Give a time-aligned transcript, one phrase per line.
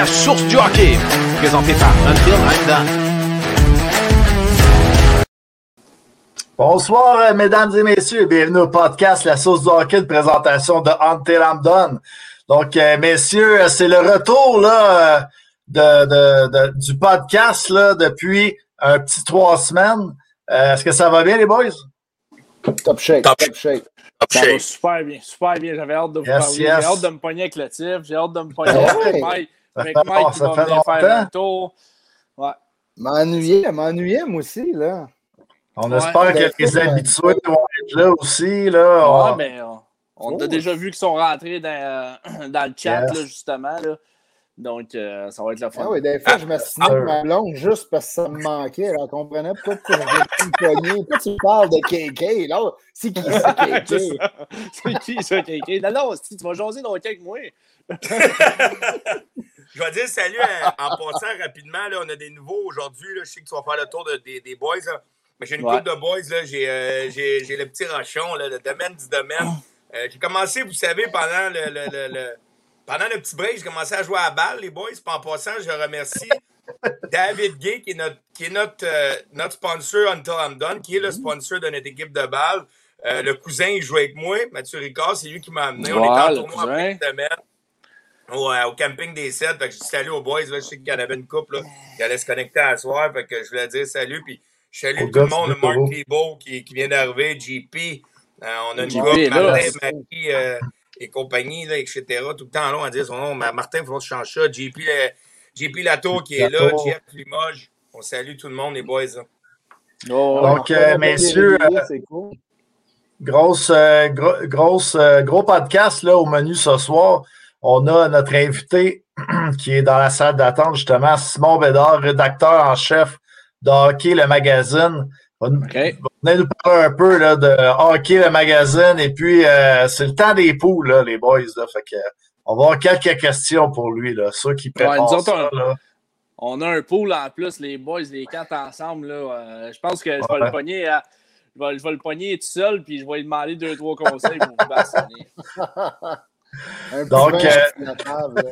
[0.00, 0.96] podcast Source du hockey,
[1.36, 2.86] présenté par Until I'm Done.
[6.56, 10.90] Bonsoir, euh, mesdames et messieurs, bienvenue au podcast La Source du hockey de présentation de
[11.00, 12.00] Until I'm Done.
[12.48, 15.28] Donc, euh, messieurs, c'est le retour là,
[15.68, 20.16] de, de, de, du podcast là, depuis un petit trois semaines.
[20.50, 21.74] Euh, Est-ce que ça va bien, les boys?
[22.62, 23.84] Top shape, top, top shape.
[24.18, 25.74] Top ça va super bien, super bien.
[25.74, 26.58] J'avais hâte de vous yes, parler.
[26.58, 26.76] Yes.
[26.80, 27.98] J'ai hâte de me pogner avec le TIF.
[28.04, 29.50] J'ai hâte de me pogner avec Mike.
[29.74, 31.74] Avec Mike qui va venir faire un tour.
[32.36, 32.52] Ouais.
[32.96, 35.06] M'ennuyais, m'ennuyais, moi aussi, là.
[35.76, 39.30] On ouais, espère que les habitués vont être là aussi, là.
[39.30, 39.80] Ouais, mais on,
[40.16, 40.42] on oh.
[40.42, 42.18] a déjà vu qu'ils sont rentrés dans,
[42.50, 43.14] dans le chat, yes.
[43.14, 43.96] là, justement, là.
[44.60, 45.84] Donc, euh, ça va être la fin.
[45.86, 48.82] Ah oui, des fois, je m'assinais avec ma blonde juste parce que ça me manquait.
[48.82, 50.96] Elle comprenait pas pourquoi je me.
[50.96, 52.48] Pourquoi tu parles de KK?
[52.48, 53.94] Là, c'est qui ça, KK?
[54.72, 55.82] c'est qui ça, KK?
[55.82, 57.38] Non, non, si tu vas jaser dans le avec moi.
[59.74, 61.88] je vais dire salut à, en passant rapidement.
[61.88, 63.08] Là, on a des nouveaux aujourd'hui.
[63.20, 64.76] Je sais que tu vas faire le tour de, des, des boys.
[64.86, 65.02] Là.
[65.38, 65.78] Mais j'ai une ouais.
[65.78, 66.44] couple de boys.
[66.44, 69.48] J'ai euh, le petit rochon, là, le domaine du domaine.
[69.94, 72.36] Euh, j'ai commencé, vous savez, pendant le, le, le, le
[72.86, 74.90] pendant le petit break, j'ai commencé à jouer à la balle, les boys.
[74.90, 76.28] Puis en passant, je remercie
[77.10, 80.96] David Gay, qui est notre, qui est notre, euh, notre sponsor Until I'm Done, qui
[80.96, 82.66] est le sponsor de notre équipe de balle.
[83.06, 85.92] Euh, le cousin, il joue avec moi, Mathieu Ricard, c'est lui qui m'a amené.
[85.92, 87.28] On était en tournoi en fin de semaine.
[88.32, 89.58] Ouais, au camping des Sept.
[89.58, 90.42] Fait que je dis salut aux boys.
[90.42, 91.62] Là, je sais qu'il y en avait une couple là,
[91.96, 93.12] qui allait se connecter à soir.
[93.12, 94.22] Fait que je voulais dire salut.
[94.24, 95.56] Puis je salue tout le monde.
[95.62, 98.02] Marc Thibault qui, qui vient d'arriver, JP.
[98.42, 100.58] Euh, on a une groupe, Martin, Marie, euh,
[100.98, 102.04] et compagnie, là, etc.
[102.36, 103.34] Tout le temps long à dire son nom.
[103.34, 104.50] Martin, il faut que je change ça.
[104.50, 104.78] JP,
[105.54, 107.70] JP Latour qui est là, Jeff Limoges.
[107.92, 109.04] On salue tout le monde, les boys.
[109.16, 109.22] Là.
[110.08, 112.30] Oh, Donc, euh, messieurs, euh, cool.
[113.20, 117.24] grosse, euh, gros, grosse, gros podcast là, au menu ce soir.
[117.62, 119.04] On a notre invité
[119.58, 123.18] qui est dans la salle d'attente, justement, Simon Bédard, rédacteur en chef
[123.62, 125.08] de Hockey, le magazine.
[125.40, 125.96] Okay.
[126.22, 127.48] Venez nous parler un peu là, de
[127.78, 131.40] hockey, le magazine, et puis euh, c'est le temps des poules, là, les boys.
[131.56, 131.96] Là, fait que,
[132.44, 135.50] on va avoir quelques questions pour lui, là, ceux qui préparent ouais, ça.
[135.52, 135.74] Là.
[136.36, 139.08] On a un pool en plus, les boys, les quatre ensemble.
[139.08, 141.02] Là, euh, je pense que je vais le pogner à,
[141.56, 143.96] je vais, je vais, le pogner tout seul, puis je vais lui demander deux, trois
[143.96, 145.26] conseils pour vous bastonner.
[146.92, 147.48] un Donc, euh...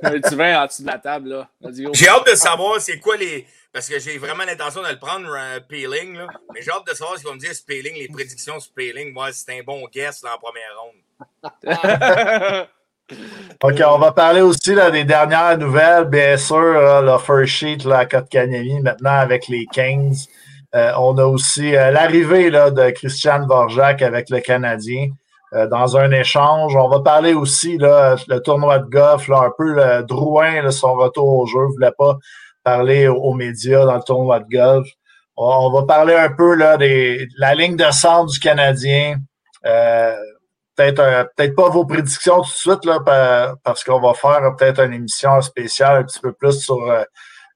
[0.02, 1.28] un petit vin en dessous de la table.
[1.30, 1.48] là.
[1.92, 5.28] J'ai hâte de savoir c'est quoi les parce que j'ai vraiment l'intention de le prendre,
[5.36, 6.16] uh, Peeling.
[6.16, 6.26] Là.
[6.54, 9.12] Mais j'ai hâte de savoir ce qu'ils vont me dire Peeling, les prédictions sur Peeling.
[9.12, 10.94] Moi, c'est un bon guess là, en première ronde.
[13.62, 16.06] OK, on va parler aussi là, des dernières nouvelles.
[16.06, 20.26] Bien sûr, euh, le first sheet là, à Kotkaniemi, maintenant avec les Kings.
[20.74, 25.08] Euh, on a aussi euh, l'arrivée de Christian Vorjak avec le Canadien
[25.54, 26.76] euh, dans un échange.
[26.76, 30.70] On va parler aussi là, le tournoi de golf, là, un peu le Drouin, là,
[30.70, 31.60] son retour au jeu.
[31.60, 32.18] ne voulait pas
[32.64, 34.88] parler aux, médias dans le tournoi de golf.
[35.36, 39.18] On, va parler un peu là, des, de la ligne de centre du Canadien.
[39.64, 40.16] Euh,
[40.78, 44.80] peut-être euh, peut-être pas vos prédictions tout de suite, là, parce qu'on va faire peut-être
[44.80, 47.02] une émission spéciale un petit peu plus sur euh,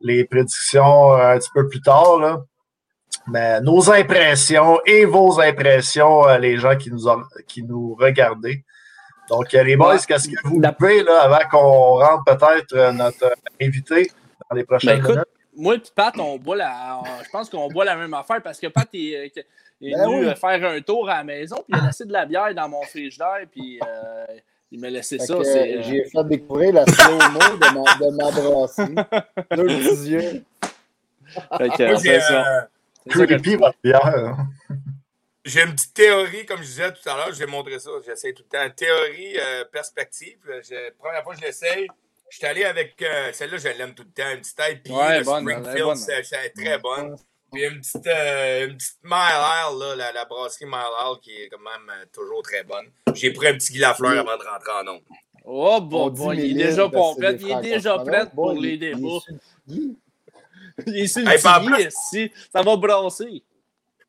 [0.00, 2.18] les prédictions euh, un petit peu plus tard.
[2.18, 2.38] Là.
[3.28, 8.64] Mais nos impressions et vos impressions, euh, les gens qui nous, ont, qui nous regardez.
[9.28, 14.10] Donc, les boys, qu'est-ce que vous pouvez, là, avant qu'on rentre peut-être notre invité?
[14.52, 15.28] dans les prochaines ben, écoute, minutes?
[15.54, 17.02] Moi et Pat, on boit la.
[17.24, 19.44] Je pense qu'on boit la même affaire parce que Pat est, est
[19.80, 20.34] ben venu oui.
[20.36, 22.82] faire un tour à la maison, puis il a laissé de la bière dans mon
[22.82, 24.24] frigidaire, puis euh,
[24.70, 25.34] il m'a laissé fait ça.
[25.34, 25.82] Euh...
[25.82, 28.94] J'ai fait découvrir la slow-mo de ma, de ma brasserie.
[29.56, 30.44] Deux petits yeux.
[31.58, 32.68] Fait que, c'est ça.
[33.08, 33.56] Creepy.
[35.44, 38.32] J'ai une petite théorie, comme je disais tout à l'heure, je vais montrer ça, j'essaie
[38.32, 38.74] tout le temps.
[38.74, 40.38] Théorie, euh, perspective.
[40.46, 41.88] Je, première fois que je l'essaye,
[42.30, 45.18] je suis allé avec euh, celle-là, je l'aime tout le temps, une petite IPA ouais,
[45.18, 47.16] de bonne, Springfield, c'est très bonne.
[47.52, 51.30] Puis une petite, euh, une petite Mile Isle, là, la, la, brasserie Mile Isle, qui
[51.32, 52.86] est quand même euh, toujours très bonne.
[53.14, 55.02] J'ai pris un petit Guy Lafleur avant de rentrer en ondes.
[55.44, 59.18] Oh, bon, bon, il est déjà pompette, il est déjà prêt pour les débats.
[60.86, 61.24] Le hey, ici,
[62.52, 63.42] ça va brasser.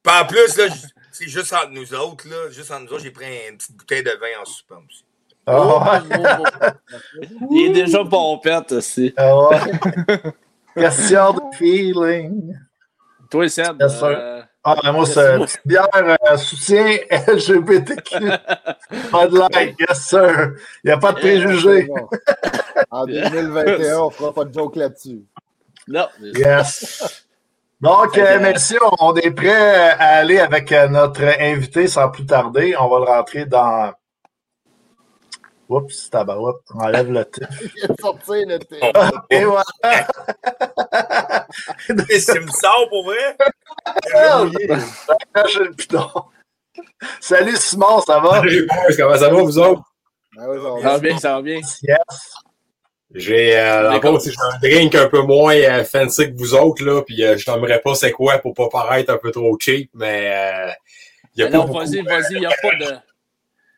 [0.01, 0.65] Pas en plus, là,
[1.11, 4.03] c'est juste entre nous autres, là, juste entre nous autres, j'ai pris une petite bouteille
[4.03, 5.05] de vin en suspens aussi.
[5.45, 5.81] Oh.
[7.51, 9.13] Il est déjà pompette aussi.
[9.19, 9.51] Oh.
[10.75, 12.55] Question de feeling.
[13.29, 13.81] Toi, Seb.
[13.81, 14.41] Yes, euh...
[14.65, 16.85] Ah, ben moi, c'est une bière euh, soutien
[17.27, 18.15] LGBTQ.
[19.11, 20.53] pas de like, yes, sir.
[20.83, 21.89] Il n'y a pas de préjugés.
[22.89, 25.23] en 2021, on ne fera pas de joke là-dessus.
[25.87, 26.07] Non.
[26.21, 27.25] Yes.
[27.81, 28.75] Donc, euh, merci.
[28.99, 32.75] On est prêt à aller avec euh, notre invité sans plus tarder.
[32.79, 33.93] On va le rentrer dans
[35.69, 36.55] Oups, tabarouette.
[36.75, 37.41] Enlève le T.
[37.75, 38.79] Il a sorti le T.
[39.29, 39.63] Et voilà.
[42.09, 43.37] C'est me sort pour vrai?
[44.15, 44.67] Ah, oui.
[45.51, 46.07] J'ai le piton.
[47.19, 48.35] Salut Simon, ça va?
[48.37, 49.81] Salut comment ça va vous autres?
[50.37, 51.55] Ah oui, ça Ça va bien, ça va bien.
[51.57, 51.99] Yes.
[53.15, 57.23] J'ai euh, j'ai un drink un peu moins euh, fancy que vous autres, là, puis
[57.23, 60.71] euh, je t'aimerais pas c'est quoi pour pas paraître un peu trop cheap, mais euh,
[61.35, 62.95] il y a Mais pas non, beaucoup, vas-y, vas-y, il n'y a pas de.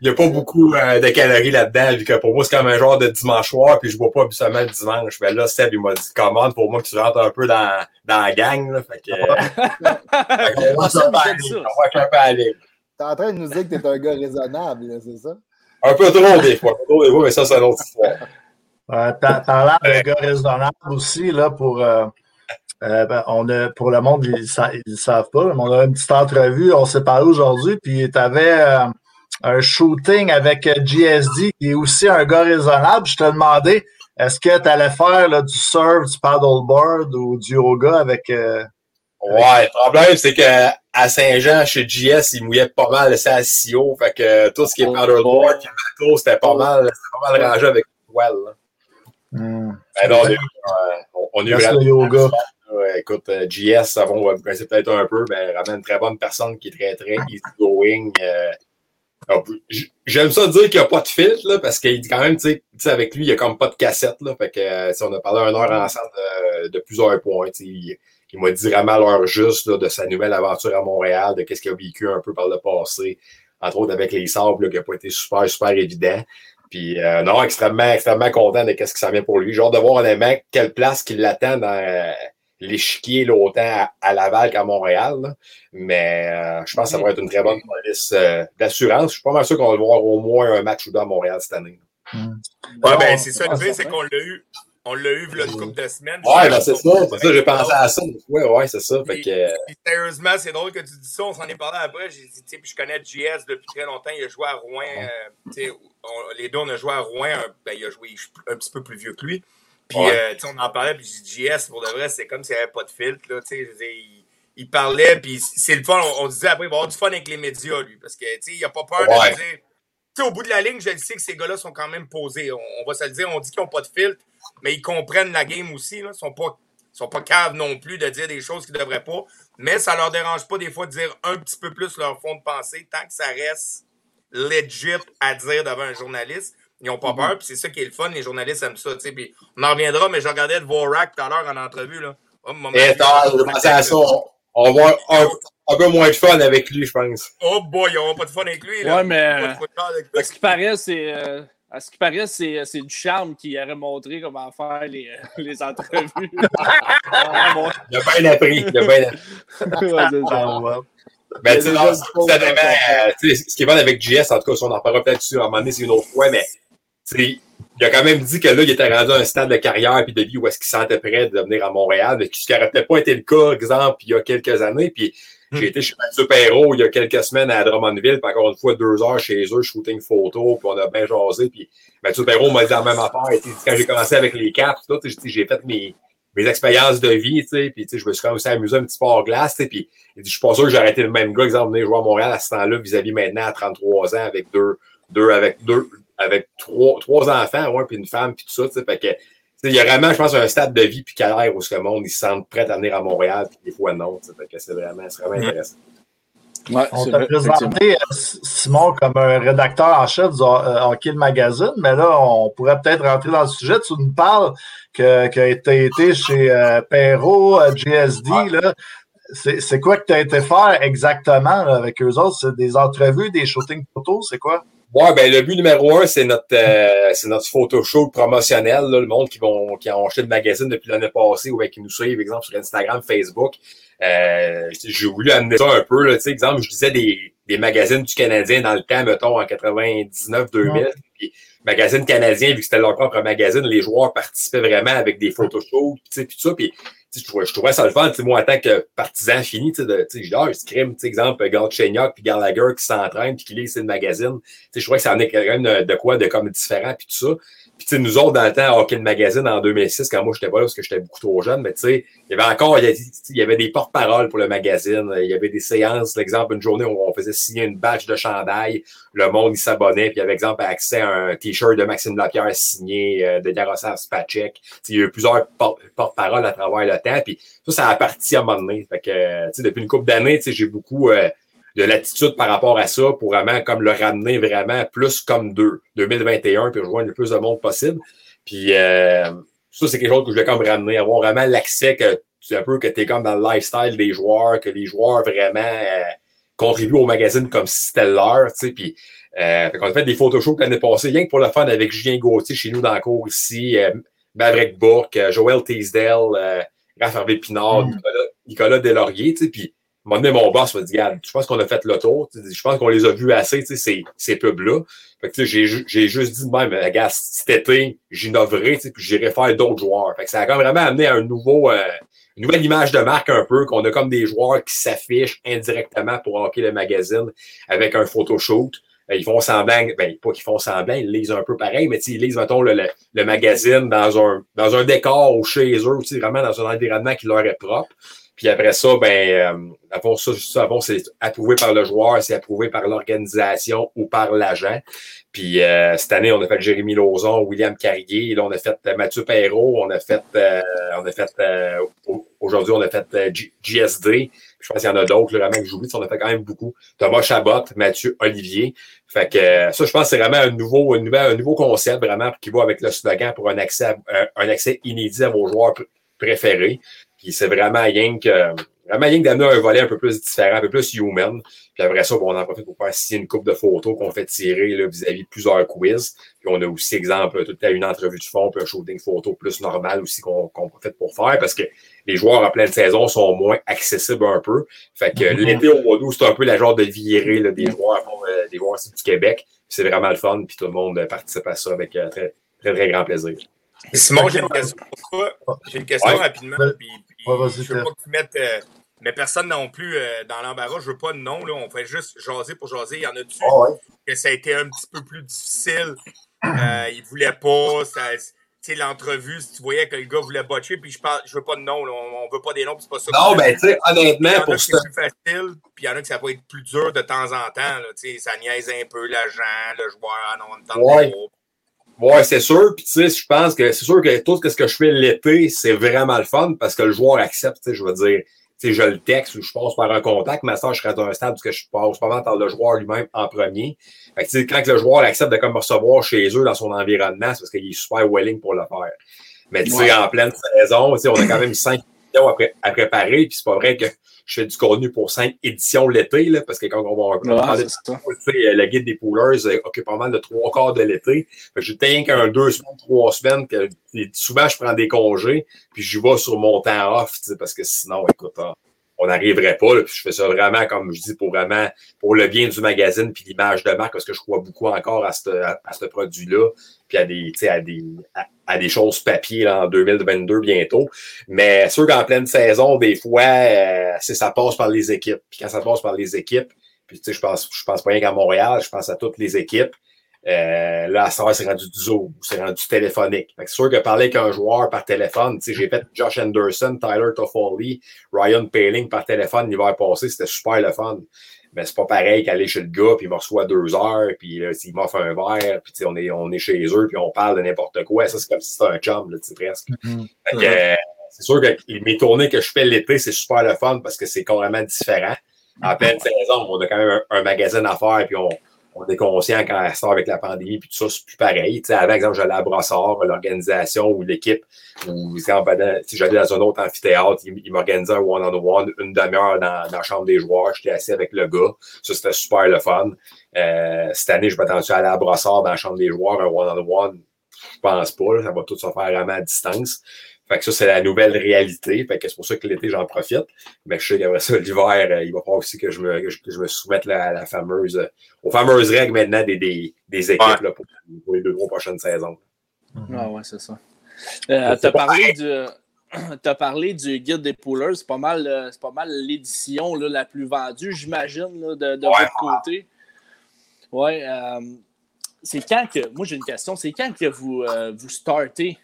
[0.01, 2.67] il y a pas beaucoup euh, de calories là-dedans, vu que pour moi, c'est comme
[2.67, 5.19] un genre de dimanche soir, puis je bois pas habituellement le dimanche.
[5.19, 7.85] Mais là, Seb, il m'a dit commande pour moi que tu rentres un peu dans,
[8.05, 8.83] dans la gang, là.
[8.83, 9.35] Fait que, euh,
[10.47, 11.55] fait qu'on va Ça, un peu ça, aller, ça.
[11.57, 12.55] on va un peu aller.
[12.97, 15.35] T'es en train de nous dire que t'es un gars raisonnable, là, c'est ça?
[15.83, 17.83] Un peu trop des fois, un peu trop des fois, mais ça, c'est une autre
[17.85, 18.13] histoire.
[18.91, 22.05] Euh, T'as t'as l'air d'un gars raisonnable aussi, là, pour, euh,
[22.83, 24.47] euh, ben, on a, pour le monde, ils
[24.87, 28.17] ne savent pas, mais on a une petite entrevue, on s'est parlé aujourd'hui, puis tu
[28.19, 28.77] avais
[29.43, 33.07] un shooting avec euh, GSD, qui est aussi un gars raisonnable.
[33.07, 33.85] Je te demandais,
[34.17, 38.29] est-ce que tu allais faire là, du surf, du paddleboard ou du yoga avec.
[38.29, 38.63] euh,
[39.21, 40.43] Ouais, le problème, c'est que
[40.93, 43.95] à Saint-Jean, chez JS, il mouillait pas mal ça à CEO.
[43.97, 45.55] Fait que tout ce qui est Oh, paddleboard,
[45.99, 48.33] bateau, c'était pas mal, c'était pas mal rangé avec le poil.
[48.45, 48.51] là.
[49.35, 49.71] Hmm,
[50.01, 50.21] Ben non,
[51.33, 52.29] on a eu, yoga.
[52.97, 55.83] Écoute, euh, JS, ça va, on va vous connaissez peut-être un peu, mais vraiment une
[55.83, 58.11] très bonne personne qui est très, très easygoing.
[58.21, 58.51] Euh,
[60.05, 62.37] J'aime ça dire qu'il n'y a pas de filtre, là, parce qu'il dit quand même,
[62.37, 64.35] tu sais, avec lui, il n'y a comme pas de cassette, là.
[64.35, 66.11] Fait que, euh, sais, on a parlé un heure ensemble
[66.63, 67.49] de, de plusieurs points.
[67.59, 67.97] Il,
[68.35, 71.61] il m'a dit vraiment l'heure juste, là, de sa nouvelle aventure à Montréal, de qu'est-ce
[71.61, 73.17] qu'il a vécu un peu par le passé,
[73.61, 76.21] entre autres avec les sables, qui n'a pas été super, super évident.
[76.69, 79.53] Puis, euh, non, extrêmement, extrêmement content de qu'est-ce qui s'en vient pour lui.
[79.53, 82.11] Genre de voir honnêtement quelle place qu'il l'attend dans euh,
[82.59, 85.15] l'échiquier, autant à, à Laval qu'à Montréal.
[85.21, 85.35] là.
[85.73, 89.11] Mais euh, je pense que ça va être une très bonne police euh, d'assurance.
[89.11, 90.99] Je suis pas mal sûr qu'on va le voir au moins un match ou deux
[90.99, 91.79] à Montréal cette année.
[92.13, 94.45] Ouais, ben, c'est ça, ça c'est qu'on l'a eu.
[94.87, 96.21] On l'a eu, a une couple de semaines.
[96.23, 96.91] Ouais, ben c'est ça.
[97.09, 98.03] C'est ça, j'ai pensé à ça.
[98.29, 99.03] Ouais, ouais, c'est ça.
[99.03, 99.47] Fait que,
[99.83, 101.23] sérieusement, c'est drôle que tu dis ça.
[101.23, 102.07] On s'en est parlé après.
[102.11, 104.11] J'ai dit, tu sais, puis je connais JS depuis très longtemps.
[104.15, 104.83] Il a joué à Rouen.
[105.47, 105.71] tu sais,
[106.07, 107.25] on- les deux, on a joué à Rouen.
[107.25, 108.15] un- ben, il a joué
[108.47, 109.43] un petit peu plus vieux que lui.
[109.87, 110.35] Puis, Ouais.
[110.35, 110.95] euh, on en parlait.
[110.95, 113.21] Puis, JS, pour de vrai, c'est comme s'il n'y avait pas de filtre.
[113.29, 114.25] Là, tu sais, je veux dire, il,
[114.55, 115.19] il parlait.
[115.19, 115.99] Puis, c'est le fun.
[116.03, 117.97] On, on se disait après, il va avoir du fun avec les médias, lui.
[117.97, 119.31] Parce que, tu sais, il n'a pas peur Ouais.
[119.31, 119.45] de dire.
[120.15, 121.87] Tu sais, au bout de la ligne, je le sais que ces gars-là sont quand
[121.89, 122.51] même posés.
[122.51, 123.29] On, on va se le dire.
[123.29, 124.23] On dit qu'ils n'ont pas de filtre.
[124.63, 126.01] Mais ils comprennent la game aussi.
[126.01, 126.11] Là.
[126.13, 126.57] Ils sont pas
[126.93, 129.25] sont pas caves non plus de dire des choses qu'ils ne devraient pas.
[129.57, 132.35] Mais ça leur dérange pas des fois de dire un petit peu plus leur fond
[132.35, 133.83] de pensée tant que ça reste
[134.31, 136.55] legit à dire devant un journaliste.
[136.81, 137.15] Ils n'ont pas Mm-hmm.
[137.15, 138.09] peur, puis c'est ça qui est le fun.
[138.09, 138.91] Les journalistes aiment ça.
[139.01, 142.01] Puis on en reviendra, mais je regardais Dvorak tout à l'heure en entrevue.
[142.01, 142.15] Là.
[142.43, 143.95] Oh, mon et attends, je pensais à ça.
[143.95, 144.23] On,
[144.55, 145.27] on va avoir un,
[145.69, 147.31] un peu moins de fun avec lui, je pense.
[147.41, 148.83] Oh boy, ils n'auront pas de fun avec lui.
[148.83, 148.97] Là.
[148.97, 150.19] Ouais, mais- Ils auront pas de fun avec lui.
[150.19, 151.13] À ce qui paraît, c'est.
[151.13, 155.09] euh, à ce qui paraît, c'est, c'est du charme qui aurait montré comment faire les,
[155.37, 156.07] les entrevues.
[157.11, 157.69] Ah, bon.
[157.91, 158.65] Il a bien appris.
[158.67, 159.19] Il a bien appris.
[161.43, 164.51] Ben, tu sais, dans euh, tu sais, ce qui est bon avec JS, en tout
[164.51, 166.45] cas, si on en parlera peut-être sur un moment donné, c'est une autre fois, mais
[167.17, 170.03] il a quand même dit que là, il était rendu à un stade de carrière
[170.05, 172.51] puis de vie où est-ce qu'il sentait prêt de venir à Montréal, mais ce qui
[172.51, 174.91] n'aurait peut-être pas été le cas, exemple, il y a quelques années.
[174.91, 175.13] Puis
[175.51, 178.57] j'ai été chez Mathieu Perrault il y a quelques semaines à Drummondville, puis encore une
[178.57, 181.49] fois, deux heures chez eux, shooting photo, puis on a bien jasé.
[181.49, 181.69] Puis
[182.03, 183.27] Mathieu Perrault m'a dit la même affaire.
[183.31, 184.81] Sais, Quand j'ai commencé avec les Caps,
[185.25, 185.95] j'ai fait mes,
[186.35, 188.47] mes expériences de vie, tu sais, puis tu sais, je me suis quand même aussi
[188.47, 190.91] amusé un petit peu hors glace, tu sais, puis je suis pas sûr que j'aurais
[190.91, 193.51] été le même gars, exemple, venir jouer à Montréal à ce temps-là, vis-à-vis maintenant à
[193.51, 194.77] 33 ans, avec deux,
[195.09, 198.73] deux, avec deux, avec trois, trois enfants, ouais, puis une femme, puis tout ça, tu
[198.73, 199.15] sais, fait que, tu
[199.57, 201.69] sais, il y a vraiment, je pense, un stade de vie puis carrière où ce
[201.69, 204.19] que le monde, ils se sentent prêts à venir à Montréal, puis des fois non,
[204.21, 205.47] tu sais, fait que c'est vraiment, c'est vraiment Mm.
[205.49, 205.75] intéressant.
[206.71, 211.17] Ouais, On t'a présenté, euh, Simon, comme un rédacteur en chef du euh, Hockey le
[211.17, 213.79] Magazine, mais là, on pourrait peut-être rentrer dans le sujet.
[213.81, 214.53] Tu nous parles
[214.95, 218.29] que, que tu as été chez euh, Perrault, euh, GSD.
[218.49, 218.73] Là.
[219.33, 222.37] C'est, c'est quoi que tu as été faire exactement là, avec eux autres?
[222.39, 224.63] C'est des entrevues, des shootings photos, c'est quoi?
[224.93, 228.85] Ouais, ben le but numéro un, c'est notre euh, c'est notre photo show promotionnel.
[228.85, 231.69] Là, le monde qui vont qui ont acheté le magazine depuis l'année passée ou ben,
[231.69, 233.55] qui nous suivent, exemple, sur Instagram, Facebook.
[234.01, 236.05] Euh, j'ai voulu amener ça un peu.
[236.05, 239.37] Là, tu sais, exemple, je disais des, des magazines du Canadien dans le temps, mettons,
[239.37, 240.91] en 99-2000.
[241.17, 241.33] Puis
[241.65, 245.95] magazine canadien, vu que c'était leur propre magazine, les joueurs participaient vraiment avec des photoshoots,
[245.95, 246.55] tu sais, puis tout ça.
[246.55, 246.73] Puis
[247.19, 248.11] je, trouvais, ça le fun.
[248.19, 252.23] Moi, en tant que partisan fini, tu sais, je dis, ah, crime, exemple, Chenyok puis
[252.23, 254.39] Gallagher qui s'entraînent puis qui lisent le magazine.
[254.73, 257.27] je trouvais que ça en est quand même de quoi de comme différent puis tout
[257.27, 257.33] ça.
[257.77, 260.49] Puis, tu sais, nous autres, dans le temps, Hockey Magazine, en 2006, quand moi, j'étais
[260.49, 262.79] pas là parce que j'étais beaucoup trop jeune, mais tu sais, il y avait encore,
[262.79, 262.95] il
[263.29, 265.11] y avait des porte-paroles pour le magazine.
[265.17, 268.05] Il y avait des séances, par exemple, une journée où on faisait signer une badge
[268.05, 268.83] de chandail.
[269.13, 270.09] Le monde, il s'abonnait.
[270.09, 273.51] Puis, il y avait, exemple, accès à un T-shirt de Maxime Lapierre signé, euh, de
[273.51, 274.61] Yaroslav Spacek.
[274.87, 277.21] Il y a eu plusieurs porte-paroles à travers le temps.
[277.25, 278.87] Puis, ça, ça a parti à un moment donné.
[278.89, 281.29] Fait que, tu sais, depuis une couple d'années, tu sais, j'ai beaucoup, euh,
[281.75, 285.81] de l'attitude par rapport à ça pour vraiment comme le ramener vraiment plus comme deux,
[285.95, 287.99] 2021, puis rejoindre le plus de monde possible.
[288.45, 289.31] Puis euh,
[289.71, 292.63] ça, c'est quelque chose que je vais comme ramener, avoir vraiment l'accès que tu un
[292.63, 296.03] peu que tu es comme dans le lifestyle des joueurs, que les joueurs vraiment euh,
[296.55, 298.95] contribuent au magazine comme si c'était leur, tu sais, puis
[299.39, 302.17] euh, on a fait des photoshoots l'année passée, rien que pour le fun avec Julien
[302.17, 303.91] Gauthier chez nous dans le cours ici, euh,
[304.33, 306.61] Maverick Bourque, Joël Teasdale, euh,
[306.99, 307.95] Raph Hervé Pinard, mm.
[307.95, 309.73] Nicolas, Nicolas Delaurier, tu sais, puis
[310.05, 312.29] un moment mon boss m'a dit, regarde, je pense qu'on a fait le tour.
[312.33, 314.81] Je pense qu'on les a vus assez, ces, ces pubs-là.
[315.37, 320.15] J'ai, juste dit de même, regarde, cet été, j'innoverai, puis j'irai faire d'autres joueurs.
[320.15, 321.83] Fait que ça a quand même vraiment amené à un nouveau, euh,
[322.37, 326.19] une nouvelle image de marque un peu, qu'on a comme des joueurs qui s'affichent indirectement
[326.19, 327.31] pour hockey le magazine
[327.67, 328.73] avec un photoshoot.
[329.09, 331.99] Euh, ils font semblant, ben, pas qu'ils font semblant, ils lisent un peu pareil, mais
[332.07, 336.43] ils lisent, mettons, le, le, magazine dans un, dans un décor ou chez eux, vraiment
[336.43, 337.95] dans un environnement qui leur est propre.
[338.35, 342.87] Puis après ça, ben, euh, ça, ça c'est approuvé par le joueur, c'est approuvé par
[342.87, 344.81] l'organisation ou par l'agent.
[345.31, 348.77] Puis euh, cette année, on a fait Jérémy Lauzon, William Carrier, là, on a fait
[348.87, 350.61] euh, Mathieu Perrault, on a fait, euh,
[350.97, 351.29] on a fait
[352.39, 353.05] aujourd'hui, on a fait
[353.61, 354.31] GSD.
[354.59, 356.43] Je pense qu'il y en a d'autres, vraiment, que j'oublie, on a fait quand même
[356.43, 356.73] beaucoup.
[356.97, 358.73] Thomas Chabot, Mathieu Olivier.
[359.07, 359.37] Fait que
[359.73, 362.49] ça, je pense que c'est vraiment un nouveau, un nouveau, un nouveau concept, vraiment, qui
[362.49, 363.95] va avec le slogan pour un accès,
[364.35, 365.73] un accès inédit à vos joueurs
[366.17, 366.79] préférés.
[367.25, 368.53] Puis c'est vraiment rien que
[368.87, 371.41] vraiment rien que d'amener un volet un peu plus différent, un peu plus human.
[371.73, 374.11] Puis après ça, bon, on en profite pour faire signer une coupe de photos qu'on
[374.11, 376.15] fait tirer vis-à-vis de plusieurs quiz.
[376.39, 379.33] Puis on a aussi, exemple, tout à une entrevue de fond, puis un shooting photo
[379.33, 381.63] plus normal aussi qu'on qu profite pour faire parce que
[382.05, 384.65] les joueurs en pleine saison sont moins accessibles un peu.
[384.93, 385.45] Fait que mm-hmm.
[385.45, 388.47] l'été au mois d'août, c'est un peu la genre de virée là, des joueurs, euh,
[388.51, 389.47] des joueurs du Québec.
[389.67, 392.73] C'est vraiment le fun, puis tout le monde participe à ça avec euh, très, très,
[392.75, 393.35] très grand plaisir.
[393.93, 395.59] Simon, j'ai une question pour toi.
[395.67, 396.57] J'ai une question rapidement.
[396.77, 396.89] Puis,
[397.25, 398.35] puis je veux pas que tu mettes.
[398.35, 398.61] Euh,
[399.01, 400.79] mais personne non plus euh, dans l'embarras.
[400.79, 401.45] Je veux pas de nom.
[401.45, 402.97] Là, on fait juste jaser pour jaser.
[402.97, 403.77] Il y en a-tu oh,
[404.07, 405.95] que ça a été un petit peu plus difficile?
[406.45, 407.83] Euh, il voulait pas.
[408.67, 411.55] L'entrevue, si tu voyais que le gars voulait botcher, puis je parle, je veux pas
[411.55, 413.11] de nom, là, on, on veut pas des noms, c'est pas ça.
[413.13, 414.79] Non, ben, tu sais, honnêtement, pour ça.
[414.79, 417.01] C'est plus facile, puis il y en a qui ça va être plus dur de
[417.01, 417.85] temps en temps, là,
[418.17, 419.43] ça niaise un peu l'agent,
[419.77, 421.13] le joueur, ah non, on ouais.
[421.99, 422.73] Ouais, c'est sûr.
[422.75, 425.49] Puis tu sais, je pense que c'est sûr que tout ce que je fais l'été,
[425.49, 428.21] c'est vraiment le fun parce que le joueur accepte, je veux dire.
[428.57, 430.93] Tu sais, je le texte ou je passe par un contact, mais ça, je serais
[430.93, 433.77] dans un stade où je passe pas mal par le joueur lui-même en premier.
[434.17, 437.41] Fait que, quand le joueur accepte de comme recevoir chez eux dans son environnement, c'est
[437.41, 438.93] parce qu'il est super willing pour le faire.
[439.51, 441.81] Mais tu sais, en pleine saison, on a quand même cinq
[442.13, 443.87] millions à, à préparer, puis c'est pas vrai que
[444.25, 448.53] je fais du contenu pour cinq éditions l'été, là, parce que quand on va ouais,
[448.53, 451.27] le guide des poolers euh, occupe pas mal de trois quarts de l'été.
[451.55, 453.69] Je tiens qu'un deux semaines, trois semaines, que
[454.13, 458.05] souvent je prends des congés, puis je vais sur mon temps off, parce que sinon,
[458.07, 458.53] écoute, hein,
[458.97, 459.81] on n'arriverait pas.
[459.83, 461.67] puis je fais ça vraiment, comme je dis, pour vraiment
[461.99, 465.05] pour le bien du magazine puis l'image de marque, parce que je crois beaucoup encore
[465.05, 466.49] à ce à, ce produit-là,
[466.87, 467.83] puis à des, à des,
[468.47, 470.89] à, des choses papier là, en 2022 bientôt.
[471.27, 475.21] Mais sûr qu'en pleine saison, des fois, euh, ça passe par les équipes.
[475.29, 476.51] Puis quand ça passe par les équipes,
[476.87, 479.17] puis tu sais, je pense, je pense pas rien qu'à Montréal, je pense à toutes
[479.17, 479.75] les équipes.
[480.27, 483.35] Euh, là, à ça, c'est rendu du Zoom, c'est rendu téléphonique.
[483.37, 486.79] C'est sûr que parler avec un joueur par téléphone, tu sais, j'ai fait Josh Anderson,
[486.81, 487.79] Tyler Toffoli,
[488.11, 490.99] Ryan Paling par téléphone l'hiver passé, c'était super le fun.
[491.53, 494.39] Mais c'est pas pareil qu'aller chez le gars, puis il me reçoit deux heures, puis
[494.39, 497.37] là, il m'offre un verre, puis on est, on est chez eux, puis on parle
[497.37, 498.07] de n'importe quoi.
[498.07, 499.69] Ça, c'est comme si c'était un chum, là, presque.
[499.83, 500.07] Mm-hmm.
[500.43, 500.75] Euh,
[501.11, 504.05] c'est sûr que mes tournées que je fais l'été, c'est super le fun parce que
[504.05, 505.15] c'est carrément différent.
[505.63, 508.27] En pleine saison, on a quand même un, un magazine à faire, puis on,
[508.77, 511.61] on est conscient quand ça avec la pandémie, puis tout ça, c'est plus pareil.
[511.61, 514.43] Tu sais, avant, exemple, j'allais à Brossard, l'organisation ou l'équipe,
[514.87, 515.31] ou si
[515.97, 520.19] j'allais dans un autre amphithéâtre, il, m'organisait un one-on-one, une demi-heure dans, la chambre des
[520.19, 521.53] joueurs, j'étais assis avec le gars.
[521.83, 522.91] Ça, c'était super le fun.
[523.37, 526.25] Euh, cette année, je m'attends à aller à Brossard dans la chambre des joueurs, un
[526.25, 527.01] one-on-one.
[527.53, 529.81] Je pense pas, ça va tout se faire vraiment à distance.
[530.27, 531.85] Fait que ça, c'est la nouvelle réalité.
[531.85, 533.25] Fait que c'est pour ça que l'été, j'en profite.
[533.65, 536.09] Mais je sais qu'après ça, l'hiver, euh, il va falloir aussi que je me, que
[536.09, 537.87] je, me soumette à la fameuse, euh,
[538.23, 540.65] aux fameuses règles maintenant des, des, des équipes là, pour,
[541.13, 542.17] les deux trois prochaines saisons.
[542.93, 543.59] Ah ouais, c'est ça.
[544.29, 545.29] Euh, tu as parlé du.
[546.25, 547.75] as parlé du guide des poolers.
[547.75, 552.65] C'est pas mal, c'est pas mal l'édition la plus vendue, j'imagine, de, de votre côté.
[553.71, 554.01] Oui.
[555.21, 555.87] c'est quand que.
[555.89, 556.55] Moi, j'ai une question.
[556.55, 557.45] C'est quand que vous,
[557.77, 558.57] vous startez?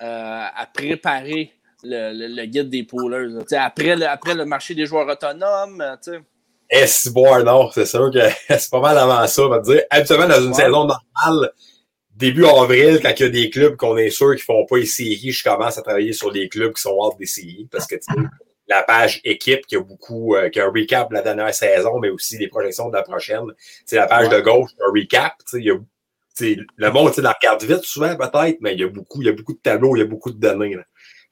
[0.00, 1.52] À préparer
[1.82, 3.44] le, guide des poolers?
[3.52, 5.82] Après le, après le marché des joueurs autonomes?
[6.70, 7.08] Est-ce
[7.44, 9.42] non, c'est sûr que c'est pas mal avant ça.
[9.42, 9.82] On va dire.
[9.90, 11.52] Habituellement, dans une saison normale,
[12.14, 14.86] début avril, quand il y a des clubs qu'on est sûr qu'ils font pas les
[14.86, 17.96] séries, je commence à travailler sur des clubs qui sont hors des séries parce que
[18.68, 21.98] la page équipe qui a beaucoup, euh, qui a un recap de la dernière saison,
[22.00, 23.46] mais aussi des projections de la prochaine.
[23.86, 25.32] C'est la page de gauche, un recap.
[25.54, 25.76] Il y a,
[26.40, 29.32] le monde, la regarde vite souvent peut-être, mais il y a beaucoup, il y a
[29.32, 30.74] beaucoup de tableaux, il y a beaucoup de données.
[30.74, 30.82] Là.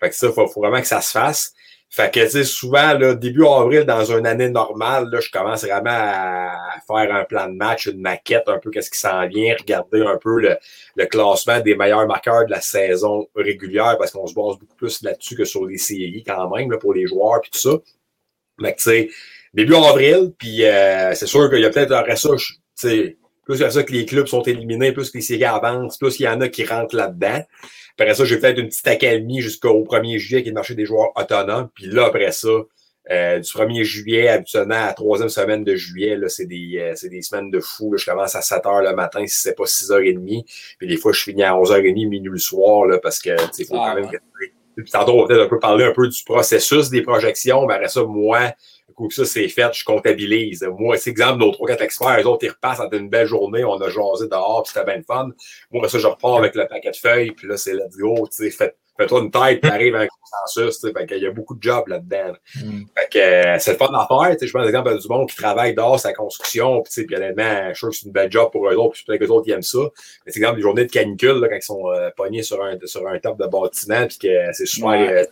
[0.00, 1.52] Fait que ça, il faut, vraiment que ça se fasse.
[1.88, 6.76] Fait que, souvent, là, début avril, dans une année normale, là, je commence vraiment à
[6.86, 10.18] faire un plan de match, une maquette, un peu qu'est-ce qui s'en vient, regarder un
[10.18, 10.56] peu le,
[10.96, 15.00] le, classement des meilleurs marqueurs de la saison régulière, parce qu'on se base beaucoup plus
[15.02, 17.78] là-dessus que sur les séries quand même, là, pour les joueurs puis tout ça.
[18.58, 19.08] Mais tu sais,
[19.54, 22.28] début avril, puis euh, c'est sûr qu'il y a peut-être un reste
[22.78, 23.16] tu
[23.46, 25.96] plus il y a ça que les clubs sont éliminés, plus que les séries avancent,
[25.96, 27.42] plus il y en a qui rentrent là-dedans.
[27.98, 30.84] Après ça, j'ai fait une petite académie jusqu'au 1er juillet qui est le marché des
[30.84, 31.70] joueurs autonomes.
[31.74, 32.48] Puis là, après ça,
[33.10, 37.08] euh, du 1er juillet, habituellement, à la troisième semaine de juillet, là, c'est des, euh,
[37.08, 37.92] des semaines de fou.
[37.92, 37.98] Là.
[37.98, 40.44] Je commence à 7 h le matin, si c'est pas 6h30.
[40.78, 43.76] Puis des fois, je finis à 11h30, minuit le soir, là, parce que, il faut
[43.76, 44.10] ah, quand même
[44.76, 47.64] Puis tantôt, on va peut-être un peu parler un peu du processus des projections.
[47.66, 48.52] Mais après ça, moi,
[48.96, 50.66] coup que ça c'est fait, je comptabilise.
[50.78, 53.64] Moi, c'est exemple, nos trois, quatre experts, les autres, ils repassent entre une belle journée,
[53.64, 55.30] on a jasé dehors, puis c'était bien fun.
[55.70, 58.50] Moi, ça, je repars avec le paquet de feuilles, puis là, c'est let's go, tu
[58.50, 58.74] sais, fais,
[59.06, 61.54] toi une tête, puis arrive à un consensus, tu sais, fait qu'il y a beaucoup
[61.54, 62.32] de jobs là-dedans.
[62.54, 62.82] Mm.
[62.96, 65.28] Fait que euh, c'est le fun d'en faire, tu sais, je pense, exemple, du monde
[65.28, 68.06] qui travaille dehors, sa construction, puis tu sais, puis honnêtement, je suis sûr que c'est
[68.06, 69.80] une belle job pour eux autres, puis peut-être que les autres, ils aiment ça.
[70.24, 72.78] Mais c'est exemple, des journées de canicule, là, quand ils sont euh, pognés sur un,
[72.84, 74.82] sur un top de bâtiment, puis que c'est.
[74.82, 75.24] Euh,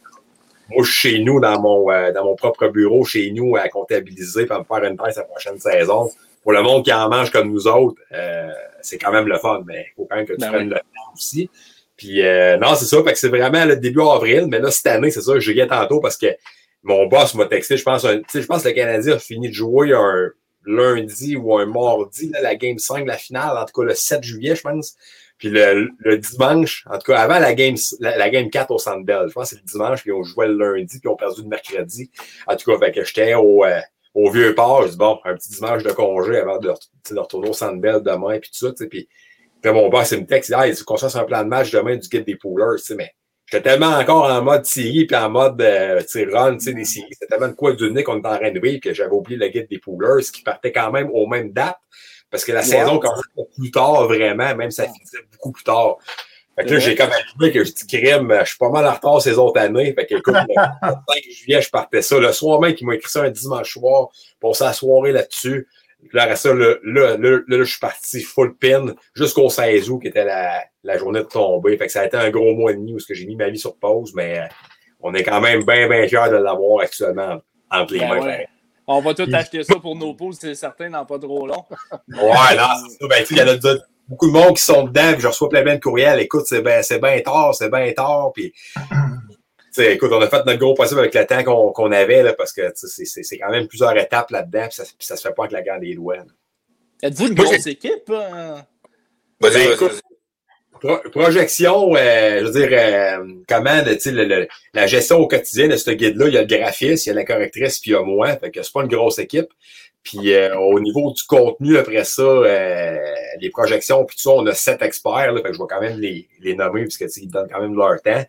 [0.71, 3.69] moi, je suis chez nous, dans mon, euh, dans mon propre bureau, chez nous, à
[3.69, 6.11] comptabiliser pour me faire une thèse la prochaine saison.
[6.43, 8.49] Pour le monde qui en mange comme nous autres, euh,
[8.83, 10.77] c'est quand même le fun, mais il faut quand même que tu ben prennes le
[10.77, 11.51] temps aussi.
[11.97, 14.87] Puis euh, non, c'est ça, fait que c'est vraiment le début avril, mais là, cette
[14.87, 16.27] année, c'est ça, je riais tantôt parce que
[16.83, 19.55] mon boss m'a texté, je pense, sais, je pense que le Canadien a fini de
[19.55, 20.31] jouer un
[20.67, 24.23] lundi ou un mardi, là, la game 5, la finale, en tout cas le 7
[24.23, 24.97] juillet, je pense.
[25.45, 29.33] Puis le, dimanche, en tout cas, avant la game, la, game 4 au Centre je
[29.35, 32.11] pense que c'est le dimanche, puis on jouait le lundi, puis on perdu le mercredi.
[32.47, 33.79] En tout cas, fait que j'étais au, euh,
[34.15, 36.73] au vieux port, bon, un petit dimanche de congé avant de,
[37.11, 39.07] de retourner au Centre Bell demain, puis tout ça, tu puis,
[39.61, 41.71] puis mon boss, il me texte, ah, il dit qu'on fasse un plan de match
[41.71, 43.11] demain du guide des poolers, tu sais, mais
[43.45, 46.01] j'étais tellement encore en mode série, puis en mode euh,
[46.33, 48.61] run, tu sais, des séries, c'était tellement de quoi d'unique qu'on était en train de
[48.61, 51.77] vivre, que j'avais oublié le guide des poolers, qui partait quand même aux mêmes dates.
[52.35, 55.99] Parce que la saison commençait plus tard, vraiment, même ça finissait beaucoup plus tard.
[56.57, 58.93] Fait que là, j'ai comme trouvé que je dis crime, je suis pas mal en
[58.93, 59.95] retard ces autres années.
[59.95, 60.97] Fait que écoute, le 5
[61.31, 62.19] juillet, je partais ça.
[62.19, 64.09] Le soir même qui m'a écrit ça un dimanche soir,
[64.41, 65.69] pour sa soirée là-dessus.
[66.13, 70.65] Là, ça, là, là, je suis parti full pin jusqu'au 16 août, qui était la,
[70.83, 71.79] la journée de tombée.
[71.79, 73.61] Fait que ça a été un gros mois et demi où j'ai mis ma vie
[73.61, 74.41] sur pause, mais
[74.99, 78.39] on est quand même bien, bien fiers de l'avoir actuellement entre les ben mains.
[78.87, 81.65] On va tout acheter ça pour nos poules, c'est certain, dans pas trop long.
[82.09, 83.09] ouais, là, c'est ça.
[83.09, 85.63] Ben, il y en a beaucoup de monde qui sont dedans, puis je reçois plein,
[85.63, 86.21] de courriels.
[86.21, 88.33] Écoute, c'est bien ben tard, c'est bien tard.
[88.35, 88.53] Puis,
[89.79, 92.73] écoute, on a fait notre gros possible avec le temps qu'on avait, là, parce que
[92.75, 95.63] c'est quand même plusieurs étapes là-dedans, puis ça, puis ça se fait pas avec la
[95.63, 96.19] garde des doigts.
[97.03, 98.11] Êtes-vous une grosse équipe?
[98.11, 98.59] Euh?
[99.41, 100.01] Ben, écoute,
[101.13, 106.29] projection, euh, je veux dire, euh, comment le, la gestion au quotidien de ce guide-là,
[106.29, 108.37] il y a le graphiste, il y a la correctrice, puis il y a moi.
[108.37, 109.49] Fait que c'est pas une grosse équipe.
[110.03, 112.43] Puis euh, au niveau du contenu, après ça,
[113.41, 115.33] les projections, puis tout ça, on a sept experts.
[115.33, 117.75] Là, fait que je vais quand même les, les nommer, puisque ils donnent quand même
[117.75, 118.23] leur temps.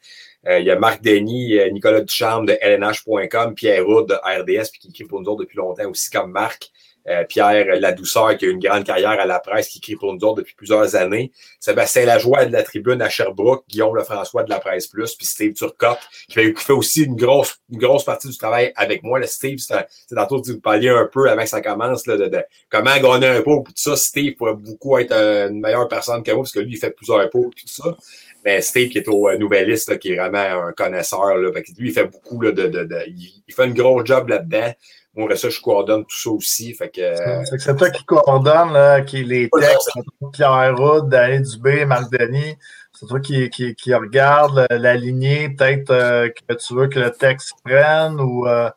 [0.48, 4.90] il y a Marc Denis, Nicolas Ducharme de LNH.com, Pierre Roud de RDS, puis qui
[4.90, 6.72] écrit pour nous autres depuis longtemps aussi comme Marc.
[7.08, 10.20] Euh, Pierre Ladouceur, qui a une grande carrière à la presse, qui écrit pour nous
[10.24, 11.32] autres depuis plusieurs années.
[11.60, 15.54] Sébastien Lajoie de la Tribune à Sherbrooke, Guillaume Lefrançois de la Presse Plus, puis Steve
[15.54, 19.20] Turcotte, qui fait, fait, aussi une grosse, une grosse partie du travail avec moi.
[19.20, 22.44] Le Steve, c'est tantôt vous parliez un peu avant que ça commence là, de, de,
[22.70, 23.96] comment gagner un pot, tout ça.
[23.96, 27.30] Steve pourrait beaucoup être une meilleure personne que moi, parce que lui, il fait plusieurs
[27.30, 27.96] pots, tout ça.
[28.44, 31.94] Mais Steve, qui est au euh, Nouvelliste, qui est vraiment un connaisseur, là, lui, il
[31.94, 34.72] fait beaucoup là, de, de, de, il fait un gros job là-dedans.
[35.16, 36.74] Moi, ça, je coordonne tout ça aussi.
[36.74, 39.90] Fait que, c'est, c'est toi qui coordonne là, qui les textes,
[40.34, 42.58] Pierre Roud, Danny Dubé, Marc Denis.
[42.92, 47.12] C'est toi qui, qui, qui regarde la lignée, peut-être euh, que tu veux que le
[47.12, 48.48] texte prenne ou.
[48.48, 48.70] Euh...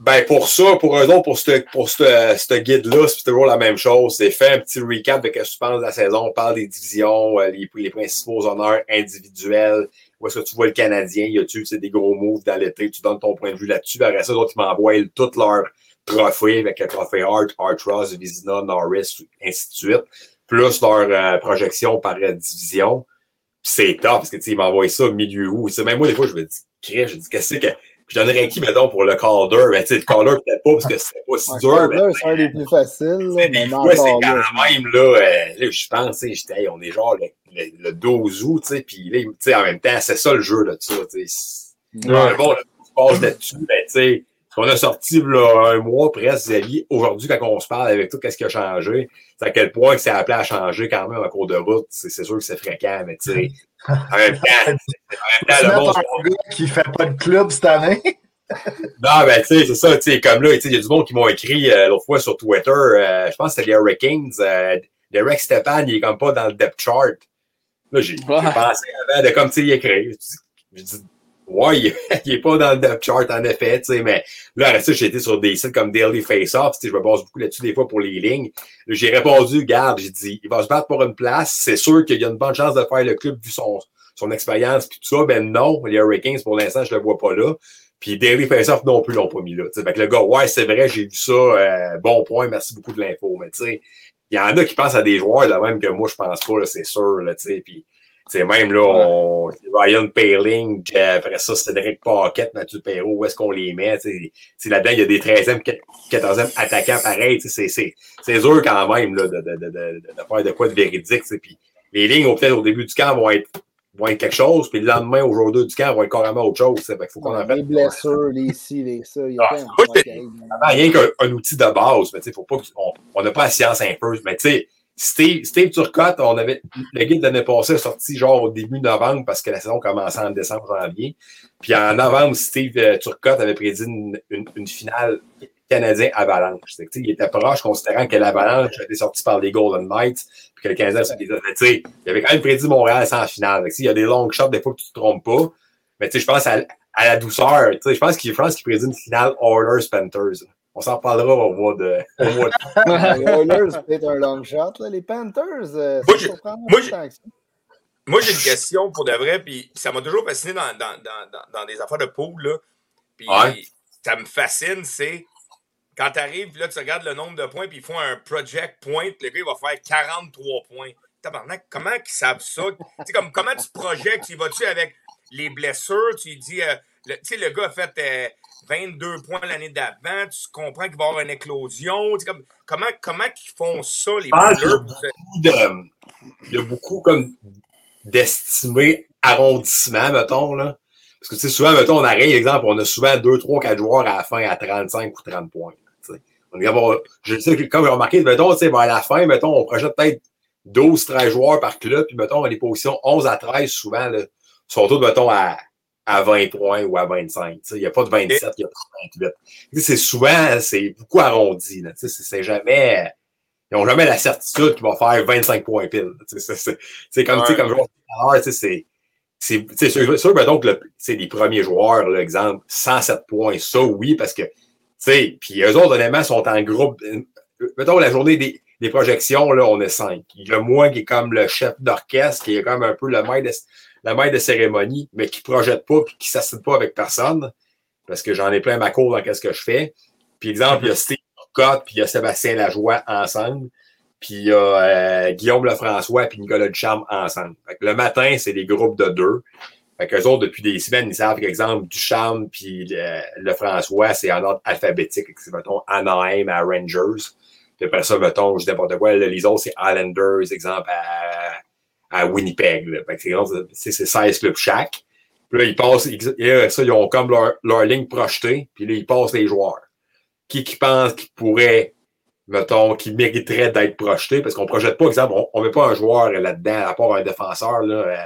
[0.00, 3.78] Ben pour ça, pour eux autres, pour ce pour ce guide-là, c'est toujours la même
[3.78, 4.16] chose.
[4.16, 6.26] C'est fait un petit recap de ce que tu penses de la saison.
[6.26, 9.88] On parle des divisions, euh, les, les principaux honneurs individuels,
[10.24, 13.02] où est-ce que tu vois le Canadien, y a-tu des gros moves dans l'été, tu
[13.02, 14.02] donnes ton point de vue là-dessus.
[14.02, 15.64] Après ça, d'autres, ils m'envoient tous leurs
[16.06, 20.04] trophées avec le trophée Hart, Art Ross, Vizina, Norris, ainsi de suite,
[20.46, 23.04] plus leur euh, projection par division.
[23.62, 25.68] c'est top, parce que, tu sais, ils m'envoient ça au milieu où.
[25.84, 27.66] Même moi, des fois, je me dis, je dis, qu'est-ce que
[28.14, 29.66] je donnerais qui, mettons, pour le Calder?
[29.72, 31.88] Ben, tu sais, le Calder, peut-être pas, parce que c'est pas si dur.
[31.90, 33.32] Calder, c'est un des plus faciles.
[33.34, 36.92] Mais mais ouais, c'est quand même, là, euh, là je pense, tu sais, on est
[36.92, 39.98] genre le, le, le 12 août, tu sais, puis là, tu sais, en même temps,
[40.00, 41.26] c'est ça le jeu, là, tu sais.
[41.94, 42.56] Bon, là,
[42.94, 44.24] passe là-dessus, ben, tu sais,
[44.56, 48.18] on a sorti, là, un mois presque, Zélie, aujourd'hui, quand on se parle avec tout,
[48.18, 51.20] qu'est-ce qui a changé, c'est à quel point que c'est appelé à changer quand même
[51.20, 53.48] en cours de route, c'est c'est sûr que c'est fréquent, mais tu sais,
[53.88, 54.78] en même temps, en même
[55.40, 58.02] Tu temps, le mets monde, un gars qui fait pas de club cette année.
[59.02, 60.80] non, ben, tu sais, c'est ça, tu sais, comme là, tu sais, il y a
[60.80, 63.70] du monde qui m'ont écrit euh, l'autre fois sur Twitter, euh, je pense que c'était
[63.70, 64.78] les Hurricanes, euh,
[65.10, 67.14] Derek Stepan, il est comme pas dans le depth chart.
[67.92, 68.52] Là, j'ai Ouais.
[68.52, 70.12] pensé avant de comme, tu sais, écrire.
[70.72, 71.04] Je dis,
[71.46, 74.24] ouais, il, il est pas dans le depth chart, en effet, tu sais, mais
[74.56, 77.02] là, après ça, j'ai été sur des sites comme Daily Face-Off, tu sais, je me
[77.02, 78.50] base beaucoup là-dessus des fois pour les lignes.
[78.86, 82.20] J'ai répondu, garde, j'ai dit, il va se battre pour une place, c'est sûr qu'il
[82.20, 83.80] y a une bonne chance de faire le club vu son,
[84.14, 87.34] son expérience puis tout ça, ben non, les Hurricanes, pour l'instant, je le vois pas
[87.34, 87.54] là.
[88.00, 89.64] Puis Daily Face-Off non plus l'ont pas mis là.
[89.74, 92.92] Fait que le gars, ouais, c'est vrai, j'ai vu ça, euh, bon point, merci beaucoup
[92.92, 93.36] de l'info.
[93.40, 93.80] Mais tu sais,
[94.30, 96.40] il y en a qui pensent à des joueurs là même que moi je pense
[96.40, 97.20] pas, c'est sûr.
[97.20, 97.62] Là, tu sais.
[97.64, 97.86] Puis
[98.28, 103.50] sais, même là, on, Ryan Paling, après ça, Cédric Paquette, Mathieu Perrault, où est-ce qu'on
[103.50, 103.98] les met?
[103.98, 104.30] sais,
[104.66, 105.60] Là-dedans, il y a des 13e,
[106.10, 110.22] 14e attaquants sais, C'est c'est- c'est dur quand même là, de, de, de, de, de
[110.28, 111.22] faire de quoi de véridique.
[111.42, 111.58] Puis
[111.92, 113.48] les lignes, au- peut-être au début du camp, vont être
[113.96, 116.42] vont être quelque chose, puis le lendemain, au jour 2 du camp, vont être carrément
[116.42, 116.80] autre chose.
[116.84, 119.20] Fait qu'il faut qu'on en Les blessures, les ci, les ça.
[119.28, 119.56] Il y a Ah,
[119.94, 120.20] c'est-
[120.62, 123.50] rien qu'un un outil de base, mais sais, faut pas qu'on on n'a pas la
[123.50, 124.20] science infuse.
[124.24, 128.16] Mais tu sais, Steve, Steve Turcotte, on avait le guide de l'année passée est sorti
[128.16, 131.16] genre au début novembre parce que la saison commençait en décembre, janvier.
[131.60, 135.20] Puis en novembre, Steve euh, Turcotte avait prédit une, une, une finale
[135.68, 136.76] canadien Avalanche.
[136.78, 140.68] Que, il était proche, considérant que l'Avalanche était sorti par les Golden Knights, puis que
[140.68, 141.26] le Canadien, tu
[141.56, 143.66] sais, il avait quand même prédit Montréal sans finale.
[143.78, 145.52] Il y a des longues shots, des fois que tu te trompes pas.
[146.00, 146.60] Mais je pense à,
[146.92, 147.72] à la douceur.
[147.84, 150.46] Je pense qu'il je pense qu'il prédit une finale Oilers Panthers.
[150.74, 151.98] On s'en parlera au mois de.
[152.18, 153.18] Au mois de...
[153.18, 154.72] Les Oilers, peut-être un long shot.
[154.80, 154.88] Là.
[154.90, 156.18] Les Panthers, euh, Moi,
[156.82, 157.10] ça j'ai-
[158.06, 161.44] moi, une question pour de vrai, puis ça m'a toujours fasciné dans, dans, dans, dans,
[161.60, 162.58] dans des affaires de pool, là.
[163.16, 163.62] Puis Ouais.
[164.04, 165.24] ça me fascine, c'est
[165.96, 168.82] quand tu arrives, là, tu regardes le nombre de points, puis ils font un project
[168.82, 170.90] point, le gars, il va faire 43 points.
[171.22, 172.64] Tabarnak, comment ils savent ça?
[173.14, 174.24] Comme, comment tu projectes?
[174.26, 174.94] Tu vas-tu avec
[175.30, 176.14] les blessures?
[176.20, 176.74] Tu dis, euh,
[177.06, 178.28] le- tu sais, le gars a fait euh,
[178.68, 182.16] 22 points l'année d'avant, tu comprends qu'il va y avoir une éclosion.
[182.26, 184.94] Comme, comment, comment ils font ça, les Ah, beaucoup
[185.42, 185.84] de-
[186.48, 187.34] il y a beaucoup comme
[188.04, 190.78] d'estimés arrondissements, mettons, là.
[191.20, 193.78] Parce que, tu sais, souvent, mettons, on arrive, exemple, on a souvent 2, 3, 4
[193.78, 195.72] joueurs à la fin à 35 ou 30 points.
[196.52, 199.64] On est je sais que, comme j'ai remarqué, mettons, sais, vers la fin, mettons, on
[199.64, 200.22] projette peut-être
[200.64, 204.20] 12, 13 joueurs par club, puis mettons, les positions 11 à 13, souvent, là,
[204.68, 205.58] sont tous, mettons, à,
[206.06, 207.54] à 20 points ou à 25.
[207.54, 207.76] tu sais.
[207.76, 209.34] Il n'y a pas de 27, il y a pas de 28.
[209.72, 211.82] Tu sais, C'est souvent, c'est beaucoup arrondi.
[211.96, 213.10] C'est jamais.
[213.70, 216.12] Ils n'ont jamais la certitude qu'il va faire 25 points pile.
[216.28, 217.56] C'est comme, tu sais, Ouais.
[217.56, 218.86] comme je vois tout à l'heure, tu sais,
[219.38, 219.66] c'est.
[219.76, 224.32] C'est sûr, mettons que le- les premiers joueurs, là, exemple, 107 points, ça oui, parce
[224.32, 224.50] que, tu
[224.98, 226.98] sais, puis eux autres, honnêtement, sont en groupe.
[227.76, 230.22] Mettons, la journée des, des projections, là, on est cinq.
[230.34, 233.08] Il y a moi qui est comme le chef d'orchestre, qui est comme un peu
[233.10, 233.52] le maître de,
[234.04, 237.50] le maître de cérémonie, mais qui projette pas puis qui s'assied pas avec personne,
[238.06, 239.94] parce que j'en ai plein ma cour dans qu'est-ce que je fais.
[240.40, 243.70] Puis exemple, il y a Steve Turcotte, puis il y a Sébastien Lajoie ensemble,
[244.20, 247.56] puis il y a euh, Guillaume Lefrançois puis Nicolas Ducharme ensemble.
[247.80, 249.42] Le matin, c'est des groupes de deux.
[249.98, 254.42] Fait qu'eux autres, depuis des semaines, ils savent qu'exemple, Ducharme puis le, Lefrançois, c'est en
[254.42, 255.28] ordre alphabétique.
[255.38, 257.30] C'est, mettons, Anaheim à Rangers.
[257.76, 261.60] Puis après ça, mettons, je n'importe quoi, les autres, c'est Islanders, exemple, à,
[262.14, 262.86] à Winnipeg.
[262.88, 263.00] Là.
[263.06, 263.32] Fait que c'est,
[263.72, 265.02] c'est, c'est 16 clubs chaque.
[265.50, 268.86] Puis là, ils passent, ils, là, ça, ils ont comme leur, leur ligne projetée, puis
[268.86, 269.80] là, ils passent les joueurs.
[270.48, 271.94] Qui qui pense qu'ils pourraient,
[272.48, 275.94] mettons, qui mériterait d'être projeté, parce qu'on projette pas, exemple, on, on met pas un
[275.94, 278.16] joueur là-dedans, à part un défenseur, là, euh,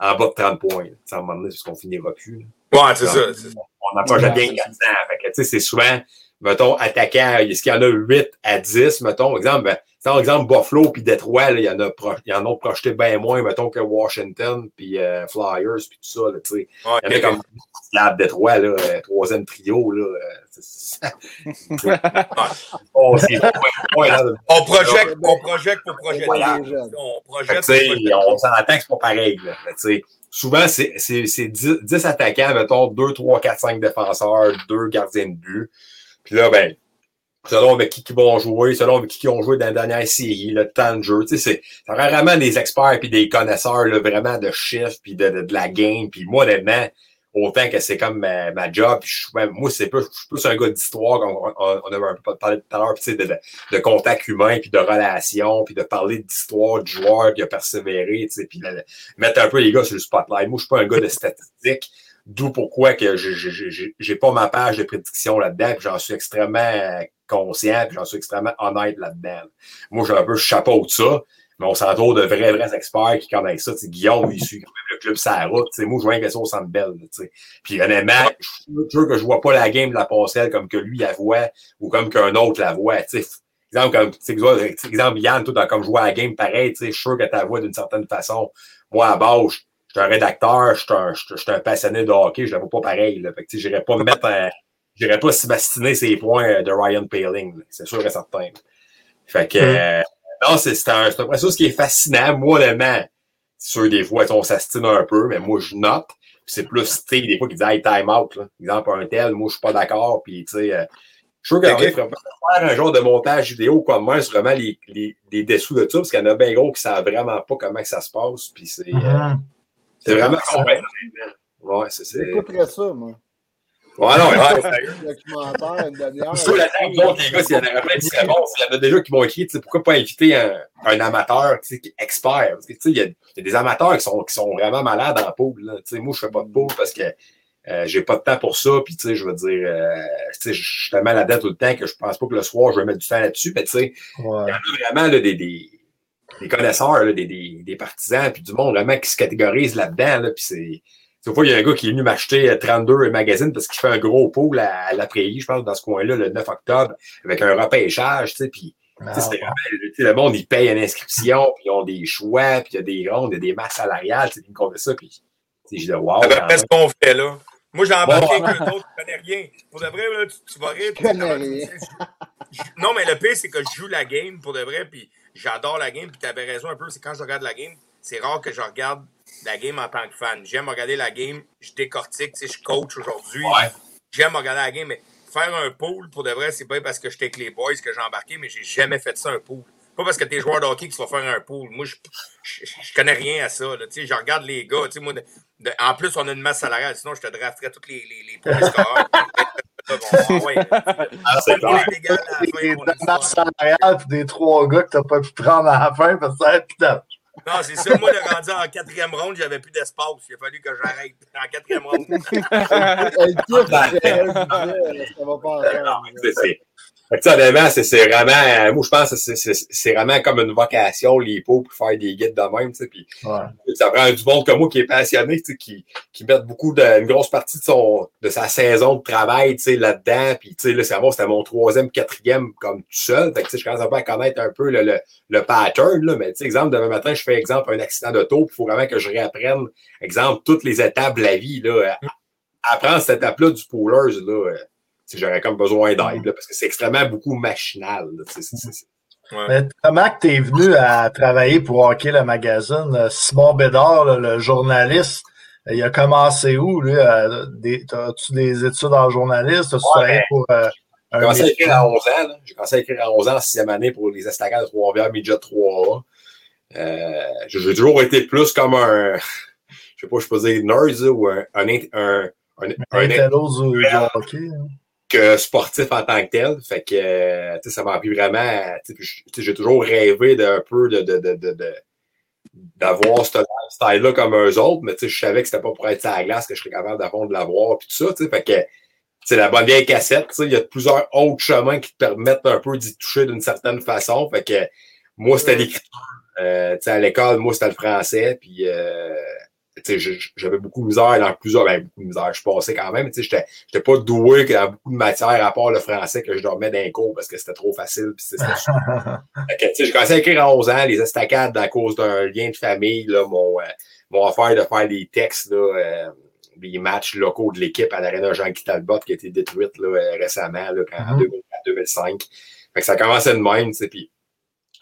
[0.00, 0.88] en bas de 30 points.
[1.04, 2.40] sais, À un moment donné, c'est parce qu'on finira plus.
[2.72, 2.86] là.
[2.86, 3.34] Ouais, c'est ça.
[3.34, 3.48] ça.
[3.94, 4.72] On en projette bien Ouais, 400.
[5.08, 6.00] Fait que, tu sais, c'est souvent,
[6.42, 10.52] mettons, attaquant, est-ce qu'il y en a 8 à 10, mettons, exemple, ben, par exemple,
[10.52, 11.90] Buffalo puis Detroit, il y en a
[12.26, 16.32] il y en projeté bien moins, mettons, que Washington puis euh, Flyers puis tout ça,
[16.32, 16.68] là, tu sais.
[16.84, 17.42] Ouais, il y en a comme
[17.90, 20.04] Slab Detroit, là, euh, troisième trio, là.
[20.04, 20.18] euh,
[22.94, 26.26] Oh, là, On projette, on projette pour projeter.
[26.28, 27.64] On projette
[28.26, 29.38] on s'entend que c'est pas pareil.
[29.44, 29.52] Là.
[29.64, 34.88] Mais, tu sais, souvent, c'est 10, 10 attaquants, mettons, 2, 3, 4, 5 défenseurs, 2
[34.88, 35.70] gardiens de but.
[36.24, 36.74] Puis là, ben,
[37.48, 40.06] selon avec qui ils vont jouer, selon avec qui ils ont joué dans la dernière
[40.06, 41.20] série, le temps de jeu.
[41.28, 45.14] Tu sais, c'est c'est vraiment des experts puis des connaisseurs là, vraiment de chiffres puis
[45.16, 46.08] de, de, de la game.
[46.10, 46.88] Puis moi, honnêtement,
[47.34, 50.28] autant que c'est comme ma, ma job, puis je, même- moi, c'est plus, je suis
[50.28, 53.02] plus un gars d'histoire, on, on, on avait un peu parlé tout à l'heure, tu
[53.02, 53.34] sais, de, de,
[53.72, 58.26] de contact humain, puis de relations, puis de parler d'histoire du joueur qui a persévéré,
[58.28, 58.84] tu sais, puis de- de
[59.16, 60.48] mettre un peu les gars sur le spotlight.
[60.48, 61.90] Moi, je suis pas un gars de statistiques,
[62.26, 67.84] d'où pourquoi que j'ai- pas ma page de prédiction là-dedans, j'en suis extrêmement euh, conscient,
[67.86, 69.42] puis j'en suis extrêmement honnête là-dedans.
[69.90, 71.22] Moi, j'ai un peu chapeau de ça,
[71.58, 73.72] mais on s'entoure de vrais, vrais experts qui connaissent ça.
[73.72, 75.68] Tu sais, Guillaume, il suit même le club sa route.
[75.78, 76.94] Moi, je vois un ça au centre belle.
[77.62, 80.68] Puis honnêtement, je suis sûr que je vois pas la game de la passerelle comme
[80.68, 83.02] que lui la voit ou comme qu'un autre la voit.
[83.02, 83.28] Tu sais.
[83.74, 84.10] Exemple, comme,
[84.90, 87.44] exemple, Yann, toi, comme joué à la game pareil, je suis sûr que tu la
[87.46, 88.50] vois d'une certaine façon.
[88.90, 89.60] Moi, à base,
[89.92, 92.68] suis un rédacteur, je suis un, je suis un passionné de hockey, je la vois
[92.70, 93.20] pas pareil.
[93.20, 93.32] Là.
[93.32, 94.50] Fait que, sais, j'irais pas me mettre un,
[94.94, 97.58] j'irais pas ces points de Ryan Paling.
[97.58, 97.64] là.
[97.70, 98.48] C'est sûr et certain.
[99.26, 100.02] Fait que, euh,
[100.48, 102.36] non, c'est c'est un, c'est un processus qui est fascinant.
[102.36, 103.04] Moi, honnêtement,
[103.58, 106.08] c'est sûr, des fois, on s'astine un peu, mais moi, je note.
[106.44, 108.48] C'est plus, tu sais, des fois, qui disent, hey, time out, là.
[108.60, 110.22] Exemple, un tel, moi, je suis pas d'accord.
[110.24, 110.84] Puis, tu sais, euh,
[111.42, 114.56] je suis sûr qu'on ferait faire un genre de montage vidéo comme moi sur vraiment
[114.56, 117.04] les, les, les dessous de ça, parce qu'il y en a bien gros qui savent
[117.04, 118.48] vraiment pas comment que ça se passe.
[118.48, 119.40] Puis c'est, euh, Mhm.
[120.04, 120.88] C'est vraiment complètement.
[121.60, 122.24] Ouais, c'est, c'est...
[122.26, 123.12] J'écouterais ça, moi.
[123.98, 124.60] Ouais, non, Ouais.
[124.62, 124.94] sérieux.
[125.04, 126.34] Documentaire, une demi-heure.
[126.56, 128.68] La table, donc, les gars, s'il y en aurait plein qui seraient bons, s'il y
[128.68, 131.74] en a déjà qui m'ont écrit, tu sais, pourquoi pas inviter un, un amateur, tu
[131.74, 132.52] sais, qui est expert?
[132.52, 134.32] Parce que, tu sais, il y, a- il y a des amateurs qui sont, qui
[134.34, 135.74] sont vraiment malades en pool, là.
[135.86, 137.02] Tu sais, moi, je fais pas de pool parce que,
[137.68, 139.94] euh, j'ai pas de temps pour ça, puis tu sais, je veux dire, euh,
[140.32, 142.42] tu sais, je suis tellement là-dedans tout le temps que je pense pas que le
[142.42, 144.46] soir, je vais mettre du temps là-dessus, mais tu sais, Ouais.
[144.46, 145.70] il y en a vraiment là, des, des,
[146.40, 150.20] des connaisseurs, là, des, des, des partisans, puis du monde vraiment qui se catégorise là-dedans.
[150.20, 150.82] Là, puis c'est.
[151.24, 153.68] Une fois, il y a un gars qui est venu m'acheter euh, 32 magazines parce
[153.68, 156.30] qu'il fait un gros pool à, à la prairie, je pense, dans ce coin-là, le
[156.30, 160.14] 9 octobre, avec un repêchage, tu sais, puis tu sais, c'est vraiment- tu sais, le
[160.14, 163.08] monde, il paye une inscription, puis ils ont des choix, puis il y a des
[163.08, 165.78] rondes, il y a des masses salariales, tu sais, ils me comptent ça, puis tu
[165.78, 166.22] sais, je dis, wow.
[166.22, 166.58] C'est à peu quand près même.
[166.58, 167.38] ce qu'on fait, là.
[167.72, 168.46] Moi, j'ai embarqué Bon.
[168.48, 169.46] eux autres, je connais rien.
[169.70, 170.92] Pour de vrai, là, tu, tu vas rire.
[170.98, 171.68] Je connais rien.
[171.72, 174.86] Je- je- Non, mais le pire, c'est que je joue la game pour de vrai,
[174.90, 177.54] puis j'adore la game, puis tu avais raison un peu, c'est quand je regarde la
[177.54, 179.04] game, c'est rare que je regarde
[179.44, 180.44] la game en tant que fan.
[180.44, 183.44] J'aime regarder la game, je décortique, tu sais, je coach aujourd'hui.
[183.44, 183.70] Ouais.
[184.12, 187.08] J'aime regarder la game, mais faire un pool, pour de vrai, c'est pas parce que
[187.10, 189.62] j'étais avec les boys que j'ai embarqué, mais j'ai jamais fait ça un pool.
[189.96, 191.68] Pas parce que t'es joueur de hockey vas faire un pool.
[191.70, 191.96] Moi, je,
[192.42, 193.64] je, je connais rien à ça.
[193.76, 193.86] Là.
[193.86, 194.84] Tu sais, Je regarde les gars.
[194.86, 195.22] tu sais, Moi, de-
[195.60, 196.96] de- en plus, on a une masse salariale.
[196.96, 198.40] Sinon, je te drafterais tous les, les, les
[203.82, 206.60] Ah, Des trois gars que t'as pas pu prendre à la fin parce que ça
[206.80, 207.04] va.
[207.46, 207.96] Non, c'est ça.
[207.98, 210.06] Moi, le rendu en quatrième ronde, j'avais plus d'espace.
[210.28, 212.04] Il a fallu que j'arrête en quatrième ronde.
[212.08, 213.66] Elle tire,
[214.02, 214.28] elle
[214.92, 215.62] disait, ça va pas
[216.34, 216.60] c'est-
[217.12, 219.92] Fait que, tu sais, honnêtement, c'est c'est vraiment, moi, je pense que c'est- c'est c'est
[219.92, 223.06] vraiment comme une vocation, les pots, pour faire des guides de même, tu sais, puis
[223.22, 223.40] Ouais.
[223.74, 226.72] ça prend du monde comme moi qui est passionné, tu sais, qui, qui met beaucoup
[226.72, 230.56] de, une grosse partie de son, de sa saison de travail, tu sais, là-dedans, puis,
[230.56, 233.50] tu sais, là, c'est bon, c'était mon troisième, quatrième comme tout seul, fait que, tu
[233.50, 234.98] sais, je commence un peu à connaître un peu le, le,
[235.28, 238.46] le pattern, là, mais, tu sais, exemple, demain matin, je fais, exemple, un accident d'auto,
[238.46, 239.66] puis il faut vraiment que je réapprenne,
[240.00, 241.98] exemple, toutes les étapes de la vie, là,
[242.62, 244.56] apprendre cette étape-là du poolers, là, euh,
[245.18, 248.40] j'aurais comme besoin d'aide, parce que c'est extrêmement beaucoup machinal, là, tu
[249.48, 252.94] Mais comment que t'es venu à travailler pour Hockey le magazine?
[252.94, 255.24] Euh, Simon Bédard, là, le journaliste,
[255.68, 256.94] euh, il a commencé où, lui?
[256.96, 259.72] euh, des- T'as-tu des études en journaliste?
[259.72, 260.68] Ouais, travaillé pour euh,
[261.12, 262.34] J'ai commencé à écrire à 11 ans.
[262.44, 265.12] J'ai commencé à écrire à 11 ans en sixième année pour les Estacades de Trois-Rivières,
[265.12, 266.02] Midget 3A.
[266.76, 269.14] Euh, j'ai toujours été plus comme un,
[269.96, 273.06] je sais pas, je peux dire nerd ou un, un, un, un,
[273.72, 274.38] du hockey.
[274.38, 274.66] hein.
[275.12, 276.56] Que sportif en tant que tel.
[276.66, 278.76] Fait que euh, tu sais, ça m'a appris vraiment.
[279.38, 281.74] J'ai toujours rêvé d'un peu de, de, de, de,
[282.76, 283.38] d'avoir ce
[283.70, 286.18] style-là comme eux autres, mais tu sais, je savais que c'était pas pour être à
[286.18, 288.12] la glace que je serais capable d'avoir de l'avoir puis tout ça.
[288.14, 288.30] tu sais.
[288.30, 288.66] Fait que
[289.24, 290.28] c'est la bonne vieille cassette.
[290.28, 293.26] tu sais, Il y a plusieurs autres chemins qui te permettent un peu d'y toucher
[293.26, 294.28] d'une certaine façon.
[294.30, 294.68] Fait que
[295.16, 296.08] moi, c'était l'écriture.
[296.40, 298.38] Euh, tu sais, à l'école, moi, c'était le français.
[298.40, 299.14] Puis euh,
[300.36, 303.22] j'avais beaucoup de misère dans plusieurs, ben, beaucoup de misère, je passais quand même, tu
[303.22, 306.70] sais, j'étais pas doué dans beaucoup de matières à part le français que je dormais
[306.70, 308.12] d'un cours parce que c'était trop facile.
[308.16, 308.44] Puis c'était
[309.84, 313.04] j'ai commencé à écrire à 11 ans, les estacades à cause d'un lien de famille,
[313.06, 313.64] là, mon, euh,
[314.10, 316.10] mon affaire de faire des textes, là, euh,
[316.56, 320.16] des matchs locaux de l'équipe à l'Arena Jean-Guy Talbot qui a été détruite là, euh,
[320.18, 322.14] récemment, là, en 2005.
[322.14, 322.28] Mm-hmm.
[322.74, 324.10] Fait que ça commençait de même, tu sais, puis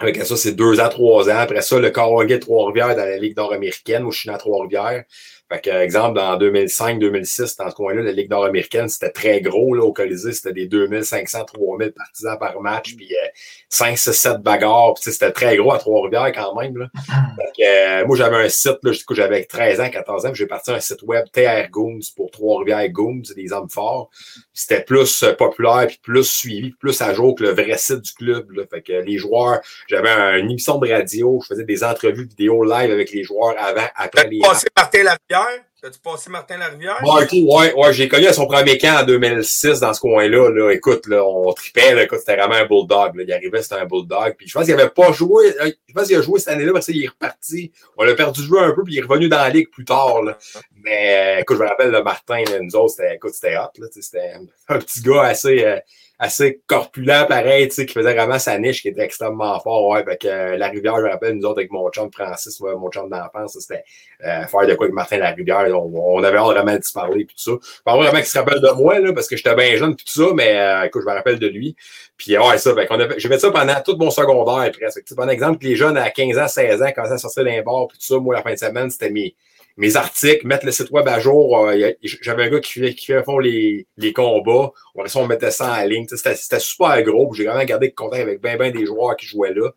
[0.00, 1.36] avec ça, c'est deux ans, trois ans.
[1.36, 5.04] Après ça, le Carnegie de Trois-Rivières dans la Ligue nord-américaine, où je suis Trois-Rivières.
[5.52, 9.82] Fait que, exemple, dans 2005-2006, dans ce coin-là, la Ligue nord-américaine, c'était très gros, là,
[9.82, 10.32] au Colisée.
[10.32, 13.28] C'était des 2500, 3000 partisans par match, puis euh,
[13.68, 14.94] 5, 6, 7 bagarres.
[14.94, 16.86] Puis, c'était très gros à Trois-Rivières quand même, là.
[16.94, 20.46] Fait que, euh, moi, j'avais un site, là, coup, j'avais 13 ans, 14 ans, j'ai
[20.46, 24.08] parti un site web TR Goons pour Trois-Rivières Goons, des hommes forts.
[24.54, 28.12] C'était plus euh, populaire, puis plus suivi, plus à jour que le vrai site du
[28.12, 28.62] club, là.
[28.70, 32.92] Fait que les joueurs, j'avais une émission de radio, je faisais des entrevues vidéo live
[32.92, 34.38] avec les joueurs avant, après les...
[34.76, 35.02] Martin
[35.40, 35.64] Larivière?
[35.82, 36.98] T'as-tu passé Martin Larivière?
[37.02, 40.50] Ouais, ouais, ouais, j'ai connu à son premier camp en 2006 dans ce coin-là.
[40.50, 40.70] Là.
[40.72, 43.16] Écoute, là, on tripait, là, écoute, c'était vraiment un bulldog.
[43.16, 43.24] Là.
[43.26, 44.34] Il arrivait, c'était un bulldog.
[44.36, 45.54] Puis je pense qu'il avait pas joué.
[45.60, 47.72] Euh, je pense qu'il a joué cette année-là parce qu'il est reparti.
[47.96, 50.22] On l'a perdu jouer un peu, puis il est revenu dans la ligue plus tard.
[50.22, 50.36] Là.
[50.74, 53.70] Mais euh, écoute, je me rappelle de Martin, là, nous autres, c'était, écoute, c'était hot.
[53.78, 54.34] Là, c'était
[54.68, 55.64] un petit gars assez.
[55.64, 55.78] Euh,
[56.20, 59.88] assez corpulent, pareil, tu sais, qui faisait vraiment sa niche, qui était extrêmement fort.
[59.88, 62.60] Ouais, fait que euh, la rivière, je me rappelle, nous autres, avec mon chum Francis,
[62.60, 63.82] mon chum d'enfance, c'était
[64.24, 65.66] euh, faire de quoi avec Martin la rivière.
[65.70, 67.80] On, on avait hâte vraiment de se parler, puis tout ça.
[67.86, 70.22] Pas vraiment qu'il se rappelle de moi, là, parce que j'étais bien jeune, puis tout
[70.22, 71.74] ça, mais euh, écoute, je me rappelle de lui.
[72.18, 75.02] Puis ouais, ça, fait qu'on avait, j'ai fait ça pendant tout mon secondaire, presque.
[75.16, 77.96] Par exemple, les jeunes à 15 ans, 16 ans, commençaient à sortir d'un bar, puis
[77.96, 79.34] tout ça, moi, la fin de semaine, c'était mes
[79.76, 81.66] mes articles, mettre le site web à jour.
[81.66, 84.72] Euh, J'avais un gars qui qui fait fond les, les combats.
[84.94, 86.06] On, on mettait ça en ligne.
[86.08, 87.32] C'était super gros.
[87.34, 89.70] J'ai vraiment gardé contact avec bien, bien des joueurs qui jouaient là.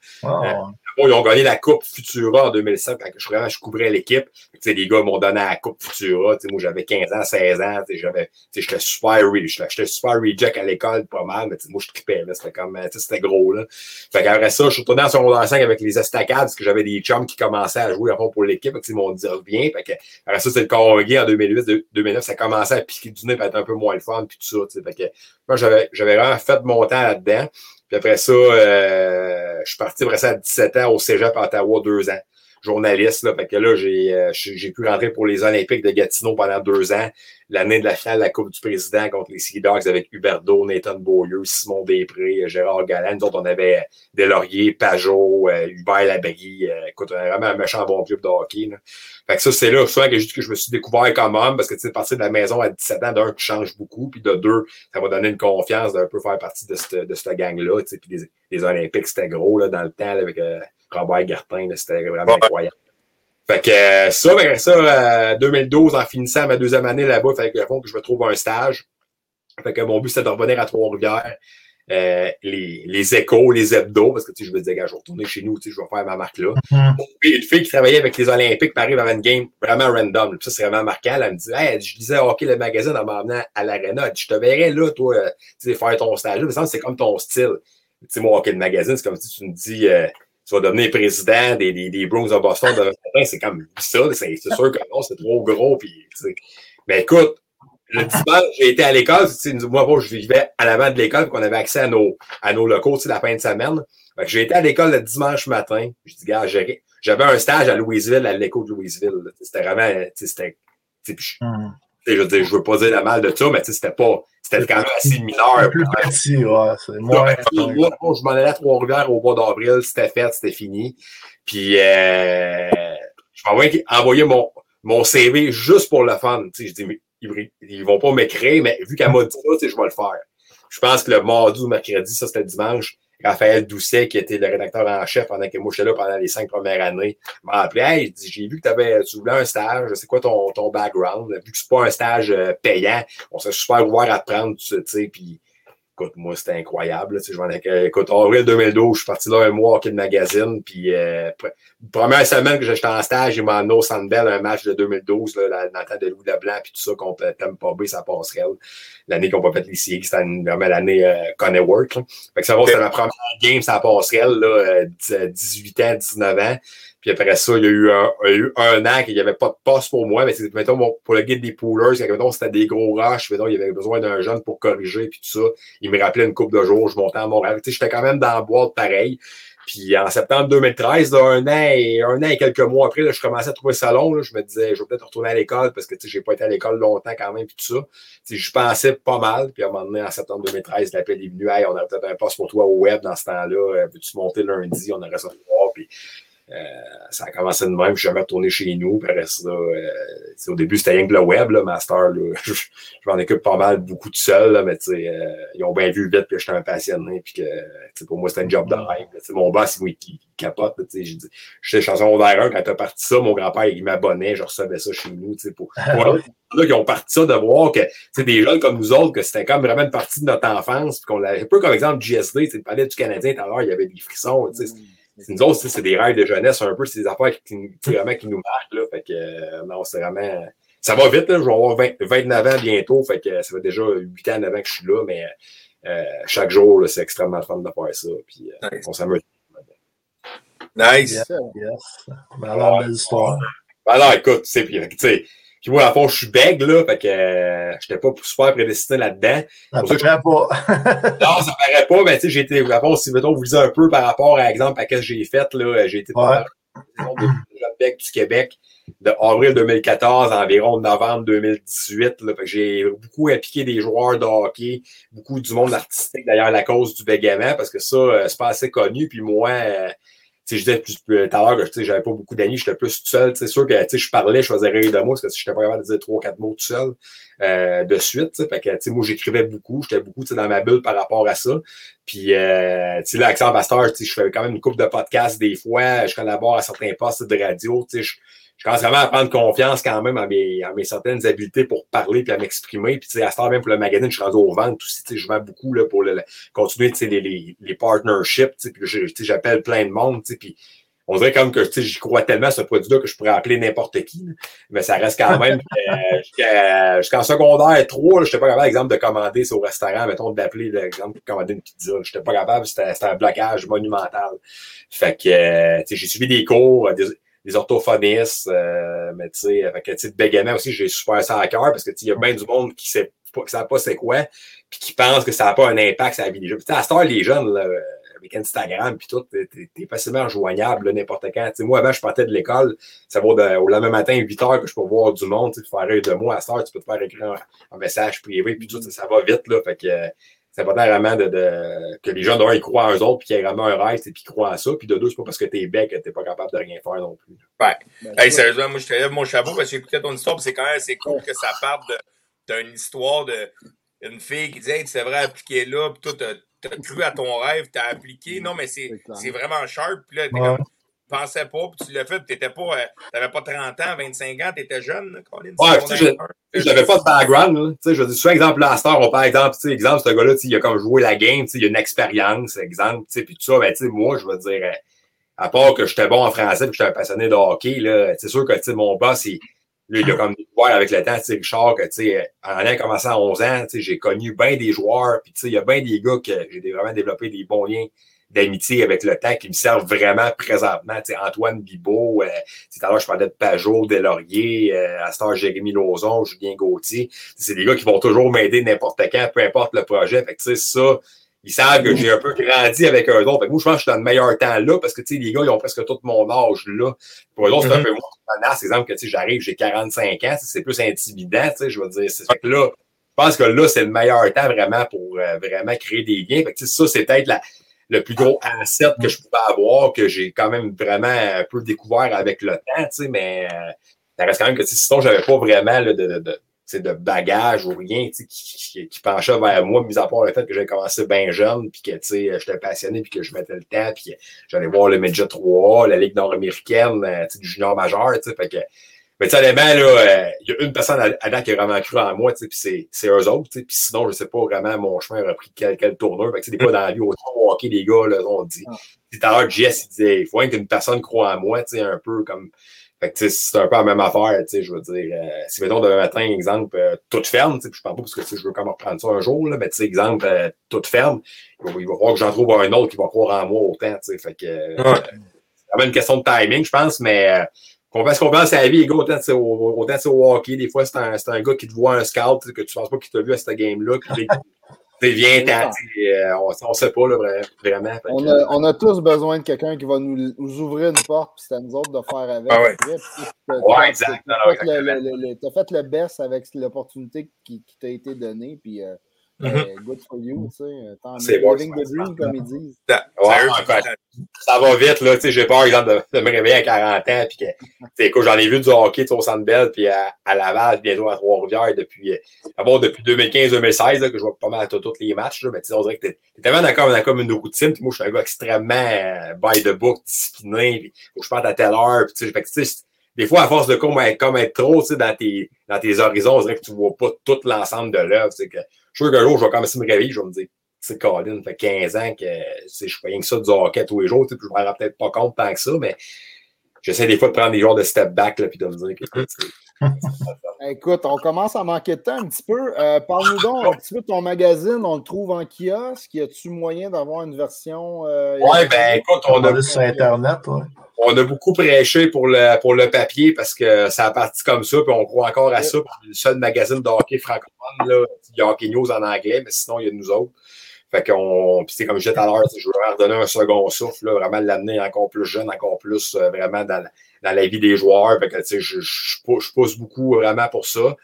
[0.99, 4.25] Euh, ils ont gagné la Coupe Futura en 2007 quand je, je couvrais l'équipe.
[4.65, 6.37] Les gars m'ont donné la Coupe Futura.
[6.49, 7.83] moi, j'avais 15 ans, 16 ans.
[7.89, 12.23] J'étais super, j'étais super reject à l'école, pas mal, mais moi, je trippais.
[12.33, 13.53] C'était comme c'était gros.
[13.53, 13.65] Là.
[13.69, 16.83] Fait qu'après ça, je suis retourné en secondaire 5 avec les estacades parce que j'avais
[16.83, 18.75] des chums qui commençaient à jouer à fond pour l'équipe.
[18.87, 19.69] Ils m'ont dit reviens.
[19.75, 19.93] Fait que,
[20.25, 22.23] après ça, c'est le Corrigan en 2008, 2009.
[22.23, 24.67] Ça commençait à piquer du nez, pour être un peu moins le fun, puis tout
[24.69, 24.81] ça.
[24.83, 25.03] Fait que,
[25.47, 27.49] moi, j'avais vraiment fait mon temps là-dedans.
[27.93, 31.43] Puis après ça, euh, je suis parti après ça à 17 ans au Cégep à
[31.43, 32.17] Ottawa, deux ans.
[32.63, 33.35] Journaliste, là.
[33.35, 36.93] Fait que là, j'ai, euh, j'ai pu rentrer pour les Olympiques de Gatineau pendant deux
[36.93, 37.09] ans.
[37.49, 40.65] L'année de la finale de la Coupe du Président contre les Sea Dogs avec Huberdo,
[40.65, 43.17] Nathan Beaulieu, Simon Després, Gérard Galland.
[43.19, 46.69] Nous autres, on avait Delaurier, Pajot, euh, Hubert Labrie.
[46.69, 48.67] Euh, écoute, on vraiment un méchant bon club de hockey.
[48.71, 48.77] Là.
[49.27, 51.67] Fait que ça, c'est là souvent que, que je me suis découvert comme homme parce
[51.67, 54.21] que tu sais, partir de la maison à 17 ans, d'un, tu changes beaucoup, puis
[54.21, 57.37] de deux, ça va donner une confiance d'un peu faire partie de cette, de cette
[57.37, 57.81] gang-là.
[57.83, 60.59] Puis les, les Olympiques, c'était gros là, dans le temps là, avec euh,
[60.93, 62.75] Robert Gartin, c'était vraiment incroyable.
[63.45, 67.51] Fait que euh, ça, ben, ça, 2012, en finissant ma deuxième année là-bas, il fallait
[67.51, 68.85] que, que je me trouve un stage.
[69.61, 71.35] Fait que mon but, c'était de revenir à Trois-Rivières.
[71.91, 74.97] Euh, les, les échos, les hebdos, parce que tu sais, je me disais, je vais
[74.97, 76.53] retourner chez nous, tu sais, je vais faire ma marque là.
[76.71, 76.91] Mm
[77.23, 80.37] une fille qui travaillait avec les Olympiques arrive à une game vraiment random.
[80.41, 81.17] ça, c'est vraiment marquant.
[81.21, 84.11] Elle me dit, hey, je disais, OK, le magazine en m'emmenant à l'aréna.
[84.13, 85.15] Je te verrais là, toi,
[85.59, 86.65] tu sais, faire ton stage là.
[86.65, 87.57] c'est comme ton style.
[88.01, 90.07] Tu sais, moi, OK, le magazine, c'est comme si tu me dis, euh,
[90.45, 92.91] tu vas devenir président des, des, des Bruins de Boston de
[93.25, 95.77] c'est comme ça, c'est sûr que non, c'est trop gros.
[95.77, 96.07] Puis,
[96.87, 97.35] mais écoute,
[97.89, 99.27] le dimanche, j'ai été à l'école.
[99.69, 102.99] Moi, je vivais à l'avant de l'école, qu'on avait accès à nos, à nos locaux
[103.05, 103.81] la fin de semaine.
[104.25, 105.89] J'ai été à l'école le dimanche matin.
[106.05, 109.11] Je dis, gars, j'avais un stage à Louisville, à l'école de Louisville.
[109.41, 110.57] C'était vraiment, c'était.
[112.05, 114.65] Je veux dire, je veux pas dire la mal de ça, mais c'était pas, c'était
[114.65, 115.69] quand même assez mineur.
[115.71, 116.99] Plus petit, ouais, c'est.
[116.99, 120.95] Moi, je m'en allais à Trois-Rivières au mois d'avril, c'était fait, c'était fini.
[121.45, 122.69] Puis, euh,
[123.33, 124.49] je m'envoyais envoyer mon,
[124.83, 126.43] mon CV juste pour le fun.
[126.53, 129.67] Tu sais, je dis, ils, ils vont pas m'écrire, mais vu qu'elle m'a dit ça,
[129.67, 130.19] je vais le faire.
[130.69, 134.47] Je pense que le mardi ou mercredi, ça c'était dimanche, Raphaël Doucet, qui était le
[134.47, 137.81] rédacteur en chef pendant que moi j'étais là pendant les cinq premières années, m'a appelé
[137.81, 141.31] Hey, j'ai vu que avais, tu voulais un stage, c'est quoi ton, ton background?
[141.45, 144.55] Vu que c'est pas un stage euh, payant, on s'est super ouvert à te prendre,
[144.57, 145.39] tu sais, puis
[145.93, 147.21] écoute, moi, c'était incroyable.
[147.21, 150.63] Tu sais, je écoute, en avril 2012, je suis parti là un mois au magazine.
[150.63, 151.29] Puis, euh,
[151.91, 155.35] première semaine que j'étais en stage, il m'a amené au Sandbell un match de 2012,
[155.35, 158.55] là, dans le temps de Louis Leblanc, puis tout ça, contre Tampa Bay, ça passerelle.
[159.07, 161.93] L'année qu'on pas fait séries, c'était vraiment l'année euh, Work.
[161.93, 164.85] Fait que ça va, c'était ma première game, ça passerelle, là,
[165.27, 166.57] 18 euh, ans, 19 ans.
[167.03, 169.13] Puis après ça, il y a eu un, il y a eu un an qu'il
[169.13, 170.23] n'y avait pas de poste pour moi.
[170.23, 173.29] Mais mettons, pour le guide des poolers, c'était des gros rushs.
[173.29, 175.45] Mettons, il y avait besoin d'un jeune pour corriger, puis tout ça.
[175.81, 177.59] Il me rappelait une coupe de jours, je montais à Montréal.
[177.61, 179.19] Tu sais, j'étais quand même dans la boîte pareil.
[179.67, 183.49] Puis en septembre 2013, un, an et, un an et quelques mois après, je commençais
[183.49, 184.21] à trouver ça long.
[184.21, 186.45] je me disais, je vais peut-être retourner à l'école parce que je n'ai pas été
[186.45, 187.85] à l'école longtemps quand même, puis tout ça.
[188.29, 189.51] je pensais pas mal.
[189.51, 192.05] Puis à un moment donné, en septembre 2013, l'appel est venu, hey, on a peut-être
[192.05, 193.87] un poste pour toi au web dans ce temps-là.
[193.87, 194.93] Veux-tu monter lundi?
[194.93, 195.71] On aurait ça voir.
[195.73, 195.89] Puis
[197.13, 198.99] ça a commencé de même, je suis jamais retourné chez nous.
[198.99, 199.89] Puis ça, euh,
[200.47, 202.09] au début, c'était rien que le web, là, Master.
[202.09, 202.53] Là, je,
[203.05, 206.27] m'en occupe pas mal, beaucoup tout seul, là, mais euh, ils ont bien vu vite
[206.27, 209.07] que j'étais un passionné, puis que pour moi, c'était un job de rêve.
[209.29, 210.75] Mon boss, il, il capote.
[211.61, 214.91] J'étais chanson vers 1 quand t'as parti ça, mon grand-père, il m'abonnait, je recevais ça
[214.91, 215.35] chez nous.
[215.55, 216.19] Pour, pour
[216.55, 219.45] là, qui ont parti ça de voir que des jeunes comme nous autres, que c'était
[219.45, 222.49] comme vraiment une partie de notre enfance, puis qu'on l'avait un peu comme exemple GSD,
[222.53, 224.51] le palais du Canadien, tout à l'heure, il y avait des frissons.
[224.53, 224.65] sais
[225.29, 228.27] nous autres, c'est des rêves de jeunesse un peu, c'est des affaires qui, vraiment qui
[228.27, 228.73] nous marquent.
[228.73, 230.47] Là, fait que, euh, non, c'est vraiment.
[230.81, 233.83] Ça va vite, là, je vais avoir 29 ans bientôt, fait que ça fait déjà
[233.83, 235.25] 8 ans avant que je suis là, mais
[235.85, 238.09] euh, chaque jour, c'est extrêmement fun de faire ça.
[238.27, 238.87] Puis, euh, nice.
[238.87, 239.21] on s'amuse.
[240.75, 241.13] Nice.
[241.13, 241.31] Yes.
[241.55, 242.09] yes.
[242.39, 243.37] Ben alors, belle histoire.
[243.85, 245.25] Ben alors, écoute, tu sais,
[245.63, 248.97] puis moi, à fond, je suis bègue, là, fait que euh, j'étais pas super prédestiné
[248.97, 249.43] là-dedans.
[249.71, 250.49] Ça paraît pas.
[251.21, 253.57] non, ça paraît pas, mais tu sais, j'ai été, à fond, si mettons, vous lisez
[253.57, 256.43] un peu par rapport à exemple à ce que j'ai fait, là, j'ai été ouais.
[256.97, 258.59] dans le bec du Québec
[258.99, 262.21] de avril 2014 à environ novembre 2018.
[262.21, 264.81] Là, fait que j'ai beaucoup impliqué des joueurs de hockey,
[265.13, 268.37] beaucoup du monde artistique d'ailleurs à la cause du bégaiement, parce que ça, euh, c'est
[268.37, 269.07] pas assez connu.
[269.07, 269.89] Puis moi, euh,
[270.49, 273.35] je disais tout à l'heure que j'avais pas beaucoup d'amis, j'étais plus tout seul.
[273.35, 275.83] C'est sûr que je parlais, je faisais rire de moi, parce que j'étais pas capable
[275.83, 276.93] de dire trois, quatre mots tout seul
[277.41, 278.35] euh, de suite.
[278.49, 281.61] Fait que moi, j'écrivais beaucoup, j'étais beaucoup dans ma bulle par rapport à ça.
[282.05, 286.05] Puis euh, là, Accent Master, je fais quand même une couple de podcasts des fois,
[286.07, 287.87] je collabore à certains postes de radio.
[287.93, 288.13] Je
[288.57, 291.85] je commence vraiment à prendre confiance quand même à mes, à mes certaines habiletés pour
[291.87, 292.97] parler puis à m'exprimer.
[292.97, 294.81] Puis, tu sais, à ce temps même pour le magazine, je suis rendu au ventes
[294.81, 295.03] aussi.
[295.03, 296.21] Tu sais, je vends beaucoup là, pour le,
[296.53, 298.55] continuer tu sais, les, les, les partnerships.
[298.57, 300.23] Tu sais, puis j'appelle plein de monde.
[300.23, 300.55] Tu sais, puis
[301.07, 303.31] on dirait comme que tu sais, j'y crois tellement à ce produit-là que je pourrais
[303.31, 304.25] appeler n'importe qui.
[304.69, 305.59] Mais ça reste quand même
[306.39, 310.71] euh, jusqu'en secondaire 3, je n'étais pas capable, exemple, de commander au restaurant, mettons, d'appeler,
[310.77, 311.91] exemple, de commander une pizza.
[312.01, 314.31] Je n'étais pas capable, c'était un blocage monumental.
[314.89, 317.07] Fait que euh, j'ai suivi des cours, des,
[317.45, 321.47] des orthophonistes, euh, mais tu sais, avec un titre bégaiement aussi, j'ai super ça à
[321.47, 323.77] cœur parce que il y a bien du monde qui sait pas, qui sait pas
[323.79, 324.27] c'est quoi,
[324.69, 326.59] puis qui pense que ça n'a pas un impact sur la vie des jeunes.
[326.65, 327.67] Puis à ce temps, les jeunes, là,
[328.23, 331.51] avec Instagram, puis tout, t'es, es facilement joignable n'importe quand.
[331.53, 332.77] sais moi, avant, je partais de l'école,
[333.09, 335.61] ça va de, au lendemain matin, 8 heures, que je peux voir du monde, tu
[335.69, 336.37] faire rire de moi.
[336.37, 337.35] À cette heure, tu peux te faire écrire
[337.71, 339.61] un, message privé, puis tout, ça va vite, là.
[339.63, 339.87] Fait que
[340.53, 343.27] c'est important vraiment de, de, que les gens d'un, ils croient en eux autres, puis
[343.27, 344.69] qu'ils aient vraiment un rêve, puis qu'ils croient à ça.
[344.77, 346.79] Puis de deux, c'est pas parce que t'es bec que t'es pas capable de rien
[346.83, 347.35] faire non plus.
[347.59, 347.75] Ouais.
[348.03, 350.53] Ben, hey, sérieusement, moi, je te lève mon chapeau parce que j'écoutais ton histoire, c'est
[350.53, 351.91] quand même assez cool que ça parte
[352.47, 353.51] d'une histoire de
[354.01, 357.09] une fille qui dit Hey, tu devrais appliquer là, puis toi, t'as as cru à
[357.09, 358.39] ton rêve, t'as appliqué.
[358.39, 358.91] Non, mais c'est
[359.31, 360.01] vraiment sharp.
[360.07, 360.57] Puis là, t'es comme
[361.13, 364.41] pensais pas, puis tu l'as fait, puis t'étais pas, euh, t'avais pas 30 ans, 25
[364.41, 365.53] ans, t'étais jeune, Colin.
[365.59, 366.15] Ouais, tu sais,
[366.55, 369.55] j'avais pas de background, tu sais, je dis, souvent, exemple, la star, on parle, exemple,
[369.55, 371.67] tu sais, exemple, ce gars-là, il a comme joué la game, tu sais, il a
[371.67, 374.61] une expérience, exemple, tu sais, puis tout ça, ben, tu sais, moi, je veux dire,
[374.63, 374.73] euh,
[375.37, 378.29] à part que j'étais bon en français, puis j'étais un passionné de hockey, là, c'est
[378.29, 379.39] sûr que, tu sais, mon boss, il,
[379.89, 382.59] lui, il a comme découvert avec le temps, tu sais, Richard, que, tu sais, en
[382.59, 385.47] ayant commencé à 11 ans, tu sais, j'ai connu bien des joueurs, puis, tu sais,
[385.47, 387.85] il y a bien des gars que j'ai vraiment développé des bons liens
[388.33, 390.99] d'amitié avec le temps qui me servent vraiment présentement.
[391.03, 392.27] sais Antoine Bibot, euh,
[392.73, 397.09] tout à l'heure, je parlais de Pajot, Delaurier, euh, à Star Jérémy Lozon, Julien Gauthier.
[397.37, 400.23] C'est des gars qui vont toujours m'aider n'importe quand, peu importe le projet.
[400.23, 400.99] Fait que, ça,
[401.43, 403.41] ils savent que j'ai un peu grandi avec eux autres.
[403.41, 405.01] Fait que moi, je pense que je suis dans le meilleur temps là parce que
[405.09, 406.93] les gars, ils ont presque tout mon âge là.
[407.35, 407.83] Pour eux autres, c'est un mm-hmm.
[407.83, 408.63] peu moins menace.
[408.63, 412.09] Exemple que j'arrive, j'ai 45 ans, c'est plus intimidant, je veux dire.
[412.09, 415.75] Fait que là, je pense que là, c'est le meilleur temps vraiment pour euh, vraiment
[415.75, 416.43] créer des liens.
[416.43, 417.41] Fait que, ça, c'est peut-être la,
[417.93, 421.61] le plus gros asset que je pouvais avoir, que j'ai quand même vraiment un peu
[421.61, 423.71] découvert avec le temps, tu sais, mais euh,
[424.17, 427.75] ça reste quand même que sinon, j'avais pas vraiment de, de, de, de bagage ou
[427.75, 431.05] rien qui, qui, qui, penchait vers moi, mis à part le fait que j'ai commencé
[431.05, 434.15] bien jeune, puis que j'étais passionné, puis que je mettais le temps, puis
[434.47, 438.49] j'allais voir le Midget 3 la Ligue nord-américaine, euh, du junior majeur, tu sais, fait
[438.49, 438.57] que
[439.23, 441.79] mais tu sais, là, euh, il y a une personne à, à qui a vraiment
[441.81, 443.49] cru en moi, puis c'est, c'est eux autres.
[443.51, 446.33] Puis sinon, je sais pas vraiment mon chemin a pris quel, quel tourneur.
[446.33, 447.13] Fait que des fois, dans la vie, au
[447.49, 448.65] hockey, les gars, là, on dit.
[448.67, 448.75] Ah.
[449.11, 451.81] Tout à l'heure, Jess, il disait, il faut qu'une personne croit en moi, tu sais,
[451.81, 452.49] un peu comme.
[452.99, 455.17] Fait que c'est un peu la même affaire, tu sais, je veux dire.
[455.17, 458.15] Euh, si, mettons, demain matin, exemple, euh, toute ferme, tu sais, je parle pas parce
[458.15, 460.87] que je veux comme reprendre ça un jour, là, mais tu sais, exemple, euh, toute
[460.87, 461.21] ferme,
[461.65, 463.61] il va, il va falloir que j'en trouve un autre qui va croire en moi
[463.61, 464.17] autant, tu sais.
[464.17, 464.45] Fait que.
[464.45, 464.99] Ouais.
[465.03, 467.45] c'est vraiment une question de timing, je pense, mais
[467.93, 470.97] qu'on qu'on pense à la vie, gars, autant, au, autant au hockey, des fois, c'est
[470.97, 473.33] un, un, gars qui te voit un scout, que tu penses pas qu'il t'a vu
[473.33, 473.97] à cette game-là.
[475.01, 477.97] viens, euh, on ne sait pas, là, vraiment.
[478.05, 481.33] On a, on a, tous besoin de quelqu'un qui va nous, nous, ouvrir une porte,
[481.35, 482.51] puis c'est à nous autres de faire avec.
[482.51, 482.75] Ah ouais,
[483.47, 484.23] ouais exact.
[484.25, 488.95] Tu as, fait le best avec l'opportunité qui, qui t'a été donnée, puis euh,
[489.39, 489.83] Mm-hmm.
[489.83, 491.19] good for you, tu sais.
[491.19, 491.55] C'est bon.
[492.15, 492.77] comme ils disent.
[492.87, 493.05] Ça,
[494.41, 495.15] ça va vite, là.
[495.15, 498.23] Tu sais, j'ai peur, exemple, de, de, me réveiller à 40 ans, puis que, écoute,
[498.23, 501.75] j'en ai vu du hockey, au Centre Bell, puis à, à, Laval, bientôt à Trois-Rivières,
[501.75, 505.49] depuis, euh, bon, depuis 2015-2016, que je vois pas mal à tous les matchs, là,
[505.51, 507.91] mais tu sais, on dirait que t'es tellement d'accord dans comme une routine, puis moi,
[507.91, 511.45] je suis un gars extrêmement euh, by the book, discipliné, puis faut que je parte
[511.45, 512.83] à telle heure, puis tu sais, tu sais,
[513.15, 515.79] des fois, à force de comme être, comme être trop, tu sais, dans tes, dans
[515.79, 518.59] tes horizons, on dirait que tu vois pas tout l'ensemble de l'œuvre, tu sais, que,
[518.93, 520.47] suis sûr qu'un jour, je vais quand même me réveiller, je vais me dire,
[520.79, 524.01] c'est Colin, ça fait 15 ans que je fais rien que ça du hockey tous
[524.01, 525.95] les jours, puis je ne me rends peut-être pas compte tant que ça, mais
[526.83, 528.95] j'essaie des fois de prendre des jours de step back, là, puis de me dire
[528.95, 529.25] que.
[530.69, 532.73] Écoute, on commence à manquer de temps un petit peu.
[532.79, 534.81] Euh, Parle-nous donc un petit peu de ton magazine.
[534.85, 536.13] On le trouve en kiosque.
[536.13, 538.05] Y a-tu moyen d'avoir une version?
[538.05, 539.61] Euh, oui, ben écoute, on a.
[539.61, 540.61] sur Internet, ouais
[541.05, 544.63] on a beaucoup prêché pour le, pour le papier parce que ça a parti comme
[544.63, 545.79] ça, puis on croit encore à ça.
[546.07, 549.51] le seul magazine de hockey francophone, là, il y a Hockey News en anglais, mais
[549.51, 550.31] sinon, il y a nous autres.
[550.93, 553.67] Fait qu'on, c'est comme je disais tout à l'heure, je veux leur donner un second
[553.69, 556.85] souffle, là, vraiment l'amener encore plus jeune, encore plus euh, vraiment dans,
[557.23, 558.19] dans la vie des joueurs.
[558.19, 560.95] Fait que, je, je, je, pousse beaucoup vraiment pour ça.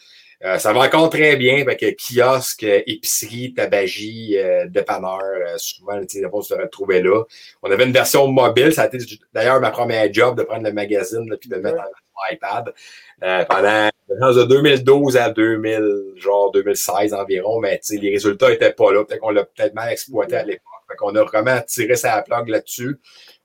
[0.45, 5.19] Euh, ça va encore très bien avec kiosque, épicerie, tabagie, euh, dépanneur.
[5.21, 7.23] Euh, souvent, tu on se retrouvait là.
[7.61, 8.71] On avait une version mobile.
[8.73, 8.99] Ça a été
[9.33, 11.83] d'ailleurs ma première job de prendre le magazine et de le mettre dans
[12.31, 12.73] iPad.
[13.23, 19.03] Euh, pendant de 2012 à 2000, genre 2016 environ, mais les résultats étaient pas là.
[19.03, 20.63] Peut-être qu'on l'a peut-être mal exploité à l'époque.
[20.89, 22.97] Fait qu'on a vraiment tiré sa plug là-dessus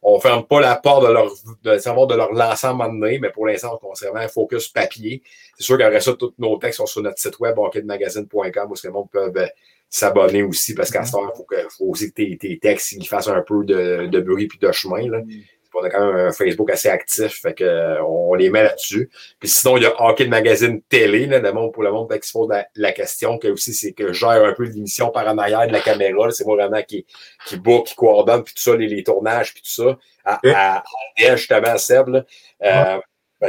[0.07, 1.33] on ferme pas la porte de leur,
[1.63, 5.23] de savoir de leur lancer à donné, mais pour l'instant, on s'est vraiment focus papier.
[5.57, 8.91] C'est sûr qu'après ça, tous nos textes sont sur notre site web, hockeymagazine.com, où le
[8.91, 9.47] monde peut euh,
[9.89, 13.09] s'abonner aussi, parce qu'à ce temps, il faut, faut, aussi que tes, tes textes ils
[13.09, 15.09] fassent un peu de, de bruit puis de chemin.
[15.09, 15.23] Là.
[15.75, 19.11] On a quand même un Facebook assez actif, fait que, on les met là-dessus.
[19.41, 22.29] Puis sinon, il y a Hockey Magazine Télé, là, le monde, pour le monde qui
[22.29, 25.39] se pose la, question, que aussi, c'est que je gère un peu l'émission par en
[25.39, 26.31] arrière de la caméra.
[26.31, 27.07] C'est moi vraiment qui,
[27.47, 31.37] qui book, qui coordonne, puis tout ça, les, les tournages, puis tout ça, à, à,
[31.37, 32.09] justement, à Seb.
[32.09, 32.25] Là.
[32.63, 33.01] Euh,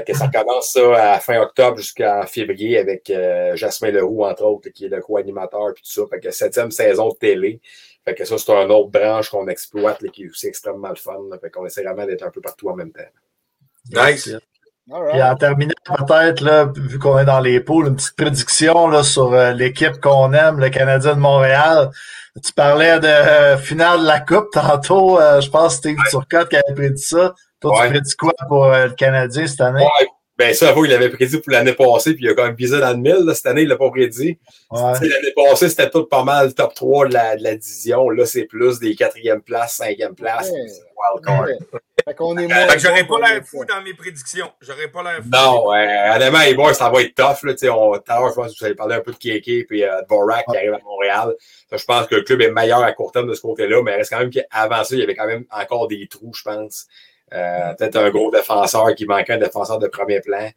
[0.03, 4.69] que ça commence ça à fin octobre jusqu'en février avec euh, Jasmin Leroux, entre autres,
[4.69, 6.01] qui est le co-animateur, puis tout ça.
[6.09, 7.61] Fait que septième saison de télé.
[8.06, 11.18] Fait que ça, c'est une autre branche qu'on exploite, qui est aussi extrêmement le fun.
[11.41, 13.01] Fait qu'on essaie vraiment d'être un peu partout en même temps.
[13.91, 14.30] Nice.
[14.88, 19.01] Et en terminant, peut-être, là, vu qu'on est dans les poules, une petite prédiction là,
[19.01, 21.89] sur euh, l'équipe qu'on aime, le Canadien de Montréal.
[22.43, 25.20] Tu parlais de euh, finale de la Coupe tantôt.
[25.20, 27.34] Euh, je pense que Steve Turcotte qui avait prédit ça.
[27.60, 29.88] Toi, tu prédis quoi pour le Canadien cette année?
[30.38, 32.91] Ben, ça, il l'avait prédit pour l'année passée, puis il a quand même visé dans
[32.91, 33.31] le mille.
[33.33, 34.38] Cette année, il l'a pas prédit.
[34.71, 38.09] L'année passée, c'était tout pas mal top 3 de la, de la division.
[38.09, 40.65] Là, c'est plus des quatrièmes places, cinquième places, ouais.
[41.13, 41.47] wildcard.
[42.03, 42.77] Fait qu'on est moins.
[42.77, 44.51] j'aurais pas l'air fou dans mes prédictions.
[44.61, 45.29] J'aurais pas l'air fou.
[45.31, 46.11] Non, ouais.
[46.13, 47.43] Honnêtement, les boys, ça va être tough.
[47.43, 49.65] Là, on, tout à l'heure, je pense que vous avez parlé un peu de Kéké
[49.69, 51.33] et euh, de Borak qui arrive à Montréal.
[51.69, 53.93] Ça, je pense que le club est meilleur à court terme de ce côté-là, mais
[53.93, 56.43] il reste quand même qu'avant ça, il y avait quand même encore des trous, je
[56.43, 56.88] pense.
[57.34, 60.49] Euh, peut-être un gros défenseur qui manquait un défenseur de premier plan.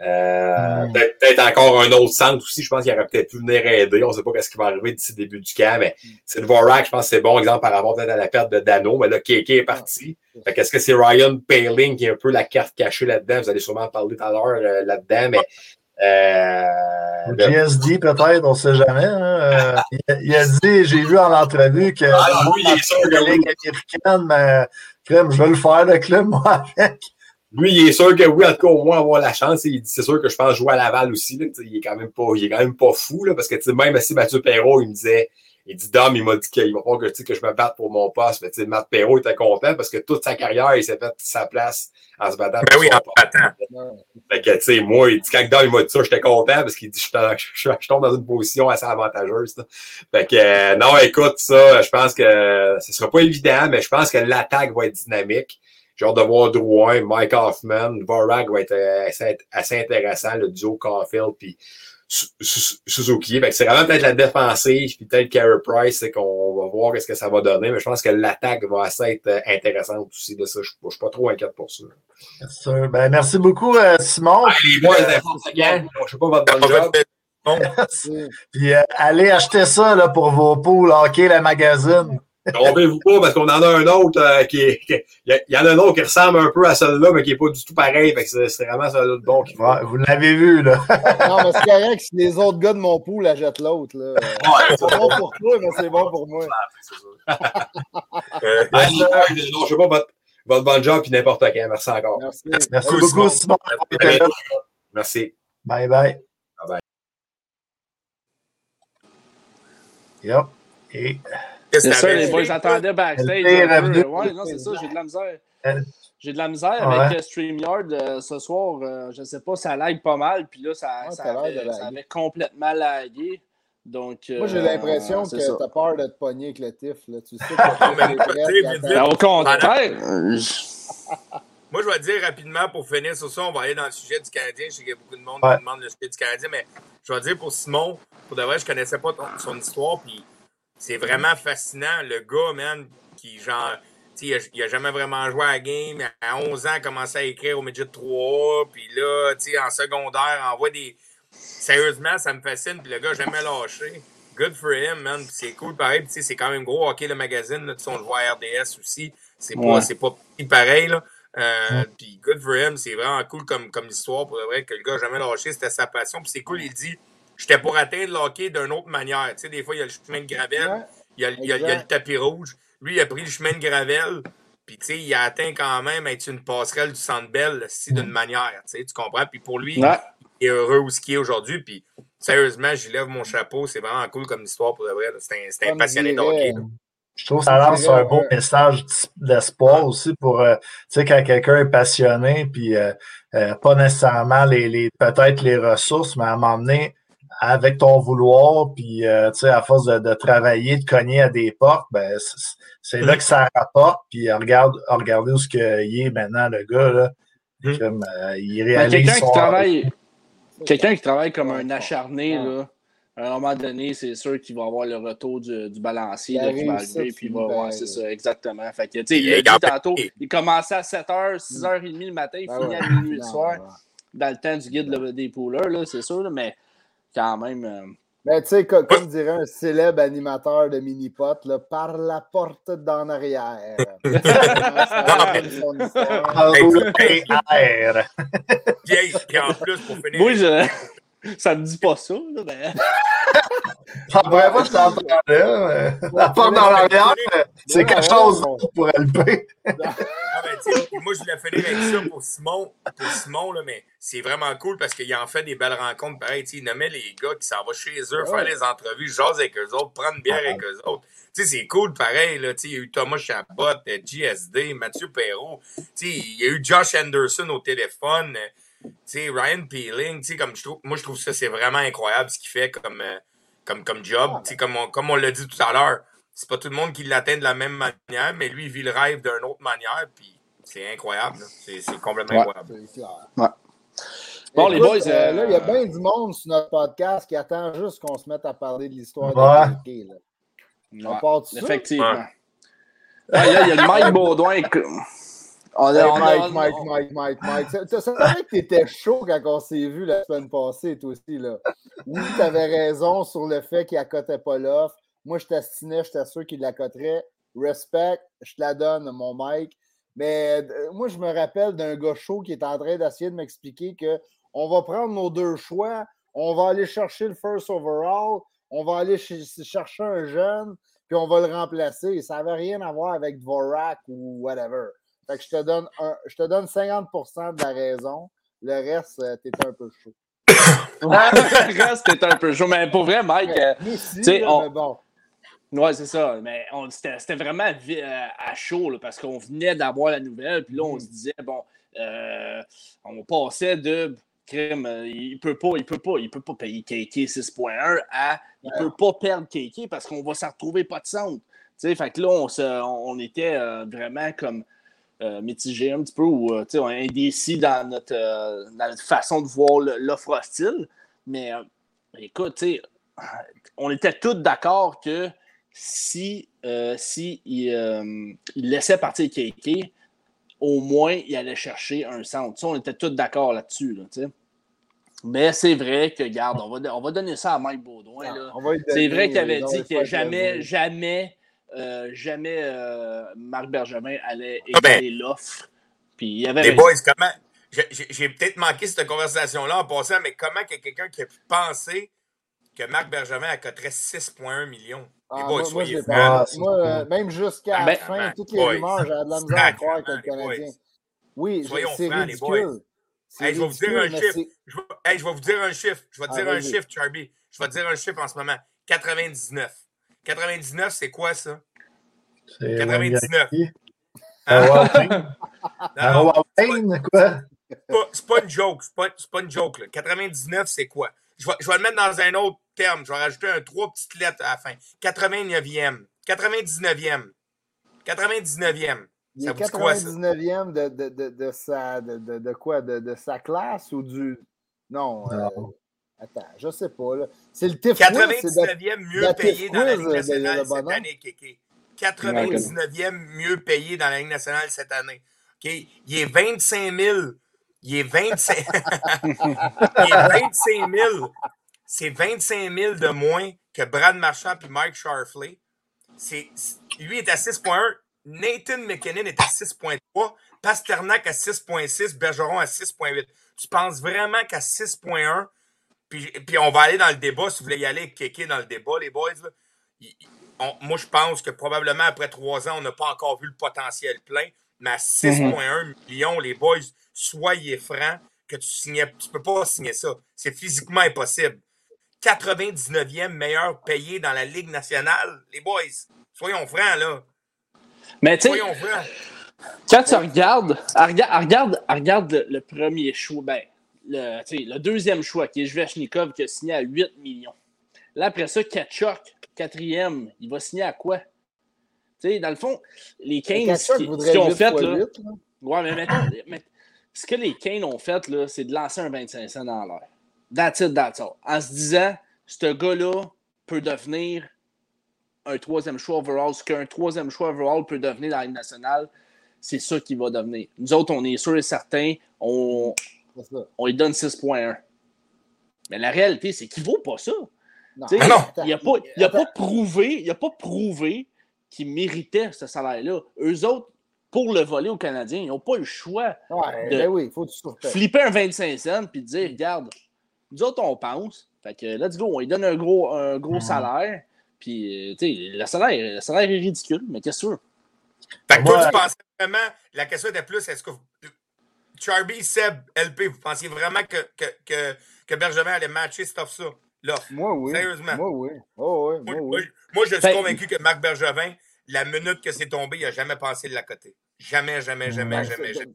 [0.00, 0.92] Euh, hmm.
[0.92, 2.62] Peut-être encore un autre centre aussi.
[2.62, 4.02] Je pense qu'il aurait peut-être pu venir aider.
[4.02, 6.08] On ne sait pas ce qui va arriver d'ici le début du camp, mais hmm.
[6.24, 8.50] c'est le Vorak, je pense que c'est bon exemple par rapport peut-être à la perte
[8.50, 8.98] de Dano.
[8.98, 10.16] Mais là, KK est parti.
[10.46, 13.42] Est-ce que c'est Ryan Paling qui est un peu la carte cachée là-dedans?
[13.42, 15.40] Vous allez sûrement en parler tout à l'heure euh, là-dedans, mais.
[16.02, 19.04] Euh, GSD, peut-être, on ne sait jamais.
[19.04, 19.22] Hein.
[19.40, 19.76] Euh,
[20.22, 23.20] il, a, dit, j'ai vu en entrevue que ah, oui, il est sûr que la
[23.20, 24.66] Ligue américaine, mais
[25.04, 27.00] crème, je veux le faire le club, moi, avec.
[27.56, 29.64] Lui, il est sûr que oui, en tout cas, au moins avoir la chance.
[29.84, 31.38] C'est sûr que je pense jouer à Laval aussi.
[31.38, 33.70] Là, il est quand même pas, il est quand même pas fou, là, parce que
[33.70, 35.30] même si Mathieu Perrault, il me disait,
[35.66, 37.90] il dit Dom, il m'a dit qu'il va pas que, que je me batte pour
[37.90, 38.42] mon poste.
[38.42, 41.46] Mais sais, Matt Perrault était content parce que toute sa carrière, il s'est fait sa
[41.46, 42.60] place en se battant.
[42.70, 43.54] Ben oui, en battant.
[44.30, 46.62] Fait que, tu sais, moi, il dit, quand Dom, il m'a dit ça, j'étais content
[46.62, 47.08] parce qu'il dit, je,
[47.54, 49.56] je, je, tombe dans une position assez avantageuse.
[49.56, 49.64] Là.
[50.12, 53.88] Fait que, euh, non, écoute, ça, je pense que ce sera pas évident, mais je
[53.88, 55.60] pense que l'attaque va être dynamique.
[55.96, 59.08] J'ai hâte de voir Drouin, Mike Hoffman, Vorag va être euh,
[59.52, 61.56] assez, intéressant, le duo Caulfield puis
[62.40, 63.40] Suzuki.
[63.50, 67.14] C'est vraiment peut-être la défensive, puis peut-être Carey Price, c'est qu'on va voir ce que
[67.14, 70.44] ça va donner, mais je pense que l'attaque va assez être euh, intéressante aussi de
[70.44, 70.60] ça.
[70.62, 71.84] Je ne suis pas trop inquiète pour ça.
[72.88, 74.44] Ben, merci beaucoup, euh, Simon.
[74.46, 76.92] Ah, les boys, je sais pas votre bon job.
[78.52, 82.20] Puis allez acheter ça là, pour vos poules hockey, la magazine.
[82.52, 84.80] Trompez-vous pas parce qu'on en a un autre euh, qui est.
[85.24, 87.36] Il y, en a un autre qui ressemble un peu à celui-là, mais qui n'est
[87.36, 88.12] pas du tout pareil.
[88.12, 90.78] Fait que c'est vraiment celui-là de bon qui ouais, Vous l'avez vu, là.
[91.28, 93.96] non, mais c'est correct si les autres gars de mon pool achètent l'autre.
[93.96, 94.12] Là.
[94.12, 96.46] Ouais, c'est bon pour toi, mais c'est bon pour moi.
[97.28, 100.08] euh, ben, non, je sais pas votre,
[100.44, 101.68] votre bon job et n'importe quand.
[101.68, 102.18] Merci encore.
[102.20, 103.56] Merci, Merci beaucoup, Simon.
[104.92, 105.34] Merci.
[105.64, 106.20] Bye bye.
[106.58, 106.80] Bye bye.
[110.22, 110.46] Yep.
[110.92, 111.18] Et.
[111.80, 113.44] C'est ça, les boys attendaient backstage.
[113.44, 115.38] Ouais, non, c'est ça, j'ai de la misère.
[116.18, 118.80] J'ai de la misère avec StreamYard euh, ce soir.
[118.82, 120.48] Euh, je ne sais pas, ça lag pas mal.
[120.48, 123.42] Puis là, ça, ça, avait, ça avait, complètement lagué.
[123.84, 126.96] Donc, Moi, j'ai l'impression que tu as peur d'être pogné avec le tif.
[127.08, 127.20] Là.
[127.20, 129.92] Tu sais que Au contraire.
[131.70, 134.20] Moi, je vais dire rapidement pour finir sur ça, on va aller dans le sujet
[134.20, 134.66] du Canadien.
[134.70, 136.64] Je sais qu'il y a beaucoup de monde qui demande le sujet du Canadien, mais
[137.02, 137.98] je vais dire pour Simon,
[138.28, 140.00] pour de vrai, je ne connaissais pas son histoire.
[140.00, 140.24] Puis
[140.78, 142.02] c'est vraiment fascinant.
[142.02, 143.76] Le gars, man, qui, genre,
[144.20, 146.02] il a, a jamais vraiment joué à la game.
[146.20, 149.34] À 11 ans, il a commencé à écrire au midget 3 Puis là,
[149.66, 150.96] en secondaire, envoie des.
[151.30, 152.80] Sérieusement, ça me fascine.
[152.80, 154.02] Puis le gars, jamais lâché.
[154.36, 155.24] Good for him, man.
[155.30, 156.06] c'est cool, pareil.
[156.08, 157.66] c'est quand même gros hockey, le magazine.
[157.66, 159.12] Là, on le voit à RDS aussi.
[159.38, 160.16] C'est pas,
[160.48, 161.04] pareil, là.
[161.36, 162.76] Euh, Puis good for him.
[162.76, 164.26] C'est vraiment cool comme, comme histoire.
[164.26, 165.52] Pour vrai, que le gars, jamais lâché.
[165.52, 166.20] C'était sa passion.
[166.20, 166.98] Puis c'est cool, il dit
[167.36, 169.28] j'étais pour atteindre le hockey d'une autre manière.
[169.30, 171.44] Tu sais, des fois, il y a le chemin de gravel, il, y a, il,
[171.44, 172.56] y a, il, y a, le tapis rouge.
[172.80, 174.22] Lui, il a pris le chemin de gravel,
[174.66, 178.10] puis tu sais, il a atteint quand même être une passerelle du Centre Bell d'une
[178.10, 178.52] manière.
[178.66, 179.26] Tu, sais, tu comprends?
[179.26, 181.62] Puis pour lui, il est heureux où ce qu'il est aujourd'hui.
[181.62, 181.84] Puis
[182.18, 183.66] sérieusement, j'y lève mon chapeau.
[183.66, 185.06] C'est vraiment cool comme histoire pour le vrai.
[185.18, 186.54] C'est un, passionné de hockey.
[187.16, 188.84] Je trouve que ça lance un beau message
[189.16, 192.92] d'espoir aussi pour, euh, tu sais, quand quelqu'un est passionné, puis euh,
[193.34, 196.96] euh, pas nécessairement les, les peut-être les ressources, mais à m'emmener
[197.40, 201.28] avec ton vouloir, puis euh, tu sais, à force de, de, travailler, de cogner à
[201.28, 202.18] des portes, ben,
[202.82, 204.00] c'est là que ça rapporte.
[204.10, 206.92] Puis regarde, regardez où ce qu'il est maintenant, le gars.
[206.92, 207.12] Là.
[207.62, 207.78] Mmh.
[207.78, 209.90] Comme, euh, il ben, réalise quelqu'un qui travaille
[210.64, 212.68] Quelqu'un qui travaille comme un acharné, là,
[213.16, 216.52] à un moment donné, c'est sûr qu'il va avoir le retour du, du balancier là,
[216.52, 218.70] qui va arriver, puis il va voir, c'est ça, exactement.
[218.72, 222.38] Fait que, tu sais, il a dit tantôt, il commençait à 7h, 6h30 le matin,
[222.40, 223.58] il ben finit à minuit le soir,
[224.12, 226.56] dans le temps du guide des pouleurs, là, c'est sûr, mais
[227.14, 227.64] quand même.
[227.64, 227.86] Euh...
[228.24, 233.10] Ben, tu sais, comme, comme, dirait un célèbre animateur de mini-pot, par la porte d'en
[233.10, 233.76] arrière.
[239.28, 240.18] Puis en plus, pour finir.
[240.18, 240.66] Moi, je...
[241.38, 242.42] ça me dit pas ça, là,
[243.34, 243.40] ben.
[244.08, 245.02] Ça pourrait pas t'entendre,
[246.14, 247.14] La porte dans l'arrière,
[247.66, 248.42] c'est quelque chose
[248.74, 248.88] pour.
[248.96, 250.58] Ah, ben,
[251.00, 254.76] moi, je voulais finir avec ça pour Simon, pour Simon là, mais c'est vraiment cool
[254.76, 256.18] parce qu'il en fait des belles rencontres.
[256.18, 259.56] Pareil, il nommait les gars qui s'en vont chez eux, faire les entrevues, jaser avec
[259.58, 261.04] eux autres, prendre une bière avec eux autres.
[261.32, 262.38] c'est cool, pareil.
[262.38, 265.60] Là, il y a eu Thomas Chabot, JSD, Mathieu Perrault.
[266.00, 268.36] Il y a eu Josh Anderson au téléphone.
[269.14, 272.70] Ryan Peeling, comme je trouve, moi, je trouve ça, c'est vraiment incroyable ce qu'il fait
[272.70, 273.18] comme, euh,
[273.64, 274.42] comme, comme job.
[274.58, 276.00] Comme on, comme on l'a dit tout à l'heure,
[276.32, 278.82] c'est pas tout le monde qui l'atteint de la même manière, mais lui, il vit
[278.82, 280.06] le rêve d'une autre manière.
[280.14, 281.38] Puis c'est incroyable.
[281.38, 282.74] C'est complètement incroyable.
[283.36, 283.48] Ouais.
[284.54, 285.06] Bon, les boys.
[285.06, 288.16] Euh, là, il y a bien du monde sur notre podcast qui attend juste qu'on
[288.16, 290.08] se mette à parler de l'histoire de Kéké.
[291.04, 292.24] On part Effectivement.
[293.28, 294.62] là, il y a le Mike Baudouin.
[295.76, 299.60] On hey, on Mike, Mike, Mike, Mike, Mike, Tu savais que t'étais chaud quand on
[299.60, 301.38] s'est vu la semaine passée, toi aussi.
[301.38, 301.58] Là.
[302.06, 304.96] Oui, t'avais raison sur le fait qu'il accotait pas l'offre.
[305.24, 307.24] Moi, je t'astinais, j'étais sûr qu'il l'accoterait.
[307.56, 309.76] Respect, je te la donne, mon Mike.
[310.16, 313.36] Mais euh, moi, je me rappelle d'un gars chaud qui est en train d'essayer de
[313.36, 316.04] m'expliquer qu'on va prendre nos deux choix,
[316.34, 321.26] on va aller chercher le first overall, on va aller chercher un jeune, puis on
[321.26, 322.20] va le remplacer.
[322.22, 324.88] Ça n'avait rien à voir avec Dvorak ou whatever.
[325.26, 328.30] Fait que je te donne, un, je te donne 50% de la raison.
[328.62, 330.14] Le reste, euh, t'es un peu chaud.
[331.02, 332.66] le reste, t'es un peu chaud.
[332.66, 333.74] Mais pour vrai, Mike, euh,
[334.22, 334.70] tu on...
[334.70, 334.98] bon.
[335.72, 336.38] Ouais, c'est ça.
[336.40, 340.64] Mais c'était vraiment euh, à chaud là, parce qu'on venait d'avoir la nouvelle.
[340.64, 341.62] Puis là, on se disait, bon,
[341.98, 342.62] euh,
[343.04, 344.16] on passait de
[344.46, 348.70] crime, il peut pas, il peut pas, il peut pas payer KK 6.1 à il
[348.78, 351.42] peut pas perdre KK parce qu'on va s'en retrouver pas de centre.
[351.76, 353.56] sais, fait que là, on, se, on était
[353.86, 354.64] vraiment comme
[355.22, 359.46] euh, mitigé un petit peu ou euh, indécis dans notre, euh, dans notre façon de
[359.46, 360.88] voir l'offre hostile.
[361.28, 361.52] Mais
[362.18, 362.64] écoute,
[363.76, 365.30] on était tous d'accord que
[365.70, 366.48] si,
[366.96, 369.92] si il, laissait partir KK,
[370.58, 372.64] au moins il allait chercher un centre.
[372.64, 374.00] on était tous d'accord là-dessus.
[375.22, 378.26] mais c'est vrai que, regarde, on va, on va donner ça à Mike Baudouin.
[378.36, 378.52] Ah,
[378.88, 381.36] c'est vrai qu'il avait dit que jamais, jamais
[381.76, 385.68] euh, jamais euh, Marc Bergevin allait ah, ben, égaler l'offre.
[386.16, 386.62] Puis il y avait.
[386.62, 387.30] Les boys, comment.
[387.90, 391.26] J'ai peut-être manqué cette conversation-là en passant, mais comment il y a quelqu'un qui a
[391.26, 392.12] pu penser
[392.76, 395.08] que Marc Bergevin accoterait 6,1 millions?
[395.28, 398.52] Ah, les boys, moi, soyez moi, moi euh, même jusqu'à la ben, fin, ben, toutes
[398.52, 400.70] les rumeurs, j'ai de la misère à croire que le Canadien.
[401.34, 402.80] Oui, c'est ridicule.
[403.40, 404.38] Hey, je vais vous dire un chiffre.
[404.66, 406.02] Je vais, hey, je vais vous dire un chiffre.
[406.10, 407.32] Je vais te dire un chiffre, Charby.
[407.50, 408.56] Je vais te dire un chiffre en ce moment.
[408.86, 409.72] 99.
[410.24, 411.60] 99, c'est quoi ça?
[412.60, 413.50] 99.
[414.46, 414.88] Hein?
[415.96, 416.32] non,
[417.10, 417.40] quoi?
[418.12, 418.82] C'est pas, une joke.
[418.82, 419.78] C'est pas, pas, une joke.
[419.78, 419.86] Là.
[419.88, 421.10] 99, c'est quoi?
[421.38, 423.04] Je vais, je vais, le mettre dans un autre terme.
[423.04, 424.74] Je vais rajouter un trois petites lettres à la fin.
[425.02, 426.04] 89e.
[426.26, 427.30] 99e.
[428.06, 429.06] 99e.
[429.36, 432.80] Il est 99e de, de, de, de, sa, de, de, quoi?
[432.82, 434.38] De, de sa classe ou du.
[434.90, 435.24] Non.
[435.32, 435.48] Euh,
[436.18, 437.12] attends, je sais pas.
[437.52, 441.60] C'est le TIF 99e mieux payé dans la Ligue nationale cette année, Kéké.
[441.96, 445.22] 99e mieux payé dans la Ligue nationale cette année.
[445.62, 447.18] Il est 25 000.
[447.86, 448.56] Il est 25,
[449.24, 451.32] il est 25 000.
[451.84, 455.58] C'est 25 000 de moins que Brad Marchand et Mike Sharfley.
[456.98, 457.78] Lui est à 6,1.
[458.24, 459.98] Nathan McKinnon est à 6,3.
[460.62, 462.16] Pasternak à 6,6.
[462.16, 463.26] Bergeron à 6,8.
[463.56, 465.46] Tu penses vraiment qu'à 6,1,
[466.14, 468.58] puis, puis, on va aller dans le débat, si vous voulez y aller, kéké dans
[468.58, 469.32] le débat, les boys.
[470.80, 474.20] moi, je pense que probablement après trois ans, on n'a pas encore vu le potentiel
[474.24, 474.46] plein.
[474.78, 475.94] Mais à 6,1 mhm.
[476.08, 476.78] millions, les boys,
[477.12, 479.12] soyez francs que tu signais.
[479.18, 480.14] Tu peux pas signer ça.
[480.36, 481.58] C'est physiquement impossible.
[482.22, 485.82] 99e meilleur payé dans la Ligue nationale, les boys.
[486.32, 487.22] Soyons francs, là.
[488.22, 488.60] Mais tu sais,
[489.90, 493.62] quand tu regardes, regarde, regarde, le, premier choix, ben,
[494.06, 497.54] le, le deuxième choix, qui est Jvechnikov, qui a signé à 8 millions.
[498.14, 499.20] Là, après ça, Kachuk,
[499.54, 501.20] quatrième, il va signer à quoi?
[502.22, 502.80] Dans le fond,
[503.20, 505.04] les Canes, ce qu'ils ont fait, là,
[505.60, 506.26] ouais, mais maintenant,
[507.12, 510.08] ce que les Canes ont fait, là, c'est de lancer un 25 cents dans l'air.
[510.54, 511.34] That's it, that's all.
[511.44, 513.24] En se disant, ce gars-là
[513.66, 514.48] peut devenir
[515.44, 516.54] un troisième choix overall.
[516.54, 519.08] Ce qu'un troisième choix overall peut devenir dans la Ligue nationale,
[519.60, 520.68] c'est ça qu'il va devenir.
[520.78, 522.94] Nous autres, on est sûr et certain, on,
[523.78, 524.76] on lui donne 6.1.
[525.90, 527.32] Mais la réalité, c'est qu'il ne vaut pas ça.
[527.96, 528.06] Non.
[528.10, 531.28] Il n'a pas, il a pas prouvé, il a pas prouvé
[531.70, 533.20] qu'il méritait ce salaire-là.
[533.40, 533.90] Eux autres,
[534.30, 537.46] pour le voler aux Canadiens, ils n'ont pas le choix ouais, de ben oui, faut
[537.82, 539.88] flipper un 25 cents puis de dire, regarde,
[540.50, 541.48] nous autres, on pense.
[541.62, 544.22] Fait que let's go, on lui donne un gros, un gros salaire.
[544.58, 547.56] Puis, euh, tu sais, le salaire, le salaire est ridicule, mais qu'est-ce que
[548.50, 549.58] Fait que toi, tu pensais vraiment,
[549.92, 550.90] la question était plus, est-ce que
[552.00, 556.70] Charby, Seb, LP, vous pensiez vraiment que, que, que, que Bergevin allait matcher cette offre-ça?
[557.30, 557.72] Moi, oui.
[557.72, 558.16] Sérieusement.
[558.16, 558.50] Moi, oui.
[558.76, 559.24] Oh, oui.
[559.26, 559.62] Moi, oui.
[559.94, 561.52] Moi, je suis convaincu que Marc Bergevin,
[561.88, 564.16] la minute que c'est tombé, il n'a jamais pensé de la côté.
[564.38, 565.92] Jamais, jamais, jamais, jamais, jamais.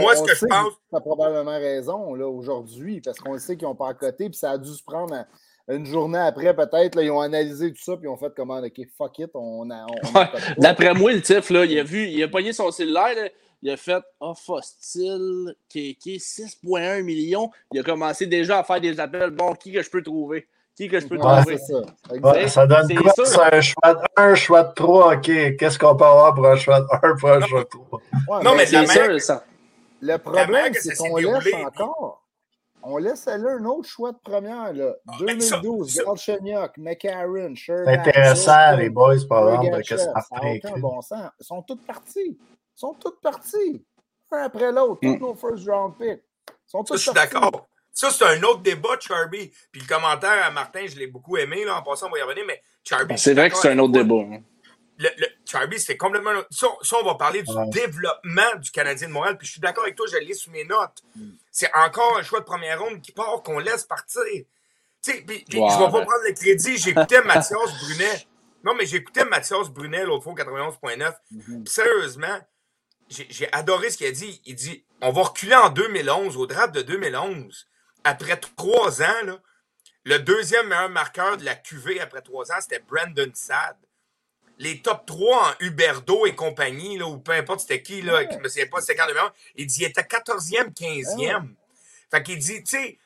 [0.00, 0.72] Moi, ce que je pense.
[0.90, 4.38] Tu as probablement raison là, aujourd'hui, parce qu'on sait qu'ils n'ont pas à côté, puis
[4.38, 5.14] ça a dû se prendre
[5.68, 7.02] une journée après, peut-être.
[7.02, 9.86] Ils ont analysé tout ça, puis ils ont fait comment, OK, fuck it, on a.
[10.58, 13.30] D'après moi, le tif, là, il a vu, il a pogné son cellulaire,
[13.62, 17.50] il a fait Oh, Hostile, KK, 6,1 millions.
[17.72, 19.30] Il a commencé déjà à faire des appels.
[19.30, 20.48] Bon, qui que je peux trouver?
[20.76, 21.58] Qui que je peux trouver?
[21.58, 22.48] Ça.
[22.48, 22.66] ça.
[22.66, 23.12] donne quoi?
[23.24, 25.14] C'est un choix de 1, choix de 3.
[25.14, 28.42] OK, qu'est-ce qu'on peut avoir pour un choix de 1 pour un choix de 3?
[28.42, 29.44] non, mais, c'est sûr, ça.
[30.00, 32.18] Le problème, c'est qu'on laisse encore.
[32.84, 34.72] On laisse là un autre choix de première.
[34.72, 34.94] Là.
[35.20, 37.84] 2012, Galchenyuk, McCarron, Sherman.
[37.86, 40.60] C'est intéressant, les boys, par exemple, que ça fait.
[40.78, 41.30] bon sens.
[41.38, 42.36] Ils sont tous partis.
[42.76, 43.84] Ils sont tous partis.
[44.30, 45.00] Un après l'autre.
[45.02, 45.20] Tous mm.
[45.20, 46.22] nos first round picks.
[46.66, 47.68] Sont tous je suis d'accord.
[47.92, 49.52] Ça, c'est un autre débat, Charby.
[49.70, 51.64] Puis le commentaire à Martin, je l'ai beaucoup aimé.
[51.64, 52.44] Là, en passant, on va y revenir.
[52.46, 53.18] Mais Charby.
[53.18, 54.14] C'est vrai que c'est un autre débat.
[54.14, 54.42] Hein.
[54.98, 56.30] Le, le, Charby, c'est complètement.
[56.50, 59.36] Ça, ça, on va parler du développement du Canadien de Montréal.
[59.36, 61.02] Puis je suis d'accord avec toi, je l'ai sous mes notes.
[61.14, 61.30] Mm.
[61.50, 64.22] C'est encore un choix de première ronde qui part, qu'on laisse partir.
[64.24, 66.78] Tu sais, puis, je vais pas prendre le crédit.
[66.78, 68.26] J'écoutais Mathias Brunet.
[68.64, 71.12] Non, mais j'écoutais Mathias Brunet l'autre fois, 91.9.
[71.32, 72.38] Mm Sérieusement,
[73.28, 74.40] j'ai adoré ce qu'il a dit.
[74.44, 77.66] Il dit on va reculer en 2011, au draft de 2011
[78.04, 79.38] après trois ans,
[80.04, 83.76] le deuxième meilleur marqueur de la QV après trois ans, c'était Brandon Sad.
[84.58, 88.38] Les top 3 en Huberdo et compagnie, là, ou peu importe c'était qui, là, ne
[88.38, 91.54] me souviens pas c'était quand le meilleur, il dit il était 14e, 15e.
[92.10, 92.98] Fait qu'il dit, tu sais,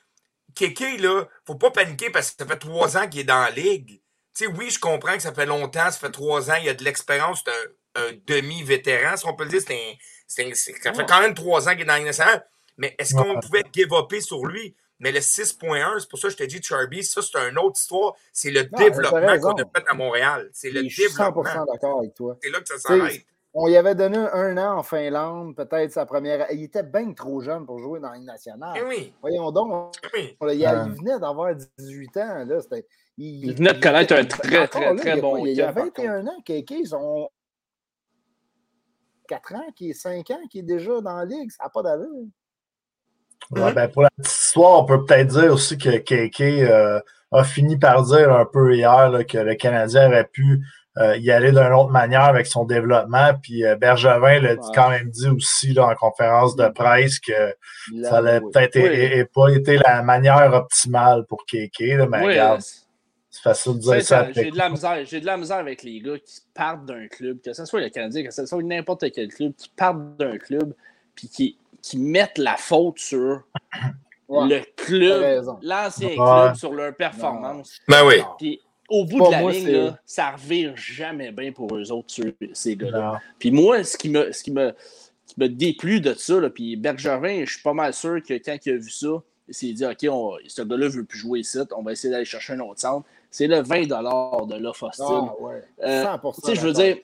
[0.54, 3.50] Kéké, là, faut pas paniquer parce que ça fait trois ans qu'il est dans la
[3.50, 4.00] ligue.
[4.34, 6.68] Tu sais, oui, je comprends que ça fait longtemps, ça fait trois ans, il y
[6.68, 7.70] a de l'expérience, c'est un,
[8.26, 9.62] demi-vétéran, si on peut le dire.
[10.26, 12.46] C'est ça fait quand même trois ans qu'il est dans nationale.
[12.78, 13.88] Mais est-ce qu'on pouvait give
[14.20, 14.74] sur lui?
[14.98, 17.78] Mais le 6.1, c'est pour ça que je t'ai dit, Charby, ça, c'est une autre
[17.78, 18.14] histoire.
[18.32, 20.48] C'est le développement qu'on a fait à Montréal.
[20.52, 22.36] C'est le je suis 100% d'accord avec toi.
[22.42, 23.22] C'est là que ça s'arrête.
[23.58, 26.46] On y avait donné un an en Finlande, peut-être sa première.
[26.52, 28.74] Il était bien trop jeune pour jouer dans une nationale.
[28.76, 29.14] Eh oui.
[29.22, 29.94] Voyons donc.
[30.14, 32.44] Eh il, venait d'avoir 18 ans.
[32.46, 32.58] Là.
[33.16, 36.94] Il, venait de connaître un très, très, très, bon Il y a 21 ans, ils
[36.94, 37.30] ont
[39.28, 41.50] 4 ans, qui est 5 ans, qui est déjà dans la ligue.
[41.50, 42.26] Ça n'a pas d'allure.
[43.50, 47.00] ben, pour la petite histoire, on peut peut-être dire aussi que KK euh,
[47.32, 50.62] a fini par dire un peu hier que le Canadien aurait pu
[50.98, 53.34] euh, y aller d'une autre manière avec son développement.
[53.42, 57.54] Puis euh, Bergevin l'a quand même dit aussi là, en conférence de presse que
[58.02, 62.08] ça n'allait peut-être pas été la manière optimale pour KK.
[62.08, 62.85] mais regarde, c'est
[63.48, 64.32] facile de dire ça.
[64.32, 67.40] J'ai de, la misère, j'ai de la misère avec les gars qui partent d'un club,
[67.40, 70.74] que ce soit le Canadien, que ce soit n'importe quel club, qui partent d'un club
[71.14, 73.42] puis qui, qui mettent la faute sur
[74.28, 77.78] le club, l'ancien club, sur leur performance.
[77.88, 82.14] Ben oui au bout de la ligne, ça revire jamais bien pour eux autres,
[82.52, 83.20] ces gars-là.
[83.38, 84.74] Puis moi, ce qui me, ce qui me,
[85.26, 88.56] qui me déplut de ça, là, puis Bergevin, je suis pas mal sûr que quand
[88.64, 91.58] il a vu ça, il s'est dit OK, on, ce gars-là veut plus jouer ici,
[91.76, 93.06] on va essayer d'aller chercher un autre centre.
[93.30, 95.04] C'est le 20 de l'offre hostile.
[95.08, 95.62] Ah, ouais.
[95.82, 96.96] 100% euh, je veux dire,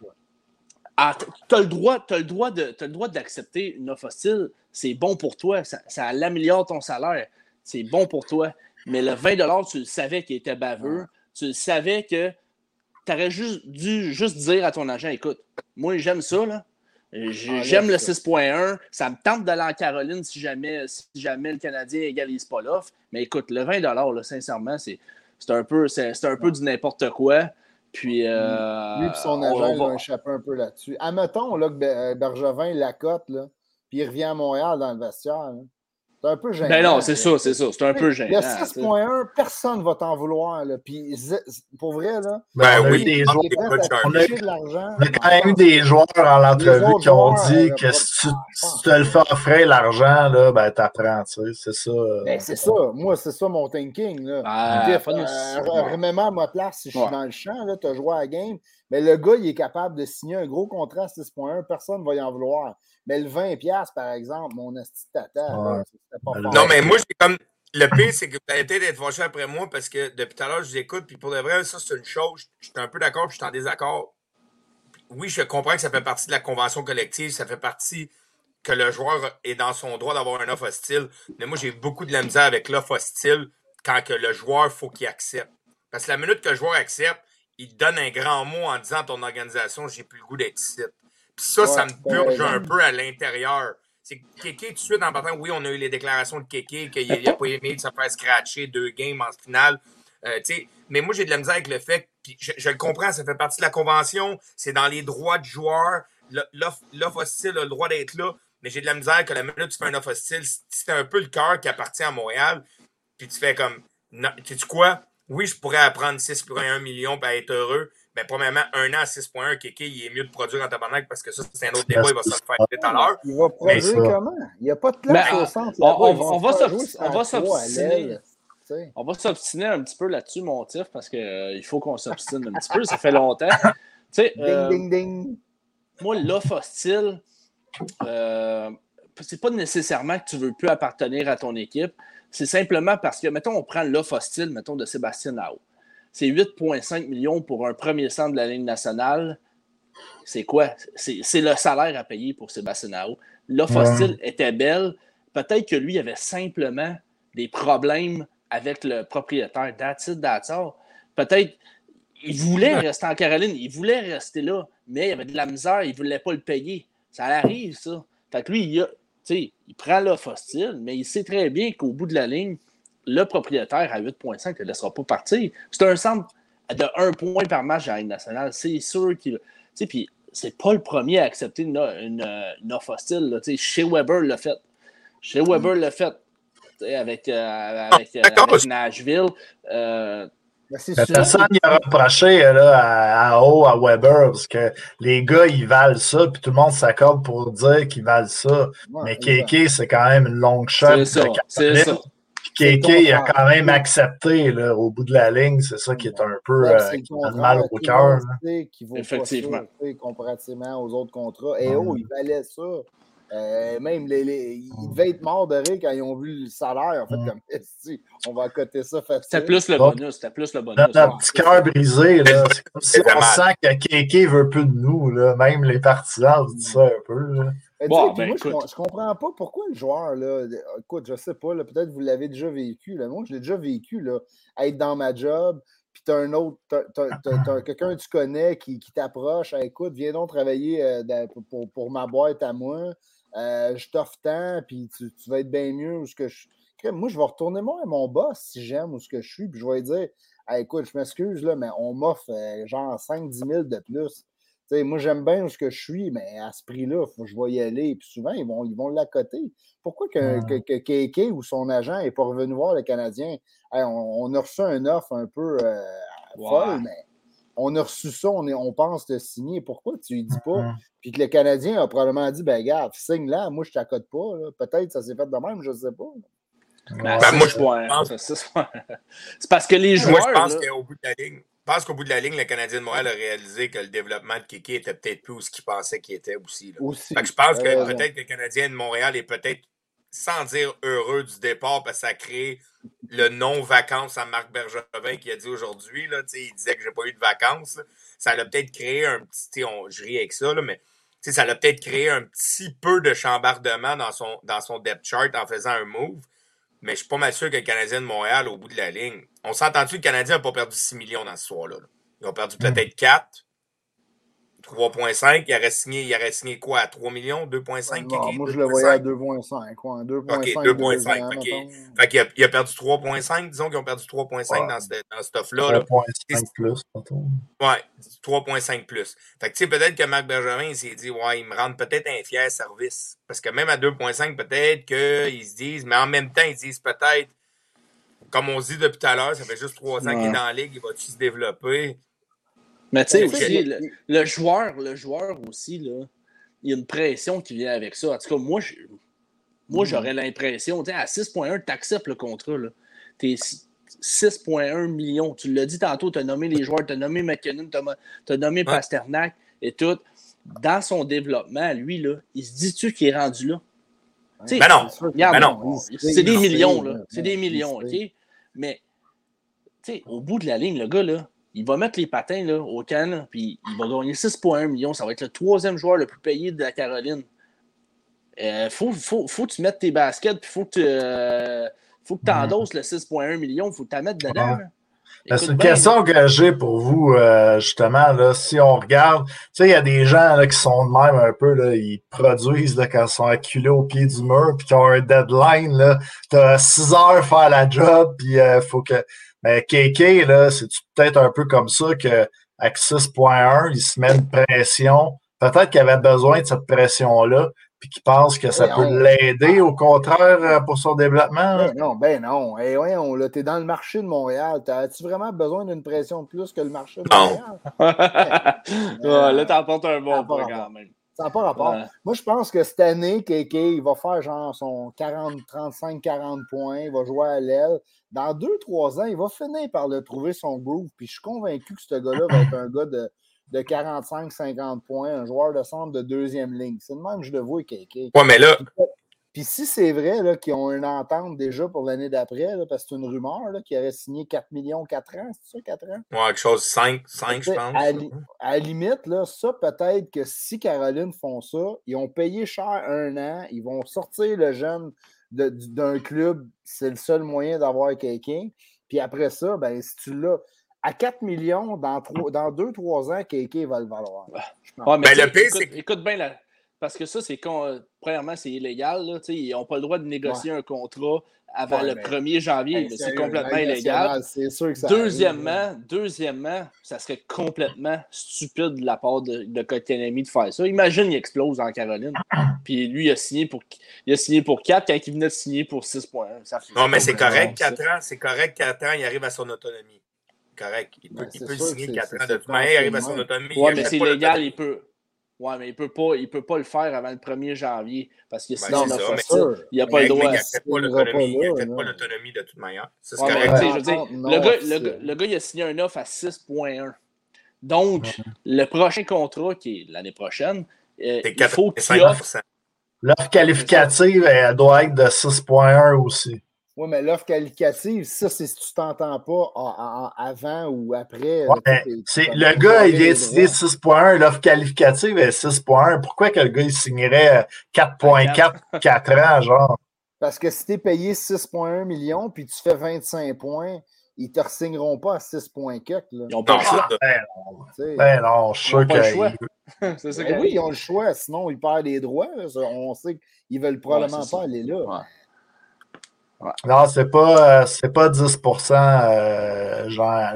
[0.97, 1.17] ah,
[1.49, 4.51] tu as le droit, as le droit de, le droit d'accepter une offre hostile.
[4.73, 5.65] C'est bon pour toi.
[5.65, 7.27] Ça, ça améliore ton salaire.
[7.65, 8.53] C'est bon pour toi.
[8.87, 12.31] Mais le 20 tu savais qu'il était baveux tu savais que
[13.07, 15.41] tu aurais juste dû juste dire à ton agent écoute,
[15.77, 16.65] moi j'aime ça, là.
[17.15, 18.79] Ah, j'aime le 6.1.
[18.91, 22.91] Ça me tente d'aller en Caroline si jamais, si jamais le Canadien égalise pas l'offre.
[23.13, 24.99] Mais écoute, le 20 là, sincèrement, c'est
[25.51, 27.51] un peu, c'est un peu du n'importe quoi.
[27.93, 29.95] Puis, euh, Lui et son agent va...
[29.95, 30.97] échapper un peu là-dessus.
[30.99, 33.27] Admettons là, que Bergevin la cote,
[33.89, 35.53] puis il revient à Montréal dans le vestiaire.
[36.23, 36.69] C'est un peu gênant.
[36.69, 37.65] Ben non, c'est ça, c'est ça.
[37.73, 38.39] C'est un peu gênant.
[38.39, 40.65] Le 6.1, personne ne va t'en vouloir.
[40.65, 40.77] Là.
[40.79, 41.17] Puis
[41.81, 42.41] pour vrai, là.
[42.55, 44.23] Ben on oui, des joueurs, on, a,
[44.99, 48.29] on a quand même eu des joueurs en l'entrevue qui ont dit que si tu,
[48.85, 51.51] te le fais offrir l'argent, là, ben t'apprends, tu sais.
[51.55, 51.91] C'est ça.
[51.91, 52.23] Euh.
[52.25, 52.73] Ben, c'est ça.
[52.95, 54.21] Moi, c'est ça mon thinking.
[54.23, 54.43] Là.
[54.45, 54.99] Ah, euh,
[55.91, 58.27] Remets-moi à ma place si je suis dans le champ, tu as joué à la
[58.29, 58.59] game.
[58.93, 62.07] Mais le gars, il est capable de signer un gros contrat à 6.1, personne ne
[62.07, 62.77] va y en vouloir.
[63.07, 65.83] Mais le 20$, par exemple, mon esti tata,
[66.25, 67.37] pas Non, mais moi, j'ai comme.
[67.75, 70.43] Le pire, c'est que vous avez peut-être être fâché après moi parce que depuis tout
[70.43, 72.45] à l'heure, je vous écoute, puis pour de vrai, ça, c'est une chose.
[72.61, 74.15] Je suis un peu d'accord, puis je suis en désaccord.
[75.09, 78.11] Oui, je comprends que ça fait partie de la convention collective, ça fait partie
[78.63, 81.09] que le joueur est dans son droit d'avoir un offre hostile.
[81.39, 83.49] Mais moi, j'ai beaucoup de la misère avec l'offre hostile
[83.85, 85.51] quand que le joueur, faut qu'il accepte.
[85.91, 87.21] Parce que la minute que le joueur accepte,
[87.59, 90.61] il donne un grand mot en disant à ton organisation, j'ai plus le goût d'être
[90.61, 90.83] ici.
[91.37, 93.75] Puis ça, ça me purge un peu à l'intérieur.
[94.03, 96.47] C'est que Kéké, tout de suite, en partant, oui, on a eu les déclarations de
[96.47, 99.81] Kéké, qu'il n'a pas aimé de se faire scratcher deux games en finale.
[100.25, 100.41] Euh,
[100.89, 103.35] mais moi, j'ai de la misère avec le fait, puis je, le comprends, ça fait
[103.35, 106.03] partie de la convention, c'est dans les droits du joueur,
[106.53, 109.71] l'offre hostile a le droit d'être là, mais j'ai de la misère que la minute
[109.71, 112.65] tu fais un offre hostile, c'est un peu le cœur qui appartient à Montréal,
[113.19, 113.83] puis tu fais comme,
[114.45, 118.91] tu sais quoi, oui, je pourrais apprendre 6,1 millions pour être heureux, mais premièrement, un
[118.91, 121.69] an à 6.1, Kéké, il est mieux de produire en tabarnak parce que ça, c'est
[121.69, 123.17] un autre débat, il va se le faire tout à l'heure.
[123.25, 124.37] Il va produire comment?
[124.61, 125.79] Il n'y a pas de place au centre.
[125.81, 128.19] On, va s'obstiner.
[128.95, 132.47] On va s'obstiner un petit peu là-dessus, mon tif, parce qu'il euh, faut qu'on s'obstine
[132.49, 132.85] un petit peu.
[132.85, 133.49] Ça fait longtemps.
[134.13, 135.37] ding, euh, ding, ding.
[136.03, 137.23] Moi, l'offre hostile,
[138.05, 138.71] euh,
[139.21, 141.95] c'est pas nécessairement que tu veux plus appartenir à ton équipe.
[142.31, 145.61] C'est simplement parce que, mettons, on prend l'offre hostile, mettons, de Sébastien Nao
[146.13, 149.39] c'est 8,5 millions pour un premier centre de la Ligue nationale.
[150.25, 150.75] C'est quoi?
[150.95, 153.19] C'est le salaire à payer pour Sébastien Nao.
[153.49, 154.95] L'offre hostile était belle.
[155.33, 156.95] Peut-être que lui avait simplement
[157.35, 159.75] des problèmes avec le propriétaire.
[159.77, 160.21] That's it,
[161.15, 161.57] Peut-être
[162.25, 165.47] il voulait rester en Caroline, il voulait rester là, mais il y avait de la
[165.47, 166.87] misère, il ne voulait pas le payer.
[167.11, 168.05] Ça arrive, ça.
[168.31, 168.89] Fait que lui, il, a,
[169.31, 172.57] il prend l'offre hostile, mais il sait très bien qu'au bout de la ligne,
[173.07, 175.51] le propriétaire à 8,5 ne te laissera pas partir.
[175.71, 176.29] C'est un centre
[176.75, 178.53] de 1 point par match à la nationale.
[178.53, 179.39] C'est sûr qu'il.
[179.89, 183.41] Puis c'est pas le premier à accepter une, une, offre hostile.
[183.57, 184.59] Chez Weber l'a fait.
[185.21, 186.15] Chez Weber l'a fait.
[186.83, 189.29] Avec, euh, avec, euh, avec, Nashville.
[189.71, 190.27] Euh,
[191.07, 195.99] Personne n'a reproché là, à, à haut, à Weber, parce que les gars, ils valent
[195.99, 198.71] ça, puis tout le monde s'accorde pour dire qu'ils valent ça.
[199.05, 201.05] Mais Kéké, c'est quand même une longue shot.
[201.05, 201.99] C'est ça.
[202.55, 205.61] Kéké a quand même accepté là, au bout de la ligne.
[205.61, 206.79] C'est ça qui est un peu euh,
[207.35, 208.21] mal au cœur.
[208.97, 209.63] Effectivement.
[209.99, 211.61] comparativement aux autres contrats.
[211.61, 212.63] Et oh, il valait ça.
[213.35, 216.49] Euh, même, les, les, ils devaient être morts de rire quand ils ont vu le
[216.51, 217.05] salaire.
[217.05, 217.41] En fait, comme
[218.29, 219.23] on va coter ça facile.
[219.23, 220.15] C'était plus le bonus.
[220.17, 220.79] C'était plus le bonus.
[220.95, 222.23] Notre petit cœur brisé.
[222.25, 225.35] C'est comme si on sent que Kéké veut plus de nous, là.
[225.37, 227.53] Même les partisans disent ça un peu, là.
[227.89, 230.47] Bon, ben, moi, je, je, comprends pas pourquoi le joueur, là,
[230.79, 232.97] écoute, je sais pas, peut-être vous l'avez déjà vécu.
[232.97, 233.09] Là.
[233.09, 234.21] Moi, je l'ai déjà vécu, là,
[234.59, 235.61] être dans ma job,
[235.93, 236.59] puis tu as un autre,
[237.65, 242.07] quelqu'un que tu connais qui, qui t'approche, écoute, viens donc travailler euh, pour, pour, ma
[242.07, 242.93] boîte à moi.
[243.37, 246.49] Euh, je t'offre tant, puis tu, vas être bien mieux où ce que je.
[246.91, 249.49] Moi, je vais retourner moi à mon boss si j'aime où ce que je suis,
[249.49, 250.09] puis je vais lui dire
[250.59, 254.25] écoute, je m'excuse, là, mais on m'offre euh, genre 5-10 000 de plus.
[254.83, 257.95] Moi, j'aime bien ce que je suis, mais à ce prix-là, je vais y aller.
[257.97, 259.53] Puis souvent, ils vont ils vont l'accoter.
[259.83, 263.37] Pourquoi que, que, que, ou son agent n'est pas revenu voir le Canadien?
[263.73, 265.83] on, a reçu un offre un peu euh,
[266.37, 267.07] folle, mais
[267.57, 269.61] on a reçu ça, on, est, on pense te signer.
[269.61, 270.75] Pourquoi tu lui dis pas?
[271.01, 274.29] Puis que le Canadien a probablement dit, ben regarde, signe là, moi je t'accote pas.
[274.59, 276.13] Peut-être ça s'est fait de même, je ne sais pas.
[276.91, 278.09] Ben, ben, moi, je pense...
[279.39, 280.19] C'est parce que les joueurs.
[280.19, 281.43] Moi, je pense qu'au bout de la ligne,
[281.73, 284.37] pense qu'au bout de la ligne, le Canadien de Montréal a réalisé que le développement
[284.37, 286.75] de Kiki était peut-être plus ce qu'il pensait qu'il était aussi.
[286.81, 287.15] aussi.
[287.15, 289.63] je pense que peut-être que le Canadien de Montréal est peut-être,
[290.11, 292.61] sans dire heureux du départ, parce que ça crée
[293.09, 296.09] le non-vacances à Marc Bergevin qui a dit aujourd'hui.
[296.11, 297.81] Il disait que j'ai pas eu de vacances.
[298.19, 299.65] Ça l'a peut-être créé un petit.
[299.65, 300.81] On, je ris avec ça, là, mais
[301.21, 305.35] ça l'a peut-être créé un petit peu de chambardement dans son, dans son depth chart
[305.35, 306.21] en faisant un move.
[306.83, 308.91] Mais je suis pas mal sûr que le Canadien de Montréal, au bout de la
[308.91, 311.77] ligne, on s'est entendu que le Canadien n'a pas perdu 6 millions dans ce soir-là.
[312.21, 313.47] Ils ont perdu peut-être 4.
[314.63, 315.45] 3,5.
[315.47, 318.89] Il aurait signé, il aurait signé quoi à 3 millions 2,5 Moi, je le voyais
[318.89, 319.75] à 2,5.
[320.05, 320.35] 2,5.
[320.35, 321.97] OK, 2,5.
[321.99, 323.51] Fait qu'il a, il a perdu 3,5.
[323.51, 325.81] Disons qu'ils ont perdu 3,5 dans, ce, dans cette offre-là.
[325.81, 326.83] 3,5 plus,
[327.61, 327.83] Ouais,
[328.25, 329.17] 3,5 plus.
[329.41, 332.09] Fait que tu sais, peut-être que Marc Bergevin s'est dit, ouais, il me rend peut-être
[332.09, 333.19] un fier service.
[333.27, 336.81] Parce que même à 2,5, peut-être qu'ils se disent, mais en même temps, ils disent
[336.81, 337.29] peut-être,
[338.31, 340.33] comme on se dit depuis tout à l'heure, ça fait juste 3 ans qu'il est
[340.33, 341.99] dans la ligue, il va-tu se développer?
[342.93, 343.65] Mais tu sais aussi,
[344.09, 346.07] le, joueur, le joueur aussi, là,
[346.63, 348.11] il y a une pression qui vient avec ça.
[348.11, 348.61] En tout cas, moi,
[349.69, 349.89] moi mm.
[349.89, 352.57] j'aurais l'impression, à 6.1, tu acceptes le contrat.
[353.19, 355.35] Tu es 6.1 millions.
[355.35, 357.69] Tu l'as dit tantôt, tu as nommé les joueurs, tu as nommé McKinnon,
[358.27, 359.99] tu as, nommé Pasternak et tout.
[360.61, 363.61] Dans son développement, lui, là, il se dit-tu qu'il est rendu là?
[364.51, 364.89] Ben non.
[365.15, 365.79] Ben non.
[365.99, 367.05] C'est des millions, là.
[367.09, 367.95] C'est des millions, OK?
[368.55, 368.83] Mais,
[369.83, 372.45] tu sais, au bout de la ligne, le gars, là, il va mettre les patins
[372.45, 374.95] là, au can, puis il va gagner 6,1 millions.
[374.95, 377.23] Ça va être le troisième joueur le plus payé de la Caroline.
[378.39, 381.69] Il euh, faut, faut, faut, que tu mettes tes baskets, puis faut que tu euh,
[382.05, 383.71] faut que endosses le 6,1 millions.
[383.71, 384.59] Il faut que tu la mettes dedans.
[385.29, 388.13] Ben, c'est une question que j'ai pour vous, euh, justement.
[388.13, 390.91] Là, si on regarde, tu sais, il y a des gens là, qui sont de
[390.91, 394.57] même un peu, là, ils produisent là, quand ils sont acculés au pied du mur,
[394.59, 395.99] puis qui ont un deadline.
[396.29, 399.05] Tu as 6 heures à faire la job, puis il faut que.
[399.43, 402.29] Mais KK, là, c'est peut-être un peu comme ça que
[402.59, 405.19] avec 6.1, il se met une pression?
[405.41, 407.49] Peut-être qu'il avait besoin de cette pression-là,
[407.81, 411.57] puis qu'il pense que ça peut l'aider, au contraire, euh, pour son développement.
[411.57, 412.57] Ben non, ben non.
[412.57, 414.63] Hey, ouais, on, là, t'es dans le marché de Montréal.
[414.69, 417.59] As-tu vraiment besoin d'une pression de plus que le marché de Montréal?
[419.03, 420.91] ouais, là, t'apportes un bon point quand même.
[421.15, 421.75] Ça n'a pas rapport.
[422.05, 426.41] Moi, je pense que cette année, KK, il va faire genre son 40, 35, 40
[426.49, 426.81] points.
[426.81, 427.81] Il va jouer à l'aile.
[428.11, 430.89] Dans 2-3 ans, il va finir par le trouver son groove.
[430.97, 433.11] Puis je suis convaincu que ce gars-là va être un gars de,
[433.49, 436.79] de 45-50 points, un joueur de centre de deuxième ligne.
[436.81, 437.95] C'est le même que je le vois, KK.
[438.15, 438.57] Ouais, mais là,
[439.33, 442.95] puis si c'est vrai qu'ils ont une entente déjà pour l'année d'après, parce que c'est
[442.97, 446.03] une rumeur qui aurait signé 4 millions 4 ans, c'est ça, 4 ans?
[446.13, 447.75] Ouais, quelque chose 5, 5 je pense.
[448.39, 452.67] À, la limite, là, ça, peut-être que si Caroline font ça, ils ont payé cher
[452.67, 454.93] un an, ils vont sortir le jeune
[455.31, 458.49] d'un club, c'est le seul moyen d'avoir quelqu'un.
[458.87, 460.37] Puis après ça, ben, si tu l'as
[460.83, 464.29] à 4 millions, dans 2-3 ans, quelqu'un va le valoir.
[464.31, 466.37] Ouais, mais ben, le écoute, écoute bien la
[466.83, 469.07] parce que ça, c'est quand, premièrement, c'est illégal.
[469.07, 471.23] Là, ils n'ont pas le droit de négocier un contrat
[471.55, 472.89] avant le 1er janvier.
[472.91, 474.21] c'est complètement illégal.
[474.25, 480.29] Sûr que ça deuxièmement, deuxièmement, ça serait complètement stupide de la part de, de de
[480.29, 480.67] faire ça.
[480.67, 482.15] Imagine, il explose en Caroline.
[482.65, 483.63] Puis lui, il a signé pour,
[484.05, 486.73] il a signé pour 4 quand il venait de signer pour 6,1.
[486.75, 487.99] Non, mais c'est correct, 4 ans.
[488.01, 490.03] C'est correct, 4 ans, il arrive à son autonomie.
[490.57, 490.95] Correct.
[491.01, 493.17] Il peut, ben, il peut signer 4 ans de toute manière, il arrive à son
[493.17, 493.55] autonomie.
[493.57, 494.81] Oui, mais c'est légal, il peut.
[495.39, 498.47] Oui, mais il ne peut, pas, peut pas le faire avant le 1er janvier parce
[498.47, 499.37] que sinon, ben, on a ça,
[499.73, 500.25] il n'a pas le droit.
[500.27, 500.79] Il n'a fait pas
[501.83, 502.89] l'autonomie de toute manière.
[503.01, 503.57] C'est correct.
[503.61, 506.93] je veux dire, le, gars, le, le, gars, il a signé un offre à 6,1.
[507.63, 510.65] Donc, le prochain contrat, qui est l'année prochaine,
[511.01, 512.39] euh, il faut qu'il offre.
[513.05, 516.41] L'offre qualificative, elle doit être de 6.1 aussi.
[516.77, 521.47] Oui, mais l'offre qualificative, ça, c'est si tu t'entends pas avant ou après.
[521.47, 526.01] Ouais, le gars, il de signer 6.1, l'offre qualificative est 6.1.
[526.01, 529.79] Pourquoi que le gars, il signerait 4.4 4 ans, genre?
[530.19, 533.81] Parce que si tu es payé 6,1 millions puis tu fais 25 points,
[534.17, 536.05] ils ne te signeront pas à 6,4.
[536.13, 536.89] Ils n'ont pas le choix.
[537.01, 539.37] Ben non, ben non, je suis sûr qu'ils.
[539.81, 539.97] Ben
[540.41, 541.15] oui, ils ont le choix.
[541.15, 542.29] Sinon, ils perdent les droits.
[542.57, 543.19] On sait
[543.49, 545.05] qu'ils ne veulent probablement pas aller là.
[546.65, 549.85] Non, c'est pas, euh, pas 10% euh,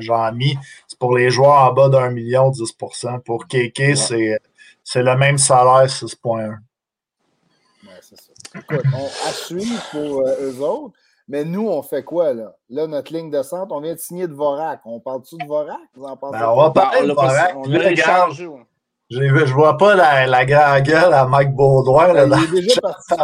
[0.00, 0.56] j'en mis.
[0.86, 3.96] C'est pour les joueurs en bas d'un million, 10% Pour KK,
[4.84, 6.58] c'est le même salaire, 6,1
[8.58, 10.94] écoute, on, suivre pour euh, eux autres.
[11.28, 12.54] Mais nous, on fait quoi, là?
[12.70, 14.80] Là, notre ligne de centre, on vient de signer de Vorak.
[14.84, 15.80] On parle-tu de Vorak?
[15.94, 17.56] Vous en ben, on va parler de Vorak.
[17.56, 17.62] On
[19.08, 22.12] je ne vois pas la, la grande gueule à Mike Baudouin.
[22.12, 23.14] Là, il est déjà parti.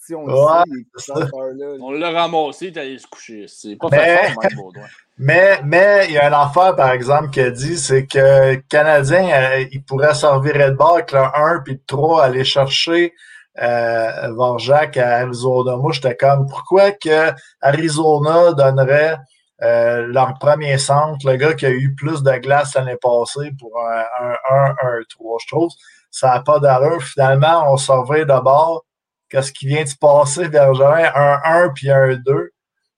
[0.00, 3.44] Si on, ouais, on l'a ramassé, il est allé se coucher.
[3.48, 4.86] C'est pas mais, fort, Mike Baudouin.
[5.18, 8.18] Mais, mais il y a un affaire, par exemple, qui a dit, c'est que
[8.54, 12.44] le Canadien, euh, il pourrait servir de bord avec le 1 puis le 3, aller
[12.44, 13.12] chercher
[13.62, 15.76] euh, Vorjak à Arizona.
[15.76, 17.30] Moi, j'étais comme, pourquoi que
[17.60, 19.18] Arizona donnerait
[19.62, 23.78] euh, leur premier centre, le gars qui a eu plus de glace l'année passée pour
[23.80, 25.38] un 1-1-1-3.
[25.42, 25.70] Je trouve
[26.14, 27.02] ça n'a pas d'allure.
[27.02, 28.84] Finalement, on surveille d'abord
[29.28, 32.52] qu'est-ce qui vient de se passer, Bergerin, un 1 puis un 2.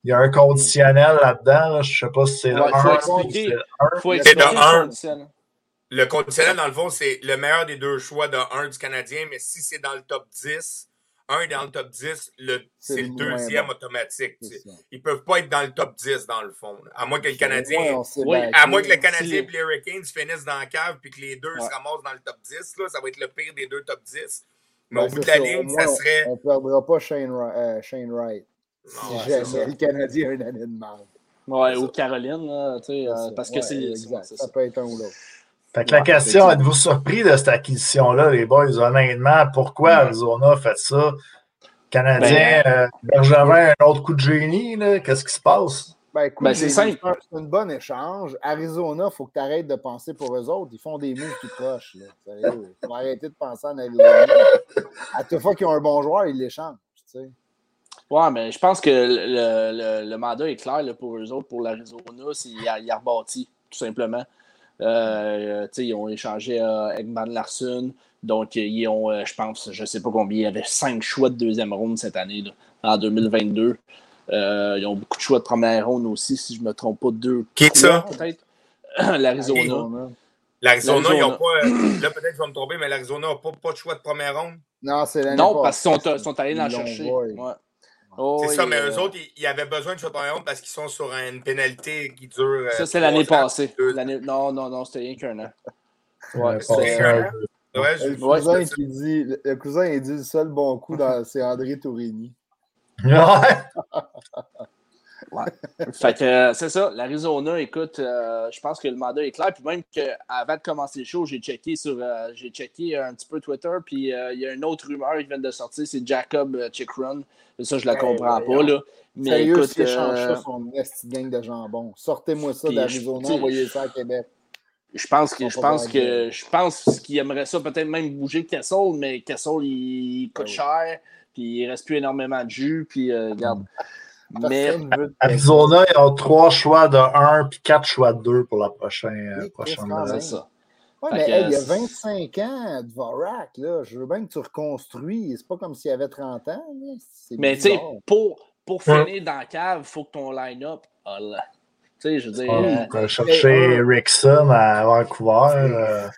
[0.04, 1.80] Il y a un conditionnel là-dedans.
[1.80, 2.78] Je ne sais pas si c'est le 1.
[2.78, 3.56] Faut expliquer.
[4.02, 5.28] Faut expliquer le 1.
[5.90, 9.20] Le conditionnel, dans le fond, c'est le meilleur des deux choix de 1 du Canadien,
[9.30, 10.90] mais si c'est dans le top 10,
[11.28, 12.32] un est dans le top 10,
[12.78, 14.36] c'est le, deuxième automatique.
[14.92, 16.76] Ils ne peuvent pas être dans le top 10, dans le fond.
[16.94, 18.00] À moins que le Canadien.
[18.52, 21.36] à moins que le Canadien et les Hurricanes finissent dans la cave puis que les
[21.36, 23.82] deux se ramassent dans le top 10, là, ça va être le pire des deux
[23.82, 24.44] top 10.
[24.90, 26.26] Mais au bout de la ligne, ça serait.
[26.28, 28.46] On ne perdra pas Shane, euh, Shane Wright.
[28.84, 31.00] si jamais le Canadien a une année de mal.
[31.48, 33.94] Ouais, ou Caroline, là, euh, parce que c'est.
[33.96, 35.14] Ça peut être un ou l'autre.
[35.76, 39.44] Fait que la question, êtes-vous surpris de cette acquisition-là, les boys, honnêtement?
[39.52, 41.12] Pourquoi Arizona a fait ça?
[41.90, 45.94] Canadien, ben, euh, Bergevin, un autre coup de génie, qu'est-ce qui se passe?
[46.14, 46.98] Ben, ben c'est simple.
[47.02, 48.38] C'est un bon échange.
[48.40, 50.70] Arizona, il faut que tu arrêtes de penser pour eux autres.
[50.72, 51.94] Ils font des moves tout proches.
[52.26, 54.24] Il faut arrêter de penser en Arizona.
[55.12, 56.78] À toute fois qu'ils ont un bon joueur, ils l'échangent.
[56.96, 57.30] Tu sais.
[58.08, 62.32] Ouais, mais je pense que le, le, mandat est clair pour eux autres, pour l'Arizona.
[62.32, 64.24] C'est qu'il a rebâti, tout simplement.
[64.80, 67.92] Euh, ils ont échangé à Eggman Larson.
[68.22, 71.02] Donc, ils ont, euh, je pense, je ne sais pas combien, il y avait cinq
[71.02, 72.44] choix de deuxième ronde cette année,
[72.82, 73.76] en 2022.
[74.32, 76.98] Euh, ils ont beaucoup de choix de première ronde aussi, si je ne me trompe
[76.98, 77.10] pas.
[77.12, 77.44] Deux.
[77.54, 78.04] Qui est ça?
[78.10, 78.44] Peut-être.
[78.98, 80.08] L'Arizona.
[80.62, 81.62] L'Arizona, ils n'ont pas.
[82.02, 84.00] là, peut-être que je vais me tromper, mais l'Arizona n'a pas, pas, de choix de
[84.00, 84.54] première ronde?
[84.82, 87.10] Non, c'est l'année Non, parce qu'ils sont, allés en chercher.
[87.10, 87.34] Ouais.
[88.18, 91.12] Oh, c'est ça, mais eux autres, ils, avaient besoin de en parce qu'ils sont sur
[91.12, 92.44] une pénalité qui dure.
[92.44, 93.74] Euh, ça, c'est l'année passée.
[94.22, 95.52] Non, non, non, c'était rien qu'un an.
[96.34, 97.30] Ouais, un
[97.76, 101.78] Ouais, le, cousin qui dit, le cousin, il dit le seul bon coup, c'est André
[101.78, 102.32] Tourigny.
[103.04, 103.12] Ouais.
[105.32, 105.44] Ouais.
[105.92, 109.52] Fait que euh, c'est ça, l'Arizona, écoute, euh, je pense que le mandat est clair.
[109.54, 111.98] Puis même qu'avant de commencer le show, j'ai checké sur
[112.34, 115.38] j'ai checké un petit peu Twitter, puis il y a une autre rumeur qui vient
[115.38, 117.22] de sortir, c'est Jacob Chickrun
[117.64, 118.62] ça, je la comprends pas.
[118.62, 118.80] Là.
[119.14, 120.34] Mais Sérieux, écoute, euh...
[120.34, 120.70] ça son
[121.06, 121.92] gang de jambon.
[121.96, 124.26] Sortez-moi ça d'Arizona, envoyez ça à Québec.
[124.94, 128.94] Je pense que je pense que je pense qu'il aimerait ça peut-être même bouger Kessel,
[128.94, 131.00] mais Kessel il coûte cher,
[131.34, 133.64] puis il reste plus énormément de jus, puis euh, regarde.
[134.48, 134.76] Mais
[135.20, 139.38] Arizona, ils ont trois choix de 1 puis quatre choix de 2 pour la prochaine,
[139.42, 140.48] oui, prochaine C'est ça.
[141.02, 145.34] Oui, mais il y a 25 ans, Dvorak, là, je veux bien que tu reconstruis.
[145.36, 146.64] C'est pas comme s'il y avait 30 ans.
[147.38, 150.86] Mais tu sais, pour, pour finir dans la cave, il faut que ton line-up.
[151.06, 151.22] tu
[151.98, 152.50] sais, je veux dire.
[152.50, 155.54] Oh, euh, chercher Rickson à Vancouver.
[155.54, 156.08] Euh...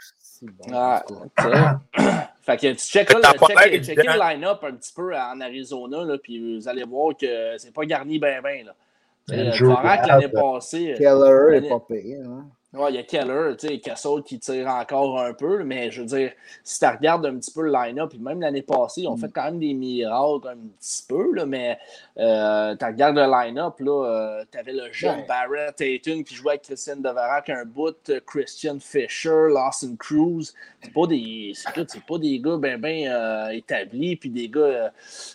[0.43, 1.03] Bon, ah,
[2.49, 6.17] fait que tu check, là, check, check le line-up un petit peu en Arizona, là,
[6.17, 8.65] puis vous allez voir que c'est pas garni bien, bien.
[8.65, 8.75] Là.
[9.59, 10.95] Dvorak, l'année passée.
[10.97, 12.17] Keller est pas payé.
[12.17, 12.47] Hein?
[12.75, 16.03] Ouais, il y a Keller, tu sais, Castle qui tire encore un peu, mais je
[16.03, 19.09] veux dire, si tu regardes un petit peu le line-up, puis même l'année passée, ils
[19.09, 19.21] ont mm.
[19.21, 21.79] fait quand même des miracles un petit peu, là, mais
[22.19, 26.53] euh, tu regardes le line-up, là, euh, tu avais le jeune Barrett Tatum qui jouait
[26.53, 30.53] avec Christian Deverac un bout, euh, Christian Fisher, Lawson Cruz.
[30.83, 34.93] C'est pas des, c'est pas des gars bien ben, euh, établis, puis des gars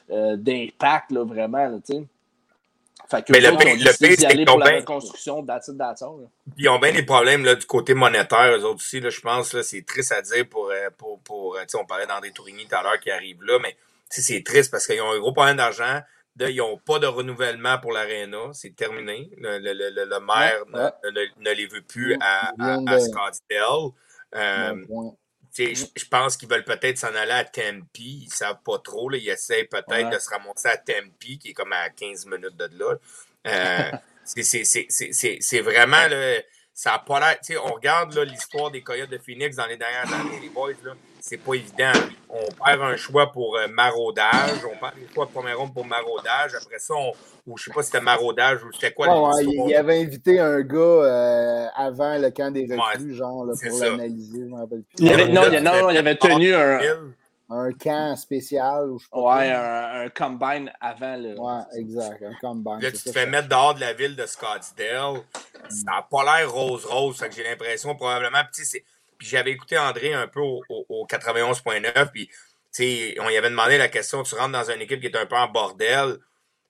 [0.08, 2.03] d'impact, là, vraiment, tu sais
[3.30, 4.81] mais le, le pire, c'est qu'ils ont bien...
[4.81, 5.45] construction
[6.57, 8.99] Ils ont bien des problèmes là, du côté monétaire, eux autres aussi.
[8.99, 10.69] Là, je pense c'est triste à dire pour.
[10.72, 13.76] Euh, pour, pour on parlait d'André Tourigny tout à l'heure qui arrive là, mais
[14.10, 16.02] c'est triste parce qu'ils ont un gros problème d'argent.
[16.40, 18.49] Ils n'ont pas de renouvellement pour l'aréna.
[18.53, 19.30] C'est terminé.
[19.38, 20.64] Le, le, le, le maire
[21.40, 23.91] Ne, les veut plus à, à, Scottsdale.
[24.35, 24.76] Euh,
[25.56, 27.86] je pense qu'ils veulent peut-être s'en aller à Tempe.
[28.00, 29.10] Ils ne savent pas trop.
[29.10, 29.18] Là.
[29.18, 32.70] Ils essaient peut-être de se ramonter à Tempe, qui est comme à 15 minutes de
[32.78, 32.96] là.
[33.48, 33.92] Euh,
[34.26, 36.08] c'est vraiment.
[36.08, 36.42] Là,
[36.74, 37.40] ça a pas l'air.
[37.64, 40.72] On regarde l'histoire des Coyotes de Phoenix dans les dernières années, les boys.
[40.84, 40.94] Là
[41.24, 41.94] c'est pas évident.
[42.30, 45.86] On perd un choix pour euh, maraudage, on perd un choix de première ronde pour
[45.86, 46.52] maraudage.
[46.54, 47.14] Après ça, on,
[47.48, 49.08] ou je sais pas si c'était maraudage ou c'était quoi.
[49.41, 54.40] il, avait invité un gars euh, avant le camp des recrues, genre, là, pour l'analyser.
[54.41, 54.68] non,
[55.62, 56.80] non, il avait tenu un,
[57.50, 58.90] un camp spécial.
[58.90, 61.16] Ou je sais ouais, un, un, combine avant.
[61.16, 61.40] Le...
[61.40, 62.82] Ouais, exact, un combine.
[62.82, 65.22] Là, tu te fais mettre dehors de la ville de Scottsdale.
[65.70, 67.24] Ça n'a pas l'air rose-rose.
[67.34, 68.41] J'ai l'impression, probablement.
[68.52, 68.84] c'est
[69.19, 72.30] j'avais écouté André un peu au, au, 91.9, puis
[73.19, 75.35] on y avait demandé la question, tu rentres dans une équipe qui est un peu
[75.35, 76.18] en bordel,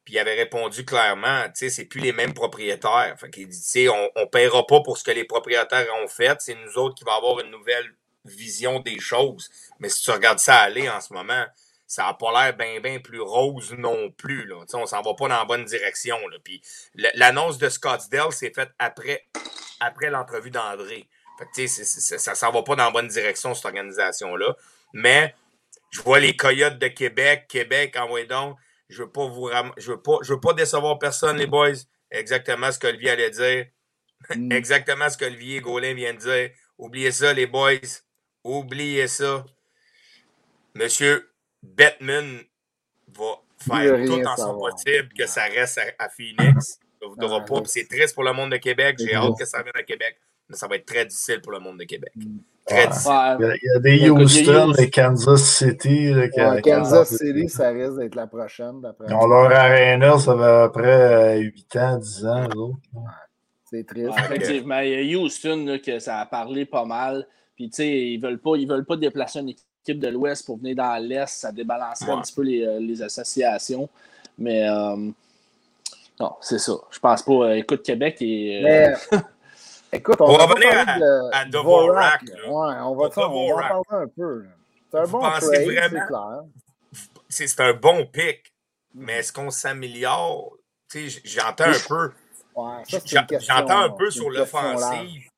[0.03, 3.15] puis il avait répondu clairement, tu sais, c'est plus les mêmes propriétaires.
[3.17, 6.55] Fait qu'il dit, on, on paiera pas pour ce que les propriétaires ont fait, c'est
[6.55, 7.95] nous autres qui va avoir une nouvelle
[8.25, 9.49] vision des choses.
[9.79, 11.45] Mais si tu regardes ça aller en ce moment,
[11.93, 14.45] ça n'a pas l'air bien, bien plus rose non plus.
[14.45, 14.65] Là.
[14.73, 16.17] on s'en va pas dans la bonne direction.
[16.27, 16.37] Là.
[16.43, 16.61] Puis
[17.15, 19.27] l'annonce de Scottsdale s'est faite après,
[19.79, 21.07] après l'entrevue d'André.
[21.37, 24.55] Fait ça s'en va pas dans la bonne direction, cette organisation-là.
[24.93, 25.33] Mais
[25.89, 28.57] je vois les Coyotes de Québec, Québec, envoyez donc.
[28.89, 31.71] Je veux pas vous je veux pas, je veux pas décevoir personne, les boys.
[32.11, 33.65] Exactement ce qu'Olivier allait dire.
[34.35, 34.51] Mm.
[34.51, 36.49] Exactement ce qu'Olivier Gaulin vient de dire.
[36.77, 37.79] Oubliez ça, les boys.
[38.43, 39.45] Oubliez ça.
[40.75, 41.31] Monsieur
[41.61, 42.41] Batman
[43.07, 46.79] va faire tout en son possible que ça reste à, Phoenix.
[47.65, 48.97] C'est triste pour le monde de Québec.
[48.99, 51.79] J'ai hâte que ça revienne à Québec ça va être très difficile pour le monde
[51.79, 52.11] de Québec.
[52.15, 52.37] Mm.
[52.65, 53.37] Très difficile.
[53.39, 56.13] Il, y a, des Houston, des Kansas City.
[56.63, 58.81] Kansas City, ça risque d'être la prochaine.
[59.07, 62.47] Ils ont leur arena, ça va après 8 ans, 10 ans.
[63.69, 64.13] C'est triste.
[64.17, 67.27] effectivement, il y a Houston que ça a parlé pas mal.
[67.55, 70.57] Puis, tu sais, ils veulent pas, ils veulent pas déplacer une équipe de l'Ouest pour
[70.57, 71.27] venir dans l'Est.
[71.27, 73.89] Ça débalancerait un petit peu les, euh, les associations.
[74.37, 74.95] Mais, euh,
[76.19, 76.73] non, c'est ça.
[76.91, 77.33] Je pense pas.
[77.33, 78.93] Euh, écoute, Québec et.
[79.93, 82.23] Écoute, on, va revenir à, de, à Dvorak.
[82.23, 84.45] Ouais, on va, on va en parler un peu.
[84.91, 86.41] C'est un bon trade, c'est clair.
[87.29, 88.53] C'est un bon pick,
[88.93, 90.57] mais est-ce qu'on s'améliore?
[91.23, 92.11] J'entends un peu.
[92.55, 92.83] Ouais,
[93.39, 95.29] J'entends un peu sur l'offensive.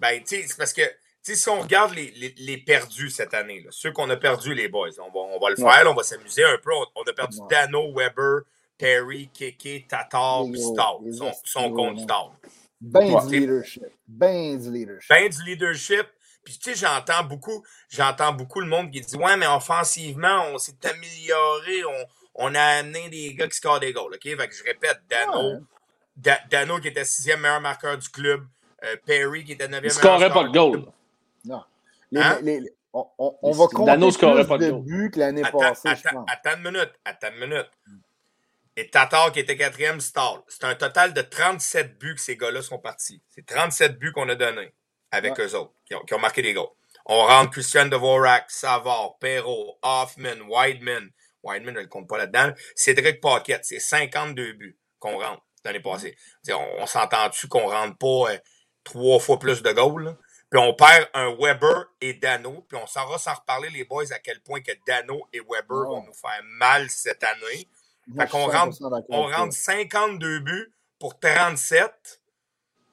[0.00, 0.82] Ben, tu sais, c'est parce que
[1.22, 4.68] si on regarde les, les, les perdus cette année, là, ceux qu'on a perdus, les
[4.68, 6.70] boys, on va, on va le faire, on va s'amuser un peu.
[6.72, 8.42] On, a perdu Dano, Weber,
[8.78, 11.12] Perry, Keke, Tatar, Stall.
[11.12, 12.30] Son, son compte Stall.
[12.80, 13.84] Ben du leadership.
[14.08, 15.10] Ben du leadership.
[15.10, 16.06] Ben du leadership.
[16.44, 20.58] Puis tu sais, j'entends beaucoup, j'entends beaucoup le monde qui dit Ouais, mais offensivement, on
[20.58, 24.14] s'est amélioré, on, on, a amené des gars qui scorent des goals.
[24.14, 24.22] OK?
[24.22, 25.60] Fait que je répète, Dano,
[26.50, 28.46] Dano qui était sixième meilleur marqueur du club,
[28.84, 30.28] euh, Perry qui était neuvième meilleur marqueur.
[30.28, 30.92] Il scorait pas de goal.
[31.44, 31.62] Non.
[32.10, 32.38] Les, hein?
[32.42, 35.88] les, on, on, on va compter Dano plus pas de buts que l'année passée.
[35.88, 37.70] Attends, attends une minute, attends une minute.
[38.76, 40.40] Et Tatar qui était quatrième, Stall.
[40.48, 43.22] C'est un total de 37 buts que ces gars-là sont partis.
[43.28, 44.72] C'est 37 buts qu'on a donnés
[45.10, 46.70] avec eux autres, qui ont, marqué des goals.
[47.06, 51.10] On rentre Christian Dvorak, Savard, Perrault, Hoffman, Wideman.
[51.42, 52.52] Wideman, je ne le compte pas là-dedans.
[52.76, 56.16] Cédric Paquette, c'est 52 buts qu'on rentre l'année passée.
[56.78, 58.38] On, s'entend-tu qu'on rentre pas euh,
[58.84, 60.16] trois fois plus de goals?
[60.50, 62.66] Puis on perd un Weber et Dano.
[62.68, 65.88] Puis on s'en va s'en reparler, les boys, à quel point que Dano et Weber
[65.88, 67.68] vont nous faire mal cette année.
[68.16, 68.76] Fait qu'on rentre,
[69.08, 72.20] on rentre 52 buts pour 37,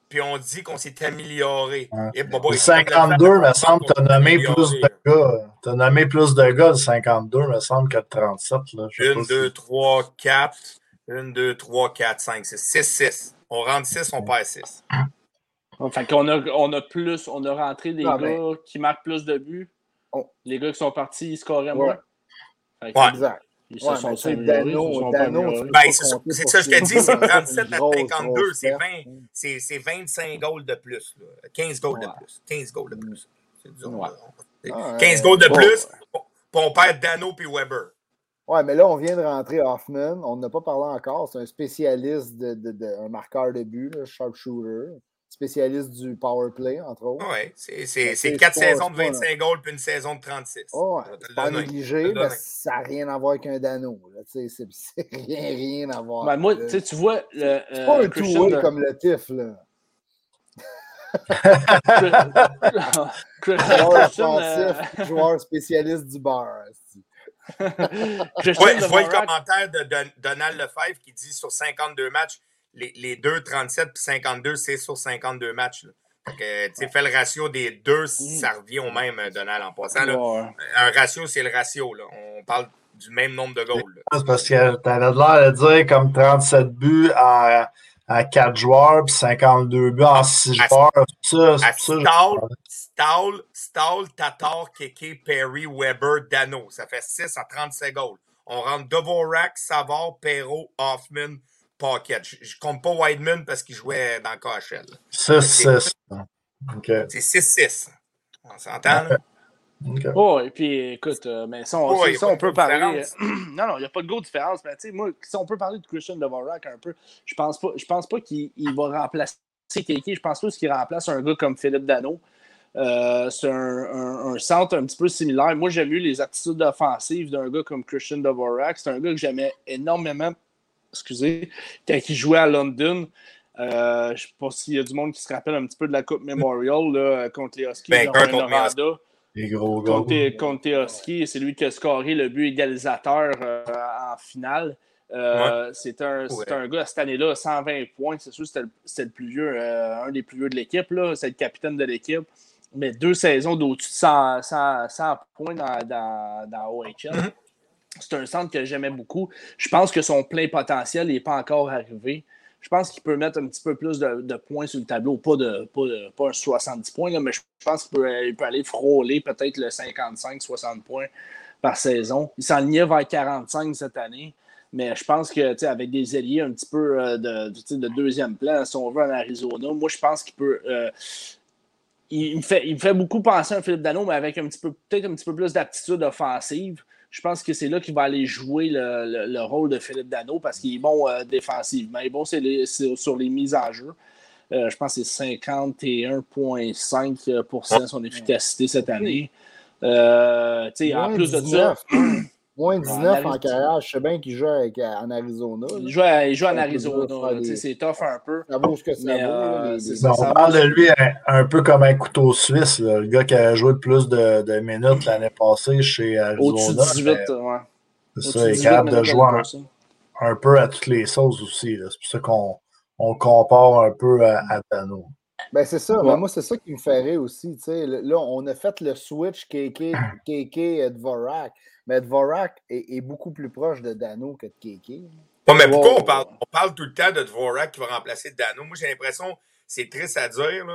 [0.08, 1.90] puis on dit qu'on s'est amélioré.
[2.14, 2.24] Et,
[2.56, 5.52] 52, me semble, tu as nommé plus de gars.
[5.62, 8.58] Tu as nommé plus de gars de 52, me semble, que de 37.
[8.74, 8.88] Là.
[8.98, 10.56] 1, 2, 3, 4.
[11.10, 12.58] 1, 2, 3, 4, 5, 6.
[12.58, 13.36] 6, 6.
[13.50, 14.84] On rentre 6, on perd 6.
[15.92, 18.18] Fait qu'on a, on a plus, on a rentré des gars
[18.66, 19.70] qui marquent plus de buts.
[20.44, 21.98] Les gars qui sont partis, ils scoraient moins.
[22.82, 22.92] Ouais.
[23.10, 23.42] Exact.
[23.70, 27.44] Ils ouais, sont c'est Dano, Dano ben, c'est ça, je te dis, c'est 37 à
[27.44, 28.78] 52, c'est 20,
[29.32, 31.26] c'est 25 goals de plus, là.
[31.52, 33.28] 15 goals de plus, 15 goals de plus.
[33.62, 33.92] C'est dur.
[33.92, 34.70] Ouais.
[34.98, 36.22] 15 goals de plus, puis
[36.54, 37.90] on perd Dano puis Weber.
[38.46, 40.22] Ouais, mais là, on vient de rentrer Hoffman.
[40.24, 41.28] On n'a pas parlé encore.
[41.30, 44.98] C'est un spécialiste, de, de, de, un marqueur de but, sharpshooter
[45.38, 47.24] spécialiste du power play, entre autres.
[47.30, 50.64] Oui, c'est quatre saisons de 25 goals puis une saison de 36.
[50.72, 54.00] Oh, ouais, pas négligé, mais ça n'a rien à voir avec un Dano.
[54.26, 54.48] C'est
[55.12, 56.26] rien, rien à voir.
[56.26, 57.22] Ben, moi, tu vois.
[57.32, 58.60] C'est pas un two-way de...
[58.60, 59.64] comme le TIF, là.
[63.46, 66.48] joueur, offensif, joueur spécialiste du bar.
[67.60, 72.40] je vois le commentaire de Donald Lefebvre qui dit sur 52 matchs,
[72.78, 75.86] les, les deux 37 puis 52, c'est sur 52 matchs.
[76.36, 78.06] Tu fais le ratio des deux, mm.
[78.06, 80.00] ça revient au même, Donald, en passant.
[80.76, 81.94] Un ratio, c'est le ratio.
[81.94, 82.04] Là.
[82.12, 84.02] On parle du même nombre de goals.
[84.26, 87.72] Parce que tu avais l'air de dire comme 37 buts à,
[88.06, 90.90] à 4 joueurs, puis 52 buts en 6 joueurs.
[91.22, 91.72] Ça, à
[92.68, 96.66] Stall, Stall, Tatar, Keke, Perry, Weber, Dano.
[96.70, 98.18] Ça fait 6 à 37 goals.
[98.46, 101.36] On rentre Dvorak, Savard, Perrault, Hoffman,
[101.78, 102.24] Pocket.
[102.24, 104.86] Je, ne compte pas Wideman parce qu'il jouait dans le KHL.
[105.12, 105.92] 6-6.
[107.08, 107.90] C'est 6-6.
[108.44, 109.16] On s'entend, là?
[110.14, 112.80] Oh, et puis écoute, euh, mais ça, on, ça, on peut parler.
[113.20, 114.60] non, non, il n'y a pas de grosse différence.
[114.64, 116.94] Mais tu sais, moi, si on peut parler de Christian Dvorak un peu,
[117.24, 119.36] je pense pas, je pense pas qu'il va remplacer
[119.72, 120.14] Keke.
[120.14, 122.20] Je pense pas qu'il remplace un gars comme Philippe Dano.
[122.76, 125.54] Euh, c'est un, un, centre un petit peu similaire.
[125.56, 128.78] Moi, j'ai vu les attitudes offensives d'un gars comme Christian Dvorak.
[128.78, 130.32] C'est un gars que j'aimais énormément,
[130.92, 131.50] excusez,
[131.86, 133.08] quand il jouait à London.
[133.60, 135.76] Euh, je ne sais pas s'il y a du monde qui se rappelle un petit
[135.76, 138.94] peu de la Coupe Memorial là, contre les Huskies ben, de
[139.34, 139.82] les gros
[141.26, 144.76] c'est lui qui a scoré le but égalisateur euh, en finale.
[145.12, 148.16] Euh, c'est un, un, gars cette année-là, 120 points.
[148.18, 150.86] C'est sûr que c'était le, plus vieux, un des plus vieux de l'équipe.
[151.14, 152.28] C'est le capitaine de l'équipe.
[152.74, 156.92] Mais deux saisons d'au-dessus de 100, 100, points dans, dans, dans OHL.
[157.04, 157.32] Mm-hmm.
[158.00, 159.28] C'est un centre que j'aimais beaucoup.
[159.56, 162.24] Je pense que son plein potentiel n'est pas encore arrivé
[162.60, 165.16] je pense qu'il peut mettre un petit peu plus de, points sur le tableau.
[165.16, 165.68] Pas, de,
[166.16, 171.06] pas, un 70 points, mais je pense qu'il peut, aller frôler peut-être le 55-60 points
[171.62, 172.30] par saison.
[172.36, 174.34] Il s'enlignait vers 45 cette année.
[174.72, 178.76] Mais je pense que avec des alliés un petit peu euh, de, deuxième plan, si
[178.76, 180.60] on veut en Arizona, moi je pense qu'il peut.
[180.66, 180.90] Euh,
[182.10, 184.58] il, me fait, il me fait beaucoup penser à Philippe Dano, mais avec un petit
[184.58, 188.02] peu, peut-être un petit peu plus d'aptitude offensive je pense que c'est là qu'il va
[188.02, 191.98] aller jouer le, rôle de Philippe Dano parce qu'il est bon euh, défensivement.
[192.00, 193.92] Il est bon sur les mises en jeu.
[194.52, 199.30] Euh, je pense que c'est 51,5% son efficacité cette année.
[199.82, 201.74] Euh, en plus de ça.
[202.58, 205.68] Moins 19 en, carrière, je sais bien qu'il joue en Arizona.
[205.80, 207.06] Il joue, il joue en Arizona.
[207.54, 208.42] C'est tough un peu.
[208.50, 210.12] Ça vaut ce que ça vaut.
[210.18, 210.88] on parle de lui
[211.28, 215.04] un, peu comme un couteau suisse, le gars qui a joué plus de, de minutes
[215.04, 216.48] l'année passée chez Arizona.
[216.48, 217.58] Au-dessus de 18, ouais.
[218.16, 219.26] C'est ça, il est capable de jouer
[220.20, 221.76] un, peu à toutes les sauces aussi.
[221.76, 222.56] C'est pour ça qu'on
[222.98, 225.06] on compare un peu à, Dano.
[225.52, 227.56] Ben c'est ça, moi c'est ça qui me ferait aussi.
[227.68, 229.92] Là, on a fait le switch KK,
[230.26, 231.52] KK et Dvorak.
[231.88, 235.10] Mais Dvorak est, beaucoup plus proche de Dano que de Keke.
[235.48, 238.62] mais pourquoi on parle, on parle tout le temps de Dvorak qui va remplacer Dano?
[238.64, 240.66] Moi, j'ai l'impression, c'est triste à dire,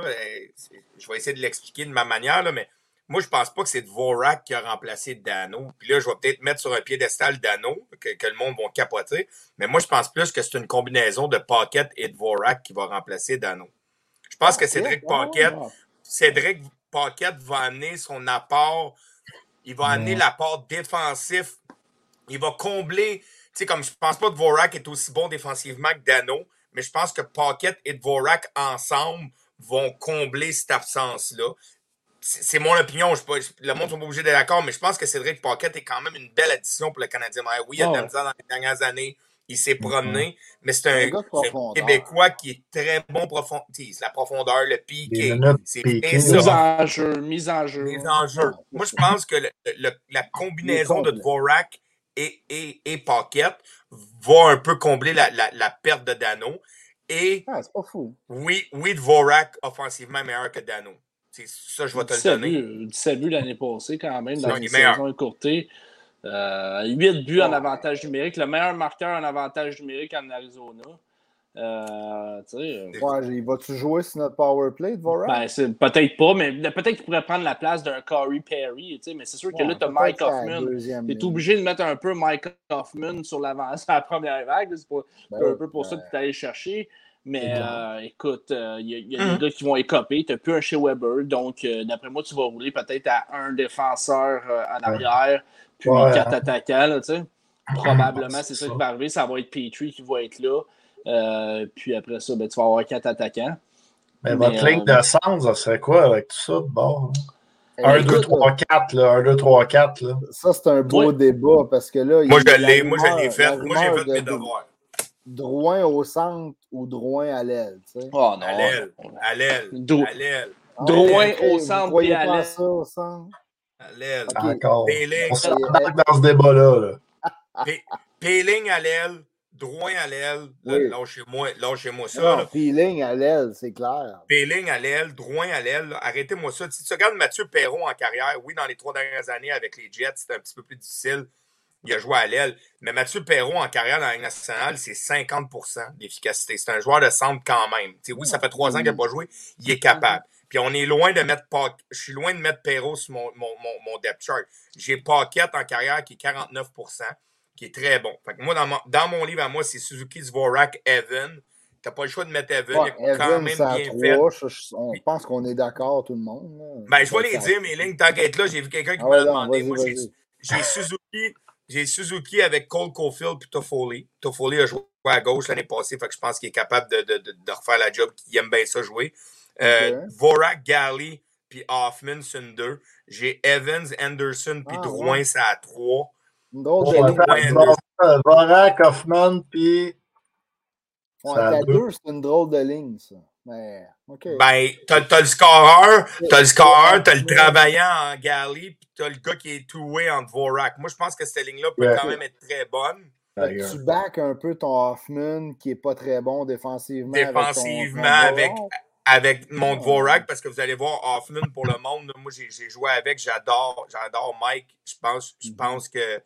[0.98, 2.68] je vais essayer de l'expliquer de ma manière, là, mais
[3.06, 5.70] moi, je pense pas que c'est Dvorak qui a remplacé Dano.
[5.78, 9.28] Puis là, je vais peut-être mettre sur un piédestal Dano, que, le monde va capoter.
[9.58, 12.86] Mais moi, je pense plus que c'est une combinaison de Pocket et Dvorak qui va
[12.86, 13.68] remplacer Dano.
[14.30, 15.54] Je pense que Cédric Pocket,
[16.02, 18.96] Cédric Pocket va amener son apport
[19.64, 21.54] il va amener l'apport défensif.
[22.28, 23.20] Il va combler.
[23.20, 26.82] Tu sais, comme je pense pas que Dvorak est aussi bon défensivement que Dano, mais
[26.82, 31.52] je pense que Pocket et Dvorak ensemble vont combler cette absence-là.
[32.20, 33.14] C'est mon opinion.
[33.14, 33.22] Je,
[33.60, 36.00] le monde sont pas obligés d'être d'accord, mais je pense que Cédric Pocket est quand
[36.00, 37.42] même une belle addition pour le Canadien.
[37.68, 39.18] Oui, il y a de la misère dans les dernières années.
[39.48, 40.56] Il s'est promené, mm-hmm.
[40.62, 43.60] mais c'est un, Québécois qui est très bon profond.
[44.00, 45.38] La profondeur, le piqué.
[45.64, 47.84] C'est Mise en jeu, mise en jeu.
[47.84, 48.50] Mise en jeu.
[48.72, 49.36] Moi, je pense que
[50.10, 51.80] la combinaison de Dvorak
[52.16, 53.54] et, et, et Pocket
[53.90, 56.60] va un peu combler la, la, la perte de Dano.
[57.08, 58.16] Et ah, c'est pas fou.
[58.28, 60.92] Oui, oui, Dvorak offensivement meilleur que Dano.
[61.30, 62.88] C'est ça, je vais te le donner.
[62.92, 65.68] Salut l'année passée quand même, dans une saison écourtée.
[66.24, 70.82] Euh, 8 buts en avantage numérique, le meilleur marqueur en avantage numérique en Arizona.
[71.56, 75.28] Euh, euh ouais, va-tu jouer sur notre power play, Dvorak?
[75.28, 79.00] Ben, peut-être pas, mais peut-être qu'il pourrait prendre la place d'un Corey Perry.
[79.16, 80.66] Mais c'est sûr que là, tu as Mike Hoffman.
[81.06, 84.74] Tu es obligé de mettre un peu Mike Hoffman sur l'avance à la première vague.
[84.74, 84.88] C'est
[85.30, 86.88] ben un peu pour ça que tu es allé chercher.
[87.26, 90.24] Mais euh, écoute, il euh, y a, y a des gars qui vont écoper.
[90.24, 91.24] Tu n'as plus un chez Weber.
[91.24, 95.42] Donc, d'après moi, tu vas rouler peut-être à un défenseur en arrière
[95.78, 97.24] puis quatre attaquants, là, tu sais.
[97.74, 99.08] Probablement, c'est ça qui va arriver.
[99.08, 100.60] Ça va être Petrie qui va être là.
[101.06, 103.56] Euh, puis après ça, ben, tu vas avoir quatre attaquants.
[104.22, 106.60] Mais, votre ligne euh, de sens, ça serait quoi avec tout ça?
[106.70, 107.12] Bon.
[107.82, 109.12] 1, 2, 3, 4, là.
[109.12, 110.14] 1, 2, 3, 4, là.
[110.30, 112.24] Ça, c'est un beau débat parce que là.
[112.24, 113.56] Moi, je l'ai, moi, je l'ai fait.
[113.58, 114.66] Moi, j'ai fait mes devoirs.
[115.26, 118.08] Drouin au centre ou Drouin à l'aile, tu sais?
[118.12, 118.42] Oh non.
[118.42, 118.92] À l'aile.
[119.20, 119.70] À l'aile.
[120.06, 120.50] À l'aile.
[120.80, 122.44] Drouin au centre et à l'aile.
[123.78, 124.26] à l'aile.
[124.36, 124.84] Encore.
[124.86, 125.28] Péling.
[125.30, 126.98] On s'embarque dans ce débat-là.
[127.56, 127.64] Là.
[128.20, 129.24] Péling à l'aile.
[129.54, 130.48] Drouin à l'aile.
[130.66, 130.88] Oui.
[130.88, 132.36] Lâchez-moi lâchez-moi ça.
[132.38, 132.46] Non.
[132.46, 134.20] Peeling à l'aile, c'est clair.
[134.26, 135.90] Péling à l'aile, Drouin à l'aile.
[135.90, 135.98] là.
[136.02, 136.68] Arrêtez-moi ça.
[136.70, 139.88] Si tu regardes Mathieu Perron en carrière, oui, dans les trois dernières années avec les
[139.92, 141.28] Jets, c'était un petit peu plus difficile.
[141.84, 142.56] Il a joué à l'aile.
[142.80, 146.56] Mais Mathieu Perron en carrière dans la Ligue nationale, c'est 50% d'efficacité.
[146.58, 147.92] C'est un joueur de centre quand même.
[148.16, 149.28] Oui, ça fait trois ans qu'il n'a pas joué.
[149.58, 150.24] Il est capable.
[150.48, 153.24] Puis on est loin de mettre Pa- Je suis loin de mettre Perrault sur mon,
[153.34, 154.44] mon, mon, mon depth chart.
[154.76, 157.02] J'ai Paquette en carrière qui est 49%
[157.56, 158.12] qui est très bon.
[158.24, 161.40] Fait que moi, dans mon, dans mon livre à moi, c'est Suzuki Dvorak Evan.
[161.82, 162.76] T'as pas le choix de mettre Evan.
[162.82, 164.16] Ouais, il quand Evan, même bien fait.
[164.48, 166.84] je- on pense qu'on est d'accord, tout le monde.
[166.88, 167.96] Ben, je vais les dire, mes lignes.
[167.96, 169.62] Tant qu'être là, j'ai vu quelqu'un qui Ah m'a demandé.
[169.68, 169.76] Moi,
[170.40, 171.34] j'ai Suzuki.
[171.68, 174.08] J'ai Suzuki avec Cole Caulfield puis Toffoli.
[174.20, 177.02] Toffoli a joué à gauche l'année passée, fait que je pense qu'il est capable de,
[177.02, 179.12] de, de, de refaire la job, qu'il aime bien ça jouer.
[179.62, 180.06] Euh.
[180.18, 182.76] Vorak, Galley puis Hoffman, Sunder.
[183.06, 185.24] J'ai Evans, Anderson puis Ah, Drouin, ouais.
[185.24, 186.10] c'est à 3.
[186.52, 187.52] Une drôle de J'ai
[188.24, 189.94] Vorak, Hoffman, puis.
[191.22, 191.72] T'as deux.
[191.72, 193.14] deux, c'est une drôle de ligne, ça.
[193.46, 193.86] Mais,
[194.38, 199.08] Ben, t'as t'as le scoreur, t'as le scoreur, t'as le travaillant en Galley, puis t'as
[199.08, 200.76] le gars qui est two-way en Vorak.
[200.78, 201.96] Moi, je pense que cette ligne-là peut Ouais.
[201.98, 203.10] quand même être très bonne.
[203.34, 207.12] Fait que tu back un peu ton Hoffman, qui est pas très bon défensivement.
[207.12, 208.68] défensivement avec, avec, ton- ton
[209.06, 209.76] avec mon.
[209.76, 212.12] Dvorak parce que vous allez voir Hoffman pour le monde.
[212.18, 214.68] moi, j'ai j'ai joué avec, j'adore, j'adore Mike.
[214.86, 215.56] Je pense, je Mhm.
[215.56, 216.22] pense que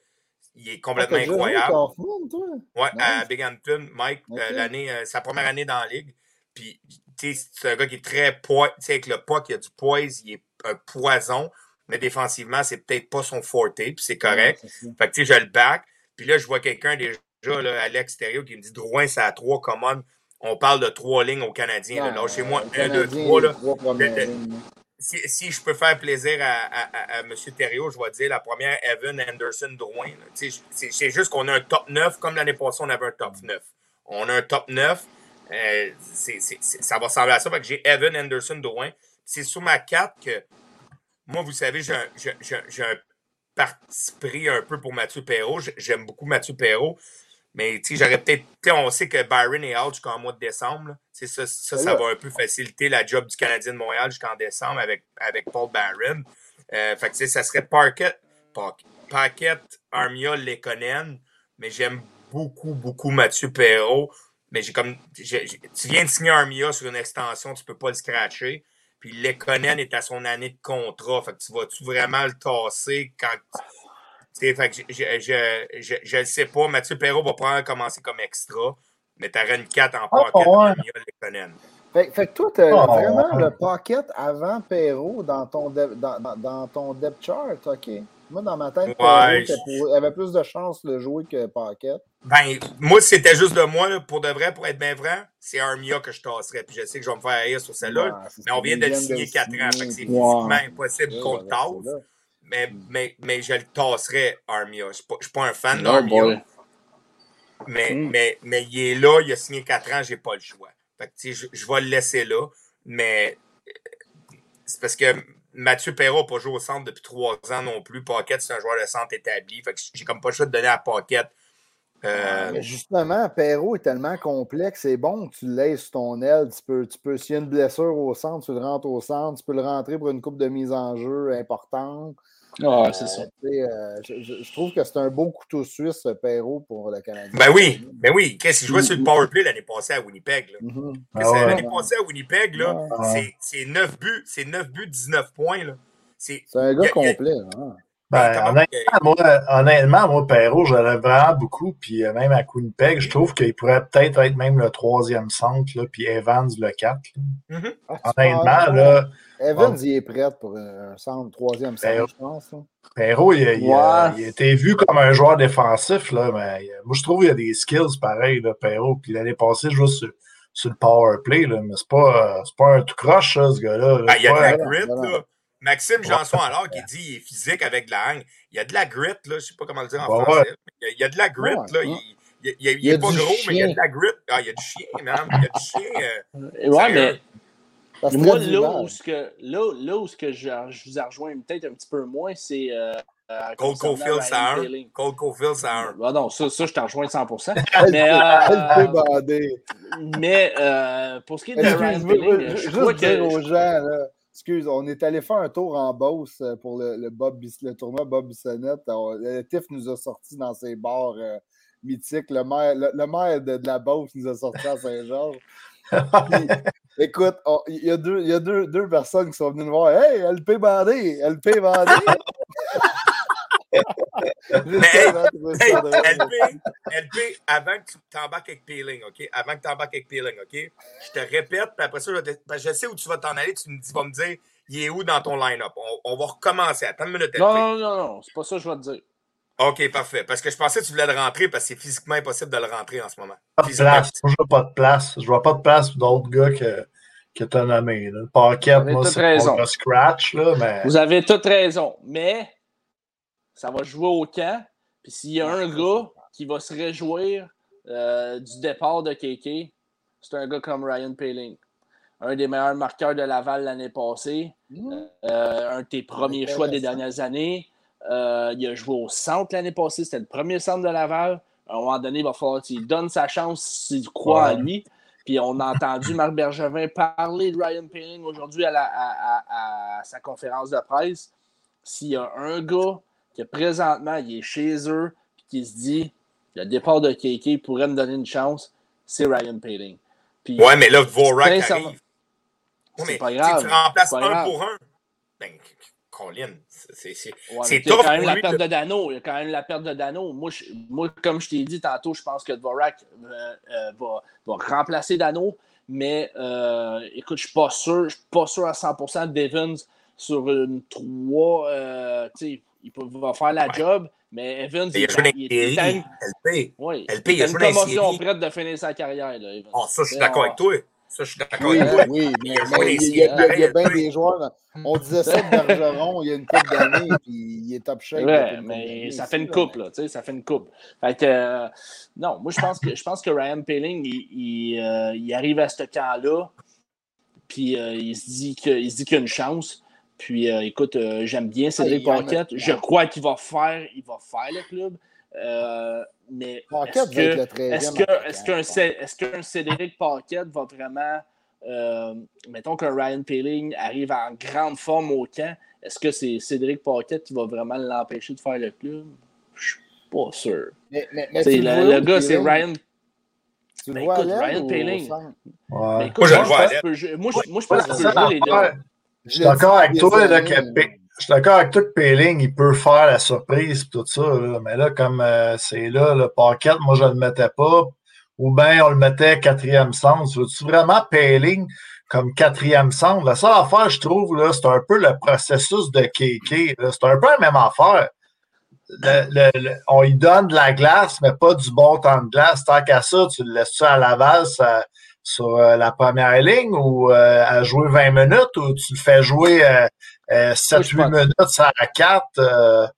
[0.57, 1.73] il est Ah, complètement incroyable.
[1.73, 2.47] Hoffman, toi?
[2.77, 3.29] Ouais, à Nice.
[3.29, 6.13] Binghamton, Mike, euh, l'année, euh, sa première année dans la ligue.
[6.53, 6.81] Puis,
[7.19, 9.69] c'est un gars qui est très poids, tu sais, avec le puck, il a du
[9.77, 11.51] poise, il est un poison,
[11.89, 14.63] mais défensivement, c'est peut-être pas son forte, puis c'est correct.
[14.63, 14.71] Ouais.
[14.99, 15.85] Fait que, tu sais, je le back.
[16.17, 17.19] Puis là, je vois quelqu'un déjà
[17.63, 20.03] là, à l'extérieur qui me dit Drouin, c'est à 3, common.
[20.41, 22.05] On parle de trois lignes aux Canadiens.
[22.05, 22.11] là.
[22.11, 23.41] Ouais, Lâchez-moi euh, 1, 2, Canadien, 3.
[23.41, 23.53] les Là.
[23.55, 24.57] trois le- lignes, là.
[25.01, 27.33] Si, si je peux faire plaisir à, à, à, à M.
[27.57, 30.09] Thériault, je vais dire la première, Evan Anderson Drouin.
[30.35, 33.63] c'est juste qu'on a un top 9, comme l'année passée, on avait un top 9.
[34.07, 35.05] On a un top 9.
[35.53, 37.51] Euh, ça va ressembler à ça.
[37.51, 38.91] Fait que j'ai Evan Anderson Drouin.
[39.25, 40.45] C'est sur ma carte que
[41.27, 42.97] moi, vous savez, j'ai un,
[43.55, 45.61] parti pris un peu pour Mathieu Perrault.
[45.61, 46.99] J'ai- J'aime beaucoup Mathieu Perrault.
[47.55, 48.45] Mais tu sais, j'aurais peut-être.
[48.73, 50.97] On sait que Byron est out jusqu'en mois de décembre.
[51.13, 54.79] Ça, ça, ça va un peu faciliter la job du Canadien de Montréal jusqu'en décembre
[54.81, 56.23] avec, avec Paul Barron.
[56.73, 58.21] Euh, fait que ça serait Parkett,
[58.55, 61.19] Park- Paquette, Armia, Lekonen.
[61.59, 62.01] Mais j'aime
[62.31, 64.13] beaucoup, beaucoup Mathieu Perrault.
[64.51, 64.97] Mais j'ai comme.
[65.15, 68.65] j'ai- j'ai- tu viens de signer Armia sur une extension, tu peux pas le scratcher.
[69.01, 71.23] Puis Lekonen est à son année de contrat.
[71.23, 73.29] Fait que tu vas-tu vraiment le tasser quand.
[73.53, 73.61] tu
[74.33, 76.69] sais, fait que je, je, je, je, je le sais pas.
[76.69, 78.77] Mathieu Perrault va probablement commencer comme extra.
[79.19, 80.55] Mais t'aurais une 4 en Ah, pocket ouais.
[80.71, 81.55] Armia, Lekonen.
[81.93, 83.45] Fait, fait que toi, t'as Oh, vraiment ouais.
[83.45, 87.89] le pocket avant Perrault dans ton, de- dans, dans, ton depth chart, OK?
[88.31, 90.99] Moi, dans ma tête, Ouais, Perrault je- était pour- avait plus de chances de le
[90.99, 92.01] jouer que Pocket.
[92.25, 95.23] Ben, moi, si c'était juste de moi, là, pour de vrai, pour être bien franc,
[95.39, 96.65] c'est Armia que je tasserais.
[96.65, 98.05] Puis je sais que je vais me faire haïr sur celle-là.
[98.07, 99.71] Ouais, mais on vient de le signer le 4 ans.
[99.79, 102.03] Fait que c'est physiquement impossible qu'on le tasse.
[102.43, 104.85] Mais, mais, mais je le tasserais, Armia.
[104.85, 106.23] Je ne suis pas- je suis pas un fan d'Armia.
[107.67, 108.11] Mais, Mm.
[108.11, 110.71] mais, mais il est là, il a signé 4 ans, j'ai pas le choix.
[110.99, 112.47] Fait que, tu sais, je, je vais le laisser là.
[112.85, 113.39] Mais
[113.69, 113.73] euh,
[114.65, 115.07] c'est parce que
[115.53, 118.03] Mathieu Perrault n'a pas joué au centre depuis 3 ans non plus.
[118.05, 119.63] Paquette, c'est un joueur de centre établi.
[119.63, 121.29] Fait que j'ai comme pas le choix de donner à Paquette.
[122.05, 126.23] Euh, Mais justement, Perrault est tellement complexe, c'est bon que tu le laisses sur ton
[126.23, 126.49] aile.
[126.55, 129.01] Tu peux, tu peux, s'il y a une blessure au centre, tu le rentres au
[129.01, 132.15] centre, tu peux le rentrer pour une coupe de mise en jeu importante.
[132.65, 133.23] Ah, c'est Euh, ça.
[133.27, 133.97] tu sais, euh,
[134.43, 137.31] je, trouve que c'est un beau couteau suisse, ce Perrault, pour le Canadien.
[137.39, 138.37] Ben oui, ben oui.
[138.39, 140.51] Qu'est-ce qu'il jouait sur le powerplay l'année passée à Winnipeg?
[140.53, 140.59] Là.
[140.63, 140.93] Mhm.
[141.15, 141.47] Ah ouais.
[141.47, 142.89] L'année passée à Winnipeg, là, Ouais.
[143.13, 145.63] c'est- c'est 9 buts, c'est 9 buts, 19 points.
[145.65, 145.75] Là.
[146.17, 147.35] C'est C'est un gars a- y a- complet.
[147.59, 147.77] hein.
[148.11, 149.15] Ben, comment- honnêtement, moi,
[149.49, 151.75] honnêtement, moi, Perrault, je l'aime vraiment beaucoup.
[151.79, 155.71] Puis euh, même à Winnipeg, je trouve qu'il pourrait peut-être être même le troisième centre,
[155.77, 156.99] là, puis Evans le 4.
[157.51, 157.59] là.
[157.59, 157.73] Mhm.
[157.89, 159.05] Ah, Honnêtement, là,
[159.41, 162.55] Evans, il est prêt pour un centre, troisième centre, Ben, je pense.
[162.97, 164.15] Perrault, il, il a- Ouais.
[164.19, 167.31] il a été vu comme un joueur défensif, là, mais euh, moi, je trouve qu'il
[167.31, 168.97] a des skills pareils, là, Perrault.
[169.03, 170.09] Puis l'année passée, je sur,
[170.55, 173.61] sur le power play, là, mais c'est pas, euh, c'est pas un tout croche, ce
[173.61, 173.99] gars-là.
[173.99, 174.05] là.
[174.09, 174.87] Ah, il y a de la ouais.
[174.87, 175.21] là.
[175.61, 178.23] Maxime Janson, alors, qui dit qu'il est physique avec de la haine.
[178.53, 179.39] Il y a de la grit, là.
[179.39, 180.55] Je sais pas comment le dire en Ouais, français.
[180.81, 181.81] Il, y a, il y a de la grit, Ouais, là.
[181.81, 181.87] ouais.
[181.87, 181.95] Il,
[182.45, 184.09] il, il- il Il est pas gros, mais il y a de la grit.
[184.31, 185.29] Ah, il y a du chien, man.
[185.33, 186.61] Il y a du chien.
[186.65, 187.21] euh, Ouais, mais
[188.17, 191.35] moi, là où, ce que, là, là où ce que je, je vous ai rejoint
[191.41, 192.69] peut-être un petit peu moins, c'est.
[192.71, 192.93] Euh,
[193.31, 194.57] euh, Cole concernant Caulfield, c'est à Ryan 1.
[194.63, 194.91] Poehling.
[194.93, 195.97] Cole Caulfield, c'est à 1.
[196.05, 197.55] Ah non, ça, ça je t'en rejoins 100%.
[197.75, 202.01] Elle mais, euh, mais euh, pour ce qui est de Ryan
[202.51, 204.07] je juste crois dire aux gens, là,
[204.39, 208.05] excuse, on est allé faire un tour en Beauce euh, pour le, Bob, le tournoi
[208.05, 208.83] Bob Bissonnette.
[208.87, 211.39] Le TIF nous a sorti dans ses bars euh,
[211.83, 212.31] mythiques.
[212.31, 215.39] Le maire, de, la Beauce nous a sorti à Saint-Georges.
[216.99, 217.35] écoute,
[217.67, 219.91] il y a, deux, y a deux, deux, personnes qui sont venues nous voir.
[219.91, 221.91] Hey, LP bandé, LP bandé.
[223.73, 223.83] Mais,
[226.13, 226.33] LP,
[226.91, 229.29] LP, avant que tu t'embarques avec Peeling, OK?
[229.33, 230.53] Avant que tu embarques avec Peeling, OK?
[230.53, 233.71] Je te répète, puis après ça, je, je sais où tu vas t'en aller, tu
[233.71, 234.37] me dis, vas me dire,
[234.69, 235.73] il est où dans ton line-up?
[236.05, 236.87] On, va recommencer.
[236.87, 237.31] Attends une minute.
[237.35, 237.39] LP.
[237.39, 239.01] Non, non, non, non, c'est pas ça que je vais te dire.
[239.59, 240.25] OK, parfait.
[240.25, 242.59] Parce que je pensais que tu voulais le rentrer parce que c'est physiquement impossible de
[242.59, 243.35] le rentrer en ce moment.
[243.57, 244.13] Pas de place.
[244.25, 245.15] je vois pas de place.
[245.21, 246.87] Je vois pas de place pour d'autres gars que,
[247.35, 247.65] que tu as.
[247.65, 250.35] Le Paquette, moi, c'est pour scratch.
[250.35, 250.83] Là, mais...
[250.85, 251.97] Vous avez toute raison.
[252.05, 252.49] Mais
[253.59, 254.65] ça va jouer au camp.
[255.03, 257.49] Puis s'il y a un gars qui va se réjouir
[257.89, 259.73] euh, du départ de KK,
[260.21, 261.57] c'est un gars comme Ryan Paling.
[262.21, 264.55] Un des meilleurs marqueurs de Laval l'année passée.
[264.71, 264.93] Mmh.
[265.25, 267.69] Euh, un de tes premiers choix des dernières années.
[268.09, 270.05] Euh, il a joué au centre l'année passée.
[270.05, 271.41] C'était le premier centre de Laval.
[271.69, 274.85] À un moment donné, il va falloir qu'il donne sa chance s'il croit en lui.
[275.25, 280.71] Puis on a entendu Marc Bergevin parler de Ryan Paling aujourd'hui à, à, sa conférence
[280.71, 281.33] de presse.
[281.83, 283.01] S'il y a un gars
[283.39, 286.13] que présentement, il est chez eux et qui se dit
[286.55, 288.75] le départ de KK pourrait me donner une chance,
[289.07, 289.97] c'est Ryan Paling.
[290.49, 292.01] ouais, mais là, Vorak arrive.
[292.99, 293.63] c'est pas grave.
[293.63, 294.79] Tu remplaces un pour un.
[295.39, 295.53] Ben,
[296.11, 297.11] Colin, c'est
[297.53, 298.67] ouais, Il y a quand même la perte de...
[298.67, 299.13] Dano.
[299.13, 300.33] Il y a quand même la perte de Dano.
[300.33, 300.51] Moi,
[300.91, 305.17] moi comme je t'ai dit tantôt, je pense que Dvorak euh, euh, va, va, remplacer
[305.17, 305.57] Dano.
[305.89, 308.09] Mais euh, écoute, je ne suis pas sûr.
[308.09, 309.77] Je suis pas sûr à 100% d'Evans
[310.17, 311.69] sur une 3.
[311.71, 312.29] Euh,
[312.83, 316.05] il peut, va faire la job, mais Evans, il, il, il, il
[316.45, 316.75] LP.
[316.79, 319.39] Oui, LP, il a une prête de finir sa carrière.
[319.39, 320.75] Là, Oh, ça, je suis d'accord avec toi.
[321.09, 322.05] Ça, je suis d'accord oui, avec toi.
[322.09, 324.53] Oui, mais, il y a, il y a bien des joueurs.
[324.85, 328.03] On disait ça de Bergeron il y a une couple d'années, puis il est top
[328.03, 328.25] shape.
[328.25, 330.71] Ouais, mais ça fait une coupe, là, tu sais, ça fait une coupe.
[331.01, 331.69] Fait que, euh,
[332.17, 335.69] non, moi, je pense que, je pense que Ryan Paling, il, euh, il arrive à
[335.69, 336.51] ce camp-là,
[337.49, 339.83] puis euh, il se dit qu'il y a une chance.
[340.19, 342.49] Puis, euh, écoute, euh, j'aime bien Cédric ah, Paquette.
[342.53, 344.97] Je crois qu'il va faire, il va faire le club.
[345.37, 351.21] Euh, mais est-ce que, est-ce que, est-ce qu'un, est-ce qu'un Cédric Paquette va vraiment,
[352.49, 357.25] mettons qu'un Ryan Peeling arrive en grande forme au camp, est-ce que c'est Cédric Paquette
[357.25, 359.07] qui va vraiment l'empêcher de faire le club?
[359.55, 359.81] Je suis
[360.11, 360.71] pas sûr.
[360.91, 362.73] Mais, mais, mais le, le gars, c'est Ryan.
[363.85, 365.11] Tu mais écoute, Ryan Peeling.
[365.71, 366.07] Ouais.
[366.09, 368.81] écoute, moi, je, moi, moi, je pense que tu peux jouer les deux.
[369.29, 370.55] Je suis d'accord avec toi, là, que,
[371.19, 374.23] je suis d'accord avec toi que Péling, il peut faire la surprise et tout ça.
[374.23, 374.61] Là.
[374.65, 377.83] Mais là, comme euh, c'est là, le paquet, moi, je ne le mettais pas.
[378.39, 380.31] Ou bien on le mettait quatrième centre.
[380.37, 381.67] Veux-tu vraiment Péling
[382.09, 383.25] comme quatrième centre?
[383.25, 386.77] La seule affaire, je trouve, là, c'est un peu le processus de KK.
[386.79, 388.09] C'est un peu la même affaire.
[389.89, 392.65] on lui donne de la glace, mais pas du bon temps de glace.
[392.65, 394.85] Tant qu'à ça, tu le laisses ça à Laval, ça,
[395.23, 399.23] sur euh, la première ligne ou euh, à jouer 20 minutes ou tu le fais
[399.23, 399.63] jouer
[400.31, 402.93] 7-8 euh, minutes à 4?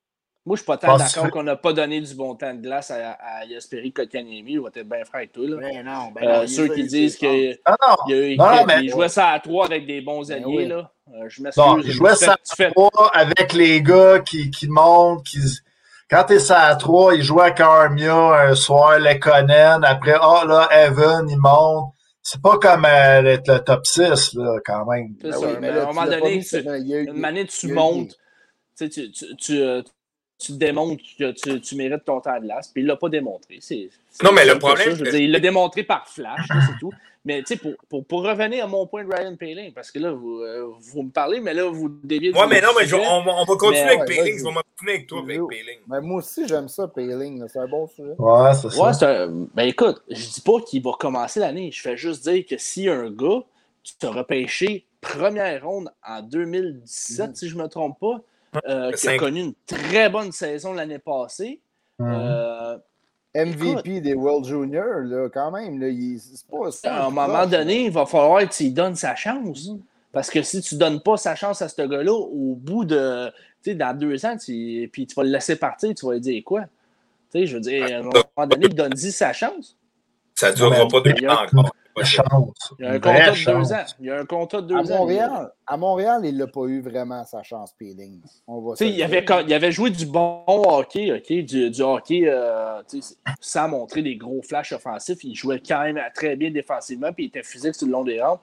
[0.47, 2.91] moi, je suis pas tant d'accord qu'on n'a pas donné du bon temps de glace
[2.91, 4.53] à, à Yasperi Kotkaniemi.
[4.53, 5.47] Il va être bien frère avec toi.
[5.47, 5.57] Là.
[5.59, 7.59] Ben non, ben ceux qui disent qu'il
[8.89, 10.67] jouait ça à 3 avec des bons ben alliés.
[10.67, 10.91] là.
[11.29, 11.65] je m'excuse.
[11.85, 15.39] il jouait ça à 3 avec les gars qui, qui montent, qui
[16.11, 19.85] quand tu es ça à 3, il jouait avec Armia un soir, Lekonen.
[19.85, 21.93] Après, ah là, Evan, il monte
[22.33, 25.17] c'est pas comme euh, le top 6, là, quand même.
[25.21, 28.17] C'est ben ça, mais à un moment donné, une manière tu montes,
[28.79, 29.83] tu, tu, tu, euh,
[30.39, 33.59] tu, démontres que tu, tu, mérites ton temps de glace, puis il l'a pas démontré.
[33.61, 33.91] C'est,
[34.23, 34.97] non, mais le problème.
[34.97, 36.93] Ça, il l'a démontré par flash, c'est tout.
[37.25, 39.99] Mais tu sais, pour, pour, pour, revenir à mon point de Ryan Paling, parce que
[39.99, 42.33] là, vous, euh, vous me parlez, mais là, vous déviez.
[42.33, 44.39] Oui, mais non, mais on, va, on, va continuer avec ouais, Paling.
[44.39, 45.79] Je vais continuer avec toi avec Paling.
[45.87, 47.47] Mais moi aussi, j'aime ça, Paling.
[47.49, 48.15] C'est un bon sujet.
[48.19, 48.83] Ouais, c'est ça.
[48.83, 49.47] Ouais, un...
[49.55, 51.71] Ben écoute, je dis pas qu'il va commencer l'année.
[51.71, 53.43] Je fais juste dire que si un gars,
[53.83, 57.35] tu t'as repêché première ronde en 2017, mm.
[57.35, 58.21] si je ne me trompe pas,
[58.69, 61.61] euh, qui a connu une très bonne saison l'année passée.
[61.99, 62.13] Mm.
[62.13, 62.79] Euh,
[63.35, 65.81] MVP des World Juniors, là, quand même.
[65.81, 65.89] Là,
[66.51, 69.69] pas, à un moment donné, il va falloir que tu lui donnes sa chance.
[69.69, 69.79] Mm.
[70.13, 73.29] Parce que si tu ne donnes pas sa chance à ce gars-là, au bout de.
[73.63, 76.21] Tu sais, dans deux ans, tu, puis tu vas le laisser partir, tu vas lui
[76.21, 76.63] dire quoi?
[76.63, 79.77] Tu sais, je veux dire, à un moment donné, donne-y sa chance.
[80.35, 81.75] Ça ne durera pas deux ans encore.
[82.03, 82.75] Chance.
[82.79, 83.85] Il y a un contrat de deux ans.
[84.01, 86.81] Il y a un contrat de deux à Montréal, À Montréal, il n'a pas eu
[86.81, 88.21] vraiment sa chance, Peeling.
[88.81, 92.83] il, avait, il avait joué du bon hockey, ok, du, du hockey euh,
[93.41, 95.23] sans montrer des gros flashs offensifs.
[95.25, 98.21] Il jouait quand même très bien défensivement, puis il était physique sur le long des
[98.21, 98.43] rampes.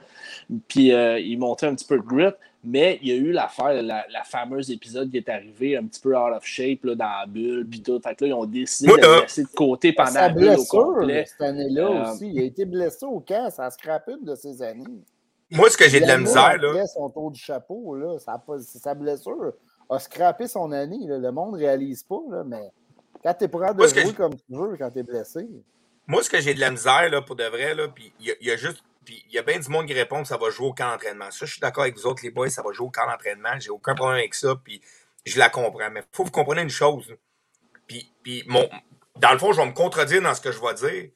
[0.67, 2.33] Puis euh, il montrait un petit peu de grit.
[2.63, 6.01] Mais il y a eu l'affaire, la, la, fameuse épisode qui est arrivé un petit
[6.01, 7.99] peu out of shape là, dans la bulle, puis tout.
[8.01, 10.65] Fait que là, ils ont décidé de le laisser de côté pendant la bulle au
[10.65, 11.25] complet.
[11.27, 14.61] Cette année-là euh, aussi, il a été blessé au camp, ça a scrappé de ses
[14.61, 14.83] années.
[15.51, 16.85] Moi, ce que j'ai de la misère, là.
[16.87, 19.53] son tour du chapeau, là, ça sa blessure
[19.89, 21.07] a scrappé son année.
[21.07, 21.19] Là.
[21.19, 22.71] Le monde ne réalise pas, là, mais
[23.23, 25.47] quand tu es prêt de jouer comme tu veux, quand tu es blessé.
[26.05, 28.47] Moi, ce que j'ai de la misère, là, pour de vrai, là, puis il y,
[28.47, 30.49] y, a juste puis il y a bien du monde qui répond que ça va
[30.49, 31.31] jouer au camp d'entraînement.
[31.31, 33.57] Ça, je suis d'accord avec vous autres, les boys, ça va jouer au camp d'entraînement.
[33.57, 34.81] J'ai aucun problème avec ça, puis
[35.25, 35.89] je la comprends.
[35.89, 37.15] Mais il faut que vous compreniez une chose.
[37.87, 38.69] Puis, puis mon,
[39.15, 41.09] dans le fond, je vais me contredire dans ce que je vais dire.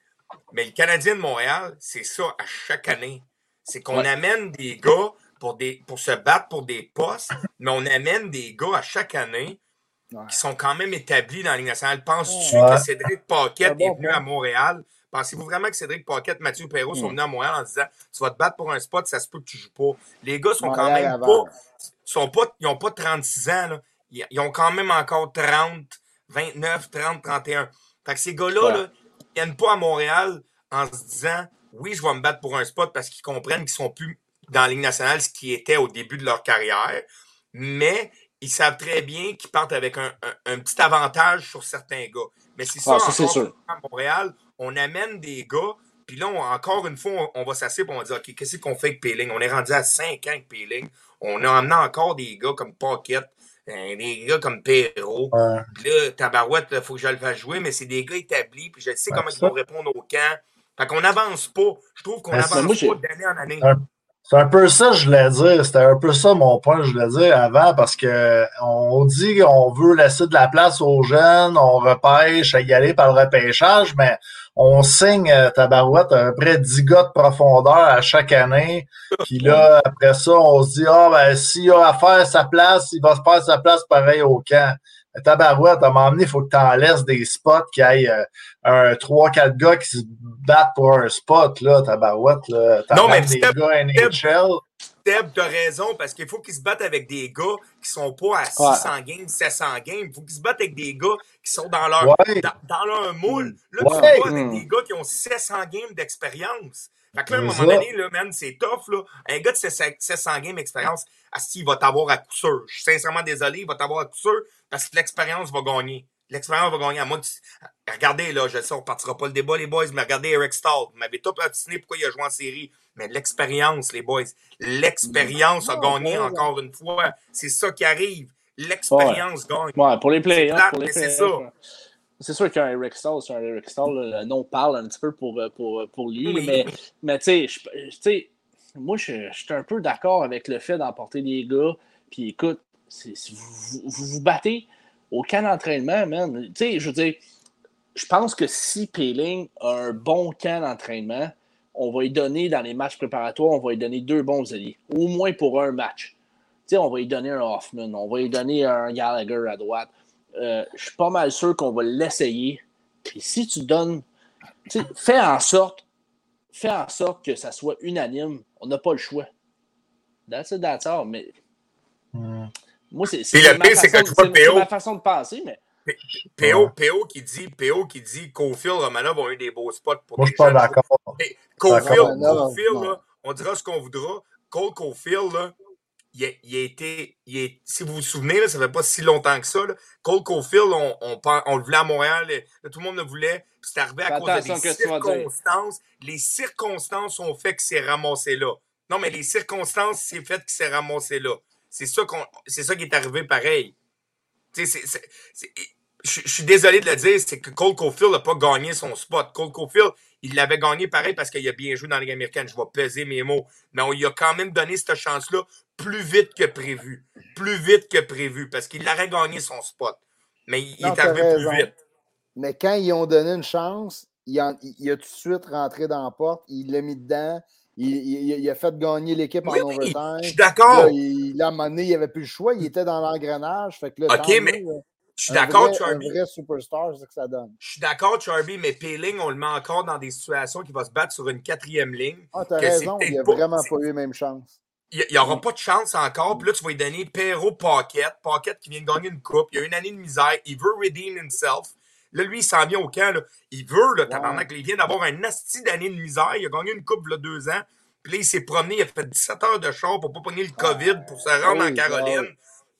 [0.54, 3.22] Mais le Canadien de Montréal, c'est ça à chaque année.
[3.66, 5.12] C'est qu'on amène des gars
[5.42, 9.16] pour, des, pour se battre pour des postes, mais on amène des gars à chaque
[9.16, 9.60] année
[10.30, 12.06] qui sont quand même établis dans la Ligue nationale.
[12.06, 14.82] Penses-tu que Cédric Paquette est venu à Montréal
[15.12, 17.10] Pensez-vous vraiment que Cédric Paquette, Mathieu Perrault sont hmm.
[17.10, 19.40] venus à Montréal en disant Tu vas te battre pour un spot, ça se peut
[19.40, 19.92] que tu joues pas.
[20.24, 21.44] Les gars sont quand même pas,
[22.06, 22.44] sont pas.
[22.60, 23.68] Ils n'ont pas 36 ans.
[23.68, 23.82] Là.
[24.10, 25.86] Ils ont quand même encore 30,
[26.30, 27.70] 29, 30, 31.
[28.06, 28.88] Fait que ces gars-là, là,
[29.20, 32.64] ils viennent pas à Montréal en se disant Oui, je vais me battre pour un
[32.64, 34.20] spot parce qu'ils comprennent qu'ils sont plus
[34.50, 37.02] dans la Ligue nationale, ce qui était au début de leur carrière.
[37.54, 38.12] Mais
[38.42, 42.30] ils savent très bien qu'ils partent avec un, petit avantage sur certains gars.
[42.58, 43.24] Mais c'est ça, ah, ça
[43.68, 45.76] à Montréal, on amène des gars,
[46.06, 48.76] puis là, encore une fois, on, va s'asseoir et on va dire, OK, qu'est-ce qu'on
[48.76, 49.32] fait avec Peeling?
[49.32, 50.88] On est rendu à 5 ans avec Peeling.
[51.20, 53.24] On a amené encore des gars comme Pocket,
[53.70, 55.32] euh, des gars comme Perrault.
[55.76, 58.70] Puis là, Tabarouette, il faut que je le fasse jouer, mais c'est des gars établis,
[58.70, 60.40] puis je sais comment ils vont répondre au camp.
[60.78, 61.74] Fait qu'on n'avance pas.
[61.96, 63.60] Je trouve qu'on n'avance pas d'année en année.
[64.24, 65.66] C'est un peu ça je voulais dire.
[65.66, 69.74] C'était un peu ça mon point je voulais dire avant parce que on dit qu'on
[69.74, 73.96] veut laisser de la place aux jeunes, on repêche à y aller par le repêchage,
[73.98, 74.18] mais
[74.56, 78.88] on signe euh, Tabarouette à peu près 10 gars de profondeur à chaque année.
[79.23, 82.90] Puis là, après ça, on se dit Ah ben s'il a à faire sa place,
[82.91, 84.76] il va se faire sa place pareil au camp.
[85.26, 88.07] Tabarouette, à un moment donné, il faut que tu en laisses des spots qui aillent
[88.07, 88.23] euh,
[88.64, 90.03] un 3-4 gars qui se
[90.48, 92.48] battent pour un spot, là, Tabarouette.
[92.48, 92.82] Là.
[92.95, 94.52] Non, mais des gars NHL.
[95.03, 98.40] Teb, t'as raison, parce qu'il faut qu'ils se battent avec des gars qui sont pas
[98.40, 100.07] à 600 games, 700 games.
[100.07, 102.15] Il faut qu'ils se battent avec des gars qui sont dans leur,
[102.64, 103.56] dans, leur moule.
[103.72, 103.95] Là, ouais.
[103.95, 106.90] tu pas avec des gars qui ont 700 games d'expérience.
[107.15, 109.03] Fait que là, à un moment donné, là, man, c'est tough, là.
[109.28, 111.06] Un gars de 700 games d'expérience,
[111.56, 112.64] il va t'avoir à coup sûr.
[112.68, 116.06] Je suis sincèrement désolé, il va t'avoir à coup sûr parce que l'expérience va gagner.
[116.32, 116.99] L'expérience va gagner.
[116.99, 117.20] À moi,
[117.91, 120.86] regardez, là, je sais, on partira pas le débat, les boys, mais regardez Eric Stahl.
[120.91, 122.72] Vous m'avez tout patiné pourquoi il a joué en série?
[122.95, 124.24] Mais l'expérience, les boys,
[124.60, 127.14] l'expérience a gagné encore une fois.
[127.32, 128.32] C'est ça qui arrive.
[128.58, 129.72] L'expérience gagne.
[129.76, 130.72] Ouais, pour les playoffs.
[130.91, 131.26] C'est ça.
[132.20, 135.12] C'est sûr qu'un Eric Stahl, c'est un Eric Stahl, le nom parle un petit peu
[135.12, 136.66] pour, euh, pour, pour lui, mais,
[137.02, 138.30] mais tu sais,
[138.76, 141.74] moi, je, suis un peu d'accord avec le fait d'emporter des gars.
[142.12, 142.60] Puis écoute,
[143.06, 144.68] vous, vous, battez
[145.12, 146.46] au camp d'entraînement, man.
[146.48, 147.16] Tu sais, je veux dire,
[147.96, 151.30] je pense que si Peeling a un bon camp d'entraînement,
[151.74, 154.78] on va lui donner dans les matchs préparatoires, on va lui donner deux bons alliés,
[154.90, 156.16] au moins pour un match.
[156.68, 159.58] Tu sais, on va lui donner un Hoffman, on va lui donner un Gallagher à
[159.58, 159.90] droite.
[160.38, 162.62] Euh, je suis pas mal sûr qu'on va l'essayer.
[163.04, 164.02] Puis si tu donnes,
[164.96, 165.86] fais en sorte,
[166.52, 168.42] fais en sorte que ça soit unanime.
[168.62, 169.28] On n'a pas le choix.
[170.30, 170.88] That's it, that's.
[171.06, 171.34] Mais
[172.14, 172.46] hmm.
[172.92, 173.24] Moi, c'est
[173.58, 175.60] ma, façon de penser, mais.
[176.38, 180.20] PO, PO qui dit, PO qui dit Cofield, Romanov ont eu des beaux spots pour
[180.20, 180.84] Moi, je suis pas d'accord.
[181.58, 184.22] Cofield, on dira ce qu'on voudra.
[184.50, 185.54] Cole Cofield, là,
[186.14, 187.18] il, a, il a été.
[187.26, 189.66] Il est, si vous vous souvenez, là, ça fait pas si longtemps que ça.
[189.66, 192.28] Là, Cole Cofield, on, on, on, le voulait à Montréal,
[192.72, 193.46] tout le monde le voulait.
[193.62, 195.80] C'est arrivé à cause des circonstances.
[196.02, 198.54] Les circonstances ont fait que c'est ramassé là.
[198.90, 201.36] Non, mais les circonstances, c'est fait que c'est ramassé là.
[201.72, 203.73] C'est ça, qu'on, c'est ça qui est arrivé pareil.
[204.52, 205.02] C'est, c'est,
[206.03, 209.31] je, suis désolé de le dire, c'est que Cole Cofield n'a pas gagné son spot.
[209.34, 209.91] Cole Cofield,
[210.22, 212.45] il l'avait gagné pareil parce qu'il a bien joué dans la Ligue américaine.
[212.49, 213.48] Je vais peser mes mots.
[213.72, 215.43] Mais on lui a quand même donné cette chance-là
[215.77, 217.06] plus vite que prévu.
[217.38, 219.98] Plus vite que prévu parce qu'il aurait gagné son spot.
[220.48, 221.76] Mais il est arrivé plus vite.
[222.35, 224.41] Mais quand ils ont donné une chance, il
[224.77, 227.41] il a tout de suite rentré dans la porte, il l'a mis dedans.
[227.77, 230.18] Il, il, a fait gagner l'équipe en overtime.
[230.22, 230.88] Je suis d'accord.
[230.91, 232.53] Là, à un moment donné, il n'y avait plus le choix.
[232.53, 233.80] Il était dans l'engrenage.
[233.80, 234.64] Fait que là, OK, mais
[235.22, 236.10] je suis d'accord, Charby.
[236.10, 237.53] Un vrai superstar, c'est ce que ça donne.
[237.60, 240.84] Je suis d'accord, Charby, mais Peeling, on le met encore dans des situations qui va
[240.84, 242.27] se battre sur une quatrième ligne.
[242.34, 244.61] Ah, t'as raison, il n'a vraiment pas eu la même chance.
[244.91, 246.38] Il n'y aura pas de chance encore.
[246.38, 248.14] Puis là, tu vas lui donner Perro Pocket.
[248.22, 249.48] Pocket qui vient de gagner une coupe.
[249.53, 250.34] Il a une année de misère.
[250.45, 251.69] Il veut redeem himself.
[252.14, 253.14] Là, lui, il s'en vient au camp.
[253.14, 253.22] Là.
[253.52, 254.52] Il veut, là, tabarnak.
[254.52, 256.34] Il vient d'avoir un asti d'année de misère.
[256.38, 257.62] Il a gagné une coupe, là, deux ans.
[258.04, 260.44] Puis là, il s'est promené, il a fait 17 heures de char pour pas pogner
[260.44, 262.28] le COVID, pour se rendre en Caroline.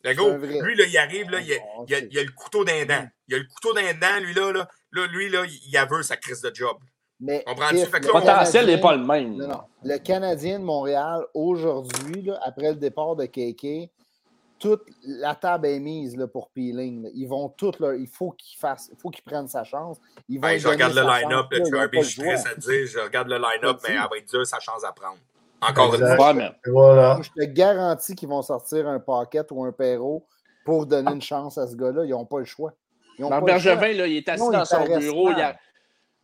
[0.03, 2.66] Le gars, lui, là, il arrive, là, il, a, il, a, il a le couteau
[2.66, 3.08] d'un dent.
[3.28, 4.68] Il a le couteau d'un dent, lui, là, là.
[4.94, 6.78] Là, lui, là, il a veut sa crise de job.
[7.20, 9.36] Mais le potentiel n'est pas le même.
[9.36, 9.62] Non, non.
[9.84, 13.91] Le Canadien de Montréal, aujourd'hui, après le départ de KK,
[14.62, 17.10] toute la table est mise là, pour Peeling.
[17.16, 19.98] Ils vont tout leur, il faut qu'il fasse, il faut qu'il prenne sa chance.
[20.30, 23.38] Ils vont je regarde le line-up, tu je suis triste à dire, je regarde le
[23.38, 25.18] line-up, mais elle va être dure sa chance à prendre.
[25.62, 26.34] Encore une fois.
[26.34, 26.52] Mais...
[26.68, 27.20] Voilà.
[27.22, 30.26] Je te garantis qu'ils vont sortir un paquet ou un perro
[30.64, 32.06] pour donner une chance à ce gars-là.
[32.06, 32.74] Ils n'ont pas le choix.
[33.20, 35.32] Marc Bergevin, là, il est assis dans son bureau.
[35.32, 35.56] Il a...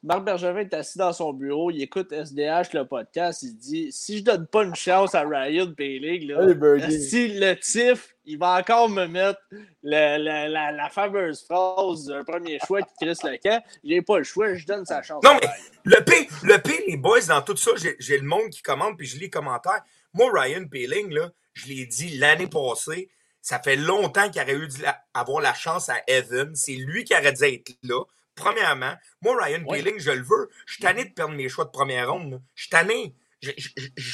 [0.03, 4.19] Marc Bergevin est assis dans son bureau, il écoute SDH, le podcast, il dit si
[4.19, 6.19] je donne pas une chance à Ryan Bailey,
[6.91, 9.39] si le TIF, il va encore me mettre
[9.81, 13.63] la, la, fameuse phrase d'un premier choix qui crisse le camp.
[13.83, 15.23] Il n'a pas le choix, je donne sa chance.
[15.23, 15.47] Non, mais
[15.83, 19.07] le P, le P, les boys, dans tout ça, j'ai le monde qui commente, puis
[19.07, 19.81] je lis les commentaires.
[20.13, 23.09] Moi, Ryan Peeling, là, je l'ai dit l'année passée,
[23.41, 24.67] ça fait longtemps qu'il aurait eu
[25.13, 26.53] avoir la chance à Evan.
[26.53, 28.03] C'est lui qui aurait dû être là.
[28.37, 30.49] Premièrement, moi, Ryan Peeling, je le veux.
[30.65, 32.39] Je suis tanné de perdre mes choix de première ronde.
[32.55, 33.13] Je suis tanné.
[33.41, 33.51] Je,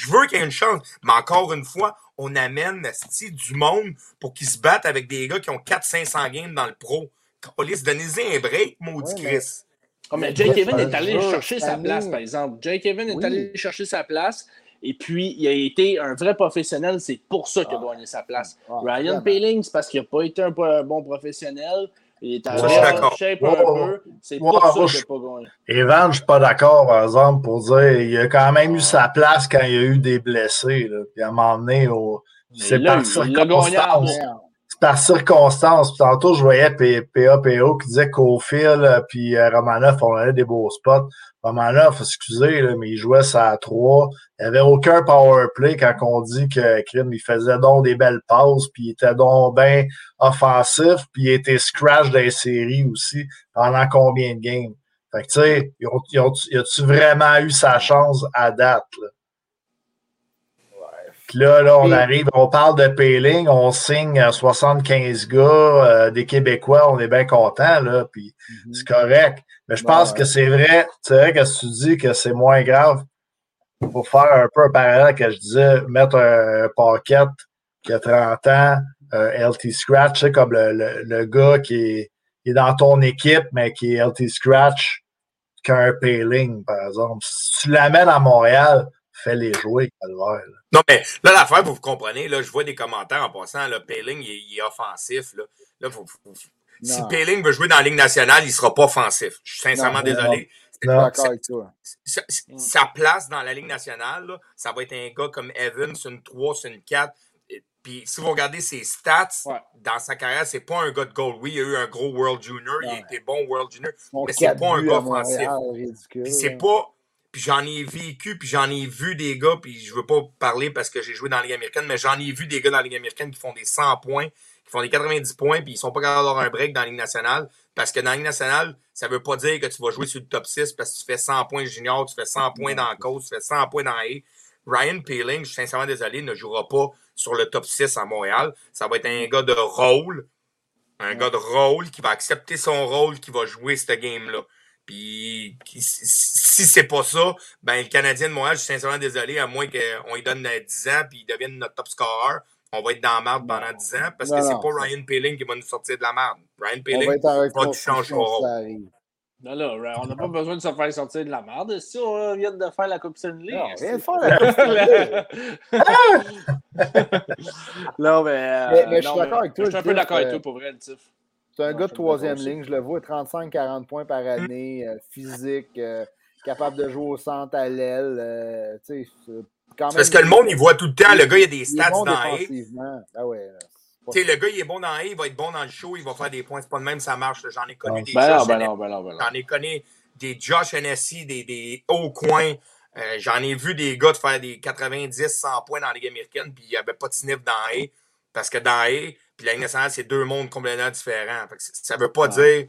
[0.10, 0.82] veux qu'il y ait une chance.
[1.04, 2.88] Mais encore une fois, on amène
[3.22, 6.74] du monde pour qu'ils se battent avec des gars qui ont 400-500 games dans le
[6.74, 7.12] pro.
[7.58, 9.64] Police, donnez-y un break, maudit Chris.
[10.12, 12.58] Oh, mais Jake Evan est allé chercher sa place, par exemple.
[12.62, 14.48] Jake Evan est allé chercher sa place.
[14.82, 17.00] Et puis, il a été un vrai professionnel.
[17.00, 17.94] C'est pour ça qu'il a ah.
[17.94, 18.58] gagné sa place.
[18.70, 21.90] Ah, Ryan Peeling, c'est parce qu'il n'a pas été un bon professionnel.
[22.26, 22.58] Il est en
[23.18, 24.02] shape un peu.
[24.22, 25.48] C'est pour ça qu'il n'a pas gagné.
[25.68, 28.80] Evan, je ne suis pas d'accord, par exemple, pour dire il a quand même eu
[28.80, 30.88] sa place quand il y a eu des blessés.
[30.90, 31.00] Là.
[31.14, 31.90] Puis à un moment donné,
[32.58, 34.12] c'est par circonstance.
[34.70, 35.98] C'est par circonstance.
[35.98, 40.70] tantôt, je voyais PAPO qui disait qu'au fil, puis euh, Romanoff, on avait des beaux
[40.70, 41.10] spots.
[41.44, 44.10] Romanoff, excusez, là, mais il jouait ça à 3.
[44.40, 47.95] Il n'y avait aucun power play quand on dit que Krim, il faisait donc des
[47.95, 49.86] belles passes, puis il était donc bien
[50.20, 54.74] offensif, puis il était scratch dans les séries aussi pendant combien de games?
[55.11, 56.20] Fait que, tu sais, il
[56.57, 58.86] a-tu vraiment eu sa chance à date?
[59.02, 59.07] Là?
[61.28, 66.26] Puis là, là, on arrive, on parle de Payling, on signe 75 gars, euh, des
[66.26, 68.74] Québécois, on est bien contents, là, puis mm-hmm.
[68.74, 69.40] c'est correct.
[69.68, 73.04] Mais je pense que c'est vrai, c'est vrai que tu dis que c'est moins grave
[73.91, 77.26] pour faire un peu un parallèle que je disais, mettre un, paquet
[77.84, 78.78] qui a 30 ans,
[79.12, 82.12] un LT Scratch, comme le, le, gars qui est,
[82.44, 85.04] qui est, dans ton équipe, mais qui est LT Scratch
[85.64, 87.20] qu'un Payling, par exemple.
[87.22, 88.88] Si tu l'amènes à Montréal,
[89.24, 90.44] fais-les jouer, Calvaire.
[90.72, 94.22] Non, mais là, l'affaire, vous comprenez, là, je vois des commentaires en passant, le Payling,
[94.22, 95.34] il, est offensif.
[95.36, 95.44] Là,
[95.80, 95.90] là
[96.82, 99.40] si Payling veut jouer dans la Ligue nationale, il ne sera pas offensif.
[99.44, 100.50] Je suis sincèrement désolé.
[102.58, 106.56] Sa place dans la Ligue nationale, ça va être un gars comme Evans, une 3,
[106.56, 107.14] c'est une 4.
[107.84, 109.30] Puis si vous regardez ses stats
[109.82, 111.36] dans sa carrière, c'est pas un gars de goal.
[111.41, 113.91] Oui, il a eu un gros World Junior, il a été bon World Junior,
[114.26, 115.50] mais c'est pas un gars offensif.
[116.26, 116.93] C'est pas.
[117.34, 120.69] Puis j'en ai vécu, puis j'en ai vu des gars, puis je veux pas parler
[120.69, 122.77] parce que j'ai joué dans la Ligue américaine, mais j'en ai vu des gars dans
[122.77, 125.77] la Ligue américaine qui font des 100 points, qui font des 90 points, puis ils
[125.77, 127.49] sont pas capables d'avoir un break dans la Ligue nationale.
[127.73, 130.19] Parce que dans la Ligue nationale, ça veut pas dire que tu vas jouer sur
[130.19, 132.88] le top 6 parce que tu fais 100 points junior, tu fais 100 points dans
[132.88, 134.22] la cause, tu fais 100 points dans A.
[134.68, 138.53] Ryan Peeling, je suis sincèrement désolé, ne jouera pas sur le top 6 à Montréal.
[138.72, 140.27] Ça va être un gars de rôle.
[140.99, 144.43] Un gars de rôle qui va accepter son rôle, qui va jouer ce game-là.
[144.85, 149.47] Puis si c'est pas ça, ben le Canadien de Montréal, je suis sincèrement désolé, à
[149.47, 152.39] moins qu'on lui donne 10 ans puis il devienne notre top scorer
[152.73, 155.38] on va être dans la merde pendant 10 ans parce que c'est pas Ryan Peeling
[155.38, 156.39] qui va nous sortir de la merde.
[156.60, 158.15] Ryan Peeling va nous changer.
[159.43, 161.77] Non, là, on n'a pas besoin de se faire sortir de la merde.
[161.80, 163.51] Si on vient de faire la Coupe Stanley.
[163.51, 165.27] Non, on vient de faire la Coupe Stanley.
[167.99, 169.65] non, mais, mais, mais, je suis d'accord avec toi.
[169.65, 171.11] Je suis un peu d'accord avec toi pour vrai, le Tiff.
[171.55, 175.69] C'est un gars de troisième ligne, je le vois, 35-40 points par année, euh, physique,
[175.77, 176.05] euh,
[176.43, 178.17] capable de jouer au centre à l'aile.
[178.19, 178.77] Euh,
[179.77, 181.89] parce que le monde, il voit tout le temps, le gars, il a des stats
[181.91, 182.38] dans A.
[183.15, 183.23] Ah
[184.15, 186.03] le gars, il est bon dans A, il va être bon dans le show, il
[186.03, 186.61] va faire des points.
[186.61, 187.45] C'est pas de même, ça marche.
[187.49, 189.84] J'en ai connu des ben Josh ben ben J'en ai connu
[190.15, 192.53] des Josh NSC, des, des hauts coins.
[192.95, 196.07] Euh, j'en ai vu des gars de faire des 90, 100 points dans la Ligue
[196.07, 197.88] américaine, puis il n'y avait pas de sniff dans A.
[198.31, 201.45] Parce que dans A, puis la Ligue nationale, c'est deux mondes complètement différents.
[201.60, 202.68] ça ne veut pas dire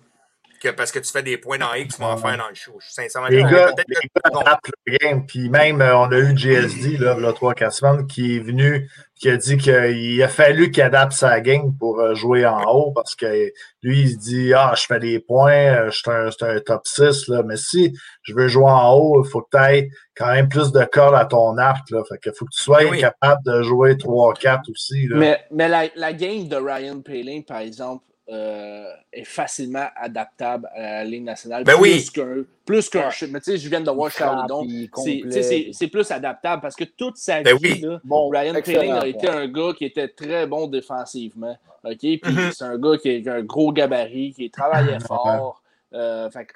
[0.64, 2.54] que parce que tu fais des points dans X, tu vas en faire dans le
[2.54, 2.72] show.
[2.80, 5.26] Je suis sincèrement les gars, les gars adaptent le game.
[5.26, 9.28] Puis même, euh, on a eu GSD, là, là 3-4 semaines, qui est venu, qui
[9.28, 13.14] a dit qu'il a fallu qu'il adapte sa game pour euh, jouer en haut parce
[13.14, 16.60] que lui, il se dit Ah, je fais des points, euh, je suis un, un,
[16.60, 17.42] top 6, là.
[17.44, 20.72] mais si je veux jouer en haut, il faut que tu aies quand même plus
[20.72, 21.90] de cordes à ton arc.
[21.90, 22.02] Là.
[22.08, 23.00] Fait que faut que tu sois oui.
[23.00, 25.06] capable de jouer 3-4 aussi.
[25.08, 25.16] Là.
[25.16, 30.80] Mais, mais la, la game de Ryan Paling, par exemple, euh, est facilement adaptable à
[30.80, 31.62] la Ligue nationale.
[31.64, 32.08] Ben plus oui.
[32.10, 33.28] qu'un plus qu'un ouais.
[33.30, 34.66] Mais tu sais, je viens de voir Charledon.
[35.72, 37.80] C'est plus adaptable parce que toute sa ben vie, oui.
[37.80, 41.56] là, bon, Ryan Paling a été un gars qui était très bon défensivement.
[41.84, 41.98] OK?
[41.98, 42.52] Puis mm -hmm.
[42.52, 45.62] c'est un gars qui a un gros gabarit, qui travaillait fort.
[45.92, 46.46] Euh, fait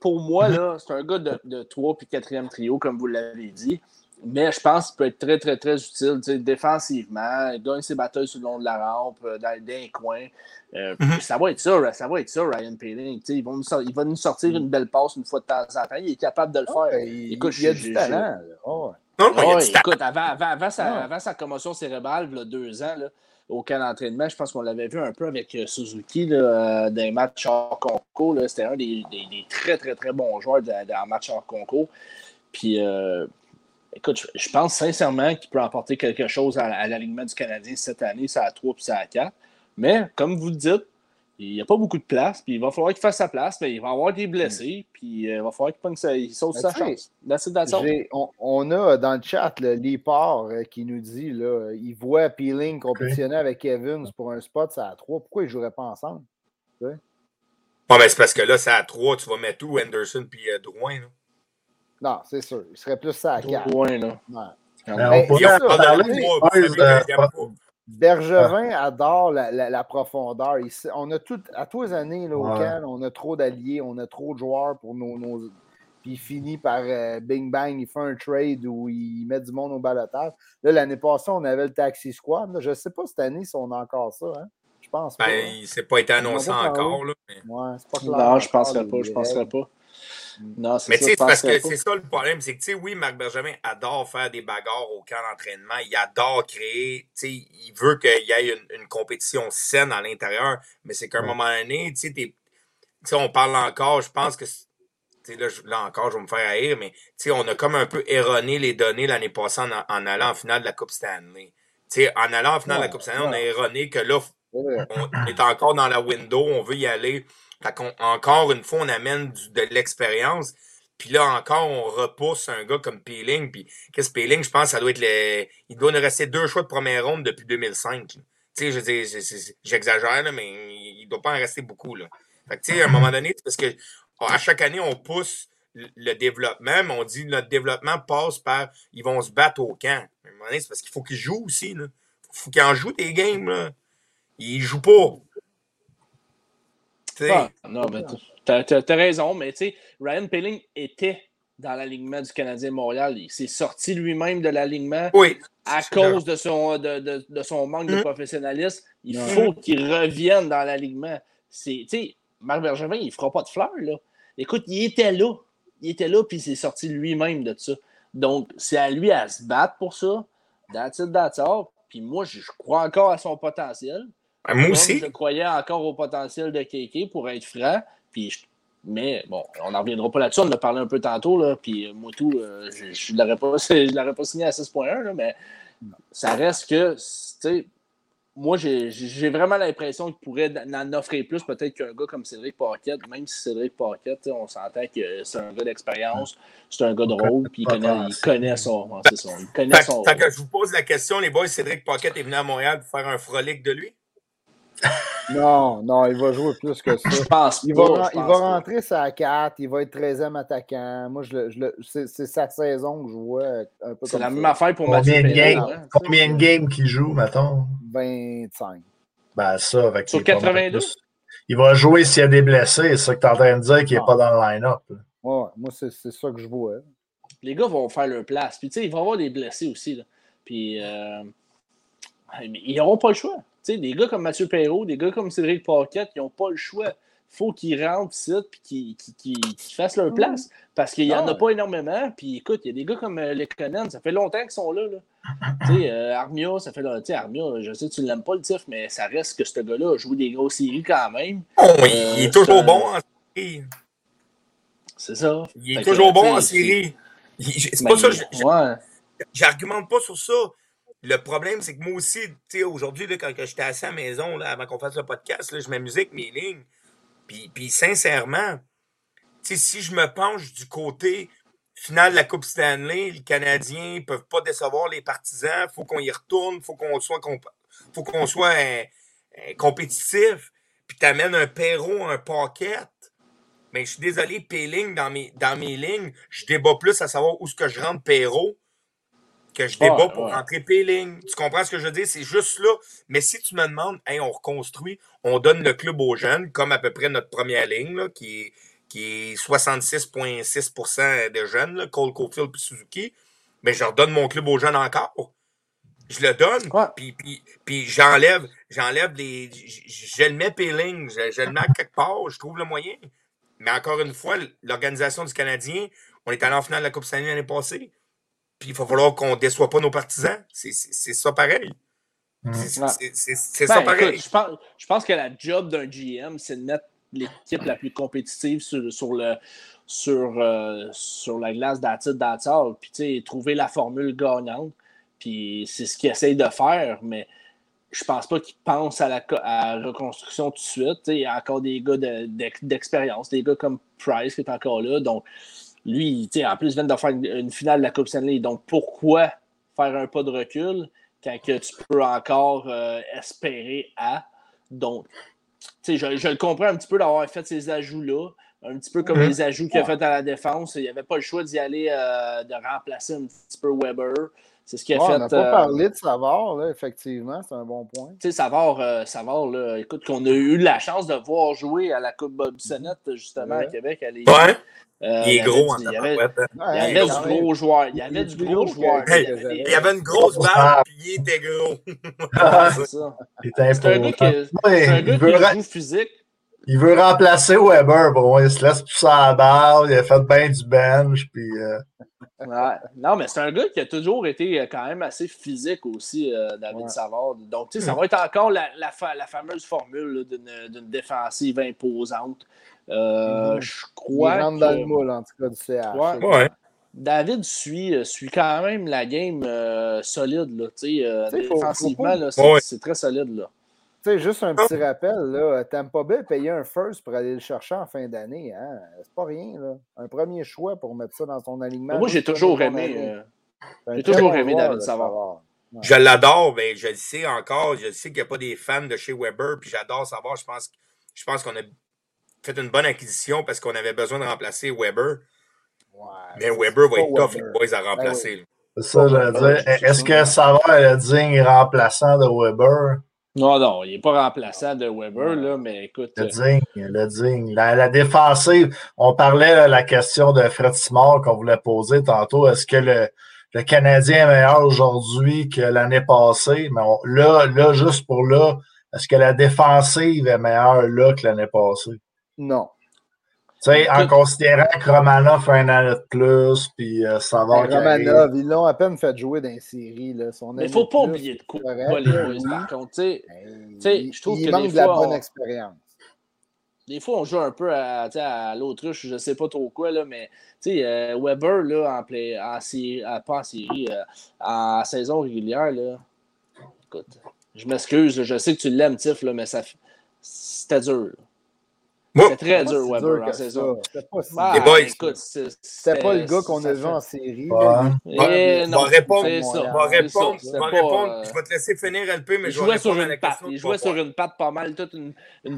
[0.00, 3.50] pour moi, là, c'est un gars de, de 3 puis 4e trio, comme vous l'avez
[3.50, 3.80] dit.
[4.24, 7.50] Mais je pense qu'il peut être très, très, très utile défensivement.
[7.54, 10.26] Il gagne ses batailles sur le long de la rampe, dans, dans les coins.
[10.74, 11.20] Euh, mm -hmm.
[11.20, 13.20] Ça va être ça, ça va être ça, Ryan Paling.
[13.28, 15.86] Il va, nous, il va nous sortir une belle passe une fois de temps en
[15.86, 15.96] temps.
[15.96, 16.90] Il est capable de le faire.
[16.92, 18.38] Oh, il, écoute, il y a du talent.
[18.64, 18.92] Oh.
[19.18, 22.44] Non, non, oh, écoute, avant, avant, avant, sa, avant, sa, commotion cérébrale, il y a
[22.44, 23.08] deux ans, là,
[23.50, 27.10] au camp d'entraînement, je pense qu'on l'avait vu un peu avec Suzuki là, dans les
[27.10, 28.36] matchs hors concours.
[28.46, 30.62] C'était un des, des, des, très, très, très bons joueurs
[31.02, 31.88] en match hors concours.
[32.52, 33.26] Puis, euh,
[33.94, 37.76] écoute, je, je, pense sincèrement qu'il peut apporter quelque chose à, à l'alignement du Canadien
[37.76, 39.32] cette année, ça à 3 puis ça à 4.
[39.76, 40.86] Mais, comme vous le dites,
[41.42, 43.58] il n'y a pas beaucoup de place, puis il va falloir qu'il fasse sa place,
[43.62, 46.56] mais il va avoir des blessés, puis euh, il va falloir qu'il sa, il saute
[46.56, 47.10] sa chance.
[48.12, 52.78] On, on, a dans le chat Lipard euh, qui nous dit là, il voit Peeling
[52.78, 53.40] compétitionner okay.
[53.40, 55.20] avec Evans pour un spot, ça à 3.
[55.20, 56.20] Pourquoi ils ne joueraient pas ensemble?
[56.82, 60.50] Ouais, mais c'est parce que là, ça à 3, tu vas mettre où Anderson puis
[60.50, 61.00] euh, Drouin?
[61.00, 61.06] Là?
[62.00, 62.64] Non, c'est sûr.
[62.70, 63.68] Il serait plus ça à 4.
[63.68, 64.20] Drouin, là.
[64.28, 64.96] Ouais.
[64.96, 65.28] Mais,
[67.36, 67.52] on
[67.98, 70.58] Bergevin adore la, la, la profondeur.
[70.58, 72.58] Il, on a tout, à tous les années, là, au ouais.
[72.58, 75.18] camp, on a trop d'alliés, on a trop de joueurs pour nos.
[75.18, 75.48] nos...
[76.02, 79.52] Puis il finit par euh, bing bang, il fait un trade où il met du
[79.52, 80.32] monde au balotage.
[80.62, 82.54] Là, l'année passée, on avait le Taxi Squad.
[82.54, 82.60] Là.
[82.60, 84.26] Je ne sais pas cette année si on a encore ça.
[84.36, 84.46] Hein?
[84.80, 85.30] Je pense ben, pas.
[85.30, 87.04] Il ne s'est pas été annoncé encore.
[87.04, 87.34] Là, mais...
[87.46, 89.02] ouais, pas clair, non, je ne penserais pas.
[89.02, 89.68] Je penserais pas.
[90.56, 92.94] Non, mais tu sais, parce que c'est ça le problème, c'est que, tu sais, oui,
[92.94, 97.74] Marc Bergevin adore faire des bagarres au camp d'entraînement, il adore créer, tu sais, il
[97.76, 101.28] veut qu'il y ait une, une, compétition saine à l'intérieur, mais c'est qu'à un ouais.
[101.28, 104.52] moment donné, tu sais, on parle encore, je pense que, tu
[105.24, 107.74] sais, là, là, encore, je vais me faire haïr, mais, tu sais, on a comme
[107.74, 110.90] un peu erroné les données l'année passée en, en, allant en finale de la Coupe
[110.90, 111.52] Stanley.
[111.90, 113.98] Tu sais, en allant en finale ouais, de la Coupe Stanley, on a erroné que
[113.98, 114.20] là,
[114.52, 117.26] on est encore dans la window, on veut y aller.
[117.62, 120.54] Fait encore une fois, on amène du, de l'expérience.
[120.96, 123.50] Puis là, encore, on repousse un gars comme Peeling.
[123.50, 125.46] Puis qu'est-ce que Peeling, je pense, ça doit être le.
[125.68, 128.08] Il doit nous rester deux choix de première ronde depuis 2005.
[128.08, 128.20] Tu
[128.54, 131.94] sais, je dis, j'exagère, mais il doit pas en rester beaucoup.
[131.94, 132.08] Là.
[132.48, 133.74] Fait que, tu sais, à un moment donné, parce que
[134.20, 139.04] à chaque année, on pousse le développement, mais on dit notre développement passe par ils
[139.04, 140.06] vont se battre au camp.
[140.24, 141.74] À un moment donné, c'est parce qu'il faut qu'ils jouent aussi.
[141.74, 141.86] Là.
[142.32, 143.48] Faut qu'ils en jouent des games.
[143.48, 143.70] Là.
[144.38, 145.16] Ils jouent pas.
[147.28, 148.02] Ah, non, mais
[148.44, 151.22] t'as as, raison, mais tu sais, Ryan Pelling était
[151.58, 153.18] dans l'alignement du Canadien Montréal.
[153.18, 157.66] Il s'est sorti lui-même de l'alignement oui, à cause de son, de, de, de son
[157.66, 157.96] manque mmh.
[157.96, 158.84] de professionnalisme.
[159.04, 159.26] Il mmh.
[159.28, 161.18] faut qu'il revienne dans l'alignement.
[161.50, 163.96] Tu sais, Marc Bergevin, il ne fera pas de fleurs, là.
[164.38, 165.34] Écoute, il était là.
[165.82, 167.72] Il était là, puis il s'est sorti lui-même de ça.
[168.14, 170.24] Donc, c'est à lui à se battre pour ça.
[170.72, 171.64] That's it, that's all.
[171.88, 174.06] Puis moi, je crois encore à son potentiel.
[174.46, 174.98] Ben, moi aussi.
[174.98, 177.82] Je croyais encore au potentiel de Kéké pour être franc.
[178.12, 178.38] Puis je...
[178.84, 180.40] Mais bon, on n'en reviendra pas là-dessus.
[180.40, 181.40] On en a parlé un peu tantôt.
[181.40, 183.52] Là, puis moi, tout, euh, je ne l'aurais pas,
[184.14, 185.12] pas, signé à 6.1.
[185.12, 185.34] Mais
[186.10, 187.66] ça reste que, tu sais,
[188.36, 193.06] moi, j'ai vraiment l'impression qu'il pourrait en offrir plus peut-être qu'un gars comme Cédric Paquette.
[193.06, 196.38] Même si Cédric Paquette, on s'entend que c'est un gars d'expérience,
[196.70, 198.88] c'est un gars de rôle, puis il connaît, il connaît son.
[199.14, 201.84] son il connaît fait, son fait que je vous pose la question, les boys, Cédric
[201.84, 203.92] Paquette est venu à Montréal pour faire un frolic de lui?
[205.34, 207.10] Non, non, il va jouer plus que ça.
[207.10, 211.08] Je pense il pas, va, il va rentrer sa 4, il va être 13e attaquant.
[211.10, 213.46] Moi, je, je, c'est sa saison que je vois
[213.82, 216.86] un peu C'est la même affaire pour Mathieu Combien de games, combien de games qu'il
[216.86, 217.66] joue, mettons?
[217.92, 218.82] 25.
[219.36, 220.78] Ben ça, avec Sur 82?
[221.48, 223.58] Il va jouer s'il y a des blessés, c'est ça que tu es en train
[223.58, 224.82] de dire qu'il n'est pas dans le line-up.
[225.22, 226.76] Ouais, moi, c'est ça que je vois.
[227.42, 228.58] Les gars vont faire leur place.
[228.58, 229.96] Puis, tu sais, il va y avoir des blessés aussi.
[229.96, 230.04] Là.
[230.44, 231.22] Puis, euh...
[232.42, 233.42] ils n'auront pas le choix.
[233.64, 236.50] Tu sais, des gars comme Mathieu Perrault, des gars comme Cédric Paquette, ils n'ont pas
[236.50, 236.88] le choix.
[236.88, 240.48] Il faut qu'ils rentrent ici et qu'ils qu qu fassent leur place.
[240.74, 242.10] Parce qu'il n'y en a pas énormément.
[242.16, 244.72] Puis écoute, il y a des gars comme euh, Lekonen, ça fait longtemps qu'ils sont
[244.72, 244.82] là.
[244.88, 244.98] là.
[245.66, 247.14] tu sais, euh, Armia, ça fait longtemps.
[247.14, 249.60] Armia, je sais que tu ne l'aimes pas le tif, mais ça reste que ce
[249.60, 251.42] gars-là a joué des grosses séries quand même.
[251.56, 252.82] Oh, euh, il est toujours bon.
[252.94, 253.00] Hein.
[254.96, 255.44] C'est ça.
[255.62, 256.94] Il est toujours bon en série.
[257.38, 258.78] C'est pas ça.
[259.32, 260.32] J'argumente pas sur ça.
[261.02, 262.20] Le problème, c'est que moi aussi,
[262.64, 265.68] aujourd'hui, quand j'étais assis à la maison, là, avant qu'on fasse le podcast, là, je
[265.68, 266.64] m'amusais avec mes lignes.
[267.26, 268.58] Puis, puis sincèrement,
[269.42, 271.30] si je me penche du côté
[271.74, 276.00] final de la Coupe Stanley, les Canadiens ne peuvent pas décevoir les partisans, faut qu'on
[276.00, 277.20] y retourne, faut qu'on soit,
[277.94, 278.84] faut qu'on soit euh,
[279.38, 280.52] euh, compétitif,
[280.86, 282.88] puis tu amènes un Perrault, un Paquette.
[283.72, 287.40] Mais je suis désolé, Péling, dans mes, dans mes lignes, je débat plus à savoir
[287.40, 288.58] où est-ce que je rentre Perrault
[289.52, 291.20] que je débat pour rentrer Péling.
[291.24, 292.06] Tu comprends ce que je veux dire?
[292.06, 292.74] C'est juste là.
[293.08, 296.72] Mais si tu me demandes, hey, on reconstruit, on donne le club aux jeunes, comme
[296.72, 298.52] à peu près notre première ligne, là, qui est
[298.90, 303.14] qui est 66,6 de jeunes, Cole Caulfield et Suzuki,
[303.62, 305.32] mais je redonne mon club aux jeunes encore.
[306.08, 307.14] Je le donne, puis,
[307.64, 309.48] puis, j'enlève, j'enlève les.
[309.86, 312.94] Je, le mets Péling, je, je, le mets quelque part, je trouve le moyen.
[313.60, 315.86] Mais encore une fois, l'organisation du Canadien,
[316.26, 317.92] on est allé en finale de la Coupe Stanley l'année passée.
[318.60, 320.44] Puis il va falloir qu'on ne déçoive pas nos partisans.
[320.52, 320.72] C'est
[321.14, 321.72] ça pareil.
[322.42, 322.52] Mm.
[322.52, 324.18] C'est ça ben, pareil.
[324.18, 327.92] je, pense, je pense que la job d'un GM, c'est de mettre l'équipe la plus
[327.92, 329.34] compétitive sur, sur le,
[329.86, 332.74] sur, euh, sur la glace d'Atit d'Atal.
[332.80, 334.72] Puis, trouver la formule gagnante.
[335.18, 337.26] Puis, c'est ce qu'ils essayent de faire, mais
[337.90, 341.08] je pense pas qu'ils pensent à la, reconstruction tout de suite.
[341.08, 341.96] Il y a encore des gars
[342.62, 345.00] d'expérience, des gars comme Price qui est encore là.
[345.00, 345.24] Donc,
[345.86, 348.38] lui, en plus, il vient de faire une, finale de la Coupe Stanley.
[348.38, 349.32] Donc, pourquoi
[349.76, 350.88] faire un pas de recul
[351.22, 354.24] quand que tu peux encore euh, espérer à?
[354.70, 355.06] Donc,
[355.86, 358.30] je, je, le comprends un petit peu d'avoir fait ces ajouts-là.
[358.62, 359.28] Un petit peu comme mhm.
[359.28, 360.74] les ajouts qu'il a fait à la défense.
[360.74, 364.14] Il n'y avait pas le choix d'y aller, euh, de remplacer un petit peu Weber.
[364.64, 365.14] C'est ce qu'il a fait.
[365.14, 368.10] On n'a pas euh, parlé de Savard, là, effectivement, c'est un bon point.
[368.20, 371.92] Tu sais, Savard, euh, Savard là, écoute, qu'on a eu la chance de voir jouer
[371.92, 374.02] à la Coupe Bob Sennett, justement, à Québec.
[374.02, 374.56] À ouais.
[375.02, 377.88] Euh, il est gros en Il y avait, il y avait du gros joueur.
[377.88, 379.02] Il y avait du gros joueur.
[379.08, 381.76] il y avait une grosse barbe, puis il était gros.
[382.76, 383.16] c'est ça.
[383.42, 384.24] C'est un gars qui,
[384.64, 386.10] un gars qui joue physique.
[386.66, 388.12] Il veut remplacer Weber.
[388.12, 389.90] Bon, il se laisse pousser à la barre.
[389.90, 391.26] Il a fait bien du bench.
[391.32, 391.78] Puis, euh...
[392.46, 392.74] ouais.
[392.96, 396.34] Non, mais c'est un gars qui a toujours été euh, quand même assez physique aussi,
[396.34, 396.88] euh, David ouais.
[396.88, 397.34] Savard.
[397.36, 402.46] Donc, tu sais, ça va être encore la, la, la fameuse formule d'une défensive imposante.
[402.88, 403.60] Euh, mm-hmm.
[403.60, 404.36] Je crois.
[404.36, 406.22] Il rentre dans le moule, en tout cas, du CH.
[406.22, 406.48] Ouais.
[406.92, 410.58] David suit, suit quand même la game euh, solide.
[410.58, 412.30] Là, euh, défensivement,
[412.60, 413.36] c'est très solide.
[413.36, 413.48] Là.
[414.02, 417.74] Sais, juste un petit rappel, là, Tampa Bay payait un first pour aller le chercher
[417.74, 418.52] en fin d'année.
[418.54, 418.80] Hein?
[419.02, 419.58] C'est pas rien.
[419.58, 419.74] Là.
[419.96, 421.98] Un premier choix pour mettre ça dans son alignement.
[421.98, 423.16] Moi, j'ai toujours aimé.
[423.88, 425.42] j'ai toujours aimé David Savard.
[425.82, 427.76] Je l'adore, mais je le sais encore.
[427.76, 430.36] Je sais qu'il n'y a pas des fans de chez Weber, puis j'adore savoir.
[430.36, 430.70] Je pense,
[431.14, 431.62] je pense qu'on a
[432.42, 435.18] fait une bonne acquisition parce qu'on avait besoin de remplacer Weber.
[435.94, 436.06] Ouais,
[436.38, 438.44] mais Weber va être tough, les boys, à ben remplacer.
[438.76, 439.68] C'est ça, j'allais dire.
[439.84, 443.00] Est-ce que ça va le digne remplaçant de Weber?
[443.36, 446.10] Non, non, il n'est pas remplaçant de Weber, là, mais écoute.
[446.16, 447.54] Le euh, digne, le digne.
[447.54, 452.48] La, défensive, on parlait de la question de Fred Simard qu'on voulait poser tantôt.
[452.48, 453.08] Est-ce que le,
[453.54, 456.70] le Canadien est meilleur aujourd'hui que l'année passée?
[456.72, 458.58] Mais là, là, juste pour là,
[458.94, 462.00] est-ce que la défensive est meilleure là que l'année passée?
[462.36, 462.68] Non.
[463.62, 467.64] Tu sais, en considérant que Romanov fait un an de plus, puis euh, ça va.
[467.64, 470.14] Romanov, ils l'ont à peine fait jouer dans les séries.
[470.14, 470.30] Là.
[470.54, 472.96] Mais il ne faut pas oublier de quoi les boys, par contre.
[472.96, 475.74] Ben, je trouve il que manque de la bonne expérience.
[476.88, 479.92] Des fois, on joue un peu à, à l'autruche, je ne sais pas trop quoi,
[479.92, 480.28] là, mais
[480.66, 484.02] euh, Weber, là, en, play, en série, pas en série, euh,
[484.40, 485.98] en saison régulière, là,
[486.86, 487.06] écoute,
[487.54, 489.62] je m'excuse, je sais que tu l'aimes, Tiff, là, mais ça,
[490.20, 491.12] c'était dur.
[492.16, 493.80] C'est très dur, Weber, en saison.
[493.84, 494.80] C'était pas, ah, les boys.
[494.80, 497.48] Écoute, c'était pas le gars qu'on a vu en série.
[497.48, 499.28] Va répondre.
[499.72, 500.38] Va répondre.
[500.70, 501.22] répondre.
[501.24, 503.38] Je vais te laisser finir, LP, mais je vais sur une patte.
[503.48, 505.12] Il jouait sur une patte pas mal toute une,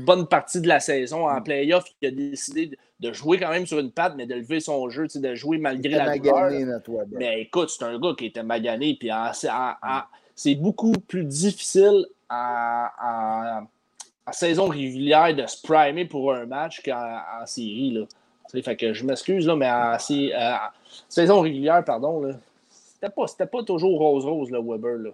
[0.04, 1.28] bonne partie de la saison.
[1.28, 4.60] En playoff, il a décidé de jouer quand même sur une patte, mais de lever
[4.60, 6.50] son jeu, de jouer malgré la douleur.
[7.10, 8.96] Mais écoute, c'est un gars qui était magané.
[8.98, 9.10] Puis
[10.34, 13.62] c'est beaucoup plus difficile à
[14.26, 17.92] en saison régulière de se primer pour un match qu'en série.
[17.92, 18.06] Là.
[18.62, 19.96] Fait que je m'excuse, mais en,
[21.08, 22.38] saison régulière, pardon,
[22.70, 24.98] c'était pas, pas toujours rose-rose, le Weber.
[24.98, 25.10] Là.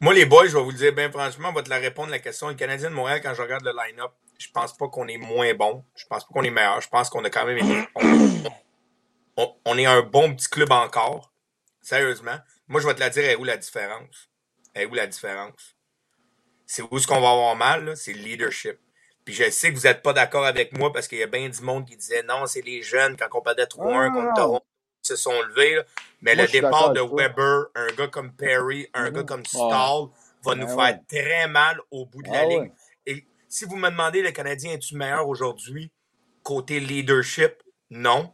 [0.00, 2.10] Moi, les boys, je vais vous le dire bien franchement, on va te la répondre
[2.10, 2.48] la question.
[2.48, 5.52] Le Canadien de Montréal, quand je regarde le line-up, je pense pas qu'on est moins
[5.52, 5.84] bon.
[5.94, 6.80] Je pense pas qu'on est meilleur.
[6.80, 7.86] Je pense qu'on a quand même.
[9.36, 11.30] On, est un bon petit club encore.
[11.82, 12.36] Sérieusement.
[12.66, 14.30] Moi, je vais te la dire, est où la différence?
[14.74, 15.76] Est où la différence?
[16.70, 18.78] C'est où ce qu'on va avoir mal, c'est le leadership.
[19.24, 21.48] Puis je sais que vous n'êtes pas d'accord avec moi parce qu'il y a bien
[21.48, 24.64] du monde qui disait non, c'est les jeunes quand on perdait 3-1 contre Toronto
[25.02, 25.82] se sont levés.
[26.20, 30.10] Mais le départ de Weber, un gars comme Perry, un gars comme Stahl
[30.44, 32.70] va nous faire très mal au bout de la ligne.
[33.04, 35.90] Et si vous me demandez, le Canadien est-tu meilleur aujourd'hui
[36.44, 37.64] côté leadership?
[37.90, 38.32] Non.